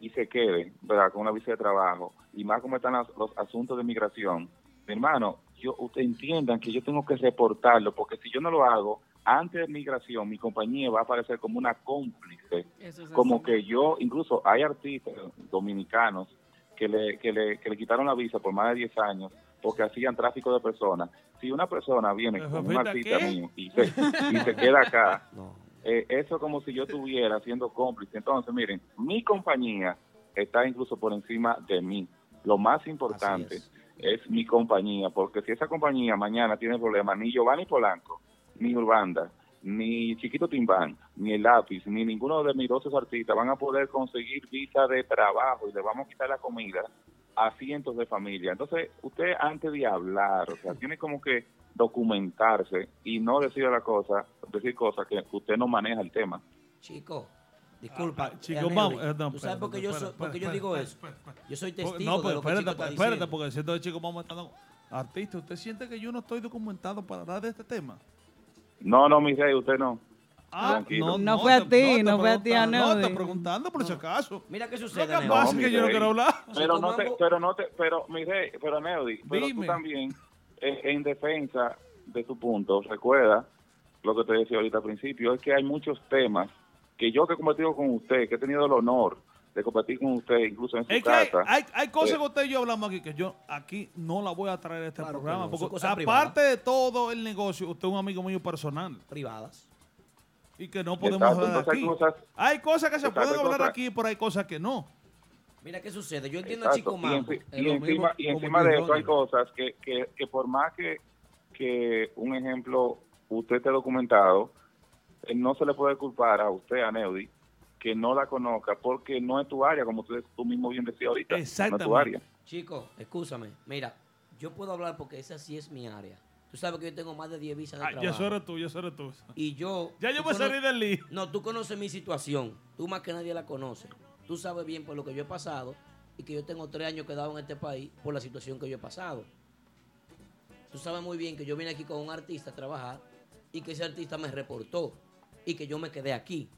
y 0.00 0.08
se 0.10 0.28
quede, 0.28 0.72
¿verdad?, 0.80 1.12
con 1.12 1.22
una 1.22 1.32
visa 1.32 1.50
de 1.50 1.56
trabajo, 1.58 2.14
y 2.32 2.44
más 2.44 2.62
como 2.62 2.76
están 2.76 2.94
los, 2.94 3.08
los 3.18 3.36
asuntos 3.36 3.76
de 3.76 3.84
migración. 3.84 4.48
Mi 4.86 4.94
hermano, 4.94 5.38
yo, 5.60 5.74
ustedes 5.78 6.06
entiendan 6.06 6.58
que 6.58 6.72
yo 6.72 6.82
tengo 6.82 7.04
que 7.06 7.16
reportarlo, 7.16 7.94
porque 7.94 8.16
si 8.16 8.30
yo 8.30 8.40
no 8.40 8.50
lo 8.50 8.64
hago, 8.64 9.00
antes 9.24 9.60
de 9.60 9.72
migración, 9.72 10.28
mi 10.28 10.38
compañía 10.38 10.90
va 10.90 11.00
a 11.00 11.02
aparecer 11.02 11.38
como 11.38 11.58
una 11.58 11.74
cómplice 11.74 12.66
es 12.80 12.98
como 13.10 13.36
así. 13.36 13.44
que 13.44 13.62
yo, 13.62 13.96
incluso 14.00 14.42
hay 14.44 14.62
artistas 14.62 15.14
dominicanos 15.50 16.28
que 16.76 16.88
le, 16.88 17.18
que 17.18 17.32
le, 17.32 17.58
que 17.58 17.70
le 17.70 17.76
quitaron 17.76 18.06
la 18.06 18.14
visa 18.14 18.38
por 18.38 18.52
más 18.52 18.70
de 18.70 18.76
10 18.76 18.98
años 18.98 19.32
porque 19.62 19.82
hacían 19.82 20.16
tráfico 20.16 20.52
de 20.52 20.60
personas. 20.60 21.10
Si 21.40 21.50
una 21.50 21.66
persona 21.66 22.12
viene 22.12 22.38
¿Pero 22.38 22.50
con 22.50 22.66
un 22.66 22.76
artista 22.76 23.18
qué? 23.18 23.24
mío 23.24 23.50
y 23.56 23.70
se, 23.70 23.82
y 23.84 24.36
se 24.38 24.56
queda 24.56 24.80
acá, 24.80 25.28
eh, 25.84 26.06
eso 26.08 26.36
es 26.36 26.40
como 26.40 26.60
si 26.62 26.72
yo 26.72 26.84
estuviera 26.84 27.38
siendo 27.40 27.68
cómplice. 27.68 28.18
Entonces, 28.18 28.52
miren, 28.54 28.80
mi 28.96 29.22
compañía 29.22 29.96
está 30.34 30.66
incluso 30.66 30.96
por 30.96 31.12
encima 31.12 31.56
de 31.66 31.80
mí. 31.82 32.08
Lo 32.44 32.56
más 32.56 32.86
importante 32.86 33.56
es. 33.56 33.70
Mi 34.28 34.44
compañía, 34.44 35.10
porque 35.10 35.42
si 35.42 35.52
esa 35.52 35.66
compañía 35.66 36.16
mañana 36.16 36.56
tiene 36.56 36.78
problemas, 36.78 37.18
ni 37.18 37.32
Giovanni 37.32 37.66
Polanco, 37.66 38.20
ni 38.58 38.74
Urbanda, 38.74 39.30
ni 39.62 40.16
Chiquito 40.16 40.48
Timbán, 40.48 40.96
ni 41.16 41.32
el 41.34 41.42
lápiz, 41.42 41.86
ni 41.86 42.04
ninguno 42.04 42.42
de 42.42 42.54
mis 42.54 42.68
12 42.68 42.88
artistas 42.96 43.36
van 43.36 43.50
a 43.50 43.56
poder 43.56 43.88
conseguir 43.88 44.48
visa 44.48 44.86
de 44.86 45.04
trabajo 45.04 45.68
y 45.68 45.72
le 45.72 45.82
vamos 45.82 46.06
a 46.06 46.08
quitar 46.08 46.28
la 46.28 46.38
comida 46.38 46.82
a 47.36 47.50
cientos 47.52 47.96
de 47.96 48.06
familias. 48.06 48.52
Entonces, 48.52 48.90
usted 49.02 49.32
antes 49.38 49.72
de 49.72 49.86
hablar, 49.86 50.50
o 50.50 50.56
sea, 50.56 50.74
tiene 50.74 50.96
como 50.96 51.20
que 51.20 51.46
documentarse 51.74 52.88
y 53.04 53.20
no 53.20 53.40
decir 53.40 53.64
la 53.64 53.80
cosa, 53.80 54.26
decir 54.52 54.74
cosas 54.74 55.06
que 55.06 55.22
usted 55.32 55.56
no 55.56 55.66
maneja 55.66 56.00
el 56.00 56.10
tema. 56.10 56.40
Chico, 56.80 57.26
disculpa. 57.80 58.32
chico, 58.40 58.60
Henry, 58.60 58.74
vamos, 58.74 59.02
eh, 59.04 59.14
no, 59.18 59.30
¿Tú 59.32 59.38
sabes 59.38 59.56
por 59.58 59.70
qué 59.70 59.80
yo, 59.82 59.90
espérate, 59.90 60.10
soy- 60.12 60.18
por 60.18 60.30
qué 60.32 60.38
yo 60.38 60.46
espérate, 60.50 60.54
digo 60.54 60.76
espérate, 60.76 61.20
eso? 61.40 61.48
Yo 61.48 61.56
soy 61.56 61.72
testigo 61.72 62.10
No, 62.10 62.16
de 62.18 62.22
pero 62.22 62.34
lo 62.34 62.40
que 62.42 62.48
espérate, 62.48 62.60
Chico 62.60 62.70
está 62.70 62.84
espérate, 62.88 63.10
diciendo. 63.14 63.30
porque 63.30 63.50
siento 63.50 63.72
que 63.74 63.80
chico 63.80 64.00
vamos 64.00 64.22
estando 64.24 64.50
artista. 64.90 65.38
¿Usted 65.38 65.56
siente 65.56 65.88
que 65.88 66.00
yo 66.00 66.12
no 66.12 66.18
estoy 66.20 66.40
documentado 66.40 67.02
para 67.06 67.22
hablar 67.22 67.40
de 67.42 67.48
este 67.48 67.64
tema? 67.64 67.96
No, 68.80 69.08
no, 69.08 69.20
mi 69.20 69.34
rey, 69.34 69.54
usted 69.54 69.78
no. 69.78 69.98
Ah, 70.52 70.70
Tranquilo. 70.72 71.16
No 71.16 71.38
fue 71.38 71.52
a 71.52 71.60
te- 71.64 71.96
ti, 71.96 72.02
no 72.02 72.18
fue 72.18 72.30
a 72.30 72.36
ti, 72.42 72.50
preguntando, 72.50 72.78
No, 72.78 72.92
está 73.00 73.14
preguntando 73.14 73.70
por 73.70 73.84
si 73.84 73.92
acaso. 73.92 74.44
Mira 74.48 74.68
qué 74.68 74.78
Lo 74.78 74.88
sucede, 74.88 75.06
que 75.06 75.14
Aneudi. 75.14 75.28
pasa 75.28 75.52
es 75.56 75.64
que 75.64 75.70
yo 75.70 75.80
no 75.82 75.86
quiero 75.88 76.06
hablar. 76.06 76.34
Pero 76.54 76.78
no 76.78 76.94
te, 76.96 77.12
pero 77.18 77.38
no 77.38 77.54
te, 77.54 77.64
pero 77.76 78.06
mi 78.08 78.24
rey, 78.24 78.50
pero 78.60 78.80
Neody, 78.80 79.20
pero 79.28 79.46
tú 79.48 79.64
también, 79.64 80.12
eh, 80.60 80.80
en 80.84 81.02
defensa 81.04 81.76
de 82.06 82.24
tu 82.24 82.36
punto, 82.36 82.80
recuerda 82.82 83.46
lo 84.02 84.16
que 84.16 84.24
te 84.24 84.32
decía 84.32 84.56
ahorita 84.56 84.78
al 84.78 84.82
principio, 84.82 85.34
es 85.34 85.40
que 85.40 85.54
hay 85.54 85.62
muchos 85.62 86.00
temas 86.08 86.50
que 87.00 87.10
yo 87.10 87.26
que 87.26 87.32
he 87.32 87.36
compartido 87.36 87.74
con 87.74 87.88
usted, 87.94 88.28
que 88.28 88.34
he 88.34 88.38
tenido 88.38 88.66
el 88.66 88.72
honor 88.72 89.16
de 89.54 89.64
compartir 89.64 89.98
con 89.98 90.12
usted, 90.12 90.36
incluso 90.40 90.76
en 90.76 90.84
su 90.84 90.92
Es 90.92 91.02
que 91.02 91.10
hay, 91.10 91.26
casa. 91.28 91.44
hay, 91.46 91.64
hay 91.72 91.88
cosas 91.88 92.10
eh, 92.16 92.18
que 92.18 92.24
usted 92.26 92.44
y 92.44 92.48
yo 92.50 92.58
hablamos 92.60 92.90
aquí 92.90 93.00
que 93.00 93.14
yo 93.14 93.34
aquí 93.48 93.90
no 93.96 94.20
la 94.22 94.32
voy 94.32 94.50
a 94.50 94.60
traer 94.60 94.84
a 94.84 94.86
este 94.88 95.02
Claro 95.02 95.18
programa. 95.18 95.44
no, 95.46 95.50
porque 95.50 95.68
cosas 95.68 95.98
aparte 95.98 96.40
de 96.42 96.56
todo 96.58 97.10
el 97.10 97.24
negocio, 97.24 97.68
usted 97.70 97.88
es 97.88 97.92
un 97.92 97.98
amigo 97.98 98.22
mío 98.22 98.38
personal. 98.40 98.96
Privadas. 99.08 99.66
y 100.58 100.68
que 100.68 100.84
no 100.84 100.98
podemos 101.00 101.22
Exacto, 101.22 101.46
hablar 101.46 101.64
hay 101.72 101.78
aquí. 101.78 101.86
cosas- 101.86 102.14
hay 102.36 102.58
cosas 102.58 102.90
que 102.90 102.98
se 103.00 103.10
pueden 103.10 103.30
hablar 103.30 103.46
cosas- 103.56 103.68
aquí, 103.70 103.88
pero 103.90 104.08
hay 104.08 104.16
cosas 104.16 104.44
que 104.44 104.58
no. 104.60 104.86
Mira 105.64 105.80
qué 105.80 105.90
sucede. 105.90 106.28
Yo 106.28 106.38
entiendo 106.40 106.68
a 106.68 106.72
Chico 106.72 106.96
y, 106.96 107.00
Mambo. 107.00 107.32
y 107.32 107.68
encima, 107.70 108.12
y 108.18 108.26
encima 108.28 108.62
de 108.62 108.78
eso 108.78 108.92
hay 108.92 109.02
cosas 109.02 109.50
que, 109.56 109.74
que, 109.82 110.10
que 110.14 110.26
por 110.26 110.46
más 110.46 110.74
que, 110.74 110.98
que 111.54 112.12
un 112.16 112.34
ejemplo 112.36 112.98
usted 113.30 113.56
esté 113.56 113.70
documentado, 113.70 114.52
no 115.34 115.54
se 115.54 115.64
le 115.64 115.74
puede 115.74 115.96
culpar 115.96 116.40
a 116.40 116.50
usted, 116.50 116.82
a 116.82 116.90
Neudi, 116.92 117.28
que 117.78 117.94
no 117.94 118.14
la 118.14 118.26
conozca 118.26 118.76
porque 118.80 119.20
no 119.20 119.40
es 119.40 119.48
tu 119.48 119.64
área, 119.64 119.84
como 119.84 120.02
tú, 120.04 120.22
tú 120.36 120.44
mismo 120.44 120.68
bien 120.68 120.84
decías 120.84 121.08
ahorita. 121.08 121.36
No 121.36 121.42
es 121.42 121.84
tu 121.84 121.96
área. 121.96 122.20
Chico, 122.44 122.88
escúchame. 122.98 123.50
Mira, 123.66 123.94
yo 124.38 124.52
puedo 124.52 124.72
hablar 124.72 124.96
porque 124.96 125.18
esa 125.18 125.38
sí 125.38 125.56
es 125.56 125.70
mi 125.70 125.86
área. 125.86 126.18
Tú 126.50 126.56
sabes 126.56 126.80
que 126.80 126.86
yo 126.86 126.94
tengo 126.94 127.14
más 127.14 127.30
de 127.30 127.38
10 127.38 127.56
visas 127.56 127.78
de 127.78 127.86
Ah, 127.86 127.88
trabajo. 127.90 128.04
ya 128.04 128.10
eso 128.10 128.26
eres 128.26 128.44
tú, 128.44 128.58
ya 128.58 128.66
eso 128.66 128.78
eres 128.80 128.96
tú. 128.96 129.12
Y 129.36 129.54
yo... 129.54 129.92
Ya 130.00 130.10
yo 130.10 130.24
me 130.24 130.34
salí 130.34 130.60
del 130.60 130.78
lío. 130.80 131.04
No, 131.10 131.30
tú 131.30 131.42
conoces 131.42 131.78
mi 131.78 131.88
situación. 131.88 132.54
Tú 132.76 132.88
más 132.88 133.02
que 133.02 133.12
nadie 133.12 133.32
la 133.32 133.46
conoces. 133.46 133.88
Tú 134.26 134.36
sabes 134.36 134.66
bien 134.66 134.84
por 134.84 134.96
lo 134.96 135.04
que 135.04 135.14
yo 135.14 135.22
he 135.22 135.26
pasado 135.26 135.76
y 136.18 136.24
que 136.24 136.32
yo 136.34 136.44
tengo 136.44 136.68
tres 136.68 136.88
años 136.88 137.06
quedado 137.06 137.30
en 137.32 137.38
este 137.38 137.54
país 137.54 137.90
por 138.02 138.12
la 138.12 138.20
situación 138.20 138.58
que 138.58 138.68
yo 138.68 138.76
he 138.76 138.80
pasado. 138.80 139.24
Tú 140.72 140.78
sabes 140.78 141.02
muy 141.02 141.16
bien 141.16 141.36
que 141.36 141.44
yo 141.44 141.56
vine 141.56 141.70
aquí 141.70 141.84
con 141.84 141.98
un 141.98 142.10
artista 142.10 142.50
a 142.50 142.54
trabajar 142.54 143.00
y 143.52 143.60
que 143.62 143.72
ese 143.72 143.84
artista 143.84 144.18
me 144.18 144.28
reportó 144.28 144.92
y 145.44 145.54
que 145.54 145.66
yo 145.66 145.78
me 145.78 145.90
quedé 145.90 146.12
aquí. 146.12 146.48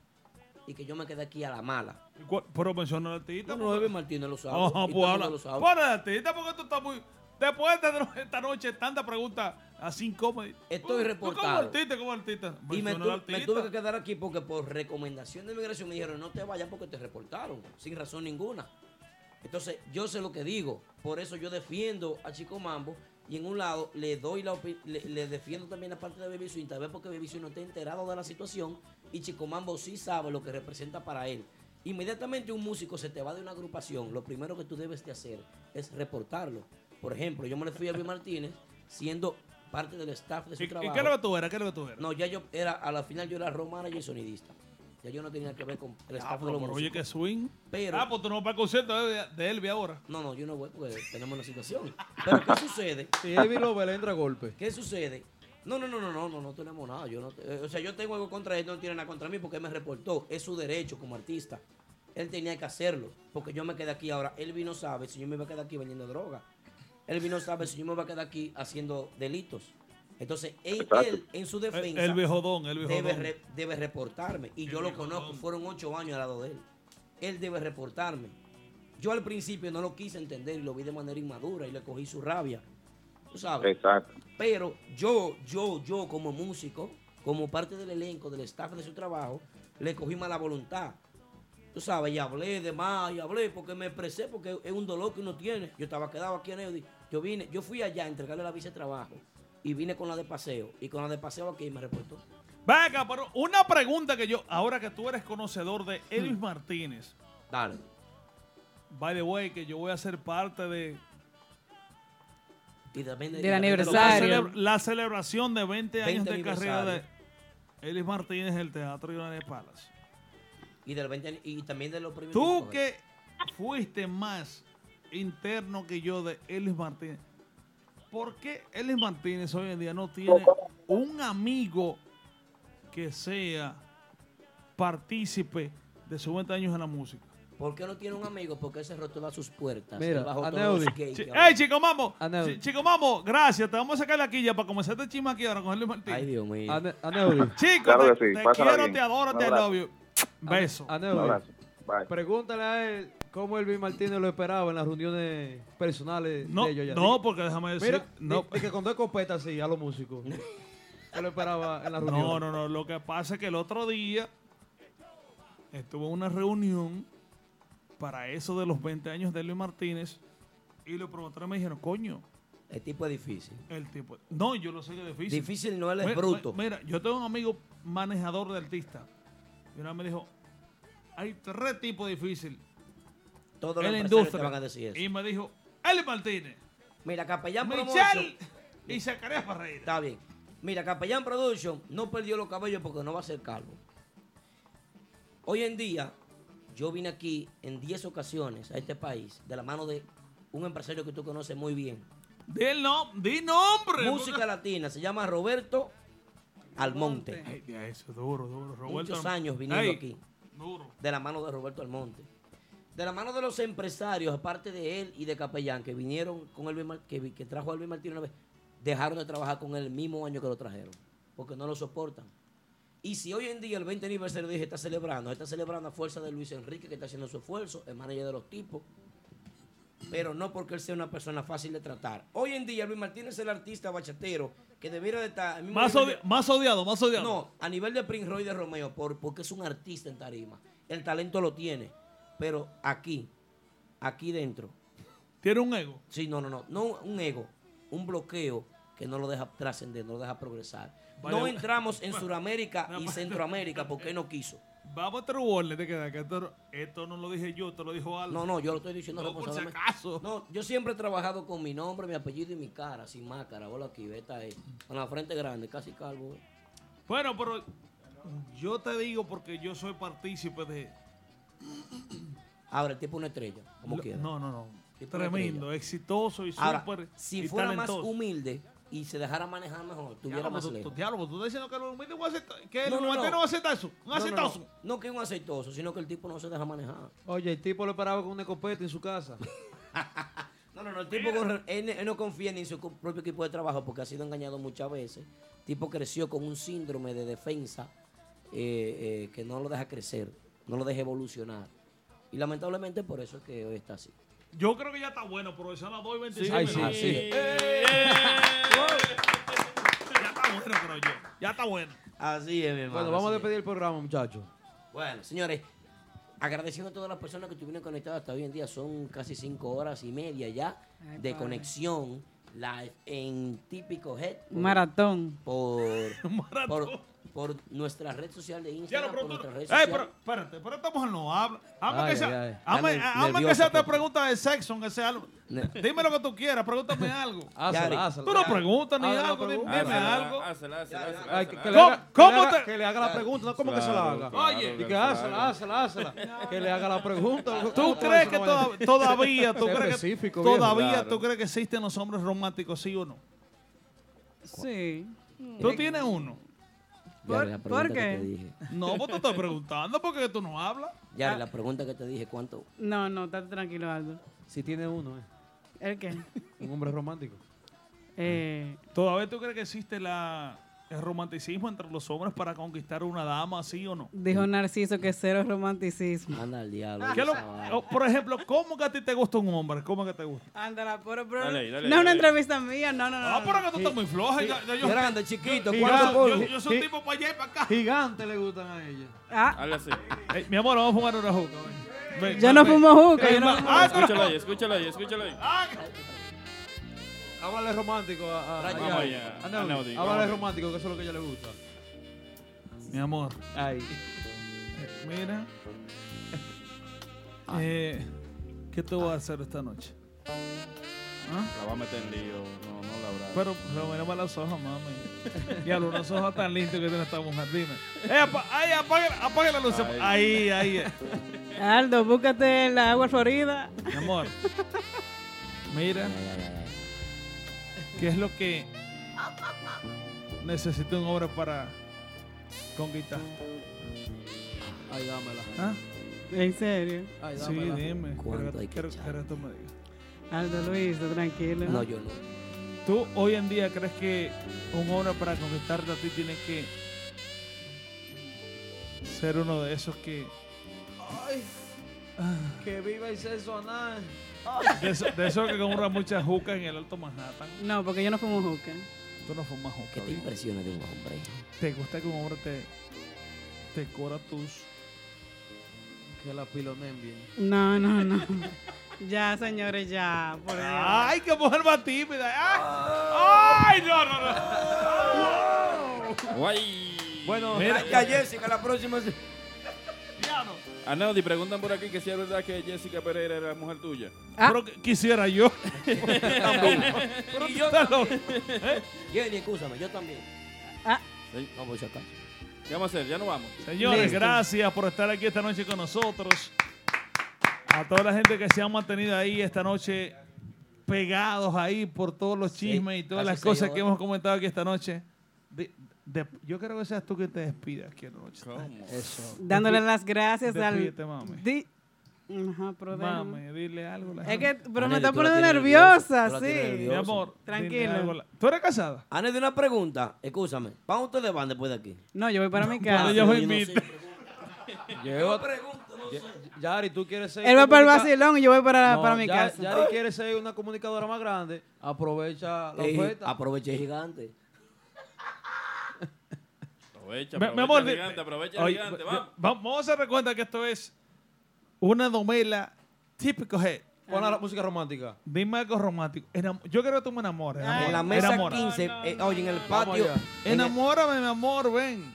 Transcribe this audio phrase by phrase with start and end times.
[0.66, 2.08] Y que yo me quedé aquí a la mala.
[2.20, 3.56] ¿Y cuál- Pero menciona al artista.
[3.56, 4.64] No, no, Elvis Martínez lo sabe.
[4.64, 5.28] Ajá, pues habla.
[5.28, 5.66] lo sabe.
[5.66, 7.02] Artista porque tú estás muy...
[7.40, 10.46] Después de esta noche, tanta pregunta así incómoda.
[10.70, 11.42] Estoy reportado.
[11.48, 12.54] como artista, como artista.
[12.70, 16.20] Y me, tu- me tuve que quedar aquí porque por recomendación de inmigración me dijeron
[16.20, 18.70] no te vayas porque te reportaron, sin razón ninguna.
[19.42, 22.94] Entonces yo sé lo que digo, por eso yo defiendo a Chico Mambo
[23.28, 26.48] y en un lado le doy la le, le defiendo también la parte de Baby
[26.48, 28.78] Swing, tal vez porque Baby Swing no está enterado de la situación
[29.12, 31.44] y Chico Mambo sí sabe lo que representa para él.
[31.84, 35.12] Inmediatamente un músico se te va de una agrupación, lo primero que tú debes de
[35.12, 35.40] hacer
[35.74, 36.62] es reportarlo.
[37.00, 38.52] Por ejemplo, yo me le fui a Elvis Martínez
[38.86, 39.34] siendo
[39.72, 40.92] parte del staff de su ¿Y, y trabajo.
[40.94, 41.50] qué que tú eras?
[41.50, 41.98] ¿Qué que tú eras?
[41.98, 44.52] No, ya yo era, a la final yo era romana y sonidista.
[45.02, 46.92] Ya yo no tenía que ver con el Ah, staff de pero, los pero oye,
[46.92, 47.48] que swing.
[47.70, 50.00] Pero- ah, pues tú no vas para el concierto de, de Elvi ahora.
[50.06, 51.92] No, no, yo no voy porque tenemos una situación.
[52.24, 53.08] Pero ¿qué sucede?
[53.22, 54.54] Si Elvis lo le entra a golpe.
[54.56, 55.24] ¿Qué sucede?
[55.64, 57.06] No, no, no, no, no, no, no tenemos nada.
[57.08, 59.38] Yo no, eh, o sea, yo tengo algo contra él, no tiene nada contra mí
[59.40, 60.26] porque él me reportó.
[60.30, 61.60] Es su derecho como artista.
[62.14, 64.34] Él tenía que hacerlo porque yo me quedé aquí ahora.
[64.36, 66.42] Elvi no sabe si yo me iba a quedar aquí vendiendo droga.
[67.08, 69.62] Elvi no sabe si yo me voy a quedar aquí haciendo delitos.
[70.22, 70.86] Entonces, él,
[71.32, 73.04] en su defensa, El- el viejodón, el viejodón.
[73.04, 74.52] debe, re- debe reportarme.
[74.54, 76.58] Y yo lo conozco, fueron ocho años al lado de él.
[77.20, 78.28] Él debe reportarme.
[79.00, 81.82] Yo al principio no lo quise entender y lo vi de manera inmadura y le
[81.82, 82.62] cogí su rabia.
[83.32, 83.74] Tú sabes.
[83.74, 84.14] Exacto.
[84.38, 86.88] Pero yo, yo, yo como músico,
[87.24, 89.40] como parte del elenco, del staff de su trabajo,
[89.80, 90.92] le cogí mala voluntad.
[91.74, 95.12] Tú sabes, y hablé de más, y hablé porque me expresé, porque es un dolor
[95.14, 95.72] que uno tiene.
[95.78, 96.84] Yo estaba quedado aquí en Eudi.
[97.10, 99.14] Yo vine, yo fui allá a entregarle la visa de trabajo
[99.64, 100.70] y vine con la de paseo.
[100.80, 102.18] Y con la de paseo aquí me reportó.
[102.66, 107.14] Venga, pero una pregunta que yo, ahora que tú eres conocedor de Elvis Martínez.
[107.50, 107.76] Dale.
[108.98, 110.96] By the way, que yo voy a ser parte de.
[112.94, 114.20] Y también Del La, aniversario.
[114.20, 117.02] celebra- la celebración de 20 años 20 de carrera de.
[117.80, 119.88] Elvis Martínez en el Teatro United Palace.
[120.84, 122.32] Y, del 20 y también de los premios.
[122.32, 122.94] Tú que
[123.56, 124.62] fuiste más
[125.10, 127.18] interno que yo de Elvis Martínez,
[128.12, 130.44] ¿por qué Elvis Martínez hoy en día no tiene
[130.86, 131.96] un amigo
[132.92, 133.74] que sea
[134.76, 135.70] partícipe
[136.08, 137.24] de sus 20 años en la música?
[137.58, 138.58] ¿Por qué no tiene un amigo?
[138.58, 139.98] Porque él cerró todas sus puertas.
[140.00, 140.86] Mira, Aneudi.
[140.96, 142.14] ¡Ey, chico mamo!
[142.18, 142.54] Aneudi.
[142.54, 143.70] Chi- Chico mamo, gracias.
[143.70, 146.18] Te vamos a sacar la quilla para comenzar este chisme aquí ahora con Elvis Martínez.
[146.20, 146.72] Ay, Dios mío.
[146.72, 147.50] Ane- Aneudi.
[147.56, 148.92] Chico, Claro te, sí, quiero, bien.
[148.92, 149.88] te adoro, Un te you.
[150.40, 150.86] Beso.
[150.88, 151.28] Aneudi.
[151.86, 152.06] Bye.
[152.08, 156.86] Pregúntale a él cómo Elvis Martínez lo esperaba en las reuniones personales No, de ellos.
[156.86, 156.94] ya.
[156.94, 157.92] no, porque déjame decir.
[157.92, 158.46] Mira, no.
[158.54, 160.24] y, y que con dos escopetas así a los músicos.
[161.12, 162.20] ¿Qué lo esperaba en la reunión?
[162.26, 162.68] No, no, no.
[162.68, 164.28] Lo que pasa es que el otro día
[165.72, 167.04] estuve en una reunión
[167.98, 170.18] para eso de los 20 años de Luis Martínez
[170.84, 172.20] y los promotores me dijeron, coño,
[172.68, 173.56] El tipo es difícil.
[173.68, 174.18] el tipo.
[174.30, 175.40] No, yo lo sé que es difícil.
[175.40, 176.52] Difícil no, él es Mira, bruto.
[176.52, 179.02] Mira, yo tengo un amigo manejador de artistas.
[179.76, 180.26] Y una vez me dijo,
[181.16, 182.58] hay tres tipos difíciles
[183.62, 184.98] Todos los empresarios te van a decir eso.
[184.98, 185.48] Y me dijo,
[185.88, 186.56] Eli Martínez,
[187.04, 188.36] Mira, Capellán Michelle
[188.88, 189.78] y Zacarías Ferreira.
[189.78, 190.18] Está bien.
[190.62, 193.72] Mira, Capellán Production no perdió los cabellos porque no va a ser calvo.
[195.44, 196.12] Hoy en día,
[196.74, 200.02] yo vine aquí en 10 ocasiones a este país de la mano de
[200.50, 202.02] un empresario que tú conoces muy bien.
[202.48, 204.10] Di, no, di nombre.
[204.10, 205.92] Música porque- latina, se llama Roberto
[206.76, 207.44] Almonte.
[207.46, 208.74] Ay, eso es duro, duro.
[208.74, 210.16] Roberto Muchos años viniendo Ay, aquí.
[210.56, 210.90] Duro.
[211.00, 212.22] De la mano de Roberto Almonte.
[212.96, 216.64] De la mano de los empresarios, aparte de él y de Capellán, que vinieron con
[216.86, 218.30] Mar- que, que trajo a Elvis Martínez una vez,
[218.84, 220.90] dejaron de trabajar con él el mismo año que lo trajeron.
[221.34, 222.26] Porque no lo soportan.
[223.00, 225.92] Y si hoy en día el 20 aniversario de dije está celebrando, está celebrando a
[225.92, 228.82] fuerza de Luis Enrique, que está haciendo su esfuerzo, el manager de los tipos.
[230.10, 232.26] Pero no porque él sea una persona fácil de tratar.
[232.32, 235.62] Hoy en día Luis Martínez es el artista bachatero que debiera de estar...
[235.62, 237.24] Más, de- más odiado, más odiado.
[237.24, 240.60] no, a nivel de Prince Roy de Romeo, por, porque es un artista en tarima.
[240.88, 241.90] El talento lo tiene.
[242.42, 243.28] Pero aquí,
[244.00, 244.68] aquí dentro.
[245.40, 246.00] Tiene un ego.
[246.08, 246.64] Sí, no, no, no.
[246.68, 247.46] No un ego,
[247.88, 250.92] un bloqueo que no lo deja trascender, no lo deja progresar.
[251.22, 254.60] No entramos en Sudamérica y Centroamérica porque no quiso.
[254.92, 258.40] Vamos a te queda que esto, esto no lo dije yo, esto lo dijo Aldo.
[258.40, 260.20] No, no, yo lo estoy diciendo No, por si acaso.
[260.20, 263.68] No, yo siempre he trabajado con mi nombre, mi apellido y mi cara, sin máscara.
[263.68, 264.52] Hola aquí, esta ahí.
[264.88, 266.36] Con la frente grande, casi calvo.
[267.06, 267.64] Bueno, pero
[268.56, 271.01] yo te digo porque yo soy partícipe de...
[272.70, 274.18] Ahora, el tipo una estrella, como Lo- quiera.
[274.18, 274.66] No, no, no.
[275.10, 277.98] Tremendo, exitoso y Ahora, súper si y fuera talentoso.
[277.98, 280.90] más humilde y se dejara manejar mejor, tuviera más lejos.
[280.92, 283.30] tú- diablo, tú estás diciendo que los humildes no aceptan- que No, el no, humilde
[283.30, 283.36] no.
[283.38, 283.90] no acepta eso.
[284.06, 284.60] Un aceitoso.
[284.60, 287.10] No, no que un aceitoso, sino que el tipo no se deja manejar.
[287.26, 289.36] Oye, el tipo lo paraba con una escopeta en su casa.
[290.74, 293.42] No, no, no, el tipo con- él, él no confía ni en su propio equipo
[293.44, 295.24] de trabajo porque ha sido engañado muchas veces.
[295.60, 297.88] El tipo creció con un síndrome de defensa
[298.52, 300.32] eh, eh, que no lo deja crecer,
[300.72, 301.68] no lo deja evolucionar.
[302.30, 304.10] Y lamentablemente por eso es que hoy está así.
[304.52, 306.96] Yo creo que ya está bueno, pero son las 2 y 26 Sí, minutos.
[306.96, 307.34] así es.
[310.14, 311.10] Ya está bueno, creo yo.
[311.40, 311.92] Ya está bueno.
[312.18, 313.00] Así es, mi hermano.
[313.00, 314.42] Bueno, vamos a despedir el programa, muchachos.
[314.94, 315.60] Bueno, señores,
[316.40, 318.66] agradeciendo a todas las personas que estuvieron conectadas hasta hoy en día.
[318.66, 321.36] Son casi cinco horas y media ya Ay, de padre.
[321.36, 324.36] conexión live en Típico Head.
[324.48, 325.38] por- Maratón.
[325.44, 325.82] Por,
[326.68, 327.00] por,
[327.32, 329.50] por nuestra red social de Ya Instagram, lo por pregunto.
[329.50, 329.88] nuestra red Ey, social.
[329.90, 331.60] pero espérate, pero esta mujer no habla.
[331.80, 332.28] Hazme Ay, que sea,
[333.48, 335.26] que sea te pregunta de sexo, aunque sea algo.
[335.48, 337.48] Dime lo que tú quieras, pregúntame algo.
[337.54, 338.10] Hazla.
[338.24, 339.78] Tú no preguntas ni Hazla algo, dime, pregunta.
[339.82, 340.42] dime Hazla, algo.
[342.12, 344.30] ¿Cómo- te- que le haga la pregunta, no como que se la haga.
[344.30, 346.14] claro, Oye, y que hazla, hazla, hazla.
[346.50, 347.60] Que le haga la pregunta.
[347.62, 348.38] ¿Tú ¿Cómo crees que
[348.84, 353.16] todavía, tú crees que, todavía tú crees que existen los hombres románticos, sí o no?
[354.42, 355.06] Sí.
[355.60, 356.36] ¿Tú tienes uno?
[357.28, 358.00] Yari, la ¿Por que qué?
[358.00, 358.52] te dije.
[358.70, 360.90] No, pues tú estás preguntando porque tú no hablas.
[361.16, 362.64] Yari, la pregunta que te dije, ¿cuánto?
[362.78, 364.18] No, no, estate tranquilo, Aldo.
[364.46, 365.22] Si tiene uno, eh.
[365.80, 366.16] ¿El qué?
[366.60, 367.36] Un hombre romántico.
[368.16, 370.58] Eh, ¿Todavía tú crees que existe la,
[370.92, 374.08] el romanticismo entre los hombres para conquistar una dama, sí o no?
[374.12, 376.40] dijo Narciso que cero romanticismo.
[376.40, 377.06] Anda al diablo.
[377.14, 377.76] ¿Qué lo- esa vaina.
[377.76, 379.82] o, por ejemplo, ¿cómo que a ti te gusta un hombre?
[379.82, 380.48] ¿Cómo que te gusta?
[380.54, 382.10] Ándala, pero, pero Dale, dale, no es una dale.
[382.12, 383.26] entrevista mía, no, no, no.
[383.26, 383.46] Ah, no.
[383.52, 384.42] pero que tú estás muy floja.
[384.42, 386.86] ya- ya yo- Grande, chiquito, yo, ¿cuánto soy- yo- yo soy un Sí.
[386.88, 387.66] tipo para allá y para acá.
[387.66, 389.06] Gigantes le gustan a ella.
[389.30, 389.90] Ah, Hazle así.
[390.34, 391.52] Ey, mi amor, vamos a fumar una juca.
[392.20, 392.38] ven.
[392.38, 392.72] Yo ven, no ven.
[392.74, 395.36] fumo juca, yo no fumo ah, no- Escúchala ahí, escúchala ahí, escúchala ahí.
[397.42, 399.68] Háblale romántico a, a, Vamos allá, a Neudi.
[399.68, 400.30] Neudi, Háblale vamos.
[400.30, 401.48] romántico, que eso es lo que a ella le gusta.
[402.92, 403.78] Mi amor, Ay.
[405.08, 405.44] mira.
[407.58, 408.06] Eh,
[408.72, 409.92] ¿Qué te voy a hacer esta noche?
[410.26, 411.44] ¿Ah?
[411.60, 413.26] La va a meter en lío, no, no la habrá.
[413.34, 415.64] Pero, pero mírame los ojos, mami.
[415.66, 417.74] Ya, unos ojos tan lindos que tiene esta mujer, dime.
[418.08, 419.74] Eh, apa- ay, apague, apague la luz.
[420.00, 420.78] Ahí, ahí.
[420.78, 420.86] eh.
[421.60, 423.70] Aldo, búscate la agua florida.
[423.84, 424.26] Mi amor.
[425.74, 426.61] Mira, Ay, ay, ay, ay.
[428.00, 428.64] ¿Qué es lo que
[430.44, 431.68] necesita un hombre para
[432.76, 433.20] conquistar?
[434.92, 435.42] Ay, dámela.
[435.58, 435.72] ¿Ah?
[436.32, 437.02] ¿En serio?
[437.22, 437.74] Ay, Sí, dámela.
[437.76, 438.14] dime.
[438.16, 439.72] ¿Cuánto Quiero, hay que quiero- quiero tú me digas.
[440.30, 441.66] Aldo Luis, tranquilo.
[441.68, 442.10] No, yo no.
[442.86, 444.30] ¿Tú hoy en día crees que
[444.72, 446.64] un hombre para conquistarte a ti tiene que
[449.04, 450.26] ser uno de esos que...
[450.98, 451.42] Ay,
[452.64, 454.02] que viva el sexo anal.
[454.80, 457.48] De esos de esos que compran muchas jucas en el Alto Manhattan?
[457.62, 458.72] No, porque yo no fumo juca.
[459.26, 459.92] Tú no fumas ¿Qué juca.
[459.94, 460.12] te ¿viste?
[460.14, 461.16] impresiona de un hombre?
[461.60, 462.64] ¿Te gusta que un hombre te,
[463.74, 464.62] te cora tus...
[466.24, 467.16] Que la pilonen bien.
[467.36, 468.24] No, no, no.
[469.08, 470.36] ya, señores, ya.
[470.44, 470.66] Por Dios.
[470.70, 472.32] ¡Ay, qué mujer más tímida!
[472.34, 474.20] ¡Ay, ¡Ay, no, no,
[476.14, 476.36] no!
[476.36, 476.96] Guay.
[477.26, 479.00] Bueno, Mira, Ya, Jessica, la próxima.
[480.86, 483.78] A Neudi, preguntan por aquí que si es verdad que Jessica Pereira era la mujer
[483.78, 484.10] tuya.
[484.36, 484.48] Ah.
[484.48, 485.52] Pero que- quisiera yo.
[487.48, 488.06] Y yo estás loco.
[488.06, 488.82] también.
[489.12, 490.18] Jenny, escúchame, yo también.
[490.84, 490.98] Ah.
[491.32, 491.48] Sí.
[491.56, 492.04] Por si acaso.
[492.66, 493.08] ¿Qué vamos a hacer?
[493.08, 493.48] Ya no vamos.
[493.64, 494.18] Señores, Listo.
[494.18, 496.50] gracias por estar aquí esta noche con nosotros.
[497.68, 500.14] A toda la gente que se han mantenido ahí esta noche
[500.86, 504.46] pegados ahí por todos los Sí, chismes y todas las cosas que hemos comentado aquí
[504.46, 505.02] esta noche.
[506.04, 508.42] De- yo creo que seas tú que te despidas aquí esta noche.
[508.44, 508.84] ¿Cómo?
[508.90, 509.36] Eso.
[509.40, 510.74] Dándole las gracias al.
[510.74, 511.36] Despídete, mami.
[511.42, 511.66] Di-
[512.50, 513.42] Ajá, pero déjame.
[513.42, 514.12] Mami, dile algo.
[514.12, 516.86] a la Es que, pero Anel, me está poniendo nerviosa, sí.
[516.88, 518.14] Mi amor, Tranquilo.
[518.14, 519.04] la- ¿Tú eres casada?
[519.10, 520.16] Ana, de una pregunta.
[520.22, 520.70] Escúchame.
[520.86, 521.96] ¿Para dónde ustedes van después de aquí?
[522.14, 523.12] No, yo voy para mi casa.
[523.12, 523.40] yo no sé.
[523.42, 523.80] invito.
[525.04, 525.40] Llegó.
[525.40, 526.20] pregunto, no sé.
[526.60, 527.46] Yari, tú quieres ser.
[527.46, 529.62] Él va para el vacilón y yo voy para, No, para mi Ya- casa.
[529.62, 531.62] Yari quiere ser una comunicadora más grande.
[531.80, 533.28] Aprovecha la Ey, oferta.
[533.28, 534.30] aproveche gigante.
[537.12, 539.20] Aprovecha, Mi- aprovecha, mi amor, de- gigante, aprovecha, Oye, gigante, de- vamos.
[539.28, 540.94] va- vamos a hacer cuenta que esto es
[541.80, 542.72] una novela
[543.16, 543.80] típico head.
[544.08, 545.16] Pon la música romántica.
[545.24, 546.26] Dime algo romántico.
[546.34, 547.62] Enam- Yo quiero que tú me enamores.
[547.64, 548.56] En la mesa enamora.
[548.56, 550.06] 15, eh, oye, en el patio.
[550.44, 552.12] Enamórame, mi amor, ven.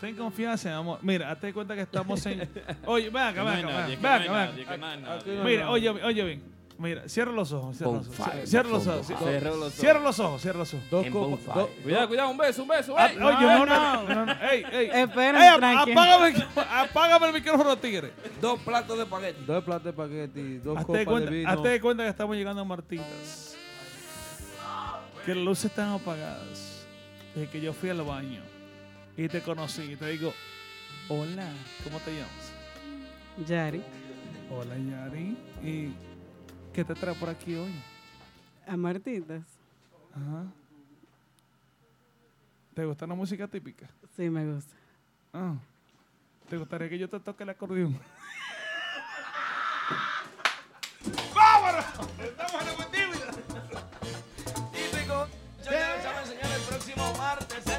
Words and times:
Ten 0.00 0.14
confianza, 0.16 0.68
mi 0.70 0.74
amor. 0.76 0.98
Mira, 1.02 1.30
hazte 1.30 1.52
cuenta 1.52 1.74
que 1.74 1.82
estamos 1.82 2.24
en. 2.26 2.38
Oye, 2.86 3.10
ven 3.10 3.22
acá, 3.22 3.42
ven 3.42 3.66
acá, 3.66 3.86
ven 3.88 4.32
ven. 4.32 5.44
Mira, 5.44 5.70
oye, 5.70 5.90
oye, 5.90 6.24
bien. 6.24 6.57
Mira, 6.78 7.08
cierra 7.08 7.32
los 7.32 7.50
ojos. 7.50 7.76
Cierra 7.76 7.90
los 7.92 8.06
ojos. 8.06 8.48
Cierra 8.48 8.68
los 8.70 8.86
ojos. 8.86 9.06
Cierra 9.06 9.50
los 9.50 9.60
ojos. 9.60 10.02
los 10.04 10.20
ojos. 10.20 10.42
Cierra 10.42 10.58
los 10.58 10.74
ojos. 10.74 10.90
Dos 10.90 11.06
copas. 11.08 11.66
Cuidado, 11.82 12.08
cuidado, 12.08 12.30
un 12.30 12.38
beso, 12.38 12.62
un 12.62 12.68
beso. 12.68 12.94
Ah, 12.96 13.06
oye, 13.06 13.18
No, 13.18 13.66
no, 13.66 13.66
no. 13.66 14.02
no, 14.04 14.14
no, 14.14 14.26
no, 14.26 14.32
ey, 14.50 14.64
ey. 14.70 14.88
Tranquilo. 15.08 16.00
apágame, 16.00 16.46
apágame 16.70 17.26
el 17.26 17.32
micrófono, 17.32 17.76
tigre. 17.78 18.12
Dos 18.40 18.60
platos 18.60 18.96
de 18.96 19.02
espagueti. 19.02 19.44
Dos 19.44 19.64
platos 19.64 19.84
de 19.84 19.90
espagueti, 19.90 20.58
dos 20.58 20.84
copas 20.84 21.06
de 21.24 21.30
vino. 21.30 21.50
hazte 21.50 21.68
de 21.68 21.80
cuenta 21.80 22.04
que 22.04 22.10
estamos 22.10 22.36
llegando 22.36 22.62
a 22.62 22.64
Martitas. 22.64 23.56
Que 25.26 25.34
las 25.34 25.44
luces 25.44 25.64
están 25.66 25.90
apagadas. 25.90 26.86
Desde 27.34 27.50
que 27.50 27.60
yo 27.60 27.72
fui 27.72 27.90
al 27.90 28.02
baño 28.02 28.40
y 29.16 29.28
te 29.28 29.42
conocí 29.42 29.82
y 29.82 29.96
te 29.96 30.06
digo, 30.06 30.32
hola, 31.08 31.48
¿cómo 31.82 31.98
te 31.98 32.12
llamas? 32.12 32.52
Yari, 33.48 33.82
Hola, 34.50 34.74
Yari. 34.76 35.36
¿Y 35.62 35.92
qué 36.72 36.84
te 36.84 36.94
trae 36.94 37.14
por 37.14 37.28
aquí 37.28 37.54
hoy? 37.54 37.72
a 38.68 38.76
Martitas. 38.76 39.42
Ajá. 40.14 40.44
¿Te 42.74 42.84
gusta 42.84 43.06
la 43.06 43.14
música 43.14 43.48
típica? 43.48 43.88
Sí, 44.14 44.28
me 44.28 44.52
gusta. 44.52 44.76
Ah. 45.32 45.54
¿Te 46.48 46.56
gustaría 46.56 46.88
que 46.88 46.98
yo 46.98 47.08
te 47.08 47.18
toque 47.18 47.44
el 47.44 47.50
acordeón? 47.50 47.92
¡Vámonos! 51.34 51.84
¡Estamos 52.20 52.62
en 52.62 52.76
el! 52.76 53.34
Típico. 54.72 55.26
Yo 55.58 55.64
te 55.64 55.70
voy 55.70 55.76
a 55.76 56.22
enseñar 56.22 56.52
el 56.52 56.62
próximo 56.62 57.14
martes, 57.16 57.64
¿se 57.64 57.78